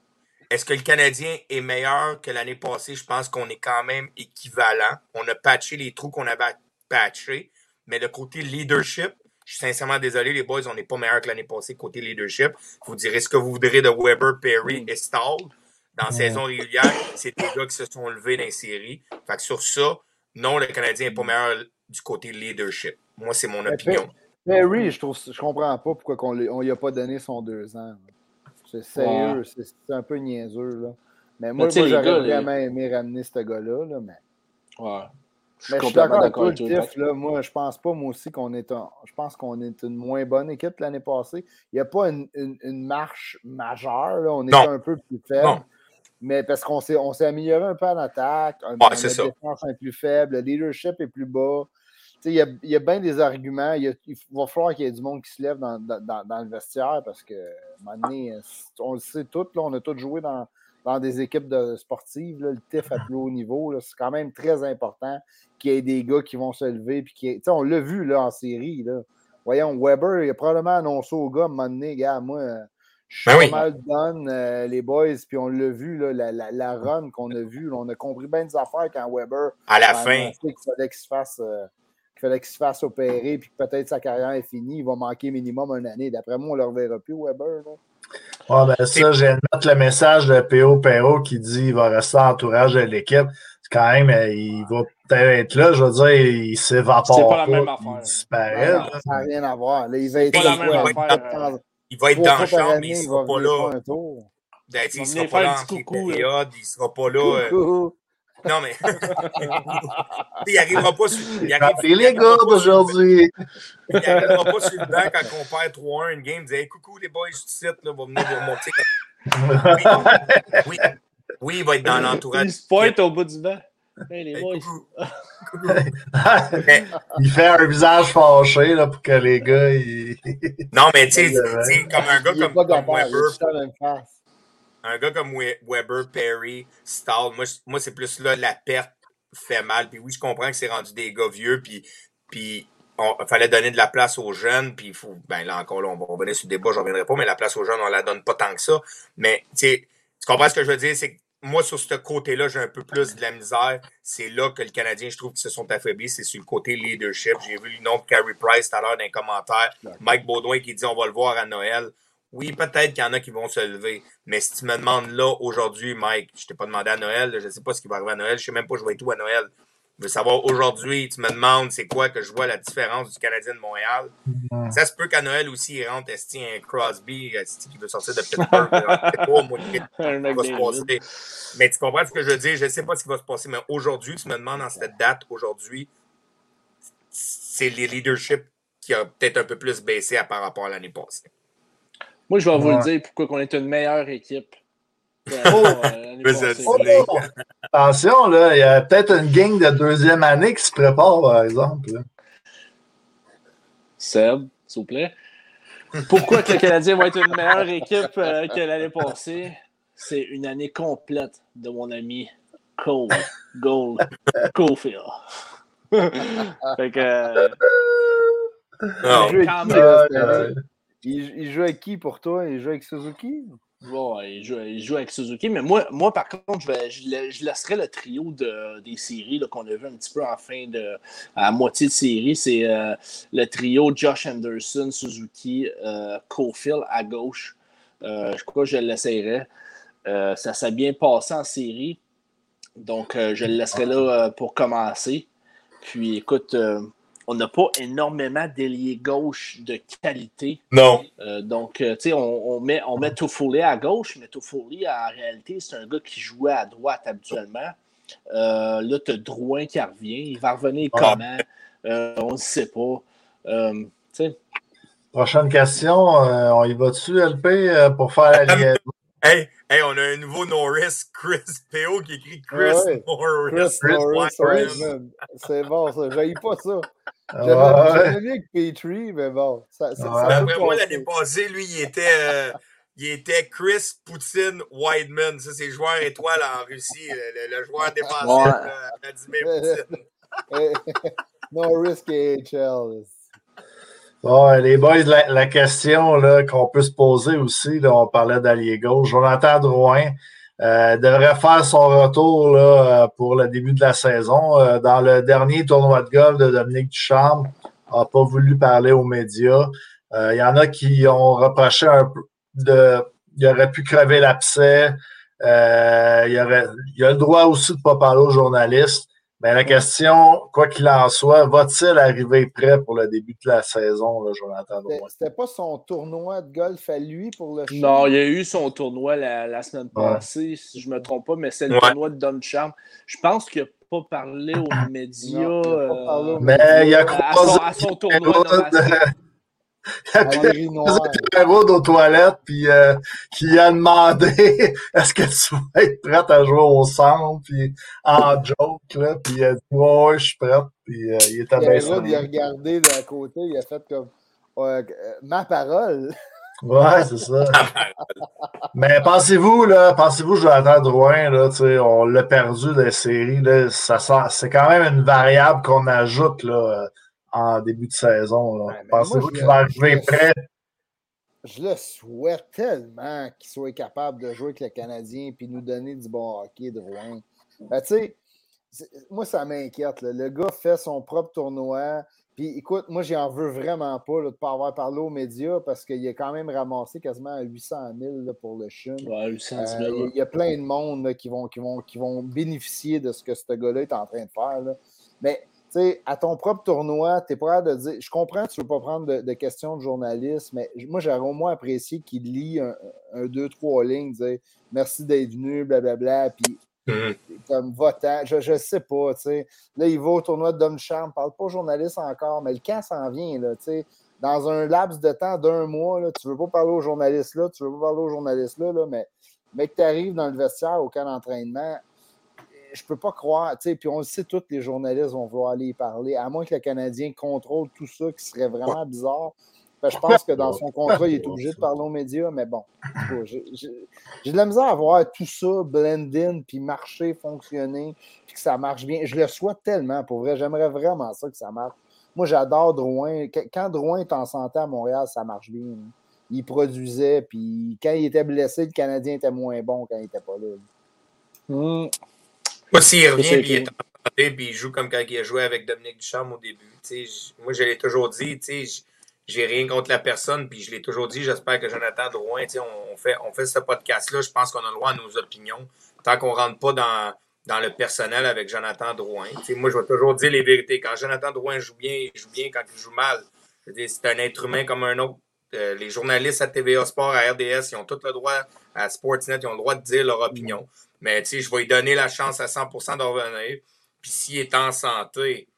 [0.51, 2.97] Est-ce que le Canadien est meilleur que l'année passée?
[2.97, 4.99] Je pense qu'on est quand même équivalent.
[5.15, 6.55] On a patché les trous qu'on avait
[6.91, 7.51] patchés.
[7.87, 9.13] Mais le côté leadership,
[9.45, 12.53] je suis sincèrement désolé, les boys, on n'est pas meilleur que l'année passée côté leadership.
[12.87, 15.37] Vous direz ce que vous voudrez de Weber, Perry et Stahl.
[15.97, 19.03] Dans la saison régulière, c'est des gars qui se sont levés dans les séries.
[19.27, 19.99] Fait que sur ça,
[20.35, 22.97] non, le Canadien n'est pas meilleur du côté leadership.
[23.17, 24.09] Moi, c'est mon opinion.
[24.45, 27.77] Perry, je trouve, je comprends pas pourquoi on ne lui a pas donné son deux
[27.77, 27.95] ans.
[28.71, 30.83] C'est sérieux, c'est un peu niaiseux.
[30.83, 30.89] Là.
[31.41, 33.87] Mais moi, moi j'aurais vraiment aimé ramener ce gars-là.
[33.87, 34.19] Là, mais...
[34.79, 35.05] Ouais.
[35.59, 38.71] Je suis, d'accord avec toi, Tiff, là, moi, je pense pas, moi aussi, qu'on est
[38.73, 41.45] un, je pense qu'on est une moins bonne équipe l'année passée.
[41.73, 44.33] Il n'y a pas une, une, marche majeure, là.
[44.33, 45.63] on est un peu plus faible.
[46.21, 49.65] Mais parce qu'on s'est, on s'est amélioré un peu en attaque, un, ouais, la défense
[49.69, 51.65] est plus faible, le leadership est plus bas.
[52.25, 53.75] Il y, a, il y a bien des arguments.
[53.75, 53.97] Il,
[54.33, 57.03] va falloir qu'il y ait du monde qui se lève dans, dans, dans le vestiaire
[57.05, 58.37] parce que, à un moment donné,
[58.81, 60.49] on le sait tout, là, on a tous joué dans,
[60.87, 64.63] dans des équipes de sportives, le TIF à plus haut niveau, c'est quand même très
[64.63, 65.19] important
[65.59, 67.03] qu'il y ait des gars qui vont se lever.
[67.03, 68.85] Puis qui, on l'a vu là, en série.
[68.85, 69.01] Là.
[69.45, 72.41] Voyons, Weber, il a probablement annoncé aux gars à un moment donné, gars, moi,
[73.09, 76.33] je suis ben pas mal done, euh, les boys, puis on l'a vu, là, la,
[76.33, 79.79] la, la, run qu'on a vue, on a compris bien des affaires quand Weber à
[79.79, 81.41] la fin qu'il fallait qu'il se fasse.
[81.41, 81.67] Euh,
[82.15, 84.97] qu'il fallait qu'il se fasse opérer, puis que peut-être sa carrière est finie, il va
[84.97, 86.11] manquer minimum une année.
[86.11, 87.63] D'après moi, on ne le reverra plus, Weber.
[87.67, 87.73] Là.
[88.49, 90.79] Ouais, ben ça, j'ai mettre le message de P.O.
[90.79, 93.27] Perrault qui dit qu'il va rester entourage de l'équipe.
[93.73, 97.17] quand même, euh, il va peut-être être là, je veux dire, il s'évapore.
[97.17, 97.93] C'est pas la même affaire.
[97.97, 98.73] Il disparaît.
[98.73, 99.89] ça n'a rien à voir.
[99.89, 101.59] Là, il va être, là, euh,
[101.91, 103.71] il va être dans le champ, mais il ne sera pas là.
[104.69, 107.49] Ben, il ne sera pas là en période, il ne sera pas là.
[108.47, 108.77] Non, mais.
[110.47, 111.43] il n'arrivera pas sur.
[111.43, 111.97] Il arrive...
[111.97, 113.31] les gars d'aujourd'hui.
[113.89, 116.43] il n'arrivera pas sur le banc quand on perd 3-1 une game.
[116.43, 118.71] Il dit hey, coucou les boys, je suis site, là, va venir vous remonter.
[120.67, 120.79] Oui,
[121.41, 122.47] oui, il va être dans l'entourage.
[122.47, 123.59] Il se pointe au bout du banc.
[124.11, 124.59] Hey, les boys.
[127.19, 129.75] il fait un visage fâché là, pour que les gars.
[129.75, 130.17] Ils...
[130.73, 133.33] non, mais tu sais, comme un gars comme, comme Weber
[134.87, 138.93] un gars comme Weber, Perry, Stahl, moi, moi c'est plus là la perte
[139.35, 139.91] fait mal.
[139.91, 141.87] Puis oui, je comprends que c'est rendu des gars vieux, puis,
[142.31, 142.69] puis
[142.99, 145.89] il fallait donner de la place aux jeunes, puis il faut, ben là encore, là,
[145.89, 147.89] on va revenir sur le débat, je reviendrai pas, mais la place aux jeunes, on
[147.89, 148.81] la donne pas tant que ça.
[149.17, 149.87] Mais tu
[150.27, 152.83] comprends ce que je veux dire, c'est que moi, sur ce côté-là, j'ai un peu
[152.83, 153.81] plus de la misère.
[154.03, 156.09] C'est là que le Canadien, je trouve qu'ils se sont affaiblis.
[156.09, 157.35] C'est sur le côté leadership.
[157.47, 159.71] J'ai vu le nom de Carey Price tout à l'heure dans les commentaires.
[160.01, 161.91] Mike Baudouin qui dit on va le voir à Noël.
[162.33, 164.03] Oui, peut-être qu'il y en a qui vont se lever.
[164.27, 167.47] Mais si tu me demandes là, aujourd'hui, Mike, je t'ai pas demandé à Noël, je
[167.47, 168.85] ne sais pas ce qui va arriver à Noël, je ne sais même pas je
[168.85, 169.45] vais être où à Noël.
[169.99, 173.19] Je veux savoir aujourd'hui, tu me demandes c'est quoi que je vois la différence du
[173.19, 174.11] Canadien de Montréal.
[174.71, 178.15] Ça se peut qu'à Noël aussi, il rentre Esti un Crosby, Esti qui veut sortir
[178.15, 178.69] de Pittsburgh.
[181.59, 182.57] Mais tu comprends ce que je veux dire?
[182.57, 184.69] Je ne sais pas ce qui va se passer, mais aujourd'hui, tu me demandes en
[184.69, 185.89] cette date, aujourd'hui,
[187.09, 188.45] c'est les leadership
[188.83, 191.31] qui a peut-être un peu plus baissé par rapport à l'année passée.
[192.29, 194.55] Moi, je vais vous le dire pourquoi on est une meilleure équipe.
[195.53, 195.67] Oh,
[197.73, 201.43] Attention, là, il y a peut-être une gang de deuxième année qui se prépare, par
[201.45, 201.91] exemple.
[203.99, 205.13] Seb, s'il vous plaît.
[206.09, 209.57] Pourquoi que le Canadien va être une meilleure équipe euh, que l'année passée?
[209.95, 212.29] C'est une année complète de mon ami
[212.77, 213.09] Cole
[213.57, 213.99] Gold
[214.55, 215.01] Cofield.
[215.91, 217.01] fait que.
[217.01, 217.49] Euh,
[219.05, 220.61] oh.
[221.09, 222.49] Il, joue avec qui pour toi?
[222.49, 223.45] Il joue avec Suzuki?
[223.83, 228.81] Bon, il, joue, avec Suzuki, mais moi, moi par contre, je, laisserai le trio de,
[228.81, 230.97] des séries qu'on a vu un petit peu en fin de.
[231.37, 232.35] à moitié de série.
[232.35, 232.97] C'est euh,
[233.33, 237.57] le trio Josh Anderson, Suzuki, euh, Cofield à gauche.
[238.03, 239.47] Euh, je crois que je l'essayerai.
[240.05, 242.01] ça s'est bien passé en série.
[242.75, 245.29] Donc, je le laisserai là pour commencer.
[245.83, 246.57] Puis, écoute,
[247.27, 250.61] on n'a pas énormément d'ailier gauche de qualité.
[250.71, 251.05] Non.
[251.21, 255.11] Euh, donc, euh, tu sais, on, met, on met Toffoli à gauche, mais Toffoli, en
[255.15, 257.71] réalité, c'est un gars qui jouait à droite habituellement.
[258.33, 260.31] Euh, là, tu as Drouin qui revient.
[260.31, 261.39] Il va revenir comment?
[261.85, 263.03] on ne sait pas.
[265.13, 265.97] Prochaine question.
[265.97, 268.93] on y va dessus, LP, pour faire la liaison?
[269.23, 271.41] Hey, hey, on a un nouveau Norris, Chris
[271.73, 273.79] PO qui écrit Chris Norris.
[273.81, 274.37] Chris, Norris,
[275.37, 276.11] C'est bon, ça.
[276.11, 276.81] J'aille pas ça.
[277.33, 279.65] J'avais mieux que Petrie, mais bon.
[279.71, 282.53] Ça, ça, Après moi, l'année passée, lui, il était, euh,
[282.97, 285.39] il était Chris Poutine Whiteman.
[285.41, 287.09] Ça, c'est le joueur étoile en Russie,
[287.51, 288.55] le, joueur défensif
[289.03, 289.87] Vladimir
[290.51, 291.11] Poutine.
[291.53, 293.05] no risk AHL.
[294.23, 299.61] Bon, les boys, la, question qu'on peut se poser aussi, on parlait d'allié gauche, Jonathan
[299.61, 300.11] Drouin
[300.63, 304.59] euh, devrait faire son retour là, pour le début de la saison.
[304.59, 307.49] Euh, dans le dernier tournoi de golf de Dominique Ducharme,
[307.93, 309.67] n'a pas voulu parler aux médias.
[310.15, 312.21] Euh, il y en a qui ont reproché un peu
[312.55, 313.03] de.
[313.37, 314.95] Il aurait pu crever l'abcès.
[315.43, 319.09] il, y a le droit aussi de ne pas parler aux journalistes.
[319.43, 323.61] Mais la question, quoi qu'il en soit, va-t-il arriver prêt pour le début de la
[323.61, 328.15] saison, là, Jonathan C'était pas son tournoi de golf à lui pour le Non, il
[328.15, 331.51] y a eu son tournoi la, semaine passée, si je ne me trompe pas, mais
[331.51, 332.73] c'est le tournoi de Don Charm.
[333.05, 335.41] Je pense qu'il n'a pas parlé aux médias.
[335.41, 338.43] Euh, mais il a croisé à son, tournoi
[340.15, 342.95] il y a aux toilettes, puis euh,
[343.33, 344.27] qui a demandé
[344.95, 349.35] est-ce que tu vas être prête à jouer au centre, puis en joke, là, puis
[349.37, 352.81] il a dit ouais, je suis prête, puis euh, il était bien Il a regardé
[352.81, 354.09] de côté, il a fait comme
[354.59, 354.83] euh,
[355.23, 356.15] ma parole.
[356.63, 357.45] Ouais, c'est ça.
[358.75, 361.51] Mais pensez-vous, là, pensez-vous, Jonathan Drouin, là,
[361.83, 363.99] on l'a perdu des séries, là, ça
[364.31, 366.89] c'est quand même une variable qu'on ajoute, là
[367.37, 368.69] en début de saison.
[368.89, 370.33] Pensez-vous qu'il va arriver prêt?
[371.45, 375.95] Je le souhaite tellement qu'il soit capable de jouer avec le Canadien et nous donner
[375.95, 377.21] du bon hockey de Rouen.
[377.61, 378.17] Ben, tu sais,
[379.11, 380.03] moi, ça m'inquiète.
[380.03, 382.05] Le gars fait son propre tournoi.
[382.35, 385.85] Puis écoute, moi, j'en veux vraiment pas de ne pas avoir parlé aux médias parce
[385.85, 388.97] qu'il a quand même ramassé quasiment 800 000 pour le CHUM.
[389.07, 389.83] Ouais, 800 000.
[389.83, 393.13] Euh, il y a plein de monde qui, vont, qui, vont, qui vont bénéficier de
[393.13, 394.63] ce que ce gars-là est en train de faire.
[395.23, 395.47] Mais
[396.07, 398.01] à ton propre tournoi, tu es prêt de dire.
[398.01, 401.19] Je comprends que tu ne veux pas prendre de, questions de journalistes, mais moi, j'aurais
[401.19, 404.39] au moins apprécié qu'il lit un, deux, trois lignes, dire
[404.73, 407.17] merci d'être venu, blablabla, puis mm-hmm.
[407.49, 408.21] comme votant.
[408.25, 409.47] Je ne sais pas, tu sais.
[409.77, 412.61] Là, il va au tournoi de Dom Charme, parle pas aux journalistes encore, mais le
[412.61, 413.87] camp s'en vient, là, tu sais.
[414.21, 417.35] Dans un laps de temps d'un mois, là, tu ne veux pas parler aux journalistes
[417.35, 419.07] là, tu ne veux pas parler aux journalistes là, là mais,
[419.55, 421.77] mais que tu arrives dans le vestiaire au camp d'entraînement,
[422.77, 425.53] je peux pas croire, tu sais, puis on le sait, tous les journalistes vont vouloir
[425.53, 429.33] aller y parler, à moins que le Canadien contrôle tout ça, qui serait vraiment bizarre.
[429.83, 432.65] je pense que dans son contrat, il est obligé de parler aux médias, mais bon,
[433.25, 433.43] j'ai
[434.33, 437.95] de la misère à voir tout ça blend in, puis marcher, fonctionner,
[438.27, 439.01] puis que ça marche bien.
[439.05, 441.75] Je le souhaite tellement, pour vrai, j'aimerais vraiment ça que ça marche.
[442.15, 443.27] Moi, j'adore Drouin.
[443.53, 445.77] Quand Drouin est en santé à Montréal, ça marche bien.
[446.31, 450.21] Il produisait, puis quand il était blessé, le Canadien était moins bon quand il n'était
[450.21, 450.57] pas là.
[451.49, 451.89] Hum.
[452.73, 453.73] Moi, s'il revient puis il est en
[454.05, 456.65] santé puis il joue comme quand il a joué avec Dominique Ducharme au début,
[457.43, 458.41] moi, je l'ai toujours dit,
[459.27, 462.93] j'ai rien contre la personne, puis je l'ai toujours dit, j'espère que Jonathan Drouin, on,
[462.93, 465.69] on, fait, on fait ce podcast-là, je pense qu'on a le droit à nos opinions,
[466.05, 467.15] tant qu'on ne rentre pas dans,
[467.47, 469.29] dans le personnel avec Jonathan Drouin.
[469.57, 470.81] moi, je vais toujours dire les vérités.
[470.81, 472.51] Quand Jonathan Drouin joue bien, il joue bien.
[472.53, 473.23] Quand il joue mal,
[473.67, 475.19] c'est un être humain comme un autre.
[475.55, 478.43] Euh, les journalistes à TVA Sport, à RDS, ils ont tout le droit,
[478.75, 480.69] à Sportsnet, ils ont le droit de dire leur opinion.
[481.01, 483.59] Mais tu sais, je vais lui donner la chance à 100% de revenir.
[484.01, 485.49] Puis s'il est en santé,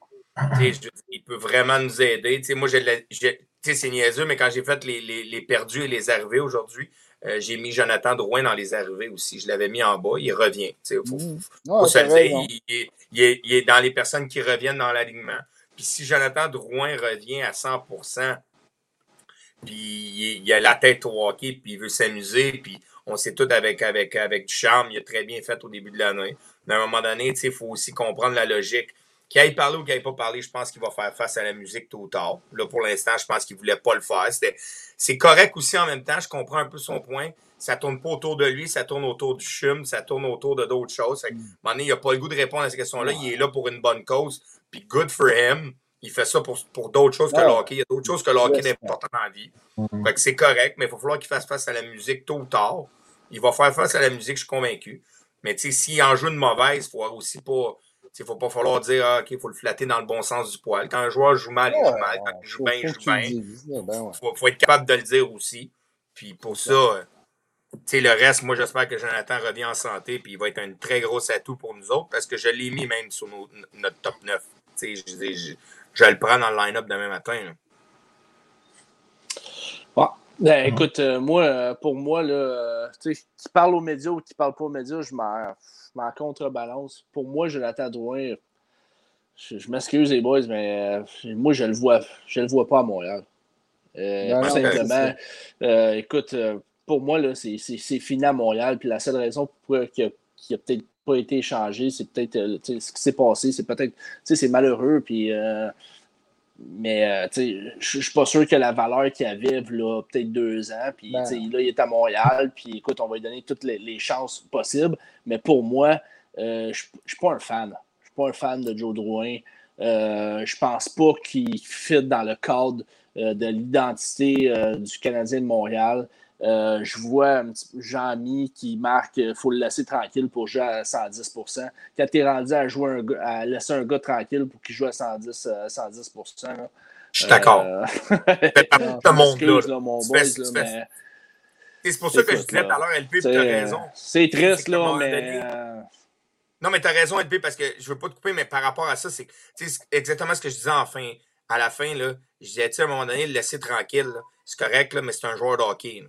[1.09, 2.41] il peut vraiment nous aider.
[2.43, 6.89] sais, moi, c'est niaiseux, mais quand j'ai fait les, les, perdus et les arrivées aujourd'hui,
[7.25, 9.39] euh, j'ai mis Jonathan Drouin dans les arrivées aussi.
[9.39, 10.17] Je l'avais mis en bas.
[10.17, 10.73] Il revient.
[10.87, 11.39] Faut, faut, mmh.
[11.65, 15.39] faut se dire, il, il, est, dans les personnes qui reviennent dans l'alignement.
[15.75, 18.37] Puis si Jonathan Drouin revient à 100%
[19.65, 22.79] puis il, a la tête au hockey, puis il veut s'amuser, puis
[23.09, 25.91] on sait tout avec, avec, avec du charme, il a très bien fait au début
[25.91, 26.37] de l'année.
[26.67, 28.89] Mais à un moment donné, il faut aussi comprendre la logique.
[29.27, 31.43] Qu'il aille parler ou qu'il aille pas parler, je pense qu'il va faire face à
[31.43, 32.39] la musique tôt ou tard.
[32.51, 34.27] Là, pour l'instant, je pense qu'il voulait pas le faire.
[34.97, 37.29] C'est correct aussi en même temps, je comprends un peu son point.
[37.59, 40.65] Ça tourne pas autour de lui, ça tourne autour du chum, ça tourne autour de
[40.65, 41.23] d'autres choses.
[41.25, 43.11] À un moment donné, il n'a pas le goût de répondre à ces questions-là.
[43.11, 44.41] Il est là pour une bonne cause.
[44.71, 47.75] Puis good for him il fait ça pour, pour d'autres choses que le hockey.
[47.75, 49.51] Il y a d'autres choses que le hockey pas dans la vie.
[49.77, 50.07] Mm-hmm.
[50.07, 52.39] Fait que c'est correct, mais il va falloir qu'il fasse face à la musique tôt
[52.39, 52.85] ou tard.
[53.31, 55.03] Il va faire face à la musique, je suis convaincu.
[55.43, 57.77] Mais tu sais, s'il en joue une mauvaise, il faut aussi pas.
[58.17, 60.21] Il ne faut pas falloir dire ah, OK, il faut le flatter dans le bon
[60.21, 60.89] sens du poil.
[60.89, 62.19] Quand un joueur joue mal, il joue mal.
[62.25, 63.19] Quand il joue bien, il joue bien.
[63.21, 65.71] Il ben faut, faut, être capable de le dire aussi.
[66.13, 67.03] Puis pour ça, euh,
[67.85, 70.19] sais, le reste, moi, j'espère que Jonathan revient en santé.
[70.19, 72.71] Puis il va être un très gros atout pour nous autres parce que je l'ai
[72.71, 73.27] mis même sur
[73.73, 74.43] notre top 9.
[74.81, 75.55] Je, je,
[75.93, 77.53] je, le prends dans le line-up demain matin.
[80.39, 83.13] Ben, écoute, euh, moi, euh, pour moi, là, euh, tu
[83.51, 87.05] parles aux médias ou tu parles pas aux médias, je m'en contrebalance.
[87.11, 88.35] Pour moi, Jonathan Drouin,
[89.35, 93.23] je, m'excuse les boys, mais moi je le vois, je le vois pas à Montréal.
[93.95, 95.13] tout simplement.
[95.93, 96.35] écoute,
[96.85, 98.77] pour moi, c'est, fini à Montréal.
[98.77, 100.11] Puis la seule raison pour qu'il
[100.51, 103.51] n'a peut-être pas été échangé, c'est peut-être ce qui s'est passé.
[103.51, 103.93] C'est peut-être,
[104.23, 105.01] c'est malheureux.
[105.01, 105.31] Puis
[106.61, 107.27] mais euh,
[107.79, 110.91] je ne suis pas sûr que la valeur qu'il avait là, peut-être deux ans.
[110.95, 111.23] Puis ben.
[111.23, 112.51] là, il est à Montréal.
[112.53, 114.97] Puis écoute, on va lui donner toutes les, chances possibles.
[115.25, 116.01] Mais pour moi,
[116.37, 117.73] euh, je ne suis pas un fan.
[118.01, 119.37] Je suis pas un fan de Joe Drouin.
[119.79, 122.83] Euh, je pense pas qu'il fit dans le cadre
[123.17, 126.09] euh, de l'identité du Canadien de Montréal.
[126.41, 127.43] Euh, je vois
[127.77, 132.23] Jean-Mi qui marque, il faut le laisser tranquille pour jouer à 110% Quand tu es
[132.23, 136.13] rendu à, jouer à laisser un gars tranquille pour qu'il joue à 110, 110
[136.45, 136.49] euh,
[137.11, 137.63] Je suis d'accord.
[137.65, 137.85] Euh...
[138.09, 140.87] ce monde-là.
[141.83, 143.81] C'est pour ça que je disais tout à l'heure, LP, tu as raison.
[143.93, 145.41] C'est triste, là, mais.
[145.43, 145.81] Euh,
[146.61, 148.61] non, mais tu as raison, LP, parce que je veux pas te couper, mais par
[148.61, 149.27] rapport à ça, c'est
[149.91, 151.11] exactement ce que je disais en fin.
[151.47, 154.11] À la fin, là, je disais, à un moment donné, le laisser tranquille,
[154.45, 156.03] c'est correct, là, mais c'est un joueur de hockey.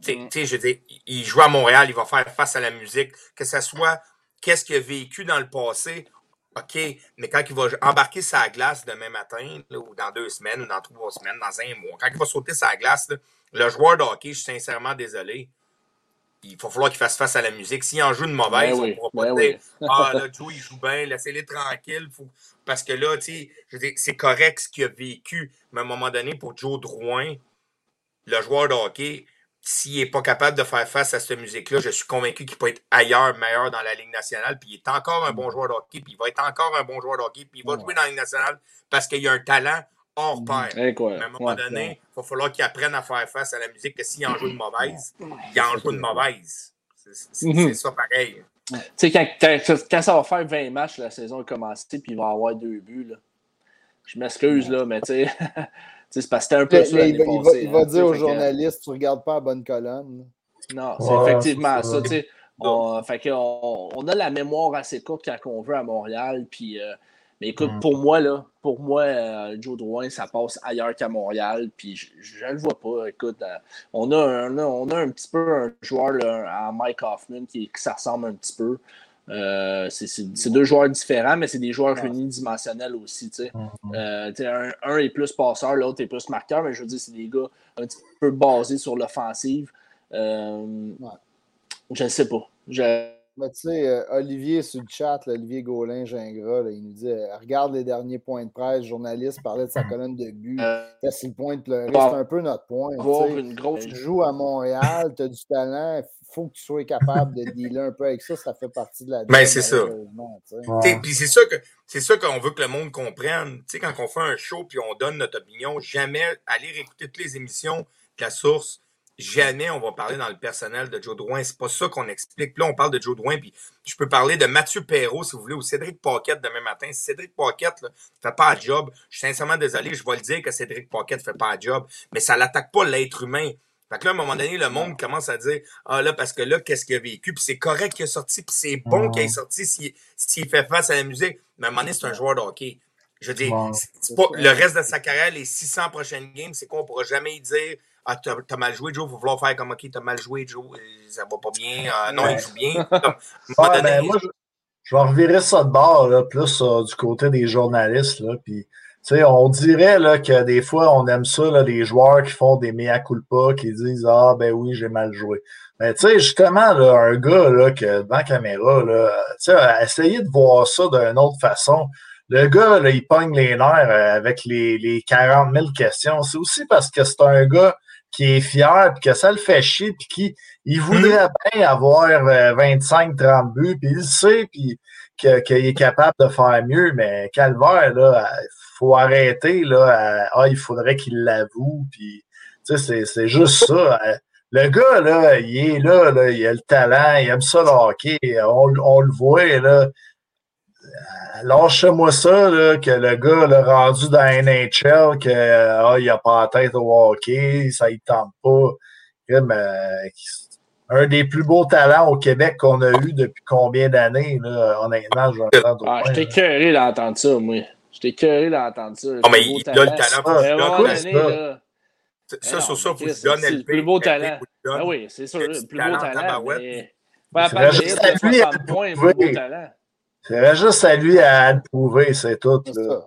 [0.00, 0.28] Mm.
[0.32, 3.44] je veux dire, il joue à Montréal, il va faire face à la musique, que
[3.44, 4.00] ce soit
[4.40, 6.06] qu'est-ce qu'il a vécu dans le passé,
[6.56, 6.78] OK,
[7.18, 10.80] mais quand il va embarquer sa glace demain matin, ou dans deux semaines, ou dans
[10.80, 13.08] trois semaines, dans un mois, quand il va sauter sa glace,
[13.52, 15.48] le joueur de hockey, je suis sincèrement désolé,
[16.42, 17.84] il va falloir qu'il fasse face à la musique.
[17.84, 19.58] S'il en joue une mauvaise, ben on ne pourra pas ben dire
[19.88, 22.08] Ah, là, Joe, il joue bien, laissez-les tranquilles.
[22.64, 25.52] Parce que là, tu sais, c'est correct ce qu'il a vécu.
[25.72, 27.34] Mais à un moment donné, pour Joe Drouin,
[28.26, 29.26] le joueur de hockey,
[29.68, 32.68] s'il n'est pas capable de faire face à cette musique-là, je suis convaincu qu'il peut
[32.68, 35.72] être ailleurs, meilleur dans la Ligue nationale, puis il est encore un bon joueur de
[35.72, 37.92] hockey, puis il va être encore un bon joueur de hockey, puis il va jouer
[37.92, 39.80] dans la Ligue nationale parce qu'il a un talent
[40.14, 40.68] hors pair.
[40.76, 43.66] Mais à un moment donné, il va falloir qu'il apprenne à faire face à la
[43.66, 46.72] musique, que s'il en joue une mauvaise, il en joue une mauvaise.
[46.94, 47.74] C'est mhm.
[47.74, 48.44] ça pareil.
[48.68, 49.26] Tu sais, quand,
[49.90, 52.78] quand, ça va faire 20 matchs, la saison a commencé, puis il va avoir deux
[52.78, 53.16] buts, là.
[54.04, 55.36] je m'excuse, là, mais tu sais...
[56.10, 57.06] C'est parce que c'était un peu ça.
[57.06, 57.24] Il, va,
[57.60, 60.26] il va hein, dire aux journalistes Tu ne regardes pas la bonne colonne.
[60.74, 62.00] Non, c'est effectivement ça.
[62.58, 66.46] On, fait on, a la mémoire assez courte quand on veut à Montréal.
[66.50, 66.94] Puis, euh,
[67.40, 67.80] mais écoute, mm.
[67.80, 71.70] pour moi, là, pour moi, euh, Joe Drouin, ça passe ailleurs qu'à Montréal.
[71.76, 73.08] Puis je ne le vois pas.
[73.08, 73.58] Écoute, euh,
[73.92, 76.16] on, a un, on a un petit peu un joueur
[76.48, 78.78] à Mike Hoffman qui, qui, ça ressemble un petit peu.
[79.28, 83.30] Euh, c'est deux joueurs différents, mais c'est des joueurs unidimensionnels aussi.
[83.94, 87.12] Euh, un, un, est plus passeur, l'autre est plus marqueur, mais je veux dire, c'est
[87.12, 89.70] des gars un petit peu basés sur l'offensive.
[90.12, 90.92] Euh,
[91.90, 92.48] je ne sais pas.
[92.68, 93.15] Je...
[93.36, 98.18] tu sais, Olivier sur le chat, Olivier Gaulin Gingras, il nous dit Regarde les derniers
[98.18, 100.60] points de presse, journaliste parlait de sa colonne de but.
[101.10, 101.90] c'est le point de pleurer.
[101.92, 102.92] C'est un peu notre point.
[102.92, 103.86] Une grosse...
[103.86, 106.02] Tu joues à Montréal, tu as du talent,
[106.32, 108.36] faut que tu sois capable de dealer un peu avec ça.
[108.36, 109.84] Ça fait partie de la Ben, c'est ça.
[111.02, 111.56] Puis c'est ça que
[111.86, 113.58] c'est ça qu'on veut que le monde comprenne.
[113.58, 117.06] Tu sais, quand on fait un show puis on donne notre opinion, jamais aller réécouter
[117.06, 117.86] toutes les émissions
[118.18, 118.82] de la source.
[119.18, 121.42] Jamais on va parler dans le personnel de Joe Drouin.
[121.42, 122.58] C'est pas ça qu'on explique.
[122.58, 125.42] là, on parle de Joe Drouin, puis je peux parler de Mathieu Perrault, si vous
[125.42, 126.88] voulez, ou Cédric Paquette demain matin.
[126.92, 127.88] Si Cédric Paquette ne
[128.20, 131.22] fait pas un job, je suis sincèrement désolé, je vais le dire que Cédric Paquette
[131.24, 133.52] fait pas un job, mais ça l'attaque pas l'être humain.
[133.88, 136.32] Fait que là, à un moment donné, le monde commence à dire Ah là, parce
[136.32, 137.32] que là, qu'est-ce qu'il a vécu?
[137.32, 140.90] Puis c'est correct qu'il a sorti, puis c'est bon qu'il ait sorti s'il fait face
[140.90, 141.38] à la musique.
[141.58, 142.80] Mais à un moment donné, c'est un joueur de hockey.
[143.20, 146.80] Je veux dire, pas, le reste de sa carrière, les 600 prochaines games, c'est quoi?
[146.80, 147.76] On pourra jamais dire
[148.08, 150.64] Ah, t'as mal joué, Joe, il va vouloir faire comme OK, t'as mal joué, Joe,
[150.74, 150.78] euh,
[151.08, 151.90] ça va pas bien.
[151.92, 152.84] Ah, non, il joue bien.
[152.90, 154.28] Comme, ben, moi, je,
[154.84, 158.20] je, vais revirer ça de bord, là, plus euh, du côté des journalistes.
[158.20, 158.64] Là, puis
[159.12, 162.72] on dirait là, que des fois, on aime ça, là, les joueurs qui font des
[162.72, 165.42] mea culpa, qui disent Ah, ben oui, j'ai mal joué.
[165.80, 169.10] Mais tu sais, justement, là, un gars là, que devant la caméra, là,
[169.82, 171.88] essayer de voir ça d'une autre façon.
[172.28, 176.22] Le gars, là, il pogne les nerfs euh, avec les, les 40 000 questions.
[176.22, 177.76] C'est aussi parce que c'est un gars
[178.16, 182.08] qui est fier, puis que ça le fait chier, puis qui il voudrait bien avoir
[182.08, 184.80] 25-30 euh, buts, puis il sait, puis
[185.18, 188.26] qu'il est capable de faire mieux, mais Calvaire, là,
[188.78, 192.24] faut arrêter, là, ah, il faudrait qu'il l'avoue, puis,
[192.66, 194.00] tu sais, c'est juste ça.
[194.50, 197.68] Le gars, là, il est là, là, il a le talent, il aime ça le
[197.68, 199.88] hockey, on, on le voit, là.
[201.42, 206.42] Lâche-moi ça, là, que le gars, l'a rendu dans NHL, que, ah, il a pas
[206.42, 208.70] la tête au hockey, ça il tente pas.
[209.28, 210.12] Mais,
[210.88, 215.32] un des plus beaux talents au Québec qu'on a eu depuis combien d'années, là, honnêtement,
[215.32, 215.42] je
[215.86, 217.62] Ah, j'étais curieux d'entendre ça, moi.
[217.90, 219.08] J'étais curieux d'entendre ça.
[219.08, 220.32] Non, mais il a le talent pour
[220.84, 221.56] le
[222.40, 224.38] Ça, sur ça, il faut que tu donnes le plus beau talent.
[224.68, 226.44] Ah oui, c'est sûr, le plus beau talent.
[227.32, 229.70] Pas à part de 60 points, le plus beau talent.
[230.28, 232.62] C'est juste à lui à le prouver, c'est tout.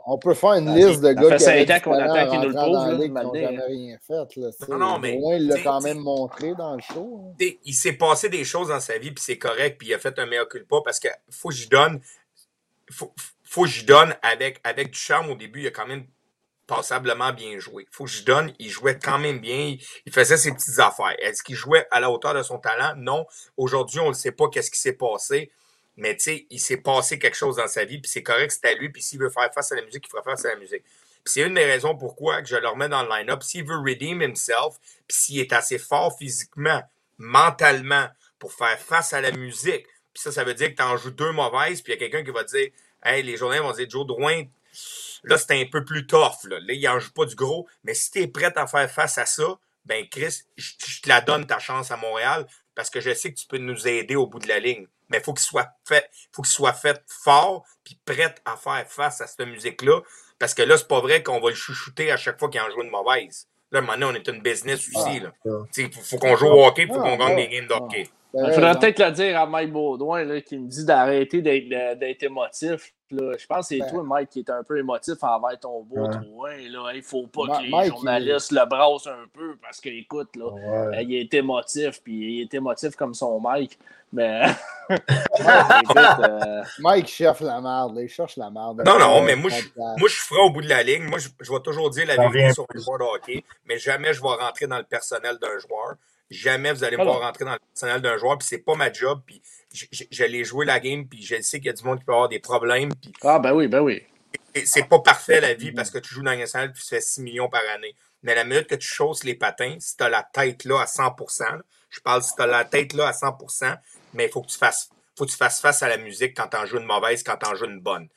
[0.05, 2.39] On peut faire une liste de gars qui Ça fait 5 ans qu'on attend qu'il
[2.39, 3.05] nous le prouve.
[3.05, 4.35] Ils n'ont jamais rien fait.
[4.37, 5.19] Là, non, non, mais.
[5.37, 7.33] il l'a quand même montré dans le show.
[7.39, 7.45] Hein.
[7.65, 10.17] Il s'est passé des choses dans sa vie, puis c'est correct, puis il a fait
[10.17, 11.99] un mea culpa parce qu'il faut que j'y donne.
[12.89, 13.13] Faut,
[13.43, 15.61] faut que j'y donne avec, avec du charme au début.
[15.61, 16.05] Il a quand même
[16.69, 17.87] passablement bien joué.
[17.91, 19.75] Faut que je donne, il jouait quand même bien,
[20.05, 21.15] il faisait ses petites affaires.
[21.19, 22.93] Est-ce qu'il jouait à la hauteur de son talent?
[22.95, 23.25] Non.
[23.57, 25.51] Aujourd'hui, on ne sait pas qu'est-ce qui s'est passé.
[25.99, 28.69] Mais tu sais, il s'est passé quelque chose dans sa vie, puis c'est correct, c'est
[28.69, 30.55] à lui, puis s'il veut faire face à la musique, il fera face à la
[30.55, 30.81] musique.
[30.81, 33.43] Puis c'est une des raisons pourquoi que je le remets dans le line-up.
[33.43, 36.81] S'il veut redeem himself, puis s'il est assez fort physiquement,
[37.17, 38.07] mentalement,
[38.39, 41.11] pour faire face à la musique, puis ça, ça veut dire que tu en joues
[41.11, 42.69] deux mauvaises, puis il y a quelqu'un qui va dire
[43.03, 44.43] Hey, les journalistes vont dire Joe Drouin,
[45.23, 46.45] là, c'est un peu plus tough.
[46.45, 48.89] Là, là il n'en joue pas du gros, mais si tu es prêt à faire
[48.89, 53.01] face à ça, ben Chris, je te la donne ta chance à Montréal parce que
[53.01, 55.33] je sais que tu peux nous aider au bout de la ligne mais il faut
[55.33, 59.45] qu'il soit fait, faut qu'il soit fait fort puis prêt à faire face à cette
[59.47, 60.01] musique-là.
[60.37, 62.69] Parce que là, c'est pas vrai qu'on va le chouchouter à chaque fois qu'il en
[62.69, 63.47] joue une mauvaise.
[63.71, 65.21] Là, maintenant, on est une business aussi.
[65.77, 68.09] Il faut, qu'on joue au hockey, faut qu'on gagne des games de hockey.
[68.33, 72.93] Il faudrait peut-être le dire à Mike Baudouin là, qui me dit d'arrêter d'être émotif.
[73.11, 73.33] Là.
[73.39, 73.89] Je pense que c'est ben.
[73.89, 76.05] toi, Mike, qui est un peu émotif envers ton beau
[76.37, 76.67] ouais.
[76.69, 76.91] Là.
[76.93, 81.01] Il ne faut pas que les journalistes le brassent un peu parce qu'écoute, là, euh,
[81.01, 83.79] il est émotif, puis il est émotif comme son Mike.
[84.13, 84.43] Mais.
[84.89, 84.95] Euh,
[86.79, 88.83] Mike cherche la merde, il cherche la merde.
[88.85, 91.03] Non, non, mais moi, je, moi, je ferai au bout de la ligne.
[91.03, 94.13] Moi, je, je vais toujours dire la vérité sur le joueur de hockey, mais jamais
[94.13, 95.95] je vais rentrer dans le personnel d'un joueur.
[96.29, 98.91] Jamais vous allez me voir rentrer dans le personnel d'un joueur, puis c'est pas ma
[98.91, 99.41] job, puis
[100.11, 102.29] j'allais jouer la game, puis je sais qu'il y a du monde qui peut avoir
[102.29, 102.93] des problèmes.
[102.93, 104.03] Puis ah, ben oui, ben oui.
[104.65, 107.01] C'est pas parfait la vie parce que tu joues dans le national puis tu fais
[107.01, 107.95] 6 millions par année.
[108.23, 110.85] Mais la minute que tu chausses les patins, si tu as la tête là à
[110.85, 113.77] 100% je parle si tu as la tête là à 100%
[114.13, 116.47] mais il faut que tu fasses faut que tu fasses face à la musique quand
[116.47, 118.07] tu en joues une mauvaise, quand tu en joues une bonne.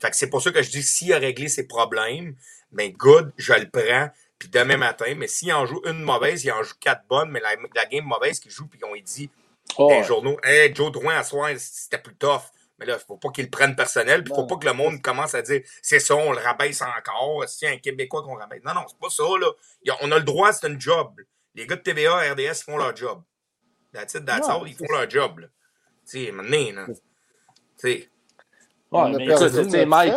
[0.00, 2.34] Fait que c'est pour ça que je dis s'il a réglé ses problèmes,
[2.72, 6.52] ben good, je le prends, puis demain matin, mais s'il en joue une mauvaise, il
[6.52, 9.30] en joue quatre bonnes, mais la, game mauvaise qu'il joue, puis on lui dit
[9.78, 12.42] oh, les journaux, hey, Joe Drouin à soir, c'était plus tough.
[12.78, 14.56] Mais là, il ne faut pas qu'il le prenne personnel, puis il ne faut pas
[14.56, 18.22] que le monde commence à dire c'est ça, on le rabaisse encore, c'est un Québécois
[18.22, 18.62] qu'on rabaisse.
[18.64, 19.50] Non, non, c'est pas ça, là.
[20.02, 21.14] On a le droit, c'est un job.
[21.54, 23.22] Les gars de TVA, RDS font leur job.
[23.94, 25.48] That's it, that's all, ils font leur job.
[26.06, 26.94] Tu sais, maintenant, Tu
[27.78, 28.10] sais.
[28.92, 30.14] Ouais, mais écoute, tu sais, Mike.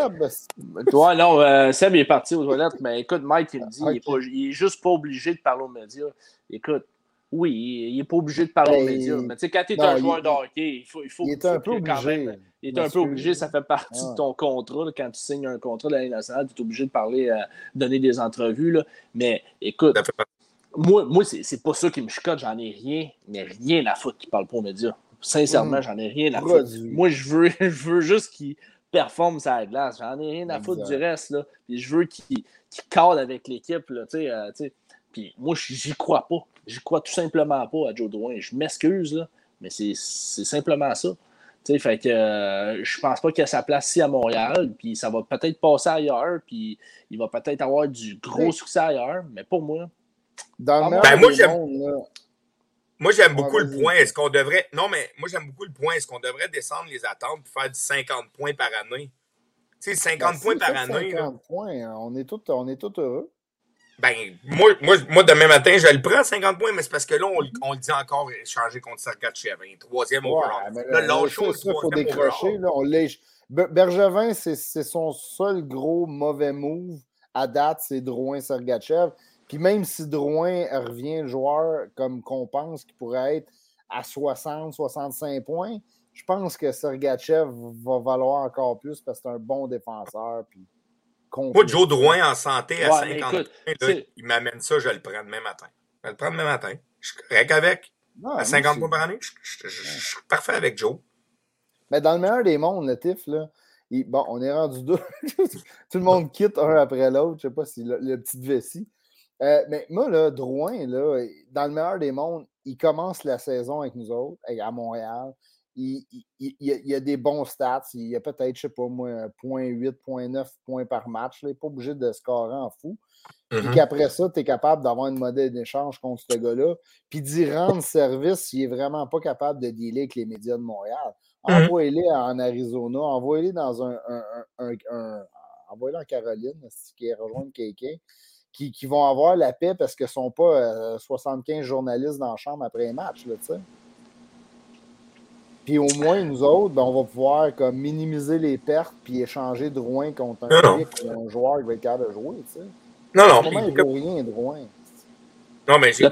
[0.92, 3.98] Toi, non, euh, Seb est parti aux toilettes, mais écoute, Mike, il me dit, il,
[3.98, 6.06] est pas, il est juste pas obligé de parler aux médias.
[6.52, 6.86] Écoute,
[7.32, 9.18] oui, il n'est pas obligé de parler aux ben, médias.
[9.18, 11.04] Mais tu sais, quand tu es un joueur de hockey, il faut.
[11.04, 12.18] Il, faut, il est un peu obligé.
[12.18, 14.86] Même, il est un peu obligé, ça fait partie de ton contrat.
[14.96, 17.38] quand tu signes un contrat de l'année nationale, tu es obligé de parler, euh,
[17.74, 18.72] donner des entrevues.
[18.72, 18.84] Là.
[19.16, 19.98] Mais écoute,
[20.76, 24.18] moi, moi c'est pas ça qui me chicote, j'en ai rien, mais rien à foutre
[24.18, 24.96] qui parle pas aux médias.
[25.22, 25.84] Sincèrement, mm.
[25.84, 26.70] j'en ai rien à foutre.
[26.84, 28.56] Moi, je veux, je veux juste qu'il
[28.92, 29.98] performe sa glace.
[30.00, 31.32] J'en ai rien à foutre du reste.
[31.32, 31.46] Là.
[31.68, 32.44] Puis je veux qu'il
[32.90, 33.92] cadre avec l'équipe.
[33.92, 34.52] Euh,
[35.12, 36.40] puis moi, j'y crois pas.
[36.66, 38.36] J'y crois tout simplement pas à Joe Drouin.
[38.38, 39.26] Je m'excuse,
[39.60, 41.10] mais c'est simplement ça.
[41.66, 45.10] fait que euh, je pense pas qu'il a sa place ici à Montréal, puis ça
[45.10, 46.78] va peut-être passer ailleurs, puis
[47.10, 49.90] il va peut-être avoir du gros succès ailleurs, mais pour moi.
[50.58, 51.32] Dans le ben, moi,
[53.00, 53.94] moi, j'aime beaucoup le point.
[53.94, 54.68] Est-ce qu'on devrait.
[54.74, 55.94] Non, mais moi, j'aime beaucoup le point.
[55.94, 59.10] Est-ce qu'on devrait descendre les attentes et faire du 50 points par année?
[59.82, 61.12] Tu sais, 50 ben, points par année.
[61.12, 61.96] 50 points, hein.
[61.98, 63.32] on est tous on est tout heureux.
[64.00, 67.16] Ben, moi, moi, moi, demain matin, je le prends, 50 points, mais c'est parce que
[67.16, 70.74] là, on, on, le dit encore, changer contre Sergachev, un troisième ouais, overall.
[70.90, 72.58] Là, là il faut décrocher.
[72.58, 72.84] Là, on
[73.50, 77.00] Bergevin, c'est son seul gros mauvais move
[77.34, 79.12] à date, c'est Drouin Sergachev.
[79.50, 83.52] Puis même si Drouin revient joueur comme qu'on pense qu'il pourrait être
[83.90, 85.80] à 60, 65 points,
[86.14, 87.50] je pense que Sergachev
[87.84, 90.44] va valoir encore plus parce que c'est un bon défenseur.
[90.52, 90.68] Puis
[91.36, 95.42] Moi, Joe Drouin en santé à 50 points, il m'amène ça, je le prends demain
[95.42, 95.68] matin.
[95.96, 96.74] Je vais le prendre demain matin.
[97.00, 97.94] Je suis correct avec.
[98.38, 101.00] à 50 points par année, je, suis parfait avec Joe.
[101.90, 103.50] Mais dans le meilleur des mondes, le TIF, là,
[104.06, 105.00] bon, on est rendu deux.
[105.90, 107.40] Tout le monde quitte un après l'autre.
[107.42, 108.88] Je ne sais pas si le, le petit vessie.
[109.42, 113.82] Euh, mais moi, là, Drouin, là, dans le meilleur des mondes, il commence la saison
[113.82, 115.34] avec nous autres, à Montréal.
[115.76, 116.06] Il,
[116.40, 117.84] il, il, a des bons stats.
[117.94, 121.40] Il a peut-être, je sais pas moi, 0.8, 0.9 points par match.
[121.42, 122.98] Il n'est pas obligé de scorer en fou.
[123.48, 123.74] Puis mm-hmm.
[123.74, 126.76] qu'après ça, tu es capable d'avoir une modèle d'échange contre ce gars-là.
[127.10, 130.64] Puis d'y rendre service s'il n'est vraiment pas capable de dealer avec les médias de
[130.64, 131.16] Montréal.
[131.46, 131.64] Mm-hmm.
[131.66, 133.98] Envoyez-les en Arizona, envoyez-les dans un.
[134.10, 134.24] un,
[134.92, 135.24] un,
[135.70, 137.96] envoyez-les en Caroline, qui est rejoindre quelqu'un
[138.52, 142.38] qui, vont avoir la paix parce qu'ils ne sont pas 75 euh, journalistes dans la
[142.38, 143.26] chambre après un match.
[143.26, 143.36] Là,
[145.66, 149.70] Puis au moins, nous autres, ben, on va pouvoir comme, minimiser les pertes puis échanger
[149.70, 152.38] Drouin contre un un joueur qui va être capable de jouer.
[152.48, 152.66] Tu sais.
[153.16, 153.42] Non, non.
[153.44, 154.60] Comment il vaut rien, Drouin?
[155.68, 156.10] Non, mais le, le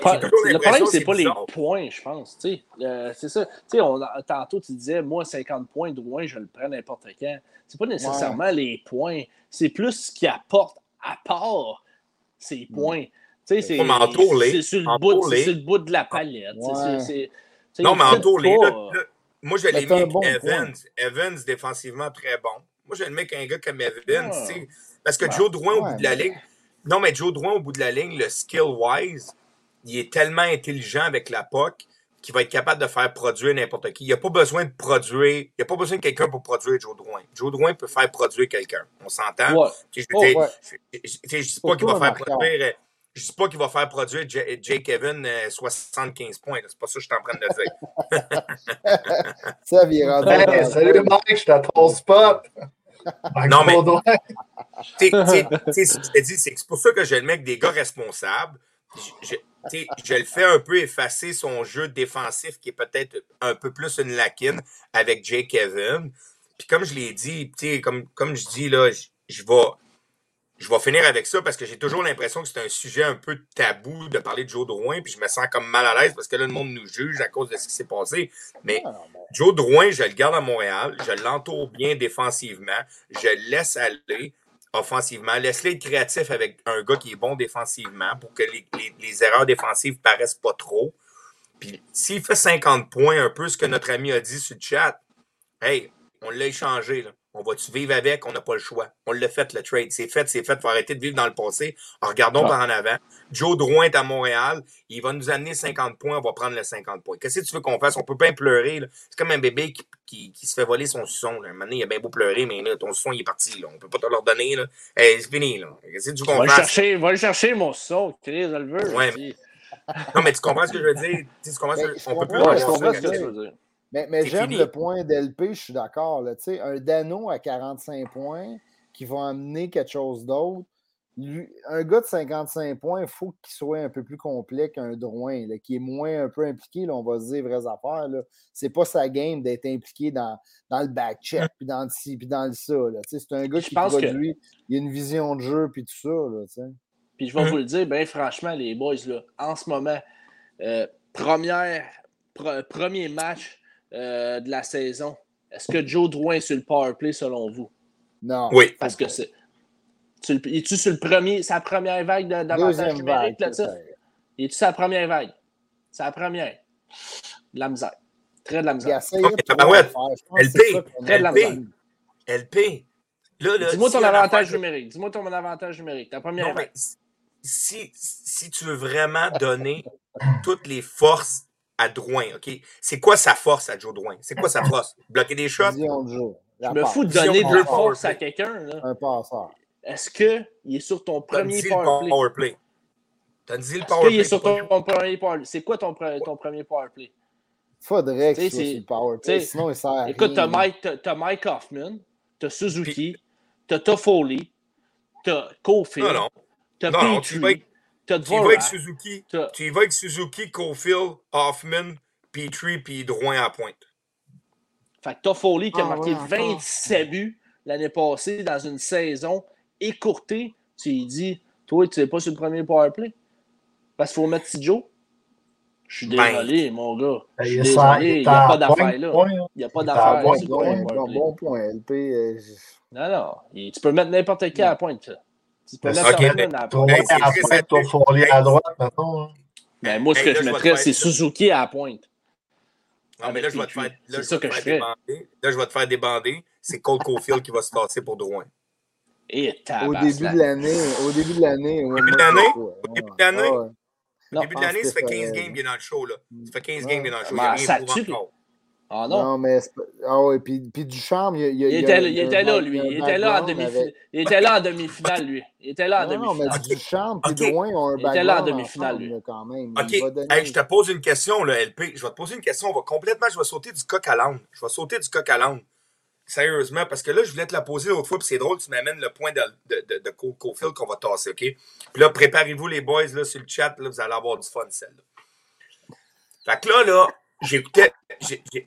[0.59, 1.45] problème, c'est pas bizarre.
[1.47, 2.37] les points, je pense.
[2.79, 3.47] Euh, c'est ça.
[3.73, 7.37] On, tantôt, tu disais, moi, 50 points, Drouin, je le prends n'importe quand.
[7.67, 8.53] C'est pas nécessairement ouais.
[8.53, 9.23] les points.
[9.49, 11.83] C'est plus ce qu'il apporte à part
[12.39, 13.05] ces points.
[13.45, 16.55] C'est sur, le bout, sur le bout de la palette.
[16.57, 16.99] Ouais.
[16.99, 17.31] C
[17.79, 18.41] non, mais en tour,
[19.43, 20.73] moi, je l'ai mis avec bon Evans.
[20.73, 20.73] Point.
[20.97, 22.49] Evans, défensivement, très bon.
[22.87, 24.31] Moi, je le mets avec un gars comme Evans.
[25.03, 26.37] Parce que Joe Drouin, au bout de la ligne,
[26.85, 29.33] non, mais Joe Drouin, au bout de la ligne, le skill-wise,
[29.85, 31.85] il est tellement intelligent avec la POC
[32.27, 34.03] qu'il va être capable de faire produire n'importe qui.
[34.03, 35.23] Il n'a pas besoin de produire.
[35.23, 37.21] Il n'y a pas besoin de quelqu'un pour produire Joe Drouin.
[37.33, 38.83] Joe Drouin peut faire produire quelqu'un.
[39.01, 39.55] On s'entend?
[39.55, 39.69] Ouais.
[39.95, 41.01] Je ne oh, ouais.
[41.41, 42.73] dis pas qu'il va faire produire.
[43.13, 46.59] Je dis pas qu'il va faire produire Jake Evan euh, 75 points.
[46.67, 47.71] C'est pas ça que je suis en train de dire.
[49.63, 52.43] ça vient hey, Salut Mike, je suis à ton spot.
[53.49, 53.77] non, mais.
[54.99, 55.09] tu
[55.71, 58.59] sais, c'est pour ça que je le mets avec des gars responsables.
[58.95, 59.35] Je,
[60.03, 63.97] je, le fais un peu effacer son jeu défensif qui est peut-être un peu plus
[63.97, 64.61] une lacune
[64.93, 66.11] avec Jake Evan.
[66.57, 67.51] Puis comme je l'ai dit,
[67.81, 69.65] comme, comme je dis, là, je, je vais
[70.57, 73.15] je vais finir avec ça parce que j'ai toujours l'impression que c'est un sujet un
[73.15, 76.13] peu tabou de parler de Joe Drouin, puis je me sens comme mal à l'aise
[76.15, 78.31] parce que là, le monde nous juge à cause de ce qui s'est passé.
[78.63, 78.81] Mais
[79.31, 82.79] Joe Drouin, je le garde à Montréal, je l'entoure bien défensivement,
[83.11, 84.33] je le laisse aller
[84.79, 89.45] offensivement, laisse-le être créatif avec un gars qui est bon défensivement pour que les erreurs
[89.45, 90.93] défensives paraissent pas trop.
[91.59, 94.61] Puis s'il fait 50 points, un peu ce que notre ami a dit sur le
[94.61, 95.01] chat,
[95.61, 95.91] hey,
[96.21, 97.11] on l'a échangé, là.
[97.37, 98.25] On va-tu vivre avec?
[98.25, 98.89] On n'a pas le choix.
[99.05, 99.91] On l'a fait, le trade.
[99.91, 100.53] C'est fait, c'est fait.
[100.53, 101.75] Il faut arrêter de vivre dans le passé.
[102.01, 102.97] Alors, regardons par en avant.
[103.31, 104.63] Joe Drouin est à Montréal.
[104.89, 106.17] Il va nous amener 50 points.
[106.17, 107.17] On va prendre les 50 points.
[107.17, 107.95] Qu'est-ce que tu veux qu'on fasse?
[107.95, 108.81] On peut pas pleurer.
[108.91, 111.39] C'est comme un bébé qui, qui, qui, se fait voler son son.
[111.41, 111.49] Là.
[111.49, 113.61] Un moment donné, il a bien beau pleurer, mais là, ton son, il est parti.
[113.61, 113.67] Là.
[113.71, 114.55] On peut pas te le redonner.
[114.55, 114.65] Là.
[114.95, 115.59] Hey, c'est fini.
[115.59, 115.67] Là.
[115.83, 116.55] Qu'est-ce que tu veux qu'on fasse?
[116.55, 118.15] Chercher, va le chercher, mon son.
[118.23, 118.95] Chris, le veut.
[118.95, 119.35] Ouais, mais...
[120.15, 121.25] Non, mais tu comprends ce que je veux dire?
[121.43, 122.09] Tu comprends ce...
[122.09, 123.53] On peut plus ouais, je comprends ce que tu veux dire.
[123.91, 126.25] Mais, mais j'aime le point d'LP, je suis d'accord.
[126.47, 128.57] Un Dano à 45 points
[128.93, 130.67] qui va amener quelque chose d'autre.
[131.67, 135.47] Un gars de 55 points, il faut qu'il soit un peu plus complet qu'un Drouin,
[135.47, 138.07] là, qui est moins un peu impliqué, là, on va se dire vraies affaires.
[138.53, 140.37] C'est pas sa game d'être impliqué dans,
[140.69, 142.75] dans le back-check, puis dans le ci, puis dans le ça.
[143.07, 144.39] C'est un gars qui produit, que...
[144.69, 146.09] il a une vision de jeu, puis tout ça.
[146.09, 146.69] Là,
[147.17, 149.97] puis je vais vous le dire, ben franchement, les boys, là, en ce moment,
[150.61, 151.83] euh, première,
[152.35, 153.59] pr premier match
[153.93, 155.15] euh, de la saison,
[155.51, 157.71] est-ce que Joe Drouin est sur le power play selon vous?
[158.21, 158.49] Non.
[158.51, 158.75] Oui.
[158.79, 159.31] Parce que c'est.
[160.29, 163.63] Es-tu sur le premier, sa première vague d'avantage numérique là-dessus?
[164.37, 165.31] Es-tu sur la première vague?
[165.91, 166.57] C'est la première.
[167.53, 167.93] De la misère.
[168.43, 168.99] Très de la misère.
[168.99, 170.85] LP.
[171.05, 171.57] Très de la misère.
[172.27, 172.85] LP.
[173.39, 174.89] Dis-moi ton avantage numérique.
[174.89, 176.09] Dis-moi ton avantage numérique.
[176.09, 176.71] Ta première vague.
[177.43, 179.85] Si, si tu veux vraiment donner
[180.43, 181.46] toutes les forces
[181.77, 182.49] à Drouin, OK?
[182.81, 184.15] C'est quoi sa force à Joe Drouin?
[184.21, 184.95] C'est quoi sa force?
[185.09, 185.71] Bloquer des shots?
[185.73, 188.53] Je me fous de donner de la force à quelqu'un.
[188.83, 189.51] Un passeur.
[189.83, 192.57] Est-ce qu'il est sur ton premier power play?
[193.45, 194.07] T'as dit le power play.
[194.07, 195.45] Est-ce qu'il est sur ton, premier power play?
[195.45, 197.11] C'est quoi ton, ton premier power play?
[197.79, 201.15] Faudrait que soit sur le power play, sinon il sert à Écoute, t'as Mike, as
[201.15, 201.99] Mike Hoffman,
[202.39, 203.15] t'as Suzuki,
[203.67, 204.51] t'as Toffoli,
[205.23, 206.17] t'as Cofield,
[206.79, 207.63] t'as Petrie,
[208.07, 211.95] tu y vas avec Suzuki, tu y vas avec Suzuki, Cofield, Hoffman,
[212.31, 213.75] Petrie, puis Drouin à pointe.
[215.03, 219.43] Fait que Toffoli qui a ah, marqué 27 buts l'année passée dans une saison
[219.79, 223.13] écourtée, tu lui dis, toi, tu n'es pas sur le premier powerplay?
[223.95, 224.83] Parce qu'il faut mettre Joe.
[225.87, 227.21] Je suis ben, désolé, mon gars.
[227.39, 229.25] Je suis désolé, il n'y a pas d'affaire là.
[229.55, 230.23] Il n'y a pas d'affaire.
[230.23, 231.91] Bon, point, bon point, LP.
[231.91, 232.39] Euh,
[232.91, 233.35] non, non.
[233.53, 235.09] Tu peux mettre n'importe qui à la pointe.
[235.69, 239.23] Tu peux mettre okay, mais, à pointe, toi, Foley à droite, maintenant.
[239.23, 239.33] Hein.
[239.81, 242.09] Ben, moi, ce que je mettrais, c'est Suzuki à la pointe.
[243.21, 245.29] Non, mais là, je vais te faire, là, je vais te faire débander.
[245.41, 246.43] Là, je vais te faire débander.
[246.61, 248.45] C'est Cole Caulfield qui va se passer pour Drouin.
[249.29, 249.53] Et
[249.85, 250.79] au début de l'année.
[251.05, 251.83] Au début de l'année.
[251.83, 252.47] Au début de l'année?
[252.55, 253.49] Au début de l'année?
[253.49, 256.05] Au début de l'année, ça fait 15 games qu'il est dans le show.
[256.05, 256.15] Là.
[256.45, 257.35] Ça fait 15 games qu'il est dans le show.
[257.35, 258.07] Mais ça tue.
[258.89, 259.21] Ah non.
[259.21, 259.59] Non, mais.
[260.05, 262.79] Ah ouais, puis, puis Ducharme, il, il, il, était, il, était là, lui.
[262.79, 263.95] Il était là, en demi avec...
[264.13, 265.43] il était là en demi-finale, lui.
[265.59, 266.47] Il était là en demi-finale.
[266.47, 267.51] Non, mais Ducharme okay.
[267.51, 269.13] Drouin ont un Il était là en demi-finale, lui.
[269.25, 269.73] Quand même.
[269.77, 269.93] OK.
[270.31, 271.95] Hey, je te pose une question, là, LP.
[271.95, 272.69] Je vais te poser une question.
[272.69, 273.27] On va complètement.
[273.29, 274.39] Je vais sauter du coq à l'âne.
[274.51, 275.59] Je vais sauter du coq à l'âne.
[276.25, 278.69] Sérieusement, parce que là, je voulais te la poser l'autre fois, puis c'est drôle, tu
[278.69, 281.37] m'amènes le point de, de, de, de Cofield qu'on va tasser, OK?
[281.37, 281.55] Puis
[281.95, 285.03] là, préparez-vous, les boys, là, sur le chat, là, vous allez avoir du fun, celle-là.
[286.43, 287.07] Fait que là, là,
[287.41, 287.91] j'écoutais,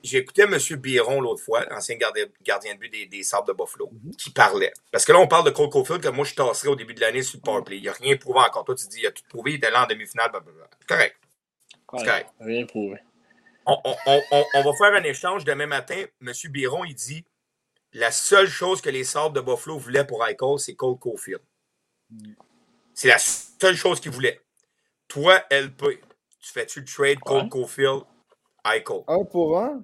[0.03, 0.57] j'écoutais M.
[0.77, 4.15] Biron l'autre fois, ancien gardien, gardien de but des, des Sables de Buffalo, mhm.
[4.15, 4.73] qui parlait.
[4.91, 7.01] Parce que là, on parle de Cole Caulfield, que moi, je tasserais au début de
[7.01, 7.77] l'année sur le powerplay.
[7.77, 8.65] Il n'a rien prouvé encore.
[8.65, 10.31] Toi, tu dis, il a tout prouvé, il était là en demi-finale.
[10.87, 11.17] Correct.
[11.97, 12.29] C'est correct.
[12.39, 12.97] Rien prouvé.
[13.65, 16.03] On, on, on, on, va faire un échange demain matin.
[16.21, 16.31] M.
[16.49, 17.25] Biron, il dit
[17.93, 21.41] la seule chose que les Sables de Buffalo voulaient pour Eichel, c'est Cole Caulfield.
[22.09, 22.33] Mm.
[22.93, 24.41] C'est la seule chose qu'ils voulaient.
[25.07, 26.01] Toi, LP,
[26.39, 28.03] tu fais-tu le trade Cole Caulfield,
[28.65, 29.03] Eichel?
[29.07, 29.83] Un pour un?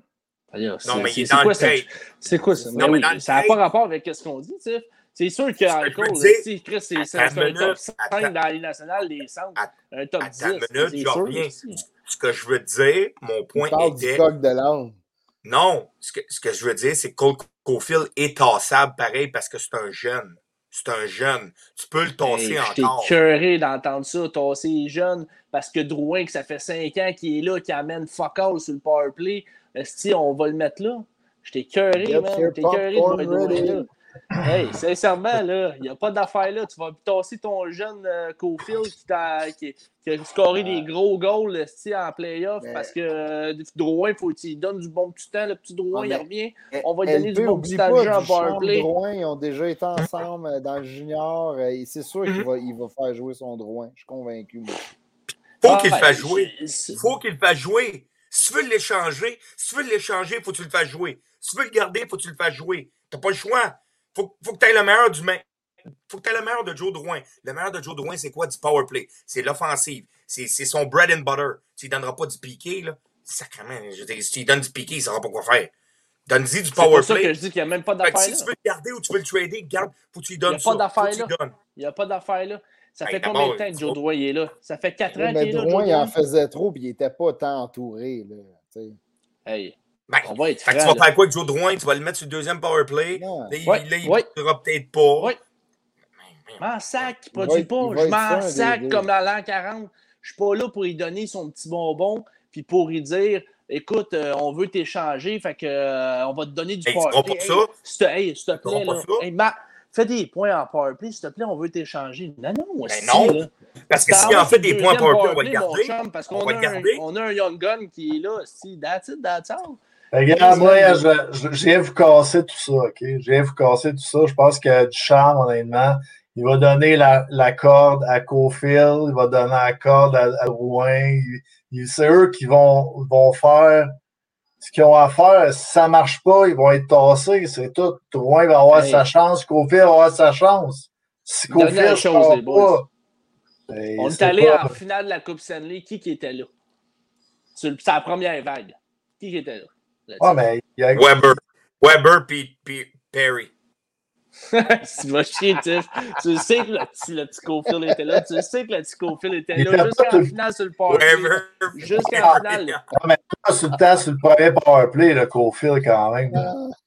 [0.53, 1.83] non, mais il est, dans le trade.
[2.19, 2.71] C'est quoi ça?
[2.71, 4.85] Non, mais ça n'a pas rapport avec ce qu'on dit, sais.
[5.13, 9.61] C'est sûr que Eichel, Chris, c'est un top 5 dans la Ligue nationale des centres.
[9.91, 10.45] Un top 10.
[10.71, 11.49] Minute, je reviens.
[12.05, 14.13] Ce que je veux dire, mon point était...
[14.13, 14.93] Du coq de l'âme.
[15.43, 19.27] Non, ce que, ce que je veux dire, c'est que Cole Caulfield est tassable pareil
[19.29, 20.35] parce que c'est un jeune.
[20.77, 21.51] C'est un jeune.
[21.75, 23.03] Tu peux le tasser encore.
[23.07, 27.13] J'étais curé d'entendre ça, tasser les jeunes, parce que Drouin, que ça fait 5 ans
[27.17, 29.43] qu'il est là, qui amène fuck all sur le powerplay,
[29.83, 31.03] si on va le mettre là.
[31.41, 32.31] J'étais curé, man.
[32.37, 33.83] J'étais curé de voir Drouin là.
[34.29, 36.65] Hey, sincèrement, là, il n'y a pas d'affaire là.
[36.65, 39.75] Tu vas tasser ton jeune euh, Cofield qui, a, qui,
[40.07, 41.65] a scoré des gros goals
[41.95, 45.45] en playoff parce que euh, Drouin, faut qu'il donne du bon petit temps.
[45.45, 46.53] Le petit Drouin, il revient.
[46.83, 48.79] On va lui donner du bon petit temps de jeu en powerplay.
[48.79, 51.59] Drouin, ils ont déjà été ensemble euh, dans le junior.
[51.59, 53.89] Et c'est sûr qu'il va, il va faire jouer son Drouin.
[53.95, 54.63] Je suis convaincu.
[55.61, 56.51] Faut ah, qu'il le fasse jouer.
[57.01, 58.07] Faut qu'il le fasse jouer.
[58.29, 61.19] Si tu veux l'échanger, si tu veux l'échanger, faut que tu le fasses jouer.
[61.39, 62.91] Si tu veux le garder, faut que tu le fasses jouer.
[63.09, 63.79] T'as pas le choix
[64.17, 65.21] faut, faut que tu aies le meilleur du
[66.09, 67.21] faut que tu aies le meilleur de Joe Drouin.
[67.43, 68.47] Le meilleur de Joe Drouin, c'est quoi?
[68.47, 69.07] Du power play?
[69.25, 70.05] C'est l'offensive.
[70.25, 71.61] C'est son bread and butter.
[71.75, 72.97] Tu ne donneras pas du piqué, là.
[73.23, 73.79] Sacrément.
[73.91, 75.69] Je veux si tu lui donnes du piqué, il ne saura pas quoi faire.
[76.27, 77.01] Donne-y du power play.
[77.03, 78.51] C'est pour ça que je dis qu'il n'y a même pas d'affaire Si tu veux
[78.51, 79.91] le garder ou tu veux le trader, garde.
[80.11, 80.71] Faut que tu lui donnes ça.
[80.71, 81.49] Il n'y a pas d'affaire là.
[81.75, 82.61] Il n'y a pas d'affaire là.
[82.93, 84.51] Ça fait combien de temps que Joe Drouin est là?
[84.59, 85.61] Ça fait 4 ans qu'il est là.
[85.61, 88.25] Drouin, il en faisait trop et il n'était pas tant entouré.
[88.27, 88.35] Là,
[89.45, 89.77] hey.
[90.09, 91.75] Ben, on va être tu vas faire quoi avec Joe Drouin?
[91.75, 93.17] Tu vas le mettre sur le deuxième power play.
[93.19, 94.23] Là, il ne ouais.
[94.23, 95.21] peut-être pas.
[95.23, 95.33] Oui.
[96.47, 97.89] Je m'en sac, il produit pas.
[97.97, 99.89] Je m'en sac comme à l'an 40.
[100.21, 104.13] Je suis pas là pour lui donner son petit bonbon puis pour lui dire écoute,
[104.13, 107.39] euh, on veut t'échanger, fait que euh, on va te donner du hey, power play.
[107.83, 108.15] ça?
[108.15, 109.01] Hey, s'il te plaît, là.
[109.21, 109.35] Hey,
[109.91, 112.33] fais des points en power play, s'il te plaît, on veut t'échanger.
[112.37, 113.39] Non, non, ben non.
[113.39, 113.47] Là.
[113.89, 116.09] Parce que si en fait des points en power play, on va le garder.
[116.11, 118.39] parce qu'on a, un, on a un Young Gun qui est là.
[118.45, 119.77] Si, that's it, that's all.
[120.11, 122.97] Regarde, moi, je, viens vous casser tout ça, OK?
[123.01, 124.19] Je viens vous casser tout ça.
[124.25, 125.95] Je pense que du charme, honnêtement.
[126.35, 130.45] Il va donner la, la corde à Cofield, il va donner la corde à, à
[130.45, 131.19] Rouen.
[131.87, 133.87] C'est eux qui vont, vont faire
[134.59, 135.53] ce qu'ils ont à faire.
[135.53, 137.47] Si ça ne marche pas, ils vont être tassés.
[137.47, 137.97] C'est tout.
[138.13, 140.91] Rouen va avoir sa chance, Cofield va avoir sa chance.
[141.23, 142.83] Si Cofield ne pas.
[143.67, 145.81] Ben, On est, allé en finale de la Coupe Stanley.
[145.81, 146.45] Qui qui était là?
[147.55, 148.73] C'est la première vague.
[149.19, 149.65] Qui qui était là?
[150.21, 150.93] Ah, mais il y a...
[150.93, 151.33] Weber.
[151.81, 152.57] Weber puis
[153.11, 153.51] Perry.
[154.51, 155.87] tu vas chier, Tiff.
[156.21, 158.21] Tu sais que le petit, le petit Cofield était là.
[158.21, 161.07] Tu sais que le petit Cofield était là jusqu'à la finale sur le powerplay.
[161.75, 162.65] Jusqu'à la finale.
[162.67, 166.31] Non, mais pas sur le temps sur le premier powerplay, le Cofield, quand même.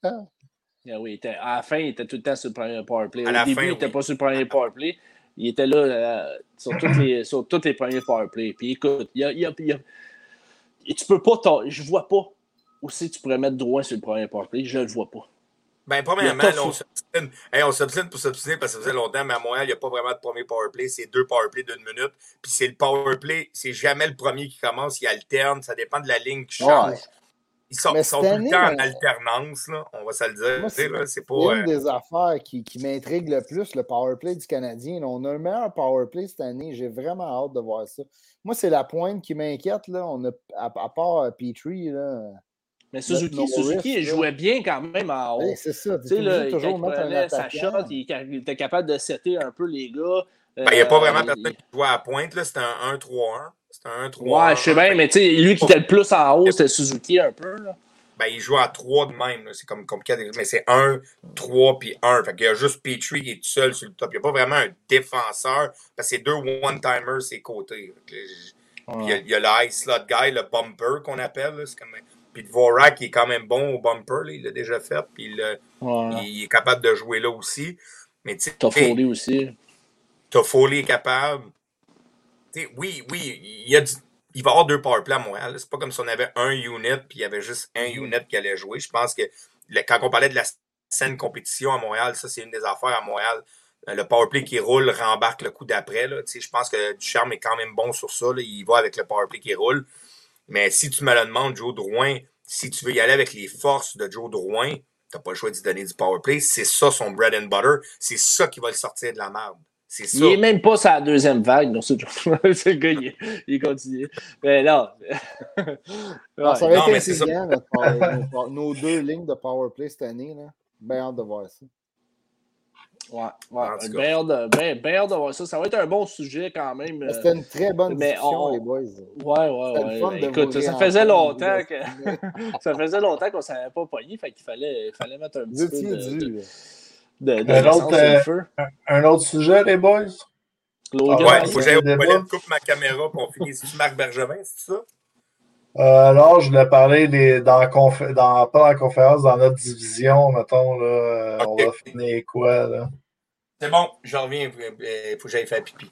[0.02, 3.26] Ah oui, était, à la fin, il était tout le temps sur le premier powerplay.
[3.26, 4.96] Au début, il n'était pas sur le premier powerplay.
[5.36, 8.54] Il était là euh, sur, toutes les, sur tous les premiers powerplays.
[8.56, 11.38] Puis écoute, il y a, il y a, il y a, tu peux pas.
[11.66, 12.30] Je vois pas
[12.82, 14.64] aussi tu pourrais mettre droit sur le premier powerplay.
[14.64, 15.28] Je ne le vois pas.
[15.86, 17.70] Ben, premièrement, là, on s'obstine hey, on
[18.08, 20.12] pour s'obstiner parce que ça faisait longtemps, mais à Montréal, il n'y a pas vraiment
[20.12, 20.88] de premier powerplay.
[20.88, 22.12] C'est deux powerplays d'une minute.
[22.40, 25.62] Puis c'est le powerplay, c'est jamais le premier qui commence, il alterne.
[25.62, 26.98] Ça dépend de la ligne qui change.
[27.72, 30.70] Ils sont, ils sont tout le temps en alternance, là, on va se le dire.
[30.70, 35.00] C'est une euh, des affaires qui, qui m'intrigue le plus, le powerplay du Canadien.
[35.04, 36.74] on a le meilleur powerplay cette année.
[36.74, 38.02] J'ai vraiment hâte de voir ça.
[38.44, 39.82] Moi, c'est la pointe qui m'inquiète.
[39.88, 42.32] On a, à, à part euh, Petrie, là,
[42.92, 45.40] mais Suzuki, Suzuki il jouait bien quand même en haut.
[45.40, 45.98] Ben, c'est ça.
[45.98, 49.66] Tu sais, là, toujours mettre un sa shot, il, était capable de setter un peu
[49.66, 50.24] les gars.
[50.56, 52.44] Ben, il n'y a pas vraiment euh, personne qui jouait à pointe.
[52.44, 53.50] C'était un 1-3-1.
[53.70, 54.22] C'était un 1-3-1.
[54.22, 56.66] Ouais, je sais bien, mais tu sais, lui qui était le plus en haut, c'était
[56.66, 57.56] Suzuki un peu.
[57.62, 57.76] Là.
[58.18, 59.48] Ben, il joue à 3 de même.
[59.52, 60.28] C'est comme compliqué.
[60.36, 61.00] Mais c'est 1,
[61.36, 62.24] 3 puis 1.
[62.24, 64.10] Fait qu'il y a juste Petrie qui est tout seul sur le top.
[64.12, 65.70] Il n'y a pas vraiment un défenseur.
[65.96, 67.94] Parce que c'est deux one-timers ses côtés.
[68.92, 71.62] Il y a, il y a le high slot guy, le bumper qu'on appelle.
[71.64, 71.94] C'est comme
[72.40, 75.26] puis Dvorak, il est quand même bon au bumper, là, il l'a déjà fait, puis
[75.26, 77.76] il, il, est capable de jouer là aussi.
[78.24, 79.56] Mais tu Toffoli aussi.
[80.30, 81.44] Toffoli est capable.
[82.76, 83.82] oui, oui, il, y a
[84.34, 85.54] il va y avoir deux powerplays à Montréal.
[85.58, 88.04] C'est pas comme si on avait un unit, puis il y avait juste un mm-hmm.
[88.04, 88.78] unit qui allait jouer.
[88.78, 89.22] Je pense que
[89.88, 90.44] quand on parlait de la
[90.88, 93.42] scène compétition à Montréal, ça, c'est une des affaires à Montréal.
[93.88, 96.08] Euh, le powerplay qui roule rembarque le coup d'après.
[96.08, 98.26] Je pense que Ducharme est quand même bon sur ça.
[98.36, 99.86] Il va avec le powerplay qui roule.
[100.50, 103.46] Mais si tu me le demandes, Joe Drouin, si tu veux y aller avec les
[103.46, 104.74] forces de Joe Drouin,
[105.10, 106.40] t'as pas le choix d'y donner du power play.
[106.40, 107.86] C'est ça son bread and butter.
[107.98, 109.56] C'est ça qui va le sortir de la merde.
[109.86, 110.18] C'est ça.
[110.18, 111.70] Il est même pas sa deuxième vague.
[111.70, 114.08] Non, c'est le gars, il, il, continue.
[114.42, 114.88] Mais non.
[115.56, 116.54] ouais.
[116.56, 117.48] Ça va être intelligent,
[118.32, 120.34] nos, nos, deux lignes de power play cette année.
[120.34, 120.52] Là.
[120.80, 121.66] Bien hâte de voir ça.
[123.12, 123.88] Ouais, ouais.
[123.90, 125.46] Bien hâte, ben, ben de voir ça.
[125.46, 127.06] Ça va être un bon sujet quand même.
[127.12, 128.80] C'était une très bonne discussion, les boys.
[129.24, 130.24] Ouais, ouais, ouais.
[130.24, 131.74] Écoute, ça faisait longtemps que
[132.60, 135.68] ça faisait longtemps qu'on ne savait pas pogner, fait qu'il fallait, fallait mettre un petit
[135.68, 136.42] peu de,
[137.20, 138.40] de, de, un, autre, euh,
[138.86, 140.06] un, autre sujet, les boys?
[140.92, 143.54] Logan, ah ouais, il faut que j'aille au coupe ma caméra pour finir.
[143.54, 144.80] C'est Marc Bergevin, c'est ça?
[145.78, 150.78] Euh, alors, je voulais parler des, dans, dans, pas la conférence, dans notre division, mettons,
[150.78, 151.46] là, okay.
[151.46, 152.88] on va finir quoi, là?
[153.60, 155.90] C'est bon, je reviens, il faut que j'aille faire pipi.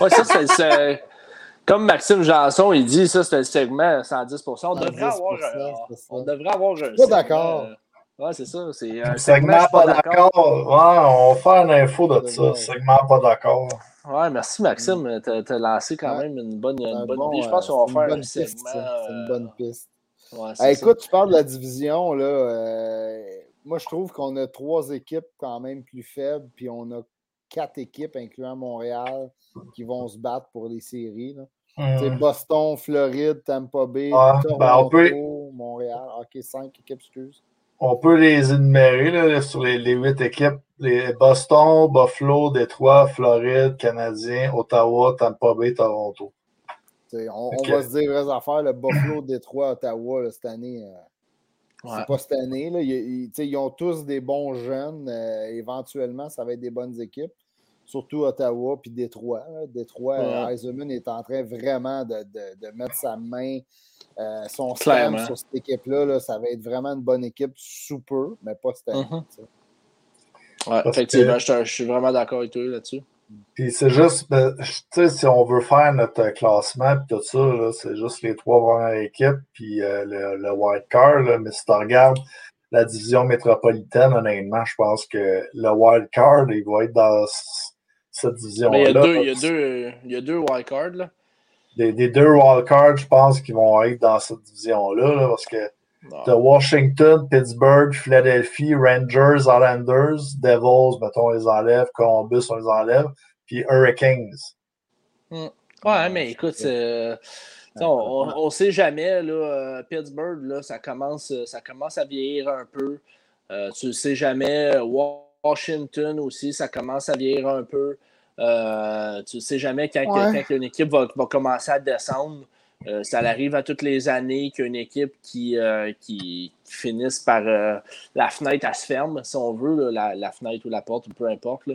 [0.00, 1.02] ouais, ça, c'est,
[1.66, 5.72] comme Maxime Janson, il dit, ça, c'est un segment 110 On devrait avoir, un,
[6.10, 7.62] on devrait avoir un Pas d'accord.
[7.62, 7.74] Euh,
[8.18, 8.72] Ouais, c'est ça.
[8.72, 10.30] C'est un segment, segment pas d'accord.
[10.34, 12.54] Ouais, on va faire une info de ça.
[12.54, 13.68] Segment pas d'accord.
[14.06, 15.20] Ouais, merci Maxime.
[15.22, 17.42] Tu as, lancé quand même une bonne, une bonne bon, idée.
[17.42, 18.70] Je pense qu'on va faire un segment.
[18.72, 19.90] C'est une bonne piste.
[20.32, 22.12] Ouais, hey, écoute, tu parles de la division.
[22.12, 23.22] Là, euh,
[23.64, 27.02] moi, je trouve qu'on a trois équipes quand même plus faibles, puis on a
[27.48, 29.30] quatre équipes, incluant Montréal,
[29.74, 31.34] qui vont se battre pour les séries.
[31.34, 31.44] Là.
[31.78, 32.18] Mmh.
[32.18, 35.14] Boston, Floride, Tampa Bay, ah, Toronto, ben peut...
[35.52, 36.08] Montréal.
[36.18, 37.42] OK, cinq équipes, excuse
[37.78, 40.60] on peut les énumérer là, sur les, huit équipes.
[40.78, 46.32] Les Boston, Buffalo, Détroit, Floride, Canadien, Ottawa, Tampa Bay, Toronto.
[47.12, 48.62] On, va se dire vraies affaires.
[48.62, 52.68] Le Buffalo, Détroit, Ottawa, cette année, euh, c'est pas cette année.
[52.68, 52.80] Là.
[52.80, 55.08] Ils, ils, ont tous des bons jeunes.
[55.08, 57.32] Euh, éventuellement, ça va être des bonnes équipes.
[57.86, 59.44] Surtout Ottawa puis Détroit.
[59.68, 60.94] Détroit, ouais.
[60.94, 63.60] est en train vraiment de, de, de mettre sa main
[64.18, 68.36] euh, son slam sur cette équipe-là, ça va être vraiment une bonne équipe sous peu,
[68.42, 69.06] mais pas cette année.
[70.66, 70.88] Mm-hmm.
[70.88, 73.02] effectivement, je, suis vraiment d'accord avec toi là-dessus.
[73.54, 77.72] Puis c'est juste, ben, tu sais, si on veut faire notre classement et tout ça,
[77.72, 81.38] c'est juste les trois premières équipes puis euh, le, le wild card.
[81.40, 82.18] mais si tu regardes
[82.72, 87.26] la division métropolitaine, honnêtement, je pense que le wild card, il va être dans
[88.20, 88.78] cette division-là.
[88.78, 91.10] Il y a deux, il y a deux, il y a deux wild cards, là
[91.76, 95.70] des, deux wildcards, je pense, qui vont être dans cette division-là, parce que
[96.26, 103.06] de Washington, Pittsburgh, Philadelphie, Rangers, Islanders, Devils, mettons, on les enlève, Columbus, on les enlève,
[103.44, 104.36] puis Hurricanes.
[105.30, 105.48] Hmm.
[105.84, 107.16] Ouais, mais écoute, euh,
[107.80, 112.64] on ne sait jamais, là, euh, Pittsburgh, là, ça, commence, ça commence à vieillir un
[112.64, 112.98] peu.
[113.50, 114.78] Euh, tu ne sais jamais,
[115.42, 117.98] Washington aussi, ça commence à vieillir un peu.
[118.38, 122.44] Euh, tu ne sais jamais quand, une équipe va, commencer à descendre.
[122.86, 127.42] Euh, ça arrive à toutes les années qu'une équipe qui, euh, qui, finisse par
[128.14, 131.68] la fenêtre, elle se ferme, si on veut, la, fenêtre ou la porte, peu importe.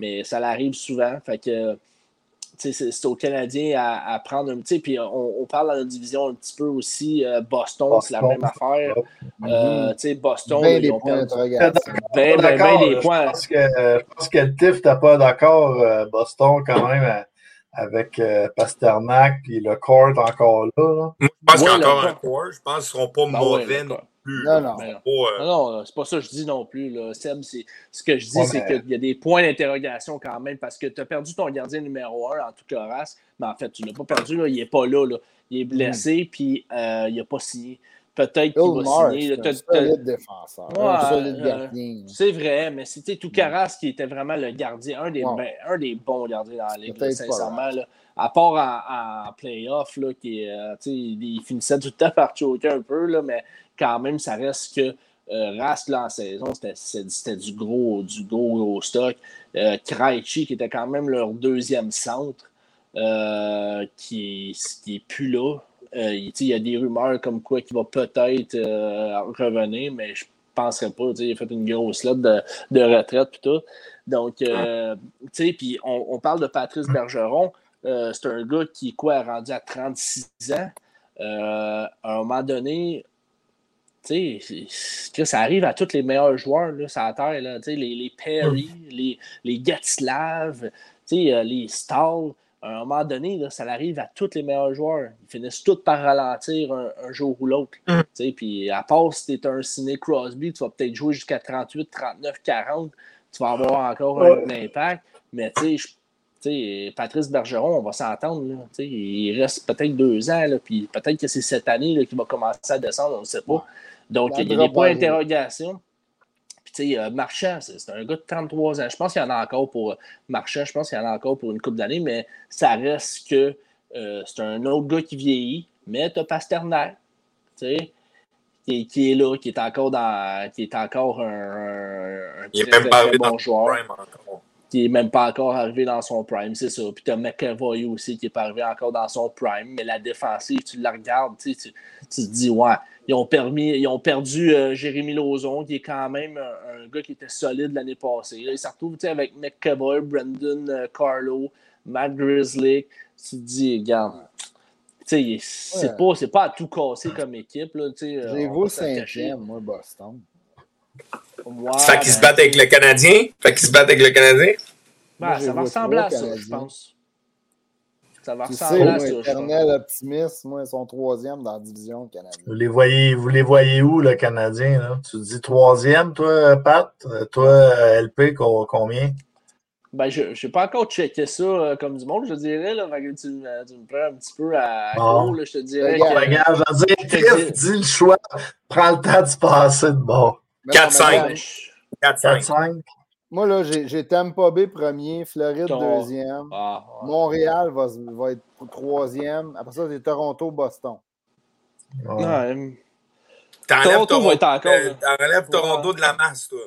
[0.00, 1.18] mais ça arrive souvent.
[1.24, 1.78] Fait que
[2.58, 4.78] c'est aux Canadiens à, prendre un petit.
[4.80, 7.24] Puis on, parle dans la division un petit peu aussi.
[7.50, 8.94] Boston, c'est la même affaire.
[9.46, 11.34] Euh, Boston, ben ils ont perdu.
[12.14, 13.26] Ben, ben, ben, des points.
[13.26, 15.80] Je pense que, je pense que le TIF n'était pas d'accord.
[15.80, 17.24] Euh, Boston, quand même,
[17.78, 20.72] avec euh, Pasternak, puis le court encore là.
[20.76, 22.52] Moi, je pense qu'il y a encore un court.
[22.52, 24.44] Je pense qu'ils ne seront pas ah mauvais non plus.
[24.44, 24.76] Non, non.
[25.38, 26.90] non, non c'est pas ça que je dis non plus.
[26.90, 27.14] Là.
[27.14, 30.76] Seb, ce que je dis, c'est qu'il y a des points d'interrogation quand même parce
[30.76, 33.16] que tu as perdu ton gardien numéro un en tout cas race.
[33.38, 34.36] Mais en fait, tu ne l'as pas perdu.
[34.36, 34.48] Là.
[34.48, 35.16] Il n'est pas là, là.
[35.50, 36.30] Il est blessé, mm.
[36.30, 37.80] puis euh, il n'a pas signé
[38.26, 39.36] peut-être qu'il va signer.
[39.36, 42.02] C'est un solide défenseur, un solide gardien.
[42.06, 45.94] c'est vrai, mais c'était tout Caras qui était vraiment le gardien, un des, un des
[45.94, 47.70] bons gardiens dans la ligue, sincèrement.
[47.70, 47.86] Là.
[48.16, 52.70] À part en, en playoff, là, qui, euh, il finissait tout le temps par choquer
[52.70, 53.44] un peu, là, mais
[53.78, 54.96] quand même, ça reste que
[55.30, 59.16] euh, Rask là, en saison, c'était du gros, du gros, gros stock.
[59.56, 62.50] Euh, Krejci, qui était quand même leur deuxième centre,
[62.96, 65.58] euh, qui, qui est plus là.
[65.96, 70.24] Euh, il y a des rumeurs comme quoi qu'il va peut-être euh, revenir, mais je
[70.24, 71.12] ne penserais pas.
[71.18, 72.20] Il a fait une grosse lettre
[72.70, 73.60] de, retraite et tout.
[74.06, 74.96] Donc, euh,
[75.34, 77.52] puis on, parle de Patrice Bergeron.
[77.82, 80.70] c'est un gars qui quoi, a rendu à 36 ans.
[81.20, 83.04] à un moment donné,
[84.08, 87.40] que ça arrive à tous les meilleurs joueurs là, sur la terre.
[87.40, 90.70] Là, les, les Perry, les, les Gatslav,
[91.10, 95.10] les Stahl à un moment donné, ça arrive à tous les meilleurs joueurs.
[95.22, 97.78] Ils finissent tous par ralentir un, jour ou l'autre.
[97.86, 98.32] Mm.
[98.32, 101.90] Puis à part si tu es un Ciné Crosby, tu vas peut-être jouer jusqu'à 38,
[101.90, 102.90] 39, 40.
[103.32, 105.04] Tu vas avoir encore un, impact.
[105.32, 105.78] Mais tu
[106.40, 108.66] sais, Patrice Bergeron, on va s'entendre.
[108.78, 112.78] Il reste peut-être deux ans, puis peut-être que c'est cette année qu'il va commencer à
[112.78, 113.64] descendre, on ne sait pas.
[114.10, 115.80] Donc, il y a des points d'interrogation.
[116.78, 118.88] Sais, Marchand, c'est un gars de 33 ans.
[118.88, 119.96] Je pense qu'il y en a encore pour
[120.28, 123.28] Marchand, je pense qu'il y en a encore pour une couple d'années, mais ça reste
[123.28, 123.56] que
[123.92, 125.66] c'est un autre gars qui vieillit.
[125.86, 126.96] Mais tu as Pasternak,
[127.58, 127.92] tu sais,
[128.66, 130.50] qui, est là, qui est encore dans.
[130.54, 133.76] qui est encore un, un très, très, bon joueur.
[134.70, 136.82] Qui n'est même pas encore arrivé dans son prime, c'est ça.
[136.94, 139.74] Puis tu as McEvoy aussi qui n'est pas arrivé encore dans son prime.
[139.76, 141.72] Mais la défensive, tu la regardes, tu, tu
[142.10, 142.74] te dis, ouais,
[143.06, 147.00] ils ont, permis, ils ont perdu euh, Jérémy Lauzon, qui est quand même un, gars
[147.00, 148.42] qui était solide l'année passée.
[148.42, 151.50] Là, il se retrouve avec McEvoy, Brendan euh, Carlo,
[151.86, 152.84] Matt Grizzly.
[153.16, 154.28] Tu te dis, regarde,
[155.06, 157.76] c'est pas, pas à tout casser comme équipe.
[157.98, 160.20] J'ai vu cinquième, moi, Boston.
[161.44, 163.26] Ouais, fait qu'ils se battent avec le Canadien?
[163.40, 164.52] Fait qu'ils se battent avec le Canadien?
[165.18, 166.94] Ben, ça va ressembler à ça, je pense.
[168.22, 169.06] Ça va ressembler à ça.
[169.06, 172.44] Éternel optimiste, moi, ils sont troisième dans la division canadienne.
[172.46, 174.78] Vous les voyez, vous les voyez où, le Canadien?
[174.78, 175.00] Là?
[175.08, 176.92] Tu dis troisième, toi, Pat?
[177.32, 179.12] Toi, LP, combien?
[179.90, 182.74] Ben, je n'ai pas encore checké ça euh, comme du monde, je dirais.
[182.74, 185.94] Là, tu, tu, me prends un petit peu à, à là, je te dirais.
[185.94, 188.18] Regarde, que, regarde je veux dire, dis le choix,
[188.68, 190.42] prends le temps de se passer de bord.
[190.68, 191.70] 4-5.
[192.02, 192.82] 4-5.
[193.30, 196.48] Moi, là, j'ai Tampa Bay premier, Floride deuxième.
[196.52, 199.54] Ah, Montréal va, va, être troisième.
[199.56, 200.96] Après ça, c'est Toronto, Boston.
[202.04, 202.78] Ouais.
[203.66, 204.30] T'enlèves Toronto,
[204.66, 206.60] euh, Toronto de la masse, toi.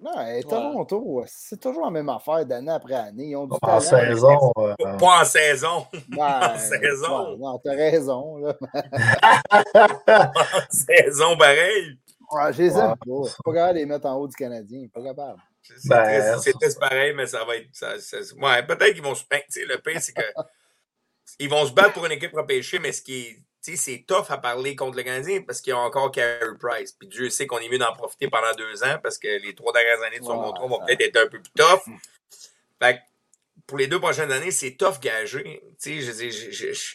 [0.00, 3.28] Non, et Toronto, c'est toujours la même affaire d'année après année.
[3.28, 4.52] Ils ont du pas en saison.
[4.58, 4.74] Euh...
[4.98, 5.86] Pas en saison.
[6.16, 7.36] pas en saison.
[7.38, 8.38] non, t'as raison.
[8.38, 8.54] Là.
[10.34, 11.96] en saison, pareil.
[12.32, 13.30] Ouais, je les aime pas.
[13.44, 14.86] pas capable de les mettre en haut du Canadien.
[14.92, 15.40] Pas capable.
[15.62, 17.68] C'est ben, triste pareil, mais ça va être.
[17.72, 19.24] Ça, ça, ouais, peut-être qu'ils vont se.
[19.30, 20.22] Le pire, c'est que.
[21.38, 23.38] ils vont se battre pour une équipe repêchée, mais ce qui est
[23.74, 26.92] c'est tough à parler contre le Canadien parce qu'il y a encore Carey Price.
[26.92, 29.72] Puis Dieu sait qu'on est mieux d'en profiter pendant deux ans parce que les trois
[29.72, 31.82] dernières années de son contrat vont peut-être être un peu plus tough.
[32.80, 33.00] Fait
[33.66, 35.62] pour les deux prochaines années, c'est tough gagé.
[35.80, 36.94] Tu sais, je, je,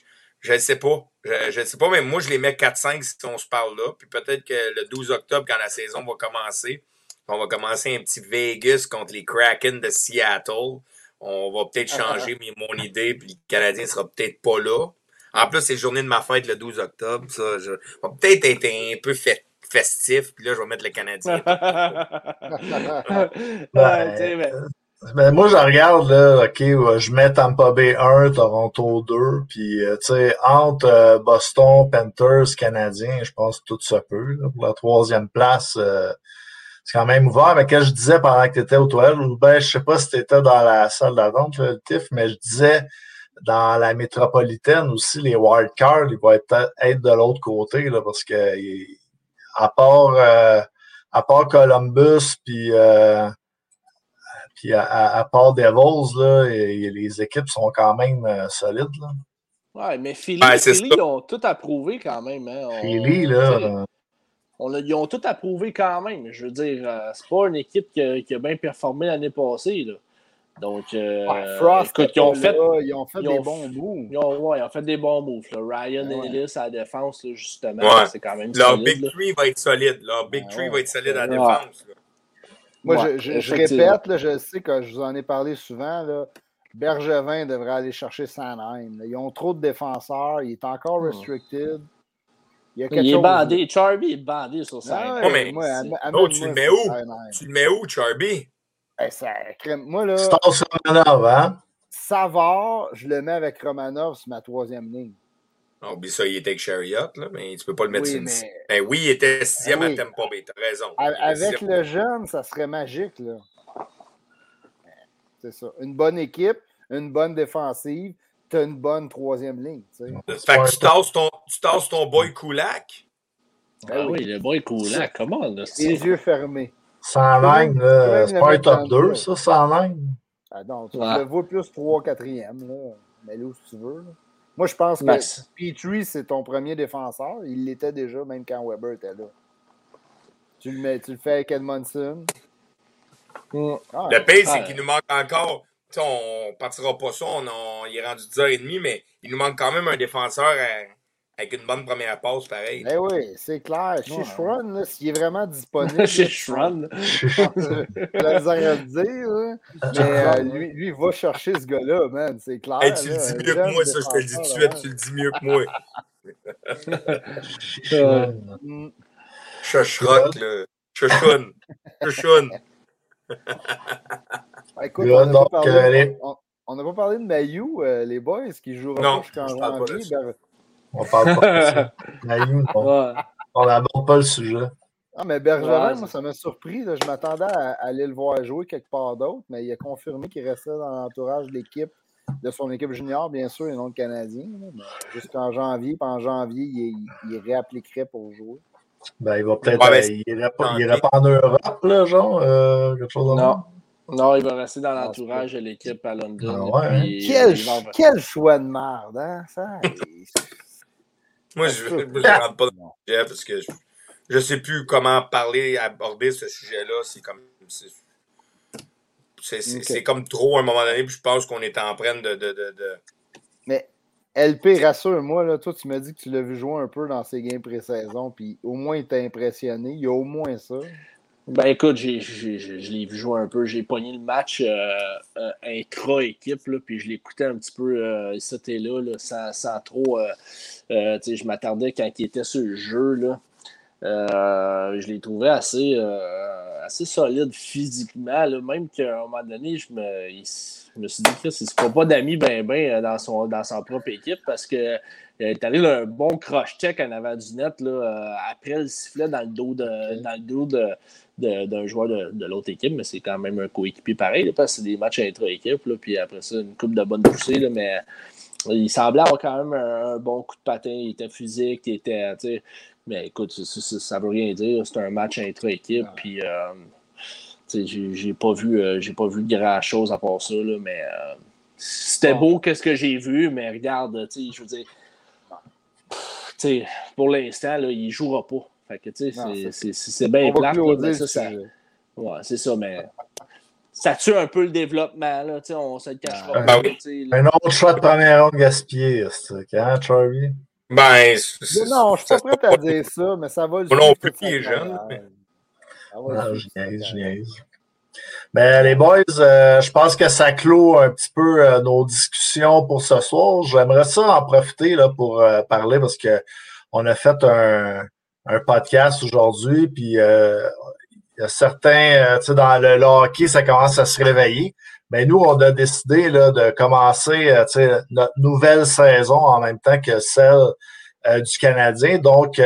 [0.52, 1.06] ne sais pas.
[1.24, 3.92] Je ne sais pas, mais moi, je les mets 4-5 si on se parle là.
[3.98, 6.84] Puis peut-être que le 12 octobre, quand la saison va commencer,
[7.28, 10.80] on va commencer un petit Vegas contre les Kraken de Seattle.
[11.20, 14.88] On va peut-être changer mon idée, puis le Canadien sera peut-être pas là.
[15.34, 17.30] En plus, c'est journée de ma fête le 12 octobre.
[17.30, 21.44] Ça, je va peut-être être un peu festif, puis là, je vais mettre le Canadien.
[23.74, 24.70] ben,
[25.16, 29.16] ben, moi, je regarde, là, OK, je mets Tampa Bay 1, Toronto 2,
[29.48, 34.38] puis, euh, tu sais, entre euh, Boston, Panthers, Canadiens, je pense que tout se peut.
[34.54, 36.12] pour la troisième place, euh,
[36.84, 37.56] c'est quand même ouvert.
[37.56, 39.98] Mais que je disais pendant que tu étais au toilettes, ou ben, je sais pas
[40.00, 42.86] si tu étais dans la salle d'attente, le TIF, mais je disais
[43.46, 48.24] dans la métropolitaine aussi, les wildcards, ils vont être, être de l'autre côté, là, parce
[48.24, 48.54] que
[49.56, 50.62] à part, euh,
[51.12, 53.30] à part Columbus, puis, euh,
[54.60, 58.90] puis à, à, part Devils, là, et, les équipes sont quand même euh, solides.
[59.00, 59.12] Là.
[59.74, 62.46] Ouais, mais Philly, ouais, Philly ils ont tout approuvé quand même.
[62.50, 62.68] Hein.
[62.70, 63.86] On, Philly, là.
[64.60, 66.30] On ils ont tout approuvé quand même.
[66.32, 69.86] Je veux dire, c'est pas une équipe qui a, qui a bien performé l'année passée.
[69.88, 69.94] Là.
[70.60, 71.26] Donc, euh,
[71.86, 74.08] écoute, ils ont fait, ils ont fait des bons moves.
[74.12, 75.46] Ils ont, ouais, ils ont fait des bons moves.
[75.54, 76.28] Ryan ouais.
[76.28, 79.58] Ellis à la défense, là, justement, c'est quand même Leur solide, Big Tree va être
[79.60, 80.00] solide.
[80.02, 81.86] Leur Big Tree va être solide à la défense.
[82.84, 86.04] Moi, je, je, répète, là, je sais que je vous en ai parlé souvent.
[86.04, 86.26] Là,
[86.74, 89.02] Bergevin devrait aller chercher Sanheim.
[89.06, 90.42] Ils ont trop de défenseurs.
[90.44, 91.82] Il est encore restricted.
[92.76, 93.68] Il, y a quelque il est bandé.
[93.68, 95.22] Charby est bandé sur Sanheim.
[95.24, 95.66] Ah, mais, moi,
[96.14, 96.78] oh, tu le mets où?
[97.34, 98.48] Tu le mets où, Charby?
[99.10, 99.34] ça,
[99.78, 100.18] moi, là.
[100.18, 101.58] Star Romanov, hein?
[101.90, 105.14] Savard, je le mets avec Romanov sur ma troisième ligne.
[105.82, 108.12] Non, oublie ça, il était avec Chariot, là, mais tu peux pas le mettre oui,
[108.12, 108.66] sur mais...
[108.68, 109.94] ben, oui, il était sixième oui.
[109.94, 110.88] à Tempo Bay, t'as raison.
[110.98, 113.38] Avec le jeune, ça serait magique, là.
[115.42, 115.72] C'est ça.
[115.80, 116.60] Une bonne équipe,
[116.90, 118.14] une bonne défensive,
[118.50, 119.84] t'as une bonne troisième ligne.
[119.96, 120.14] Tu sais.
[120.40, 123.06] Fait que tu tasses ton, tu tasses ton boy Kulak?
[123.90, 125.64] Ah oui, le boy Kulak, comment là?
[125.78, 126.74] Les yeux fermés.
[127.02, 129.92] 109, c'est pas un top 2, ça, 109.
[130.52, 131.20] Ah non, tu ouais.
[131.20, 132.96] le vois plus 3 4e, là.
[133.24, 134.00] Mais là où tu veux.
[134.00, 134.12] Là.
[134.60, 135.06] Moi, je pense que
[135.56, 137.38] Petrie, c'est ton premier défenseur.
[137.46, 139.30] Il l'était déjà, même quand Weber était là.
[140.60, 142.26] Tu le, mets, tu le fais avec Edmondson.
[143.54, 143.76] Mm.
[143.94, 145.64] Ah, le pire, c'est qu'il nous manque encore.
[145.90, 149.58] sais, on partira pas ça, on, on, il est rendu 10h30, mais il nous manque
[149.58, 150.84] quand même un défenseur à,
[151.40, 152.86] avec une bonne première passe, pareil.
[152.90, 153.96] Eh oui, c'est clair.
[154.04, 156.06] Chez Shrun, s'il est vraiment disponible.
[156.08, 156.90] Chez Shrun.
[158.14, 159.58] la à le dire.
[159.82, 162.38] Mais euh, lui, lui, il va chercher ce gars-là, man.
[162.42, 162.80] C'est clair.
[162.82, 164.76] Hey, tu le dis mieux que moi, ça, je te le dis tout de suite.
[164.82, 165.64] Tu le dis mieux que moi.
[169.64, 170.66] Chuchrock, là.
[170.94, 171.52] Chuchun.
[172.04, 172.50] Chuchun.
[174.84, 176.18] Écoute, on n'a pas, parlé,
[176.68, 180.04] on, pas parlé de Mayou, euh, les boys, qui joueront jusqu'en janvier.
[180.94, 181.94] On parle pas de ça.
[183.56, 184.68] On n'aborde pas le sujet.
[185.16, 186.84] Ah, mais Bergeron, moi, ça m'a surpris.
[186.86, 190.48] Je m'attendais à, aller le voir jouer quelque part d'autre, mais il a confirmé qu'il
[190.48, 191.92] restait dans l'entourage de l'équipe,
[192.42, 194.46] de son équipe junior, bien sûr, et non le Canadien.
[195.12, 196.94] Jusqu'en janvier, puis en janvier,
[197.28, 198.60] il, réappliquerait pour jouer.
[199.20, 200.10] Ben, il va peut-être.
[200.10, 203.64] il n'irait pas, en Europe, là, genre, euh, quelque chose Non.
[204.12, 206.72] Non, il va rester dans l'entourage de l'équipe à London.
[206.74, 207.04] Ah hein?
[207.04, 207.56] quel,
[207.94, 209.44] quel, choix de merde, hein?
[209.48, 209.68] Ça,
[211.56, 212.04] moi, je ne
[212.40, 213.62] rentre pas dans le sujet parce que
[214.30, 217.02] je ne sais plus comment parler, aborder ce sujet-là.
[217.04, 217.42] C'est comme.
[219.42, 222.36] C'est comme trop à un moment donné, puis je pense qu'on est en train de,
[222.36, 223.00] de, de,
[223.68, 223.88] Mais
[224.36, 227.24] LP, rassure-moi, là, toi, tu m'as dit que tu l'as vu jouer un peu dans
[227.24, 229.92] ces games pré-saison, puis au moins il t'a impressionné.
[229.92, 230.80] Il y a au moins ça.
[231.50, 233.66] Ben écoute, j'ai, je l'ai vu jouer un peu.
[233.66, 234.94] J'ai pogné le match euh,
[235.38, 238.38] euh, intra-équipe, puis je l'écoutais un petit peu euh,
[238.68, 240.20] et là, là sans, sans, trop.
[240.90, 243.14] je m'attardais quand il était sur le jeu.
[243.16, 243.42] Là.
[244.04, 246.00] je l'ai trouvé assez,
[246.86, 251.32] assez solide physiquement, là, même qu'à un moment donné, je me, je me suis dit
[251.42, 255.00] que ne se pas d'amis ben ben dans, son, dans son propre équipe parce que
[255.40, 259.42] il est allé un bon cross-check en avant du net là, après le sifflet dans
[259.42, 260.96] le dos de, dans le dos de,
[261.38, 264.90] d'un joueur de, l'autre équipe, mais c'est quand même un coéquipier pareil, parce que c'est
[264.90, 268.00] des matchs intra-équipe, puis après ça, une coupe de bonne poussée, là, mais
[268.68, 272.62] il semblait avoir quand même un, bon coup de patin, il était physique, il était,
[273.08, 276.74] mais écoute, ça, ne veut rien dire, c'est un match intra-équipe, puis euh,
[277.74, 281.36] j'ai pas vu euh, j'ai pas vu grand chose à part ça, là, mais euh,
[281.78, 284.86] c'était beau qu'est-ce que j'ai vu, mais regarde, je veux dire,
[287.16, 288.68] pour l'instant, il jouera pas.
[288.88, 290.78] Fait que, tu sais, c'est bien plate.
[291.00, 291.50] mais ça, ça,
[292.18, 293.06] ouais, c'est ça, mais
[293.92, 296.82] ça tue un peu le développement, là, tu sais, on se le cachera ah, pas.
[296.82, 300.52] Ben un autre choix de première ronde gaspillé, c'est hein, Charlie?
[300.90, 301.38] Ben,
[301.88, 304.48] non, je suis pas prêt à dire ça, mais ça va le Non plus, il
[304.48, 305.00] est jeune.
[305.08, 305.22] Mais...
[306.16, 307.48] Non, je niaise, je niaise.
[308.54, 312.86] Ben, les boys, euh, je pense que ça clôt un petit peu euh, nos discussions
[312.86, 313.64] pour ce soir.
[313.64, 316.44] J'aimerais ça en profiter là, pour euh, parler parce que
[316.92, 318.04] on a fait un,
[318.48, 320.68] un podcast aujourd'hui, puis euh,
[321.38, 324.76] il y a certains, euh, tu sais, dans le, hockey, ça commence à se réveiller.
[325.12, 327.52] Mais nous, on a décidé là, de commencer
[328.12, 330.62] notre nouvelle saison en même temps que celle
[331.26, 332.20] du Canadien.
[332.20, 332.62] Donc,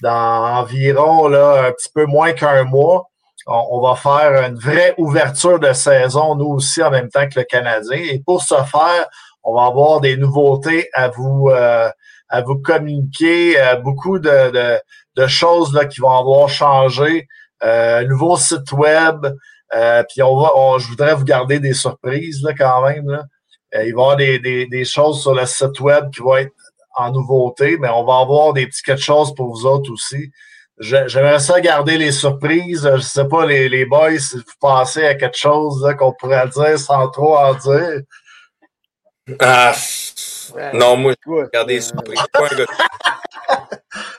[0.00, 3.10] dans environ là, un petit peu moins qu'un mois,
[3.46, 7.44] on, va faire une vraie ouverture de saison, nous aussi, en même temps que le
[7.44, 7.98] Canadien.
[7.98, 9.06] Et pour ce faire,
[9.42, 14.80] on va avoir des nouveautés à vous, à vous communiquer, beaucoup de
[15.16, 17.28] de choses là, qui vont avoir changé.
[17.62, 19.26] Euh, nouveau site web.
[19.74, 23.08] Euh, puis on va, je voudrais vous garder des surprises là, quand même.
[23.08, 23.24] Là.
[23.74, 26.36] Euh, il va y avoir des, des, des, choses sur le site web qui vont
[26.36, 26.52] être
[26.96, 30.30] en nouveauté, mais on va avoir des petits quelque chose pour vous autres aussi.
[30.78, 32.90] J'aimerais ça garder les surprises.
[32.96, 36.78] Je sais pas, les, les boys, si vous pensez à quelque chose qu'on pourrait dire
[36.78, 38.00] sans trop en dire.
[39.38, 39.72] Ah,
[40.72, 42.20] non, moi, je garder les surprises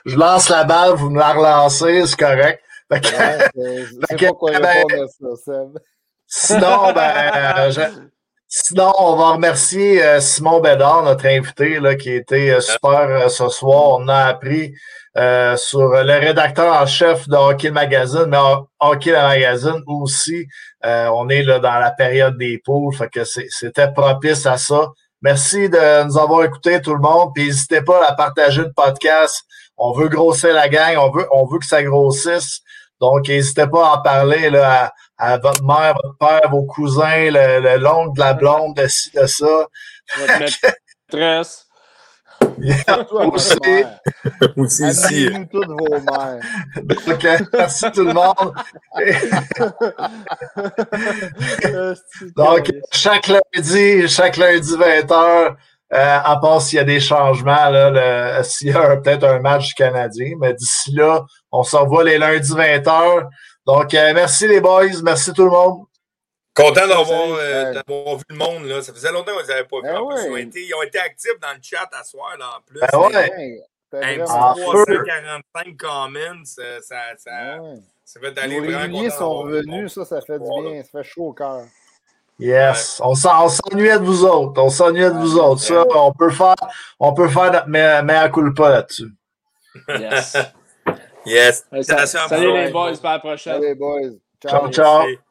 [0.06, 2.62] je lance la balle, vous me la relancez, c'est correct.
[2.90, 3.06] Fait que,
[4.08, 5.78] sais pas quoi ben, répondre à ça, Seb.
[6.26, 7.70] Sinon, ben,
[8.48, 13.28] sinon, on va remercier euh, Simon Bédard, notre invité, là, qui été euh, super euh,
[13.28, 13.98] ce soir.
[14.00, 14.74] On a appris
[15.56, 18.36] sur le rédacteur en chef de Hockey Magazine, mais
[18.78, 20.46] Hockey Magazine aussi.
[20.84, 24.90] on est là dans la période des poules, fait que c'était propice à ça.
[25.22, 27.30] Merci de nous avoir écoutés, tout le monde.
[27.34, 29.42] Puis n'hésitez pas à partager le podcast.
[29.78, 32.60] On veut grossir la gang, on veut, on veut que ça grossisse.
[33.00, 37.78] Donc, n'hésitez pas à en parler là, à, votre mère, votre père, vos cousins, le,
[37.78, 39.66] l'oncle, la blonde, de ci, de ça.
[40.18, 40.38] Votre
[41.12, 41.66] maîtresse.
[42.58, 43.56] Yeah, aussi.
[44.56, 45.30] aussi ici.
[45.50, 46.40] toutes vos mères.
[46.82, 48.52] Donc, merci tout le monde.
[52.36, 55.56] Donc, chaque lundi, chaque lundi 20h,
[55.92, 59.74] euh, à part s'il y a des changements, là, s'il y a peut-être un match
[59.74, 60.34] canadien.
[60.40, 63.28] Mais d'ici là, on se revoit les lundis 20h.
[63.66, 65.02] Donc, euh, merci les boys.
[65.02, 65.86] Merci tout le monde.
[66.54, 68.64] Content d'avoir euh, vu le monde.
[68.64, 68.80] Là.
[68.80, 69.82] Ça faisait longtemps qu'on ne les avait pas vus.
[69.82, 72.62] Ben ils, ont été, ils, ont été, actifs dans le chat à soir là, en
[72.62, 72.80] plus.
[72.80, 73.60] Ben ouais.
[73.92, 77.76] Un petit 345 comments, ça, ça, ça, ouais.
[78.04, 80.82] ça fait aller Les réguliers sont revenus, ça, ça fait du bien.
[80.82, 81.64] Ça fait chaud au cœur.
[82.38, 84.60] Yes, on s'ennuyait de vous autres.
[84.60, 85.62] On s'ennuyait de vous autres.
[85.62, 86.56] Ça, on peut faire,
[87.00, 87.68] on peut faire notre
[88.04, 89.12] meilleur culpa là-dessus.
[89.88, 90.36] Yes.
[91.26, 91.64] yes.
[91.82, 93.54] Salut les boys, pas la prochaine.
[93.54, 94.18] Salut les boys.
[94.40, 94.70] ciao.
[94.70, 94.72] ciao.
[94.72, 95.25] ciao.